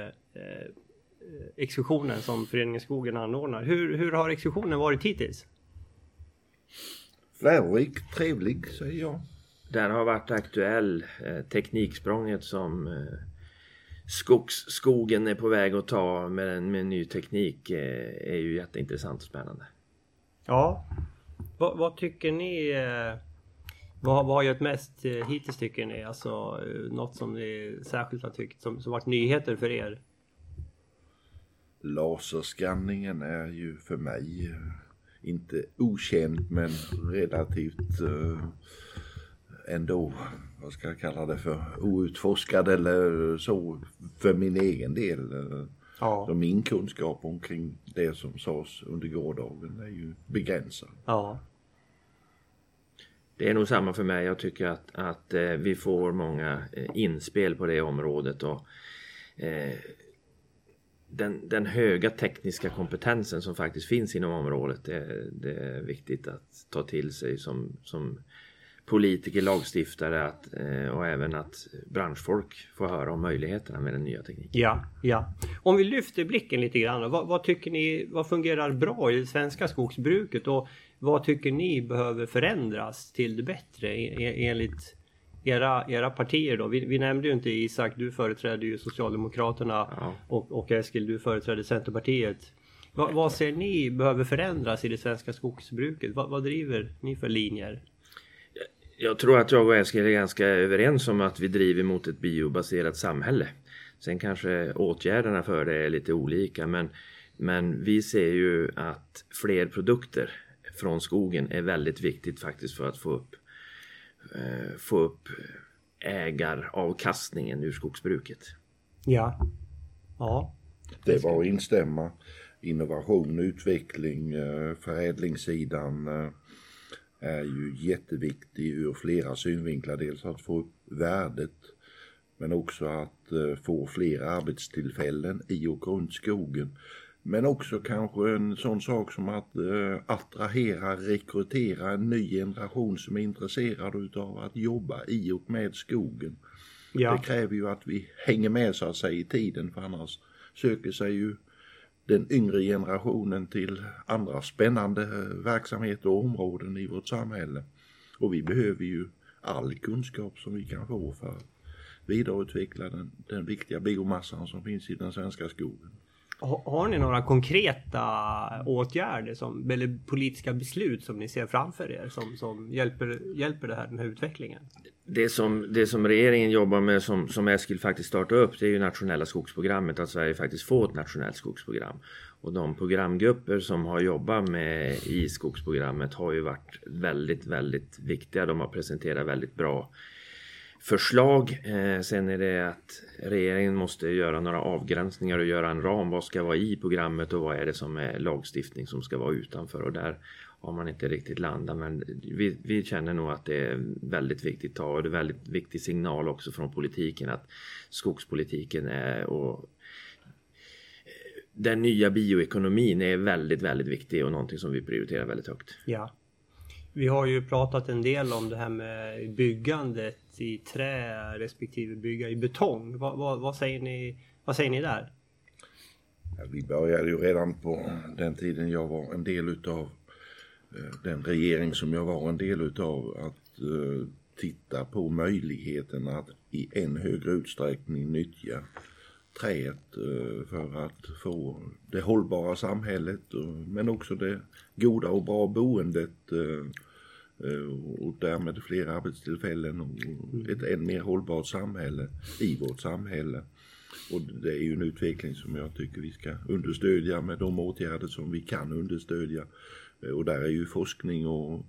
exkursionen 1.57 2.21
som 2.21 2.45
Föreningen 2.45 2.81
Skogen 2.81 3.17
anordnar. 3.17 3.63
Hur, 3.63 3.97
hur 3.97 4.11
har 4.11 4.29
exkursionen 4.29 4.79
varit 4.79 5.03
hittills? 5.03 5.45
Lärorik, 7.39 8.11
trevlig 8.15 8.67
säger 8.67 8.99
jag. 8.99 9.21
Den 9.69 9.91
har 9.91 10.05
varit 10.05 10.31
aktuell. 10.31 11.05
Eh, 11.25 11.41
tekniksprånget 11.41 12.43
som 12.43 12.87
eh, 12.87 13.30
skogs, 14.07 14.53
skogen 14.67 15.27
är 15.27 15.35
på 15.35 15.47
väg 15.47 15.75
att 15.75 15.87
ta 15.87 16.29
med 16.29 16.57
en, 16.57 16.71
med 16.71 16.81
en 16.81 16.89
ny 16.89 17.05
teknik 17.05 17.69
eh, 17.69 18.33
är 18.33 18.37
ju 18.37 18.55
jätteintressant 18.55 19.21
och 19.21 19.27
spännande. 19.27 19.65
Ja. 20.45 20.85
Vad, 21.57 21.77
vad 21.77 21.97
tycker 21.97 22.31
ni? 22.31 22.69
Eh, 22.69 23.19
vad, 24.01 24.25
vad 24.25 24.35
har 24.35 24.43
gjort 24.43 24.59
mest 24.59 25.05
eh, 25.05 25.27
hittills 25.27 25.57
tycker 25.57 25.85
ni? 25.85 26.03
Alltså 26.03 26.29
eh, 26.65 26.93
något 26.93 27.15
som 27.15 27.33
ni 27.33 27.79
särskilt 27.83 28.23
har 28.23 28.29
tyckt 28.29 28.61
som, 28.61 28.81
som 28.81 28.91
varit 28.91 29.05
nyheter 29.05 29.55
för 29.55 29.69
er? 29.69 30.01
Laserskanningen 31.81 33.21
är 33.21 33.47
ju 33.47 33.77
för 33.77 33.97
mig 33.97 34.55
inte 35.21 35.65
okänd 35.77 36.51
men 36.51 36.69
relativt 37.13 38.01
uh, 38.01 38.45
ändå, 39.67 40.13
vad 40.61 40.73
ska 40.73 40.87
jag 40.87 40.99
kalla 40.99 41.25
det 41.25 41.37
för, 41.37 41.63
outforskad 41.79 42.67
eller 42.67 43.37
så 43.37 43.81
för 44.19 44.33
min 44.33 44.61
egen 44.61 44.93
del. 44.93 45.33
Ja. 45.99 46.25
Så 46.27 46.33
min 46.33 46.63
kunskap 46.63 47.19
omkring 47.21 47.77
det 47.85 48.17
som 48.17 48.39
sades 48.39 48.83
under 48.83 49.07
gårdagen 49.07 49.79
är 49.79 49.87
ju 49.87 50.13
begränsad. 50.27 50.89
Ja. 51.05 51.39
Det 53.37 53.49
är 53.49 53.53
nog 53.53 53.67
samma 53.67 53.93
för 53.93 54.03
mig. 54.03 54.25
Jag 54.25 54.39
tycker 54.39 54.65
att, 54.65 54.89
att 54.93 55.33
eh, 55.33 55.41
vi 55.41 55.75
får 55.75 56.11
många 56.11 56.63
eh, 56.71 56.85
inspel 56.93 57.55
på 57.55 57.65
det 57.65 57.81
området. 57.81 58.43
Och, 58.43 58.65
eh, 59.35 59.73
den, 61.07 61.49
den, 61.49 61.65
höga 61.65 62.09
tekniska 62.09 62.69
kompetensen 62.69 63.41
som 63.41 63.55
faktiskt 63.55 63.87
finns 63.87 64.15
inom 64.15 64.31
området, 64.31 64.83
det, 64.83 65.29
det 65.31 65.53
är 65.53 65.81
viktigt 65.81 66.27
att 66.27 66.67
ta 66.69 66.83
till 66.83 67.13
sig 67.13 67.37
som, 67.37 67.77
som 67.83 68.19
politiker, 68.91 69.41
lagstiftare 69.41 70.25
att, 70.25 70.53
eh, 70.53 70.97
och 70.97 71.07
även 71.07 71.35
att 71.35 71.67
branschfolk 71.85 72.55
får 72.75 72.87
höra 72.87 73.13
om 73.13 73.21
möjligheterna 73.21 73.79
med 73.79 73.93
den 73.93 74.03
nya 74.03 74.23
tekniken. 74.23 74.61
Ja, 74.61 74.85
ja. 75.03 75.33
Om 75.63 75.77
vi 75.77 75.83
lyfter 75.83 76.25
blicken 76.25 76.61
lite 76.61 76.79
grann. 76.79 77.11
Vad, 77.11 77.27
vad, 77.27 77.43
tycker 77.43 77.71
ni, 77.71 78.05
vad 78.09 78.27
fungerar 78.27 78.71
bra 78.71 79.11
i 79.11 79.19
det 79.19 79.25
svenska 79.25 79.67
skogsbruket 79.67 80.47
och 80.47 80.67
vad 80.99 81.23
tycker 81.23 81.51
ni 81.51 81.81
behöver 81.81 82.25
förändras 82.25 83.11
till 83.11 83.37
det 83.37 83.43
bättre 83.43 83.97
enligt 84.49 84.95
era, 85.43 85.85
era 85.89 86.09
partier 86.09 86.57
då? 86.57 86.67
Vi, 86.67 86.85
vi 86.85 86.99
nämnde 86.99 87.27
ju 87.27 87.33
inte 87.33 87.49
Isak, 87.49 87.93
du 87.95 88.11
företräder 88.11 88.63
ju 88.63 88.77
Socialdemokraterna 88.77 89.73
ja. 89.73 90.13
och, 90.27 90.51
och 90.51 90.71
Eskil, 90.71 91.07
du 91.07 91.19
företräder 91.19 91.63
Centerpartiet. 91.63 92.53
Va, 92.93 93.09
vad 93.13 93.31
ser 93.31 93.51
ni 93.51 93.91
behöver 93.91 94.23
förändras 94.23 94.85
i 94.85 94.87
det 94.87 94.97
svenska 94.97 95.33
skogsbruket? 95.33 96.15
Va, 96.15 96.27
vad 96.27 96.43
driver 96.43 96.93
ni 97.01 97.15
för 97.15 97.29
linjer? 97.29 97.81
Jag 99.03 99.19
tror 99.19 99.39
att 99.39 99.51
jag 99.51 99.67
och 99.67 99.75
Eskil 99.75 100.05
är 100.05 100.09
ganska 100.09 100.45
överens 100.45 101.07
om 101.07 101.21
att 101.21 101.39
vi 101.39 101.47
driver 101.47 101.83
mot 101.83 102.07
ett 102.07 102.19
biobaserat 102.19 102.97
samhälle. 102.97 103.47
Sen 103.99 104.19
kanske 104.19 104.73
åtgärderna 104.73 105.43
för 105.43 105.65
det 105.65 105.75
är 105.75 105.89
lite 105.89 106.13
olika 106.13 106.67
men, 106.67 106.89
men 107.37 107.83
vi 107.83 108.01
ser 108.01 108.31
ju 108.33 108.69
att 108.75 109.25
fler 109.41 109.65
produkter 109.65 110.31
från 110.79 111.01
skogen 111.01 111.51
är 111.51 111.61
väldigt 111.61 112.01
viktigt 112.01 112.39
faktiskt 112.39 112.77
för 112.77 112.87
att 112.87 112.97
få 112.97 113.11
upp, 113.11 113.35
eh, 114.35 114.77
få 114.77 114.99
upp 114.99 115.29
ägaravkastningen 115.99 117.63
ur 117.63 117.71
skogsbruket. 117.71 118.43
Ja. 119.05 119.39
Ja. 120.19 120.55
Det 121.05 121.13
är 121.13 121.19
bara 121.19 121.39
att 121.39 121.45
instämma. 121.45 122.11
Innovation, 122.61 123.39
utveckling, 123.39 124.33
eh, 124.33 124.75
förädlingssidan 124.75 126.07
eh, 126.07 126.31
är 127.21 127.43
ju 127.43 127.75
jätteviktig 127.75 128.69
ur 128.69 128.93
flera 128.93 129.35
synvinklar. 129.35 129.97
Dels 129.97 130.25
att 130.25 130.41
få 130.41 130.59
upp 130.59 130.73
värdet 130.85 131.55
men 132.37 132.53
också 132.53 132.85
att 132.85 133.31
eh, 133.31 133.63
få 133.63 133.87
fler 133.87 134.21
arbetstillfällen 134.21 135.41
i 135.47 135.67
och 135.67 135.87
runt 135.87 136.13
skogen. 136.13 136.77
Men 137.23 137.45
också 137.45 137.79
kanske 137.79 138.35
en 138.35 138.55
sån 138.55 138.81
sak 138.81 139.11
som 139.11 139.29
att 139.29 139.55
eh, 139.55 140.01
attrahera, 140.05 140.95
rekrytera 140.95 141.91
en 141.91 142.09
ny 142.09 142.29
generation 142.29 142.97
som 142.97 143.17
är 143.17 143.21
intresserad 143.21 143.95
utav 143.95 144.37
att 144.37 144.55
jobba 144.55 145.05
i 145.07 145.31
och 145.31 145.49
med 145.49 145.75
skogen. 145.75 146.35
Ja. 146.93 147.11
Det 147.11 147.27
kräver 147.27 147.55
ju 147.55 147.69
att 147.69 147.81
vi 147.87 148.07
hänger 148.25 148.49
med 148.49 148.75
så 148.75 148.85
att 148.85 148.95
säga 148.95 149.19
i 149.19 149.23
tiden 149.23 149.71
för 149.71 149.81
annars 149.81 150.19
söker 150.55 150.91
sig 150.91 151.11
ju 151.11 151.35
den 152.11 152.27
yngre 152.31 152.61
generationen 152.61 153.47
till 153.47 153.83
andra 154.05 154.41
spännande 154.41 155.03
eh, 155.03 155.43
verksamheter 155.43 156.09
och 156.09 156.25
områden 156.25 156.77
i 156.77 156.87
vårt 156.87 157.07
samhälle. 157.07 157.63
Och 158.19 158.33
vi 158.33 158.43
behöver 158.43 158.85
ju 158.85 159.09
all 159.41 159.75
kunskap 159.75 160.39
som 160.39 160.53
vi 160.53 160.65
kan 160.65 160.87
få 160.87 161.13
för 161.13 161.29
att 161.29 161.45
vidareutveckla 162.05 162.89
den, 162.89 163.11
den 163.29 163.45
viktiga 163.45 163.79
biomassan 163.79 164.47
som 164.47 164.63
finns 164.63 164.89
i 164.89 164.95
den 164.95 165.13
svenska 165.13 165.49
skogen. 165.49 165.89
Har 166.41 166.87
ni 166.87 166.97
några 166.97 167.21
konkreta 167.21 168.03
åtgärder 168.65 169.33
som, 169.33 169.71
eller 169.71 169.99
politiska 170.07 170.53
beslut 170.53 171.03
som 171.03 171.19
ni 171.19 171.27
ser 171.27 171.47
framför 171.47 171.91
er 171.91 172.09
som, 172.09 172.37
som 172.37 172.73
hjälper, 172.73 173.19
hjälper 173.35 173.67
det 173.67 173.75
här, 173.75 173.87
den 173.87 173.99
här 173.99 174.05
utvecklingen? 174.05 174.61
Det 175.05 175.29
som, 175.29 175.73
det 175.73 175.87
som 175.87 176.07
regeringen 176.07 176.51
jobbar 176.51 176.81
med 176.81 177.03
som, 177.03 177.27
som 177.27 177.47
Eskil 177.47 177.79
faktiskt 177.79 178.09
startade 178.09 178.41
upp 178.41 178.59
det 178.59 178.65
är 178.65 178.69
ju 178.69 178.79
nationella 178.79 179.25
skogsprogrammet. 179.25 179.99
Att 179.99 180.09
Sverige 180.09 180.33
faktiskt 180.33 180.63
får 180.63 180.89
ett 180.89 180.95
nationellt 180.95 181.35
skogsprogram. 181.35 181.95
Och 182.41 182.53
de 182.53 182.75
programgrupper 182.75 183.59
som 183.59 183.85
har 183.85 184.01
jobbat 184.01 184.49
med 184.49 184.93
i 184.93 185.29
skogsprogrammet 185.29 186.13
har 186.13 186.31
ju 186.31 186.41
varit 186.41 186.79
väldigt, 186.85 187.47
väldigt 187.47 187.99
viktiga. 187.99 188.45
De 188.45 188.59
har 188.59 188.67
presenterat 188.67 189.27
väldigt 189.27 189.55
bra 189.55 189.89
förslag. 190.81 191.61
Eh, 191.63 192.01
sen 192.01 192.29
är 192.29 192.37
det 192.37 192.69
att 192.69 193.03
regeringen 193.23 193.75
måste 193.75 194.07
göra 194.07 194.39
några 194.39 194.61
avgränsningar 194.61 195.39
och 195.39 195.45
göra 195.45 195.71
en 195.71 195.81
ram. 195.81 196.09
Vad 196.09 196.23
ska 196.23 196.43
vara 196.43 196.55
i 196.55 196.77
programmet 196.77 197.33
och 197.33 197.41
vad 197.41 197.55
är 197.55 197.65
det 197.65 197.73
som 197.73 197.97
är 197.97 198.19
lagstiftning 198.19 198.87
som 198.87 199.01
ska 199.01 199.17
vara 199.17 199.33
utanför? 199.33 199.81
Och 199.81 199.93
där 199.93 200.17
har 200.61 200.73
man 200.73 200.87
inte 200.87 201.07
riktigt 201.07 201.39
landat. 201.39 201.77
Men 201.77 202.03
vi, 202.23 202.57
vi 202.63 202.83
känner 202.83 203.13
nog 203.13 203.31
att 203.31 203.45
det 203.45 203.57
är 203.57 203.79
väldigt 204.01 204.43
viktigt 204.43 204.75
tag 204.75 204.95
och 204.95 205.03
det 205.03 205.09
är 205.09 205.11
väldigt 205.11 205.47
viktig 205.47 205.81
signal 205.81 206.27
också 206.27 206.51
från 206.51 206.71
politiken 206.71 207.29
att 207.29 207.47
skogspolitiken 207.89 208.87
är 208.87 209.25
och 209.25 209.69
den 211.53 211.81
nya 211.81 212.09
bioekonomin 212.09 213.01
är 213.01 213.17
väldigt, 213.17 213.61
väldigt 213.61 213.87
viktig 213.87 214.25
och 214.25 214.31
någonting 214.31 214.57
som 214.57 214.71
vi 214.71 214.81
prioriterar 214.81 215.25
väldigt 215.25 215.47
högt. 215.47 215.77
Ja. 215.85 216.11
Vi 216.93 217.07
har 217.07 217.25
ju 217.25 217.41
pratat 217.41 217.89
en 217.89 218.01
del 218.01 218.33
om 218.33 218.49
det 218.49 218.55
här 218.55 218.69
med 218.69 219.31
byggandet 219.33 220.30
i 220.41 220.57
trä 220.57 221.39
respektive 221.39 221.95
bygga 221.95 222.29
i 222.29 222.35
betong. 222.35 222.97
Vad, 222.97 223.17
vad, 223.17 223.39
vad, 223.39 223.55
säger, 223.55 223.79
ni, 223.79 224.17
vad 224.45 224.55
säger 224.55 224.69
ni 224.69 224.81
där? 224.81 225.11
Ja, 226.37 226.43
vi 226.51 226.61
började 226.61 227.09
ju 227.09 227.17
redan 227.17 227.53
på 227.53 227.91
den 228.17 228.35
tiden 228.35 228.69
jag 228.69 228.87
var 228.87 229.13
en 229.13 229.23
del 229.23 229.49
utav 229.49 229.89
eh, 230.75 231.01
den 231.03 231.23
regering 231.23 231.75
som 231.75 231.93
jag 231.93 232.05
var 232.05 232.29
en 232.29 232.37
del 232.37 232.61
utav 232.61 233.17
att 233.17 233.59
eh, 233.59 234.07
titta 234.35 234.85
på 234.85 235.09
möjligheten 235.09 236.07
att 236.07 236.29
i 236.51 236.83
än 236.83 236.97
högre 236.97 237.31
utsträckning 237.31 238.11
nyttja 238.11 238.63
träet 239.41 239.97
eh, 239.97 240.47
för 240.49 240.85
att 240.85 241.05
få 241.23 241.63
det 241.91 242.01
hållbara 242.01 242.55
samhället 242.55 243.19
men 243.67 243.89
också 243.89 244.15
det 244.15 244.39
goda 244.75 245.09
och 245.09 245.23
bra 245.23 245.47
boendet 245.47 246.31
och 247.99 248.15
därmed 248.19 248.63
fler 248.63 248.85
arbetstillfällen 248.85 249.81
och 249.81 249.89
ett 250.49 250.63
än 250.63 250.85
mer 250.85 250.99
hållbart 250.99 251.47
samhälle 251.47 252.07
i 252.39 252.57
vårt 252.57 252.81
samhälle. 252.81 253.43
Och 254.11 254.21
det 254.21 254.51
är 254.51 254.63
ju 254.63 254.73
en 254.73 254.81
utveckling 254.81 255.35
som 255.35 255.55
jag 255.55 255.75
tycker 255.75 256.01
vi 256.01 256.11
ska 256.11 256.35
understödja 256.49 257.21
med 257.21 257.39
de 257.39 257.59
åtgärder 257.59 258.07
som 258.07 258.31
vi 258.31 258.41
kan 258.41 258.71
understödja. 258.71 259.45
Eh, 260.01 260.09
Och 260.09 260.25
där 260.25 260.41
är 260.41 260.49
ju 260.49 260.65
forskning 260.65 261.27
och 261.27 261.65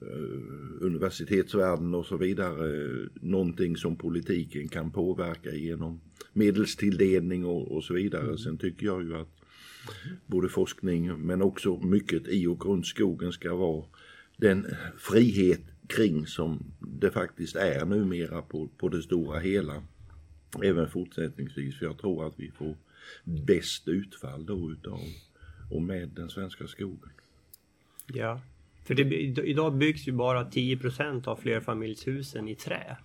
eh, 0.00 0.80
universitetsvärlden 0.80 1.94
och 1.94 2.06
så 2.06 2.16
vidare 2.16 2.84
eh, 2.84 3.06
någonting 3.14 3.76
som 3.76 3.96
politiken 3.96 4.68
kan 4.68 4.90
påverka 4.90 5.54
genom 5.54 6.00
medelstilldelning 6.32 7.44
och, 7.44 7.72
och 7.76 7.84
så 7.84 7.94
vidare. 7.94 8.38
Sen 8.38 8.58
tycker 8.58 8.86
jag 8.86 9.02
ju 9.02 9.16
att 9.16 9.42
både 10.26 10.48
forskning 10.48 11.26
men 11.26 11.42
också 11.42 11.76
mycket 11.76 12.28
i 12.28 12.46
och 12.46 12.66
runt 12.66 12.86
skogen 12.86 13.32
ska 13.32 13.54
vara 13.54 13.84
den 14.36 14.66
frihet 14.98 15.60
kring 15.86 16.26
som 16.26 16.72
det 16.80 17.10
faktiskt 17.10 17.56
är 17.56 17.84
numera 17.84 18.42
på, 18.42 18.68
på 18.78 18.88
det 18.88 19.02
stora 19.02 19.38
hela. 19.40 19.82
Även 20.64 20.88
fortsättningsvis 20.90 21.78
för 21.78 21.86
jag 21.86 21.98
tror 21.98 22.26
att 22.26 22.34
vi 22.36 22.50
får 22.50 22.76
bäst 23.24 23.88
utfall 23.88 24.46
då 24.46 24.70
utav 24.72 25.00
och 25.70 25.82
med 25.82 26.08
den 26.08 26.28
svenska 26.28 26.66
skogen. 26.66 27.10
Ja. 28.06 28.40
För 28.84 28.94
det, 28.94 29.02
idag 29.48 29.74
byggs 29.76 30.08
ju 30.08 30.12
bara 30.12 30.44
10% 30.50 31.28
av 31.28 31.36
flerfamiljshusen 31.36 32.48
i 32.48 32.54
trä. 32.54 32.96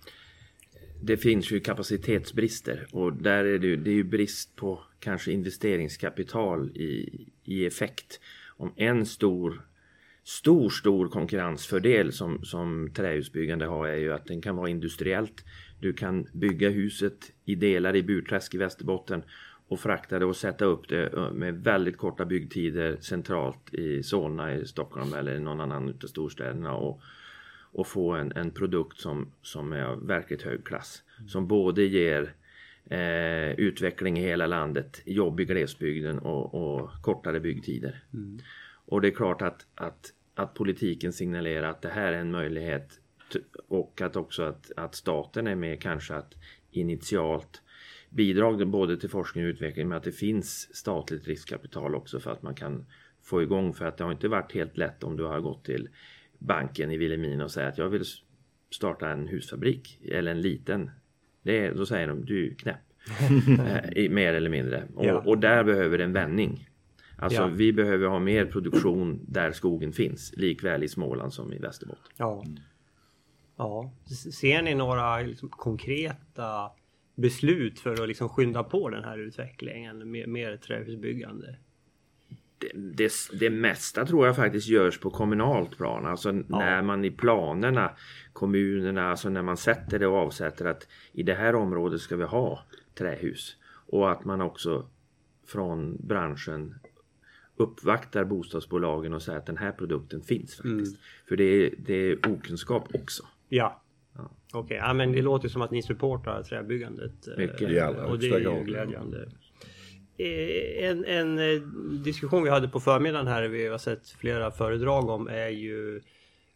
Det 1.02 1.16
finns 1.16 1.50
ju 1.50 1.60
kapacitetsbrister 1.60 2.86
och 2.92 3.12
där 3.12 3.44
är 3.44 3.58
det, 3.58 3.66
ju- 3.66 3.76
det 3.76 3.90
är 3.90 3.94
ju 3.94 4.04
brist 4.04 4.56
på 4.56 4.80
kanske 5.00 5.32
investeringskapital 5.32 6.70
i, 6.76 7.26
i 7.44 7.66
effekt. 7.66 8.20
Om 8.56 8.72
en 8.76 9.06
stor 9.06 9.62
stor, 10.28 10.70
stor 10.70 11.08
konkurrensfördel 11.08 12.12
som, 12.12 12.44
som 12.44 12.90
trähusbyggande 12.94 13.66
har 13.66 13.88
är 13.88 13.96
ju 13.96 14.12
att 14.12 14.26
den 14.26 14.40
kan 14.40 14.56
vara 14.56 14.68
industriellt. 14.68 15.44
Du 15.80 15.92
kan 15.92 16.26
bygga 16.32 16.68
huset 16.68 17.32
i 17.44 17.54
delar 17.54 17.96
i 17.96 18.02
Burträsk 18.02 18.54
i 18.54 18.58
Västerbotten 18.58 19.22
och 19.68 19.80
frakta 19.80 20.18
det 20.18 20.24
och 20.24 20.36
sätta 20.36 20.64
upp 20.64 20.88
det 20.88 21.32
med 21.32 21.54
väldigt 21.54 21.96
korta 21.96 22.24
byggtider 22.24 22.96
centralt 23.00 23.74
i 23.74 24.02
Solna 24.02 24.54
i 24.54 24.66
Stockholm 24.66 25.14
eller 25.14 25.38
någon 25.38 25.60
annan 25.60 25.88
utav 25.88 26.08
storstäderna 26.08 26.74
och, 26.74 27.00
och 27.72 27.86
få 27.86 28.12
en, 28.12 28.32
en 28.32 28.50
produkt 28.50 28.98
som, 28.98 29.32
som 29.42 29.72
är 29.72 29.84
av 29.84 30.06
verkligt 30.06 30.42
hög 30.42 30.64
klass. 30.64 31.02
Som 31.28 31.46
både 31.46 31.82
ger 31.82 32.34
eh, 32.90 33.50
utveckling 33.50 34.18
i 34.18 34.22
hela 34.22 34.46
landet, 34.46 35.02
jobb 35.04 35.40
i 35.40 35.44
glesbygden 35.44 36.18
och, 36.18 36.54
och 36.54 36.90
kortare 37.02 37.40
byggtider. 37.40 38.04
Och 38.88 39.00
det 39.00 39.08
är 39.08 39.12
klart 39.12 39.42
att, 39.42 39.66
att, 39.74 40.12
att 40.38 40.54
politiken 40.54 41.12
signalerar 41.12 41.70
att 41.70 41.82
det 41.82 41.88
här 41.88 42.12
är 42.12 42.18
en 42.18 42.30
möjlighet 42.30 43.00
och 43.68 44.00
att 44.00 44.16
också 44.16 44.42
att, 44.42 44.72
att 44.76 44.94
staten 44.94 45.46
är 45.46 45.54
med 45.54 45.82
kanske 45.82 46.14
att 46.14 46.34
initialt 46.70 47.62
bidra 48.10 48.66
både 48.66 48.96
till 48.96 49.08
forskning 49.10 49.44
och 49.44 49.48
utveckling 49.48 49.88
men 49.88 49.98
att 49.98 50.04
det 50.04 50.12
finns 50.12 50.76
statligt 50.76 51.28
riskkapital 51.28 51.94
också 51.94 52.20
för 52.20 52.30
att 52.32 52.42
man 52.42 52.54
kan 52.54 52.86
få 53.22 53.42
igång 53.42 53.74
för 53.74 53.84
att 53.84 53.96
det 53.96 54.04
har 54.04 54.12
inte 54.12 54.28
varit 54.28 54.52
helt 54.52 54.76
lätt 54.76 55.04
om 55.04 55.16
du 55.16 55.24
har 55.24 55.40
gått 55.40 55.64
till 55.64 55.88
banken 56.38 56.90
i 56.90 56.96
Vilhelmina 56.96 57.44
och 57.44 57.50
säger 57.50 57.68
att 57.68 57.78
jag 57.78 57.88
vill 57.88 58.04
starta 58.70 59.10
en 59.10 59.28
husfabrik 59.28 60.00
eller 60.04 60.30
en 60.30 60.40
liten. 60.40 60.90
Det 61.42 61.70
då 61.70 61.86
säger 61.86 62.08
de 62.08 62.24
du 62.24 62.46
är 62.50 62.54
knäpp. 62.54 62.76
Eh, 63.96 64.10
mer 64.10 64.34
eller 64.34 64.50
mindre. 64.50 64.84
Och, 64.94 65.04
Ja. 65.06 65.22
och 65.26 65.38
där 65.38 65.64
behöver 65.64 65.98
det 65.98 66.04
en 66.04 66.12
vändning. 66.12 66.67
Alltså 67.18 67.42
Ja. 67.42 67.46
vi 67.46 67.72
behöver 67.72 68.06
ha 68.06 68.18
mer 68.18 68.44
produktion 68.46 69.20
där 69.28 69.52
skogen 69.52 69.92
finns. 69.92 70.32
Likväl 70.36 70.82
i 70.84 70.88
Småland 70.88 71.32
som 71.32 71.52
i 71.52 71.58
Västerbotten. 71.58 72.12
Ja. 72.16 72.44
ja. 73.56 73.90
S- 74.06 74.36
Ser 74.36 74.62
ni 74.62 74.74
några 74.74 75.18
liksom, 75.20 75.48
konkreta 75.48 76.70
beslut 77.14 77.80
för 77.80 78.02
att 78.02 78.08
liksom 78.08 78.28
skynda 78.28 78.62
på 78.64 78.90
den 78.90 79.04
här 79.04 79.18
utvecklingen 79.18 80.10
med 80.10 80.28
mer 80.28 80.56
trähusbyggande? 80.56 81.56
det, 82.60 82.72
det, 82.74 83.12
det 83.40 83.50
mesta 83.50 84.06
tror 84.06 84.26
jag 84.26 84.36
faktiskt 84.36 84.68
görs 84.68 84.98
på 85.00 85.10
kommunalt 85.10 85.76
plan. 85.76 86.06
Alltså 86.06 86.32
när 86.32 86.82
man 86.82 87.04
i 87.04 87.10
planerna, 87.10 87.90
kommunerna, 88.32 89.10
alltså 89.10 89.28
när 89.28 89.42
man 89.42 89.56
sätter 89.56 89.98
det 89.98 90.06
och 90.06 90.16
avsätter 90.16 90.64
att 90.64 90.88
i 91.12 91.22
det 91.22 91.34
här 91.34 91.54
området 91.54 92.00
ska 92.00 92.16
vi 92.16 92.24
ha 92.24 92.62
trähus. 92.94 93.56
Och 93.86 94.10
att 94.10 94.24
man 94.24 94.40
också 94.40 94.86
från 95.46 95.96
branschen 96.06 96.74
uppvaktar 97.58 98.24
bostadsbolagen 98.24 99.14
och 99.14 99.22
säger 99.22 99.38
att 99.38 99.46
den 99.46 99.56
här 99.56 99.72
produkten 99.72 100.22
finns 100.22 100.54
faktiskt. 100.56 100.96
För 101.28 101.36
det 101.36 101.44
är, 101.44 101.74
det 101.78 101.94
är 101.94 102.18
okunskap 102.32 102.94
också. 102.94 103.22
Ja. 103.48 103.82
Okej, 104.52 104.76
ja, 104.76 104.92
men 104.94 105.12
det 105.12 105.22
låter 105.22 105.48
som 105.48 105.62
att 105.62 105.70
ni 105.70 105.82
supportar 105.82 106.42
träbyggandet. 106.42 107.28
eh, 107.28 107.36
Mycket. 107.36 107.70
I 107.70 107.80
allra 107.80 108.06
Och 108.06 108.18
det 108.18 108.28
är 108.28 108.38
ju 108.38 108.64
glädjande. 108.64 109.28
Eh, 110.18 110.84
En, 110.88 111.04
en 111.04 111.38
eh, 111.38 111.62
diskussion 112.04 112.42
vi 112.42 112.50
hade 112.50 112.68
på 112.68 112.80
förmiddagen 112.80 113.26
här, 113.26 113.48
vi 113.48 113.66
har 113.66 113.78
sett 113.78 114.08
flera 114.10 114.50
föredrag 114.50 115.08
om, 115.10 115.28
är 115.28 115.48
ju 115.48 116.00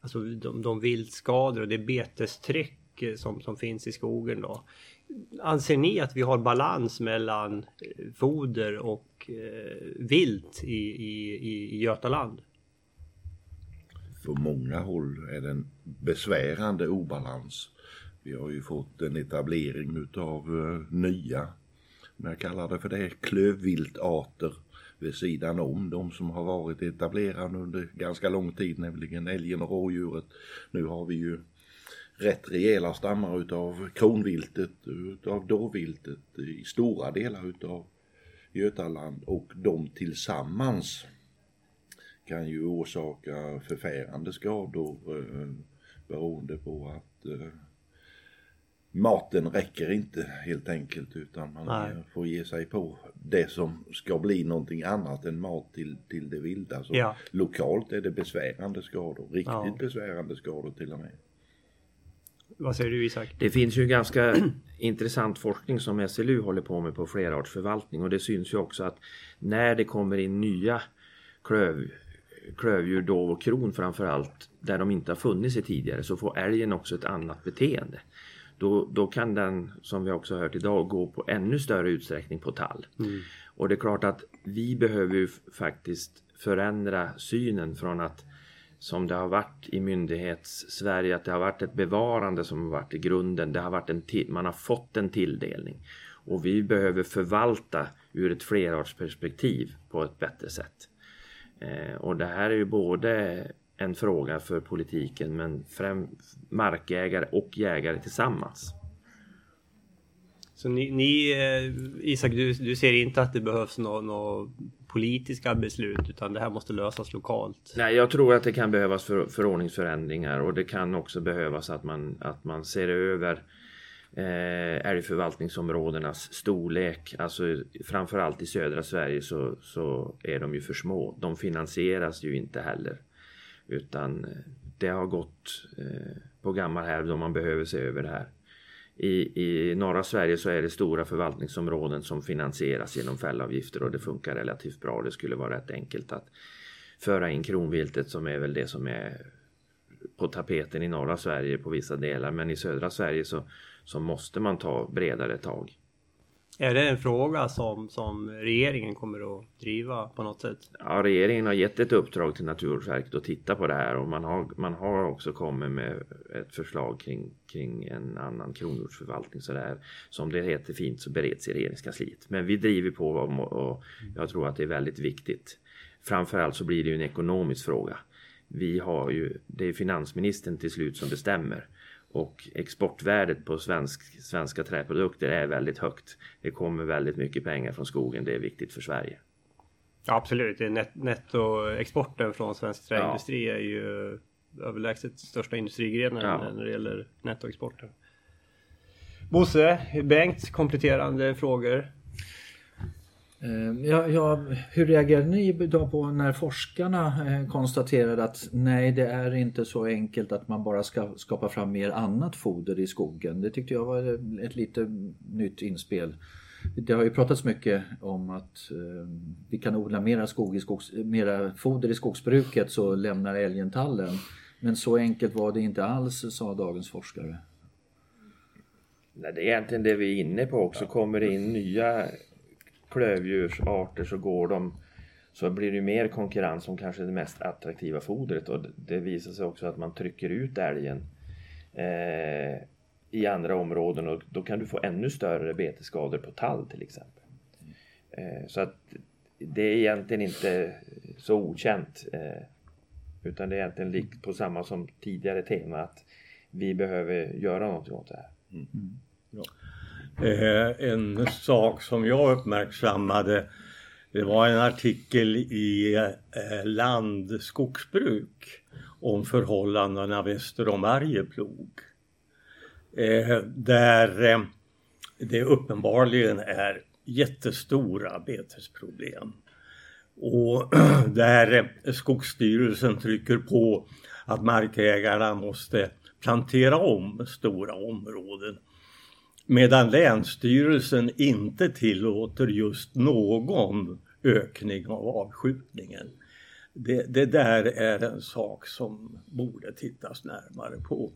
alltså 0.00 0.18
de, 0.18 0.62
de 0.62 0.80
viltskador 0.80 1.60
och 1.62 1.68
det 1.68 1.78
betestryck 1.78 2.78
som, 3.16 3.40
som 3.40 3.56
finns 3.56 3.86
i 3.86 3.92
skogen 3.92 4.40
då. 4.40 4.64
Anser 5.42 5.76
ni 5.76 6.00
att 6.00 6.16
vi 6.16 6.22
har 6.22 6.38
balans 6.38 7.00
mellan 7.00 7.64
foder 8.14 8.78
och 8.78 9.06
eh, 9.28 9.86
vilt 9.96 10.64
i, 10.64 11.04
i, 11.04 11.36
i, 11.76 11.78
Götaland? 11.82 12.40
På 14.24 14.34
många 14.34 14.78
håll 14.80 15.28
är 15.28 15.40
det 15.40 15.50
en 15.50 15.66
besvärande 15.84 16.88
obalans. 16.88 17.70
Vi 18.22 18.32
har 18.32 18.50
ju 18.50 18.62
fått 18.62 19.02
en 19.02 19.16
etablering 19.16 19.96
utav 19.96 20.38
eh, 20.38 20.94
nya, 20.94 21.48
men 22.16 22.30
jag 22.30 22.38
kallar 22.38 22.68
det 22.68 22.78
för 22.78 22.88
det, 22.88 23.10
klövviltarter 23.20 24.54
vid 24.98 25.14
sidan 25.14 25.60
om 25.60 25.90
de 25.90 26.10
som 26.10 26.30
har 26.30 26.44
varit 26.44 26.82
etablerade 26.82 27.58
under 27.58 27.88
ganska 27.94 28.28
lång 28.28 28.52
tid, 28.52 28.78
nämligen 28.78 29.26
älgen 29.28 29.62
och 29.62 29.70
rådjuret. 29.70 30.24
Nu 30.70 30.84
har 30.84 31.06
vi 31.06 31.14
ju 31.14 31.40
rätt 32.16 32.50
rejäla 32.50 32.94
stammar 32.94 33.40
utav 33.40 33.88
kronviltet, 33.94 34.70
utav 34.84 35.46
dåviltet 35.46 36.38
i 36.38 36.64
stora 36.64 37.10
delar 37.10 37.48
utav 37.48 37.86
Götaland 38.52 39.24
och 39.26 39.52
de 39.54 39.88
tillsammans 39.88 41.06
kan 42.24 42.48
ju 42.48 42.64
orsaka 42.64 43.60
förfärande 43.68 44.32
skador 44.32 44.98
eh, 45.08 45.48
beroende 46.08 46.56
på 46.58 46.88
att 46.96 47.26
eh, 47.26 47.48
maten 48.90 49.48
räcker 49.50 49.90
inte 49.92 50.22
helt 50.44 50.68
enkelt 50.68 51.16
utan 51.16 51.52
man 51.52 51.66
Nej. 51.66 52.04
får 52.12 52.26
ge 52.26 52.44
sig 52.44 52.66
på 52.66 52.98
det 53.14 53.50
som 53.50 53.84
ska 53.92 54.18
bli 54.18 54.44
någonting 54.44 54.82
annat 54.82 55.24
än 55.24 55.40
mat 55.40 55.72
till, 55.74 55.96
till 56.08 56.30
det 56.30 56.38
vilda. 56.38 56.84
Så 56.84 56.94
Ja. 56.96 57.16
lokalt 57.30 57.92
är 57.92 58.00
det 58.00 58.10
besvärande 58.10 58.82
skador, 58.82 59.28
riktigt 59.32 59.52
Ja. 59.52 59.76
besvärande 59.78 60.36
skador 60.36 60.70
till 60.78 60.92
och 60.92 60.98
med. 60.98 61.10
Vad 62.56 62.76
säger 62.76 62.90
du 62.90 63.06
Isak? 63.06 63.34
Det 63.38 63.50
finns 63.50 63.76
ju 63.76 63.86
ganska 63.86 64.36
intressant 64.82 65.38
forskning 65.38 65.80
som 65.80 66.08
SLU 66.08 66.40
håller 66.40 66.62
på 66.62 66.80
med 66.80 66.94
på 66.94 67.06
flerartsförvaltning 67.06 68.02
och 68.02 68.10
det 68.10 68.18
syns 68.18 68.54
ju 68.54 68.58
också 68.58 68.84
att 68.84 68.96
när 69.38 69.74
det 69.74 69.84
kommer 69.84 70.18
in 70.18 70.40
nya 70.40 70.82
klöv, 71.44 71.90
klövdjur, 72.56 73.02
dov 73.02 73.30
och 73.30 73.42
kron 73.42 73.72
framförallt 73.72 74.50
där 74.60 74.78
de 74.78 74.90
inte 74.90 75.10
har 75.10 75.16
funnits 75.16 75.56
i 75.56 75.62
tidigare 75.62 76.02
så 76.02 76.16
får 76.16 76.38
älgen 76.38 76.72
också 76.72 76.94
ett 76.94 77.04
annat 77.04 77.44
beteende. 77.44 78.00
Då, 78.58 78.88
då 78.92 79.06
kan 79.06 79.34
den, 79.34 79.72
som 79.82 80.04
vi 80.04 80.10
också 80.10 80.38
hört 80.38 80.54
idag, 80.54 80.88
gå 80.88 81.06
på 81.06 81.24
ännu 81.28 81.58
större 81.58 81.90
utsträckning 81.90 82.38
på 82.38 82.52
tall. 82.52 82.86
Mm. 82.98 83.20
Och 83.44 83.68
det 83.68 83.74
är 83.74 83.80
klart 83.80 84.04
att 84.04 84.24
vi 84.44 84.76
behöver 84.76 85.14
ju 85.14 85.28
faktiskt 85.52 86.24
förändra 86.38 87.18
synen 87.18 87.76
från 87.76 88.00
att 88.00 88.24
som 88.82 89.06
det 89.06 89.14
har 89.14 89.28
varit 89.28 89.68
i 89.68 89.80
myndighets-Sverige, 89.80 91.16
att 91.16 91.24
det 91.24 91.32
har 91.32 91.38
varit 91.38 91.62
ett 91.62 91.74
bevarande 91.74 92.44
som 92.44 92.62
har 92.62 92.70
varit 92.70 92.94
i 92.94 92.98
grunden. 92.98 93.52
Det 93.52 93.60
har 93.60 93.70
varit 93.70 93.90
en 93.90 94.02
man 94.28 94.44
har 94.44 94.52
fått 94.52 94.96
en 94.96 95.08
tilldelning. 95.08 95.86
Och 96.24 96.46
vi 96.46 96.62
behöver 96.62 97.02
förvalta 97.02 97.86
ur 98.12 98.32
ett 98.32 98.42
flerartsperspektiv 98.42 99.72
på 99.90 100.04
ett 100.04 100.18
bättre 100.18 100.48
sätt. 100.48 100.88
Eh, 101.60 101.94
och 101.94 102.16
det 102.16 102.26
här 102.26 102.50
är 102.50 102.54
ju 102.54 102.64
både 102.64 103.46
en 103.76 103.94
fråga 103.94 104.40
för 104.40 104.60
politiken 104.60 105.36
men 105.36 105.64
främst 105.64 106.38
markägare 106.50 107.26
och 107.32 107.58
jägare 107.58 108.00
tillsammans. 108.00 108.74
Så 110.54 110.68
ni, 110.68 110.90
ni 110.90 111.32
eh, 111.32 112.10
Isak, 112.10 112.30
du, 112.30 112.52
du 112.52 112.76
ser 112.76 112.92
inte 112.92 113.22
att 113.22 113.32
det 113.32 113.40
behövs 113.40 113.78
någon 113.78 114.06
nå 114.06 114.50
politiska 114.92 115.54
beslut 115.54 116.08
utan 116.08 116.32
det 116.32 116.40
här 116.40 116.50
måste 116.50 116.72
lösas 116.72 117.12
lokalt? 117.12 117.74
Nej, 117.76 117.94
jag 117.94 118.10
tror 118.10 118.34
att 118.34 118.42
det 118.42 118.52
kan 118.52 118.70
behövas 118.70 119.04
för, 119.04 119.26
förordningsförändringar 119.26 120.40
och 120.40 120.54
det 120.54 120.64
kan 120.64 120.94
också 120.94 121.20
behövas 121.20 121.70
att 121.70 121.84
man, 121.84 122.16
att 122.20 122.44
man 122.44 122.64
ser 122.64 122.88
över 122.88 123.42
eh, 124.12 124.90
älgförvaltningsområdenas 124.90 126.32
storlek. 126.32 127.14
Alltså 127.18 127.44
framförallt 127.84 128.42
i 128.42 128.46
södra 128.46 128.82
Sverige 128.82 129.22
så, 129.22 129.56
så 129.62 130.16
är 130.22 130.40
de 130.40 130.54
ju 130.54 130.60
för 130.60 130.74
små. 130.74 131.18
De 131.20 131.36
finansieras 131.36 132.22
ju 132.22 132.36
inte 132.36 132.60
heller. 132.60 132.98
Utan 133.66 134.24
eh, 134.24 134.30
det 134.78 134.88
har 134.88 135.06
gått 135.06 135.68
eh, 135.78 136.16
på 136.42 136.52
gammal 136.52 136.84
hävd 136.84 137.10
om 137.10 137.20
man 137.20 137.32
behöver 137.32 137.64
se 137.64 137.78
över 137.78 138.02
det 138.02 138.08
här. 138.08 138.28
I, 138.96 139.42
I 139.42 139.74
norra 139.74 140.02
Sverige 140.02 140.36
så 140.36 140.50
är 140.50 140.62
det 140.62 140.70
stora 140.70 141.04
förvaltningsområden 141.04 142.02
som 142.02 142.22
finansieras 142.22 142.96
genom 142.96 143.18
fällavgifter 143.18 143.82
och 143.82 143.90
det 143.90 143.98
funkar 143.98 144.34
relativt 144.34 144.80
bra. 144.80 145.02
Det 145.02 145.10
skulle 145.10 145.36
vara 145.36 145.56
rätt 145.56 145.70
enkelt 145.70 146.12
att 146.12 146.26
föra 147.00 147.30
in 147.30 147.42
kronviltet 147.42 148.08
som 148.08 148.26
är 148.26 148.38
väl 148.38 148.54
det 148.54 148.66
som 148.66 148.86
är 148.86 149.26
på 150.16 150.28
tapeten 150.28 150.82
i 150.82 150.88
norra 150.88 151.16
Sverige 151.16 151.58
på 151.58 151.70
vissa 151.70 151.96
delar. 151.96 152.30
Men 152.30 152.50
i 152.50 152.56
södra 152.56 152.90
Sverige 152.90 153.24
så, 153.24 153.48
så 153.84 154.00
måste 154.00 154.40
man 154.40 154.58
ta 154.58 154.90
bredare 154.92 155.38
tag. 155.38 155.78
Är 156.62 156.74
det 156.74 156.88
en 156.88 156.98
fråga 156.98 157.48
som, 157.48 157.88
som 157.88 158.30
regeringen 158.30 158.94
kommer 158.94 159.38
att 159.38 159.60
driva 159.60 160.08
på 160.08 160.22
något 160.22 160.40
sätt? 160.40 160.58
Ja, 160.78 161.02
regeringen 161.02 161.46
har 161.46 161.52
gett 161.52 161.80
ett 161.80 161.92
uppdrag 161.92 162.34
till 162.34 162.44
Naturvårdsverket 162.44 163.14
att 163.14 163.24
titta 163.24 163.54
på 163.54 163.66
det 163.66 163.74
här 163.74 163.96
och 163.96 164.08
man 164.08 164.24
har, 164.24 164.48
man 164.56 164.74
har 164.74 165.04
också 165.04 165.32
kommit 165.32 165.70
med 165.70 166.02
ett 166.34 166.54
förslag 166.54 167.00
kring, 167.00 167.30
kring 167.52 167.84
en 167.84 168.18
annan 168.18 168.52
kronhjortsförvaltning. 168.54 169.42
Så 169.42 169.52
där, 169.52 169.78
som 170.10 170.32
det 170.32 170.42
heter 170.42 170.74
fint 170.74 171.00
så 171.00 171.10
bereds 171.10 171.48
i 171.48 171.52
regeringskansliet. 171.52 172.30
Men 172.30 172.46
vi 172.46 172.56
driver 172.56 172.90
på 172.90 173.10
och, 173.10 173.52
och 173.52 173.84
jag 174.16 174.28
tror 174.28 174.48
att 174.48 174.56
det 174.56 174.62
är 174.62 174.66
väldigt 174.66 174.98
viktigt. 174.98 175.58
Framförallt 176.02 176.56
så 176.56 176.64
blir 176.64 176.84
det 176.84 176.90
ju 176.90 176.94
en 176.94 177.02
ekonomisk 177.02 177.64
fråga. 177.64 177.98
Vi 178.48 178.78
har 178.78 179.10
ju, 179.10 179.38
det 179.46 179.64
är 179.64 179.72
finansministern 179.72 180.58
till 180.58 180.70
slut 180.70 180.96
som 180.96 181.08
bestämmer. 181.08 181.66
Och 182.12 182.48
exportvärdet 182.54 183.44
på 183.44 183.58
svensk, 183.58 184.22
svenska 184.22 184.64
träprodukter 184.64 185.28
är 185.28 185.46
väldigt 185.46 185.78
högt. 185.78 186.18
Det 186.42 186.50
kommer 186.50 186.84
väldigt 186.84 187.16
mycket 187.16 187.44
pengar 187.44 187.72
från 187.72 187.86
skogen. 187.86 188.24
Det 188.24 188.34
är 188.34 188.38
viktigt 188.38 188.72
för 188.72 188.80
Sverige. 188.80 189.18
Ja, 190.04 190.14
absolut. 190.16 190.58
Net, 190.60 190.90
nettoexporten 190.94 192.32
från 192.32 192.54
svensk 192.54 192.88
träindustri 192.88 193.48
är 193.48 193.58
ju 193.58 194.18
överlägset 194.62 195.18
största 195.18 195.56
industrigrenen 195.56 196.22
Ja. 196.22 196.52
när 196.54 196.64
det 196.64 196.70
gäller 196.70 197.08
nettoexporten. 197.22 197.88
Bosse, 199.30 199.86
Bengt, 200.04 200.50
kompletterande 200.52 201.34
frågor? 201.34 201.92
Ehm, 203.42 203.84
ja, 203.84 204.08
ja, 204.08 204.44
hur 204.70 204.86
reagerade 204.86 205.26
ni 205.26 205.52
då 205.52 205.88
på 205.88 206.06
när 206.06 206.32
forskarna 206.32 207.06
eh, 207.06 207.48
konstaterade 207.48 208.24
att 208.24 208.48
nej, 208.52 208.92
det 208.92 209.06
är 209.06 209.34
inte 209.34 209.64
så 209.64 209.84
enkelt 209.84 210.32
att 210.32 210.48
man 210.48 210.64
bara 210.64 210.82
ska 210.82 211.12
skapa 211.16 211.48
fram 211.48 211.72
mer 211.72 211.90
annat 211.90 212.36
foder 212.36 212.80
i 212.80 212.86
skogen. 212.86 213.40
Det 213.40 213.50
tyckte 213.50 213.74
jag 213.74 213.84
var 213.84 214.18
ett 214.44 214.56
lite 214.56 214.86
nytt 215.32 215.62
inspel. 215.62 216.16
Det 216.76 216.92
har 216.92 217.02
ju 217.02 217.10
pratats 217.10 217.44
mycket 217.44 217.82
om 218.00 218.30
att 218.30 218.70
eh, 218.70 219.08
vi 219.48 219.58
kan 219.58 219.76
odla 219.76 220.00
mera, 220.00 220.26
skog 220.26 220.56
i 220.56 220.60
skogs, 220.60 220.92
mera 220.92 221.54
foder 221.54 221.88
i 221.88 221.94
skogsbruket 221.94 222.70
så 222.70 222.94
lämnar 222.94 223.34
älgen 223.34 223.70
tallen. 223.70 224.14
Men 224.60 224.76
så 224.76 224.96
enkelt 224.96 225.34
var 225.34 225.52
det 225.52 225.60
inte 225.60 225.84
alls, 225.84 226.24
sa 226.30 226.54
dagens 226.54 226.90
forskare. 226.90 227.38
Nej, 229.14 229.32
det 229.34 229.40
är 229.40 229.46
egentligen 229.46 229.82
det 229.82 229.94
vi 229.94 230.12
är 230.12 230.24
inne 230.24 230.46
på 230.46 230.56
också. 230.56 230.86
Kommer 230.86 231.20
det 231.20 231.34
in 231.34 231.52
nya 231.52 232.08
klövdjursarter 232.92 234.04
så 234.04 234.18
går 234.18 234.48
de 234.48 234.74
så 235.32 235.50
blir 235.50 235.72
det 235.72 235.80
mer 235.80 236.08
konkurrens 236.08 236.68
om 236.68 236.76
kanske 236.76 237.02
det 237.02 237.12
mest 237.12 237.42
attraktiva 237.42 238.00
fodret. 238.00 238.48
Och 238.48 238.66
det 238.76 238.98
visar 238.98 239.32
sig 239.32 239.44
också 239.44 239.66
att 239.66 239.76
man 239.76 239.94
trycker 239.94 240.30
ut 240.30 240.58
älgen 240.58 241.06
eh, 241.72 242.62
i 243.10 243.26
andra 243.26 243.56
områden. 243.56 244.08
Och 244.08 244.22
då 244.30 244.42
kan 244.42 244.58
du 244.58 244.66
få 244.66 244.80
ännu 244.82 245.10
större 245.10 245.54
betesskador 245.54 246.18
på 246.18 246.30
tall 246.30 246.66
till 246.66 246.82
exempel. 246.82 247.22
Eh, 248.10 248.46
så 248.46 248.60
att 248.60 248.76
det 249.38 249.62
är 249.62 249.76
egentligen 249.76 250.22
inte 250.22 250.74
så 251.16 251.34
okänt 251.34 252.06
eh, 252.12 252.42
utan 253.24 253.48
det 253.48 253.56
är 253.56 253.60
egentligen 253.60 253.92
likt 253.92 254.22
på 254.22 254.32
samma 254.32 254.64
som 254.64 254.88
tidigare 255.00 255.42
tema 255.42 255.78
att 255.78 256.04
vi 256.50 256.74
behöver 256.74 257.26
göra 257.26 257.66
någonting 257.66 257.94
åt 257.94 258.08
det 258.08 258.16
här. 258.16 258.28
Eh, 260.20 260.90
en 260.90 261.26
sak 261.26 261.82
som 261.82 262.06
jag 262.06 262.38
uppmärksammade 262.38 263.48
det 264.12 264.24
var 264.24 264.48
en 264.48 264.58
artikel 264.58 265.36
i 265.36 265.94
eh, 265.94 266.64
Land 266.64 267.42
skogsbruk 267.42 268.62
om 269.00 269.24
förhållandena 269.24 270.22
väster 270.22 270.68
om 270.68 270.84
Arjeplog. 270.84 271.80
Eh, 272.96 273.38
där 273.56 274.22
eh, 274.30 274.40
det 275.18 275.42
uppenbarligen 275.42 276.38
är 276.38 276.82
jättestora 277.04 278.18
betesproblem. 278.18 279.32
Och 280.16 280.72
där 281.08 281.70
eh, 281.84 281.92
Skogsstyrelsen 281.92 282.98
trycker 282.98 283.38
på 283.38 283.88
att 284.24 284.44
markägarna 284.44 285.34
måste 285.34 285.90
plantera 286.20 286.76
om 286.76 287.26
stora 287.26 287.74
områden. 287.74 288.58
Medan 289.46 289.90
Länsstyrelsen 289.90 291.10
inte 291.16 291.68
tillåter 291.68 292.46
just 292.46 292.94
någon 292.94 294.00
ökning 294.24 294.86
av 294.86 295.08
avskjutningen. 295.08 296.10
Det, 296.74 297.14
det 297.14 297.26
där 297.26 297.64
är 297.64 298.04
en 298.04 298.20
sak 298.20 298.66
som 298.66 299.18
borde 299.26 299.72
tittas 299.72 300.24
närmare 300.24 300.80
på. 300.88 301.12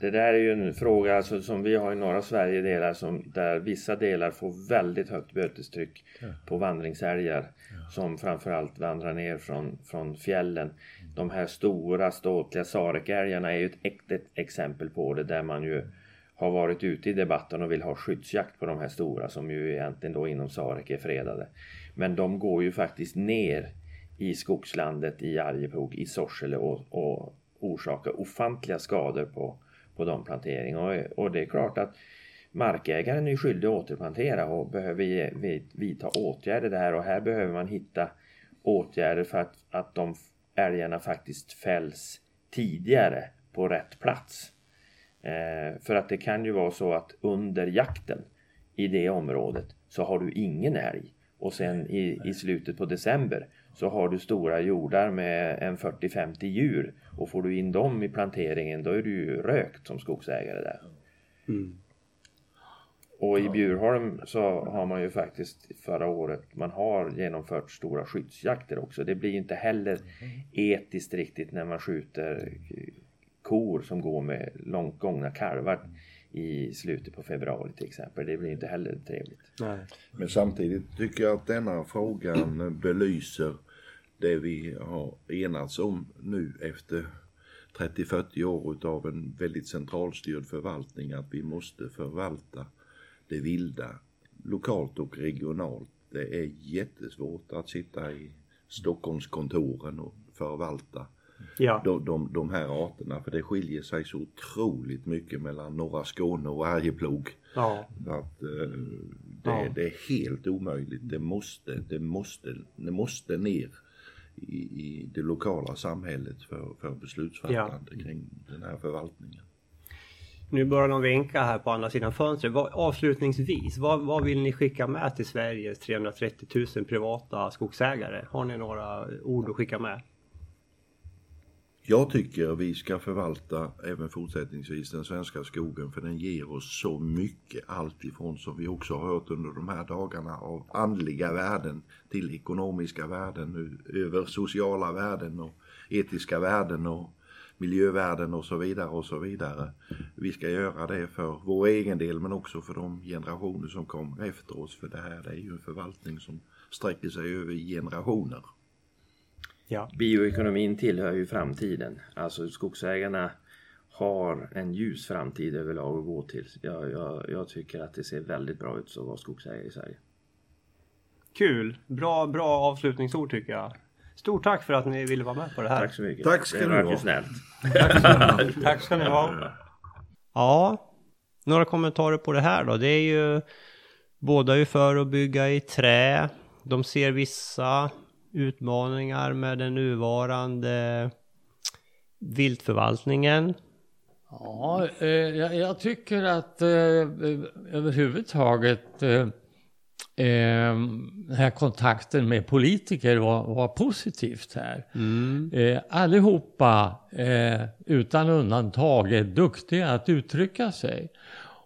Det 0.00 0.10
där 0.10 0.34
är 0.34 0.38
ju 0.38 0.52
en 0.52 0.74
fråga 0.74 1.16
alltså, 1.16 1.42
som 1.42 1.62
vi 1.62 1.76
har 1.76 1.92
i 1.92 1.96
norra 1.96 2.22
Sverige 2.22 2.60
delar 2.60 2.94
som, 2.94 3.30
där 3.34 3.60
vissa 3.60 3.96
delar 3.96 4.30
får 4.30 4.68
väldigt 4.68 5.08
högt 5.10 5.32
bötestryck 5.32 6.04
Ja. 6.20 6.28
på 6.46 6.58
vandringsälgar 6.58 7.50
som 7.90 8.18
framförallt 8.18 8.78
vandrar 8.78 9.14
ner 9.14 9.38
från, 9.38 9.78
från 9.84 10.16
fjällen. 10.16 10.70
De 11.14 11.30
här 11.30 11.46
stora 11.46 12.10
ståtliga 12.10 12.64
sarekälgarna 12.64 13.52
är 13.52 13.58
ju 13.58 13.66
ett, 13.66 13.78
ett, 13.82 14.10
ett 14.12 14.26
exempel 14.34 14.90
på 14.90 15.14
det 15.14 15.24
där 15.24 15.42
man 15.42 15.62
ju 15.62 15.82
har 16.38 16.50
varit 16.50 16.84
ute 16.84 17.10
i 17.10 17.12
debatten 17.12 17.62
och 17.62 17.72
vill 17.72 17.82
ha 17.82 17.94
skyddsjakt 17.94 18.58
på 18.58 18.66
de 18.66 18.78
här 18.78 18.88
stora 18.88 19.28
som 19.28 19.50
ju 19.50 19.72
egentligen 19.72 20.12
då 20.12 20.28
inom 20.28 20.50
Sarek 20.50 20.90
är 20.90 20.98
fredade. 20.98 21.48
Men 21.94 22.16
de 22.16 22.38
går 22.38 22.62
ju 22.62 22.72
faktiskt 22.72 23.16
ner 23.16 23.68
i 24.18 24.34
skogslandet 24.34 25.22
i 25.22 25.38
Arjeplog, 25.38 25.94
i 25.94 26.06
Sorsele 26.06 26.56
och, 26.56 26.86
och, 26.90 27.34
orsakar 27.60 28.20
ofantliga 28.20 28.78
skador 28.78 29.24
på, 29.24 29.58
på 29.96 30.04
de 30.04 30.24
planteringarna. 30.24 30.82
Och, 30.82 31.24
och 31.24 31.30
det 31.30 31.40
är 31.40 31.46
klart 31.46 31.78
att 31.78 31.96
markägaren 32.52 33.28
är 33.28 33.36
skyldig 33.36 33.68
att 33.68 33.74
återplantera 33.74 34.46
och 34.46 34.70
behöver 34.70 35.30
vidta 35.78 36.08
åtgärder 36.08 36.70
där 36.70 36.94
och 36.94 37.04
här 37.04 37.20
behöver 37.20 37.52
man 37.52 37.68
hitta 37.68 38.10
åtgärder 38.62 39.24
för 39.24 39.38
att, 39.38 39.54
att 39.70 39.94
de 39.94 40.14
älgarna 40.54 41.00
faktiskt 41.00 41.52
fälls 41.52 42.20
tidigare 42.50 43.24
på 43.52 43.68
rätt 43.68 43.98
plats. 44.00 44.52
Eh, 45.22 45.80
för 45.80 45.94
att 45.94 46.08
det 46.08 46.16
kan 46.16 46.44
ju 46.44 46.52
vara 46.52 46.70
så 46.70 46.92
att 46.92 47.14
under 47.20 47.66
jakten 47.66 48.24
i 48.76 48.88
det 48.88 49.08
området 49.08 49.66
så 49.88 50.04
har 50.04 50.18
du 50.18 50.32
ingen 50.32 50.76
älg 50.76 51.14
och 51.38 51.52
sen 51.52 51.86
i, 51.86 52.20
i 52.24 52.34
slutet 52.34 52.76
på 52.76 52.84
december 52.84 53.46
så 53.74 53.88
har 53.88 54.08
du 54.08 54.18
stora 54.18 54.60
jordar 54.60 55.10
med 55.10 55.62
en 55.62 55.76
40-50 55.76 56.44
djur 56.44 56.94
och 57.18 57.30
får 57.30 57.42
du 57.42 57.58
in 57.58 57.72
dem 57.72 58.02
i 58.02 58.08
planteringen 58.08 58.82
då 58.82 58.90
är 58.90 59.02
du 59.02 59.10
ju 59.10 59.42
rökt 59.42 59.86
som 59.86 59.98
skogsägare 59.98 60.60
där. 60.60 60.80
Mm. 61.48 61.78
Och 63.20 63.40
i 63.40 63.48
Bjurholm 63.48 64.20
så 64.24 64.40
har 64.64 64.86
man 64.86 65.02
ju 65.02 65.10
faktiskt 65.10 65.80
förra 65.80 66.06
året, 66.06 66.54
man 66.54 66.70
har 66.70 67.10
genomfört 67.10 67.70
stora 67.70 68.04
skyddsjakter 68.04 68.78
också. 68.78 69.04
Det 69.04 69.14
blir 69.14 69.34
inte 69.34 69.54
heller 69.54 69.98
etiskt 70.52 71.14
riktigt 71.14 71.52
när 71.52 71.64
man 71.64 71.78
skjuter 71.78 72.52
kor 73.48 73.82
som 73.82 74.00
går 74.00 74.22
med 74.22 74.50
långt 74.54 74.98
gångna 74.98 75.30
kalvar 75.30 75.88
i 76.32 76.74
slutet 76.74 77.14
på 77.14 77.22
februari 77.22 77.72
till 77.72 77.86
exempel. 77.86 78.26
Det 78.26 78.36
blir 78.36 78.50
inte 78.50 78.66
heller 78.66 78.98
trevligt. 79.06 79.52
Nej. 79.60 79.78
Men 80.12 80.28
samtidigt 80.28 80.96
tycker 80.96 81.24
jag 81.24 81.34
att 81.34 81.46
denna 81.46 81.84
frågan 81.84 82.78
belyser 82.80 83.54
det 84.18 84.38
vi 84.38 84.76
har 84.80 85.14
enats 85.28 85.78
om 85.78 86.06
nu 86.20 86.52
efter 86.60 87.06
30-40 87.78 88.44
år 88.44 88.74
utav 88.74 89.06
en 89.06 89.36
väldigt 89.38 89.68
centralstyrd 89.68 90.46
förvaltning 90.46 91.12
att 91.12 91.34
vi 91.34 91.42
måste 91.42 91.88
förvalta 91.88 92.66
det 93.28 93.40
vilda 93.40 93.98
lokalt 94.44 94.98
och 94.98 95.18
regionalt. 95.18 95.88
Det 96.10 96.40
är 96.40 96.50
jättesvårt 96.58 97.52
att 97.52 97.68
sitta 97.68 98.12
i 98.12 98.30
Stockholmskontoren 98.68 100.00
och 100.00 100.14
förvalta 100.34 101.06
ja. 101.58 101.82
de, 101.84 102.04
de, 102.04 102.32
de 102.32 102.50
här 102.50 102.84
arterna 102.86 103.22
för 103.22 103.30
det 103.30 103.42
skiljer 103.42 103.82
sig 103.82 104.04
så 104.04 104.18
otroligt 104.18 105.06
mycket 105.06 105.42
mellan 105.42 105.76
norra 105.76 106.04
Skåne 106.04 106.48
och 106.48 106.66
Arjeplog. 106.66 107.30
Ja. 107.54 107.88
Att, 108.00 108.42
eh, 108.42 108.70
det, 109.42 109.50
ja. 109.50 109.66
det, 109.74 109.86
är 109.86 110.08
helt 110.08 110.46
omöjligt. 110.46 111.00
Det 111.02 111.18
måste, 111.18 111.74
det 111.74 111.98
måste, 111.98 112.56
det 112.76 112.90
måste 112.90 113.36
ner 113.36 113.70
i, 114.34 114.56
i 114.56 115.10
det 115.14 115.22
lokala 115.22 115.76
samhället 115.76 116.42
för, 116.42 116.74
för 116.80 116.90
beslutsfattande 116.90 117.90
ja. 117.90 118.02
kring 118.04 118.24
den 118.48 118.62
här 118.62 118.76
förvaltningen. 118.76 119.42
Nu 120.50 120.64
börjar 120.64 120.88
de 120.88 121.02
vinka 121.02 121.42
här 121.42 121.58
på 121.58 121.70
andra 121.70 121.90
sidan 121.90 122.12
fönstret. 122.12 122.54
avslutningsvis, 122.56 123.78
vad, 123.78 124.06
vad, 124.06 124.24
vill 124.24 124.42
ni 124.42 124.52
skicka 124.52 124.86
med 124.86 125.16
till 125.16 125.26
Sveriges 125.26 125.78
330 125.78 126.66
000 126.76 126.84
privata 126.84 127.50
skogsägare? 127.50 128.24
Har 128.30 128.44
ni 128.44 128.56
några 128.56 129.06
ord 129.22 129.50
att 129.50 129.56
skicka 129.56 129.78
med? 129.78 130.02
Jag 131.90 132.10
tycker 132.10 132.54
vi 132.54 132.74
ska 132.74 132.98
förvalta 132.98 133.70
även 133.84 134.08
fortsättningsvis 134.08 134.90
den 134.90 135.04
svenska 135.04 135.44
skogen 135.44 135.92
för 135.92 136.00
den 136.00 136.18
ger 136.18 136.52
oss 136.52 136.80
så 136.80 136.98
mycket 136.98 137.64
Alltifrån 137.66 138.38
som 138.38 138.56
vi 138.56 138.68
också 138.68 138.94
har 138.94 139.06
hört 139.06 139.30
under 139.30 139.50
de 139.50 139.68
här 139.68 139.84
dagarna 139.84 140.36
av 140.36 140.66
andliga 140.72 141.32
värden 141.32 141.82
till 142.08 142.34
ekonomiska 142.34 143.06
värden 143.06 143.52
nu 143.52 144.00
över 144.02 144.24
sociala 144.24 144.92
värden 144.92 145.40
och 145.40 145.54
etiska 145.88 146.40
värden 146.40 146.86
och 146.86 147.10
miljövärden 147.58 148.34
och 148.34 148.44
så 148.44 148.56
vidare 148.56 148.88
och 148.88 149.04
så 149.04 149.18
vidare. 149.18 149.72
Vi 150.14 150.32
ska 150.32 150.50
göra 150.50 150.86
det 150.86 151.08
för 151.08 151.40
vår 151.44 151.66
egen 151.66 151.98
del 151.98 152.20
men 152.20 152.32
också 152.32 152.60
för 152.60 152.74
de 152.74 153.00
generationer 153.00 153.68
som 153.68 153.86
kommer 153.86 154.28
efter 154.28 154.58
oss 154.58 154.76
för 154.76 154.88
det 154.88 155.00
här 155.00 155.28
är 155.28 155.36
ju 155.36 155.50
en 155.52 155.58
förvaltning 155.58 156.20
som 156.20 156.40
sträcker 156.70 157.08
sig 157.08 157.34
över 157.34 157.54
generationer. 157.54 158.42
Ja. 159.68 159.90
Bioekonomin 159.98 160.76
tillhör 160.76 161.12
ju 161.12 161.26
framtiden. 161.26 162.00
Alltså 162.14 162.48
skogsägarna 162.48 163.30
har 163.90 164.50
en 164.54 164.72
ljus 164.72 165.06
framtid 165.06 165.56
överlag 165.56 165.98
att 165.98 166.04
gå 166.04 166.22
till. 166.22 166.48
Jag, 166.62 166.90
jag, 166.90 167.24
jag 167.28 167.48
tycker 167.48 167.80
att 167.80 167.94
det 167.94 168.04
ser 168.04 168.20
väldigt 168.20 168.58
bra 168.58 168.78
ut 168.78 168.96
att 168.98 169.06
vara 169.06 169.16
skogsägare 169.16 169.66
i 169.66 169.70
Sverige. 169.70 169.96
Kul! 171.38 171.78
Bra, 171.86 172.26
bra 172.26 172.48
avslutningsord 172.48 173.30
tycker 173.30 173.52
jag. 173.52 173.72
Stort 174.16 174.44
tack 174.44 174.62
för 174.62 174.72
att 174.72 174.86
ni 174.86 175.04
ville 175.04 175.24
vara 175.24 175.34
med 175.34 175.54
på 175.54 175.62
det 175.62 175.68
här. 175.68 175.80
Tack 175.80 175.94
så 175.94 176.02
mycket. 176.02 176.24
Tack 176.24 176.46
ska 176.46 176.68
det 176.68 176.82
ni 176.82 176.90
ha. 176.90 176.98
snällt. 176.98 177.28
tack 178.62 178.82
ska 178.82 178.96
ni 178.96 179.04
ha. 179.04 179.52
Ja, 180.34 180.90
några 181.44 181.64
kommentarer 181.64 182.18
på 182.18 182.32
det 182.32 182.40
här 182.40 182.64
då. 182.64 182.76
Det 182.76 182.88
är 182.88 183.02
ju 183.02 183.40
båda 184.18 184.56
är 184.56 184.64
för 184.64 184.96
att 184.96 185.08
bygga 185.08 185.50
i 185.50 185.60
trä. 185.60 186.28
De 186.62 186.84
ser 186.84 187.12
vissa 187.12 187.90
utmaningar 188.32 189.32
med 189.32 189.58
den 189.58 189.74
nuvarande 189.74 191.10
viltförvaltningen. 192.20 193.54
Ja, 194.30 194.88
eh, 194.98 195.08
jag, 195.08 195.54
jag, 195.54 195.78
tycker 195.80 196.22
att 196.22 196.62
eh, 196.62 196.68
överhuvudtaget 197.72 199.02
eh, 199.02 199.20
eh, 200.26 200.76
den 201.26 201.36
här 201.36 201.50
kontakten 201.50 202.28
med 202.28 202.46
politiker 202.46 203.16
var, 203.16 203.54
var 203.54 203.68
positivt 203.68 204.54
här. 204.54 204.86
Mm. 204.94 205.50
Eh, 205.54 205.80
allihopa 205.90 206.94
eh, 207.12 207.62
utan 207.86 208.28
undantag 208.28 209.12
är 209.12 209.24
duktiga 209.24 209.90
att 209.90 210.08
uttrycka 210.08 210.72
sig. 210.72 211.08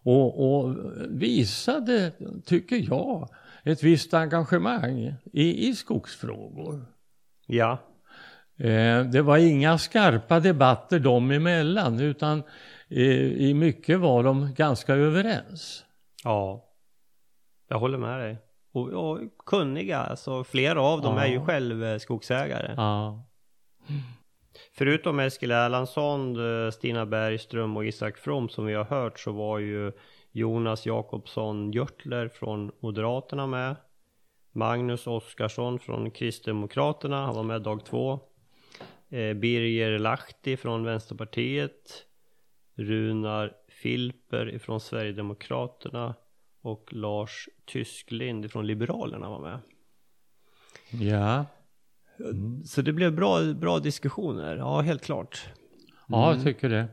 Och, 0.05 0.63
och 0.63 0.77
visade, 1.09 2.13
tycker 2.45 2.77
jag, 2.77 3.29
ett 3.65 3.83
visst 3.83 4.15
engagemang 4.15 5.15
i, 5.33 5.69
i 5.69 5.75
skogsfrågor. 5.75 6.87
Ja. 7.47 7.79
Eh, 8.59 9.05
det 9.05 9.23
var 9.23 9.37
inga 9.37 9.79
skarpa 9.79 10.41
debatter 10.41 10.99
dem 10.99 11.31
emellan 11.31 12.01
utan 12.01 12.43
eh, 12.89 13.23
i 13.23 13.55
mycket 13.55 14.01
var 14.01 14.23
de 14.23 14.55
ganska 14.55 14.95
överens. 14.95 15.85
Ja. 16.25 16.69
Jag 17.69 17.79
håller 17.79 17.99
med 17.99 18.21
dig. 18.21 18.39
Och, 18.73 18.89
och 18.89 19.19
kunniga, 19.47 19.99
alltså 19.99 20.45
flera 20.45 20.83
av 20.83 21.01
dem 21.01 21.17
ja. 21.17 21.25
är 21.25 21.29
ju 21.29 21.45
själv 21.45 21.85
eh, 21.85 21.99
skogsägare. 21.99 22.75
Ja. 22.77 23.27
Förutom 24.75 25.21
Eskil 25.21 25.51
Erlandsson, 25.51 26.37
Stina 26.73 27.07
Bergström 27.07 27.77
och 27.77 27.87
Isak 27.87 28.19
From 28.19 28.49
som 28.49 28.67
vi 28.67 28.75
har 28.75 28.85
hört 28.85 29.19
så 29.19 29.33
var 29.33 29.59
ju 29.59 29.93
Jonas 30.33 30.87
Jakobsson 30.87 31.73
Görtler 31.73 32.29
från 32.29 32.73
Moderaterna 32.81 33.47
med. 33.47 33.77
Magnus 34.53 35.07
Oskarsson 35.07 35.79
från 35.79 36.11
Kristdemokraterna, 36.11 37.27
han 37.27 37.35
var 37.35 37.43
med 37.43 37.63
dag 37.63 37.85
två. 37.85 38.21
Eh, 39.09 39.35
Birger 39.35 39.99
Lahti 39.99 40.57
från 40.57 40.85
Vänsterpartiet. 40.85 42.07
Runar 42.75 43.53
Filper 43.69 44.59
från 44.59 44.81
Sverigedemokraterna 44.81 46.15
och 46.61 46.93
Lars 46.93 47.49
Tysklind 47.65 48.51
från 48.51 48.67
Liberalerna 48.67 49.29
var 49.29 49.41
med. 49.41 49.59
Ja. 50.91 51.45
Mm. 52.19 52.65
Så 52.65 52.83
det 52.83 52.93
blev 52.93 53.15
bra, 53.15 53.55
bra 53.55 53.79
diskussioner, 53.79 54.57
ja 54.57 54.81
helt 54.81 55.03
klart. 55.03 55.47
Ja, 56.07 56.27
jag 56.27 56.33
mm. 56.33 56.45
tycker 56.45 56.69
det. 56.69 56.89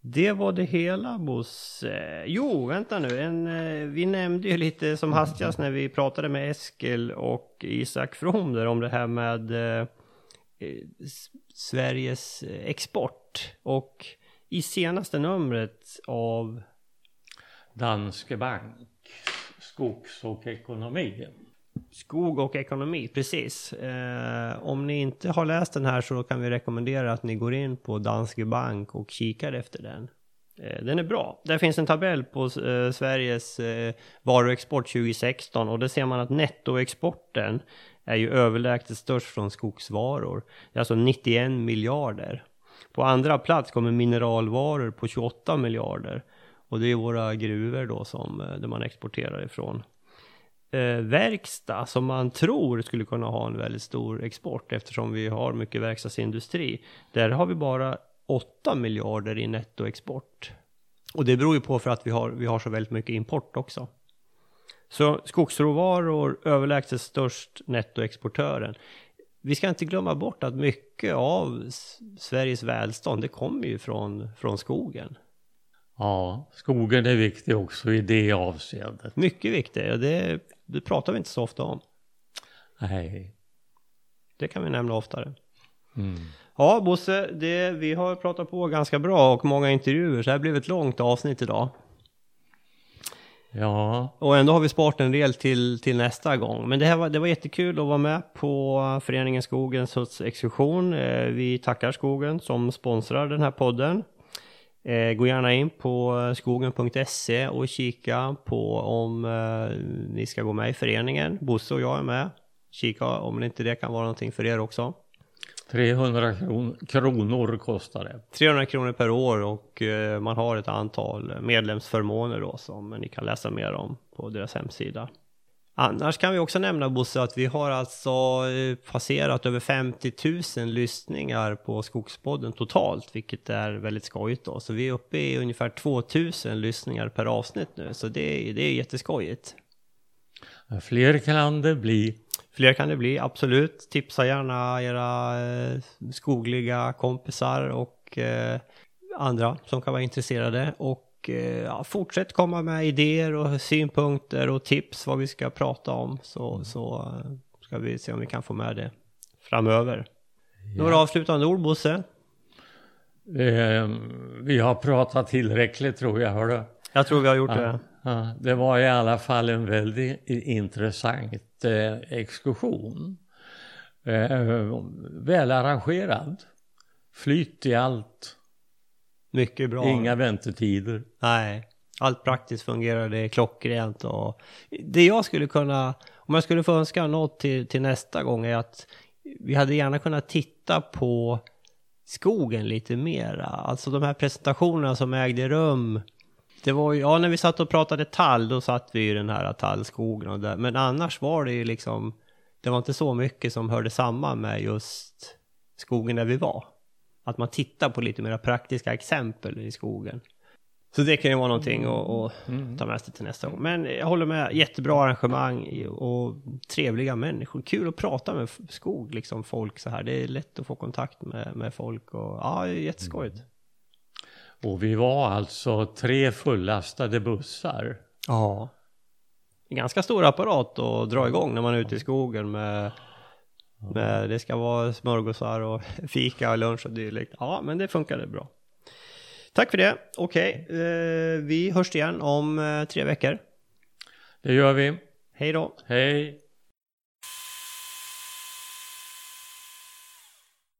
Det 0.00 0.32
var 0.32 0.52
det 0.52 0.64
hela 0.64 1.18
Bosse. 1.18 2.24
Jo, 2.26 2.66
vänta 2.66 2.98
nu. 2.98 3.20
En, 3.20 3.46
eh, 3.46 3.86
vi 3.86 4.06
nämnde 4.06 4.48
ju 4.48 4.56
lite 4.56 4.96
som 4.96 5.12
hastigast 5.12 5.58
när 5.58 5.70
vi 5.70 5.88
pratade 5.88 6.28
med 6.28 6.50
Eskil 6.50 7.12
och 7.12 7.56
Isak 7.60 8.14
From 8.14 8.52
där 8.52 8.66
om 8.66 8.80
det 8.80 8.88
här 8.88 9.06
med 9.06 9.50
eh, 9.50 9.86
eh 10.58 10.78
Sveriges 11.54 12.42
export. 12.42 13.52
Och 13.62 14.06
i 14.48 14.62
senaste 14.62 15.18
numret 15.18 16.00
av 16.06 16.62
Danske 17.74 18.36
Bank 18.36 18.88
Skogs 19.60 20.24
och 20.24 20.46
ekonomi. 20.46 21.26
Skog 21.90 22.38
och 22.38 22.56
ekonomi, 22.56 23.08
precis. 23.08 23.72
Eh, 23.72 24.62
om 24.62 24.86
ni 24.86 25.00
inte 25.00 25.30
har 25.30 25.44
läst 25.44 25.72
den 25.72 25.84
här 25.84 26.00
så 26.00 26.22
kan 26.22 26.40
vi 26.40 26.50
rekommendera 26.50 27.12
att 27.12 27.22
ni 27.22 27.34
går 27.34 27.54
in 27.54 27.76
på 27.76 27.98
Danske 27.98 28.44
Bank 28.44 28.94
och 28.94 29.10
kikar 29.10 29.52
efter 29.52 29.82
den. 29.82 30.08
Eh, 30.62 30.84
den 30.84 30.98
är 30.98 31.02
bra. 31.02 31.42
Där 31.44 31.58
finns 31.58 31.78
en 31.78 31.86
tabell 31.86 32.24
på 32.24 32.44
eh, 32.44 32.92
Sveriges 32.92 33.60
eh, 33.60 33.94
varuexport 34.22 34.92
2016 34.92 35.68
och 35.68 35.78
där 35.78 35.88
ser 35.88 36.06
man 36.06 36.20
att 36.20 36.30
nettoexporten 36.30 37.60
är 38.04 38.16
ju 38.16 38.30
överlägset 38.30 38.98
störst 38.98 39.26
från 39.26 39.50
skogsvaror. 39.50 40.42
Det 40.72 40.78
är 40.78 40.80
alltså 40.80 40.94
91 40.94 41.50
miljarder. 41.50 42.44
På 42.92 43.02
andra 43.02 43.38
plats 43.38 43.70
kommer 43.70 43.90
mineralvaror 43.90 44.90
på 44.90 45.08
28 45.08 45.56
miljarder. 45.56 46.22
Och 46.68 46.80
det 46.80 46.86
är 46.86 46.94
våra 46.94 47.34
gruvor 47.34 47.86
då 47.86 48.04
som, 48.04 48.40
eh, 48.40 48.58
där 48.58 48.68
man 48.68 48.82
exporterar 48.82 49.44
ifrån. 49.44 49.82
Eh, 50.70 50.96
verkstad 50.96 51.86
som 51.86 52.04
man 52.04 52.30
tror 52.30 52.82
skulle 52.82 53.04
kunna 53.04 53.26
ha 53.26 53.46
en 53.46 53.56
väldigt 53.56 53.82
stor 53.82 54.24
export 54.24 54.72
eftersom 54.72 55.12
vi 55.12 55.28
har 55.28 55.52
mycket 55.52 55.80
verkstadsindustri. 55.80 56.84
Där 57.12 57.30
har 57.30 57.46
vi 57.46 57.54
bara 57.54 57.98
8 58.26 58.74
miljarder 58.74 59.38
i 59.38 59.46
nettoexport. 59.46 60.52
Och 61.14 61.24
det 61.24 61.36
beror 61.36 61.54
ju 61.54 61.60
på 61.60 61.78
för 61.78 61.90
att 61.90 62.06
vi 62.06 62.10
har, 62.10 62.30
vi 62.30 62.46
har 62.46 62.58
så 62.58 62.70
väldigt 62.70 62.90
mycket 62.90 63.14
import 63.14 63.56
också. 63.56 63.88
Så 64.88 65.20
skogsråvaror 65.24 66.38
överlägset 66.44 67.00
störst 67.00 67.60
nettoexportören. 67.66 68.74
Vi 69.40 69.54
ska 69.54 69.68
inte 69.68 69.84
glömma 69.84 70.14
bort 70.14 70.44
att 70.44 70.54
mycket 70.54 71.14
av 71.14 71.70
Sveriges 72.18 72.62
välstånd 72.62 73.22
det 73.22 73.28
kommer 73.28 73.66
ju 73.66 73.78
från, 73.78 74.28
från 74.36 74.58
skogen. 74.58 75.18
Ja, 75.98 76.48
skogen 76.52 77.06
är 77.06 77.14
viktig 77.14 77.56
också 77.56 77.92
i 77.92 78.00
det 78.00 78.32
avseendet. 78.32 79.16
Mycket 79.16 79.52
viktig, 79.52 79.92
och 79.92 79.98
det, 79.98 80.40
det 80.66 80.80
pratar 80.80 81.12
vi 81.12 81.18
inte 81.18 81.30
så 81.30 81.42
ofta 81.42 81.62
om. 81.62 81.80
Nej. 82.80 83.34
Det 84.36 84.48
kan 84.48 84.64
vi 84.64 84.70
nämna 84.70 84.94
oftare. 84.94 85.32
Mm. 85.96 86.16
Ja, 86.56 86.80
Bosse, 86.80 87.26
det, 87.26 87.70
vi 87.70 87.94
har 87.94 88.16
pratat 88.16 88.50
på 88.50 88.66
ganska 88.66 88.98
bra 88.98 89.34
och 89.34 89.44
många 89.44 89.70
intervjuer, 89.70 90.22
så 90.22 90.30
det 90.30 90.32
här 90.32 90.38
blev 90.38 90.56
ett 90.56 90.68
långt 90.68 91.00
avsnitt 91.00 91.42
idag. 91.42 91.68
Ja. 93.50 94.08
Och 94.18 94.36
ändå 94.36 94.52
har 94.52 94.60
vi 94.60 94.68
sparat 94.68 95.00
en 95.00 95.12
del 95.12 95.34
till, 95.34 95.80
till 95.80 95.96
nästa 95.96 96.36
gång. 96.36 96.68
Men 96.68 96.78
det, 96.78 96.86
här 96.86 96.96
var, 96.96 97.08
det 97.08 97.18
var 97.18 97.26
jättekul 97.26 97.78
att 97.78 97.86
vara 97.86 97.98
med 97.98 98.34
på 98.34 99.00
Föreningen 99.04 99.42
Skogens 99.42 100.20
exkursion. 100.20 100.94
Eh, 100.94 101.26
vi 101.26 101.58
tackar 101.58 101.92
Skogen 101.92 102.40
som 102.40 102.72
sponsrar 102.72 103.26
den 103.28 103.42
här 103.42 103.50
podden. 103.50 104.04
Eh, 104.84 105.12
gå 105.12 105.26
gärna 105.26 105.54
in 105.54 105.70
på 105.70 106.14
skogen.se 106.36 107.48
och 107.48 107.68
kika 107.68 108.36
på 108.44 108.78
om 108.78 109.24
eh, 109.24 109.76
ni 110.14 110.26
ska 110.26 110.42
gå 110.42 110.52
med 110.52 110.70
i 110.70 110.72
föreningen. 110.72 111.38
Bosse 111.40 111.74
och 111.74 111.80
jag 111.80 111.98
är 111.98 112.02
med. 112.02 112.30
Kika 112.70 113.06
om 113.06 113.42
inte 113.42 113.62
det 113.62 113.74
kan 113.74 113.92
vara 113.92 114.02
någonting 114.02 114.32
för 114.32 114.46
er 114.46 114.58
också. 114.58 114.94
300 115.70 116.34
kron 116.34 116.76
kronor 116.88 117.56
kostar 117.56 118.04
det. 118.04 118.20
300 118.38 118.66
kronor 118.66 118.92
per 118.92 119.10
år 119.10 119.42
och 119.42 119.82
eh, 119.82 120.20
man 120.20 120.36
har 120.36 120.56
ett 120.56 120.68
antal 120.68 121.40
medlemsförmåner 121.42 122.40
då 122.40 122.56
som 122.56 122.90
ni 122.90 123.08
kan 123.08 123.24
läsa 123.24 123.50
mer 123.50 123.72
om 123.72 123.96
på 124.16 124.28
deras 124.28 124.54
hemsida. 124.54 125.08
Annars 125.80 126.18
kan 126.18 126.32
vi 126.32 126.38
också 126.38 126.58
nämna 126.58 126.88
Bosse 126.88 127.22
att 127.22 127.38
vi 127.38 127.46
har 127.46 127.70
alltså 127.70 128.10
eh, 128.48 128.74
passerat 128.92 129.46
över 129.46 129.60
50 129.60 130.12
000 130.56 130.68
lyssningar 130.68 131.54
på 131.54 131.82
Skogspodden 131.82 132.52
totalt, 132.52 133.16
vilket 133.16 133.50
är 133.50 133.72
väldigt 133.72 134.04
skojigt 134.04 134.44
då. 134.44 134.60
Så 134.60 134.72
vi 134.72 134.88
är 134.88 134.92
uppe 134.92 135.18
i 135.18 135.38
ungefär 135.38 135.68
2000 135.68 136.60
lyssningar 136.60 137.08
per 137.08 137.26
avsnitt 137.26 137.68
nu, 137.74 137.94
så 137.94 138.08
det, 138.08 138.52
det 138.52 138.62
är 138.62 138.72
jätteskojigt. 138.72 139.54
Fler 140.80 141.18
kan 141.18 141.62
det 141.62 141.74
bli. 141.74 142.18
Fler 142.52 142.72
kan 142.72 142.88
det 142.88 142.96
bli, 142.96 143.18
absolut. 143.18 143.88
Tipsa 143.90 144.26
gärna 144.26 144.82
era 144.82 145.40
eh, 145.40 145.80
skogliga 146.12 146.94
kompisar 146.98 147.68
och 147.68 148.18
eh, 148.18 148.60
andra 149.18 149.56
som 149.66 149.82
kan 149.82 149.92
vara 149.92 150.02
intresserade. 150.02 150.74
Och 150.78 151.07
eh, 151.22 151.62
ja, 151.62 151.84
fortsätt 151.84 152.32
komma 152.32 152.62
med 152.62 152.86
idéer 152.86 153.34
och 153.34 153.60
synpunkter 153.60 154.50
och 154.50 154.64
tips 154.64 155.06
vad 155.06 155.18
vi 155.18 155.26
ska 155.26 155.50
prata 155.50 155.92
om. 155.92 156.18
Så, 156.22 156.64
så 156.64 157.12
eh, 157.24 157.32
ska 157.60 157.78
vi 157.78 157.98
se 157.98 158.12
om 158.12 158.20
vi 158.20 158.26
kan 158.26 158.42
få 158.42 158.54
med 158.54 158.76
det 158.76 158.90
framöver. 159.40 160.06
Ja. 160.76 160.82
Några 160.82 160.96
avslutande 160.96 161.46
ord 161.46 161.60
Bosse? 161.60 162.02
Eh, 163.38 163.88
vi 164.42 164.58
har 164.58 164.74
pratat 164.74 165.26
tillräckligt 165.26 165.96
tror 165.96 166.20
jag, 166.20 166.30
hördu. 166.30 166.62
Jag 166.92 167.06
tror 167.06 167.20
vi 167.20 167.28
har 167.28 167.36
gjort 167.36 167.50
ja, 167.54 167.60
det. 167.60 167.78
Ja, 168.02 168.28
det 168.40 168.54
var 168.54 168.78
i 168.78 168.88
alla 168.88 169.18
fall 169.18 169.48
en 169.48 169.66
väldigt 169.66 170.22
intressant 170.26 171.64
eh, 171.64 172.18
exkursion. 172.18 173.18
Eh, 174.04 174.82
väl 175.10 175.50
arrangerad. 175.50 176.36
Flyt 177.12 177.66
i 177.66 177.74
allt. 177.74 178.37
Mycket 179.30 179.70
bra. 179.70 179.88
Inga 179.88 180.14
väntetider. 180.14 181.02
Nej, 181.22 181.68
allt 182.00 182.24
praktiskt 182.24 182.62
fungerade 182.62 183.28
klockrent 183.28 184.04
och 184.04 184.40
det 184.84 185.06
jag 185.06 185.24
skulle 185.24 185.46
kunna, 185.46 185.94
om 186.16 186.34
jag 186.34 186.44
skulle 186.44 186.62
få 186.62 186.72
önska 186.72 187.06
något 187.06 187.40
till, 187.40 187.66
till 187.66 187.82
nästa 187.82 188.22
gång 188.22 188.46
är 188.46 188.56
att 188.56 188.86
vi 189.40 189.54
hade 189.54 189.74
gärna 189.74 189.98
kunnat 189.98 190.28
titta 190.28 190.80
på 190.80 191.38
skogen 192.04 192.68
lite 192.68 192.96
mera. 192.96 193.46
Alltså 193.46 193.90
de 193.90 194.02
här 194.02 194.14
presentationerna 194.14 194.96
som 194.96 195.14
ägde 195.14 195.48
rum. 195.48 196.00
Det 196.64 196.72
var 196.72 196.92
ju, 196.92 197.00
ja 197.00 197.18
när 197.18 197.28
vi 197.28 197.36
satt 197.36 197.60
och 197.60 197.70
pratade 197.70 198.04
tall 198.04 198.48
då 198.48 198.60
satt 198.60 198.90
vi 198.92 199.10
i 199.10 199.14
den 199.14 199.30
här 199.30 199.52
tallskogen 199.52 200.30
och 200.30 200.40
där. 200.40 200.56
Men 200.56 200.76
annars 200.76 201.20
var 201.20 201.44
det 201.44 201.52
ju 201.52 201.64
liksom, 201.64 202.14
det 202.60 202.70
var 202.70 202.78
inte 202.78 202.94
så 202.94 203.14
mycket 203.14 203.52
som 203.52 203.70
hörde 203.70 203.90
samman 203.90 204.40
med 204.40 204.62
just 204.62 205.36
skogen 205.76 206.16
där 206.16 206.24
vi 206.24 206.36
var. 206.36 206.64
Att 207.28 207.38
man 207.38 207.48
tittar 207.48 207.90
på 207.90 208.00
lite 208.00 208.22
mer 208.22 208.38
praktiska 208.38 208.92
exempel 208.92 209.58
i 209.58 209.70
skogen. 209.70 210.20
Så 210.96 211.02
det 211.02 211.16
kan 211.16 211.30
ju 211.30 211.36
vara 211.36 211.48
någonting 211.48 211.84
att, 211.84 212.08
att 212.10 212.48
Mm. 212.48 212.78
ta 212.78 212.86
med 212.86 213.00
sig 213.00 213.14
till 213.14 213.24
nästa 213.24 213.48
gång. 213.48 213.62
Men 213.62 213.84
jag 213.84 214.06
håller 214.06 214.26
med, 214.26 214.52
jättebra 214.52 215.02
arrangemang 215.04 215.86
och 215.88 216.34
trevliga 216.74 217.16
människor. 217.16 217.62
Kul 217.62 217.88
att 217.88 217.96
prata 217.96 218.34
med 218.34 218.48
skog, 218.68 219.14
liksom 219.14 219.44
folk 219.44 219.78
så 219.78 219.90
här. 219.90 220.02
Det 220.02 220.22
är 220.24 220.28
lätt 220.28 220.58
att 220.58 220.66
få 220.66 220.74
kontakt 220.74 221.22
med, 221.22 221.56
med 221.56 221.74
folk 221.74 222.14
och 222.14 222.38
ja, 222.42 222.62
det 222.64 222.70
är 222.70 222.74
jätteskojigt. 222.74 223.36
Och 224.64 224.82
vi 224.82 224.94
var 224.94 225.28
alltså 225.28 225.86
tre 225.86 226.32
fullastade 226.32 227.20
bussar. 227.20 227.96
Ja. 228.28 228.68
En 229.68 229.76
ganska 229.76 230.02
stor 230.02 230.24
apparat 230.24 230.78
att 230.78 231.10
dra 231.10 231.28
igång 231.28 231.54
när 231.54 231.62
man 231.62 231.74
är 231.74 231.78
ute 231.78 231.94
i 231.94 232.00
skogen 232.00 232.50
med, 232.50 232.92
med 233.94 234.30
det 234.30 234.38
ska 234.38 234.56
vara 234.56 234.92
smörgåsar 234.92 235.60
och 235.60 235.82
fika 236.08 236.50
och 236.50 236.58
lunch 236.58 236.86
och 236.86 236.92
dylikt. 236.92 237.34
Ja, 237.38 237.60
men 237.64 237.78
det 237.78 237.88
funkade 237.88 238.26
bra. 238.26 238.48
Tack 239.52 239.70
för 239.70 239.78
det. 239.78 239.98
Okej, 240.16 240.66
eh, 240.70 241.42
vi 241.42 241.70
hörs 241.74 241.94
igen 241.94 242.22
om 242.22 242.58
eh, 242.58 242.84
tre 242.84 243.04
veckor. 243.04 243.38
Det 244.42 244.52
gör 244.52 244.72
vi. 244.72 244.98
Hej 245.34 245.52
då. 245.52 245.76
Hej. 245.86 246.47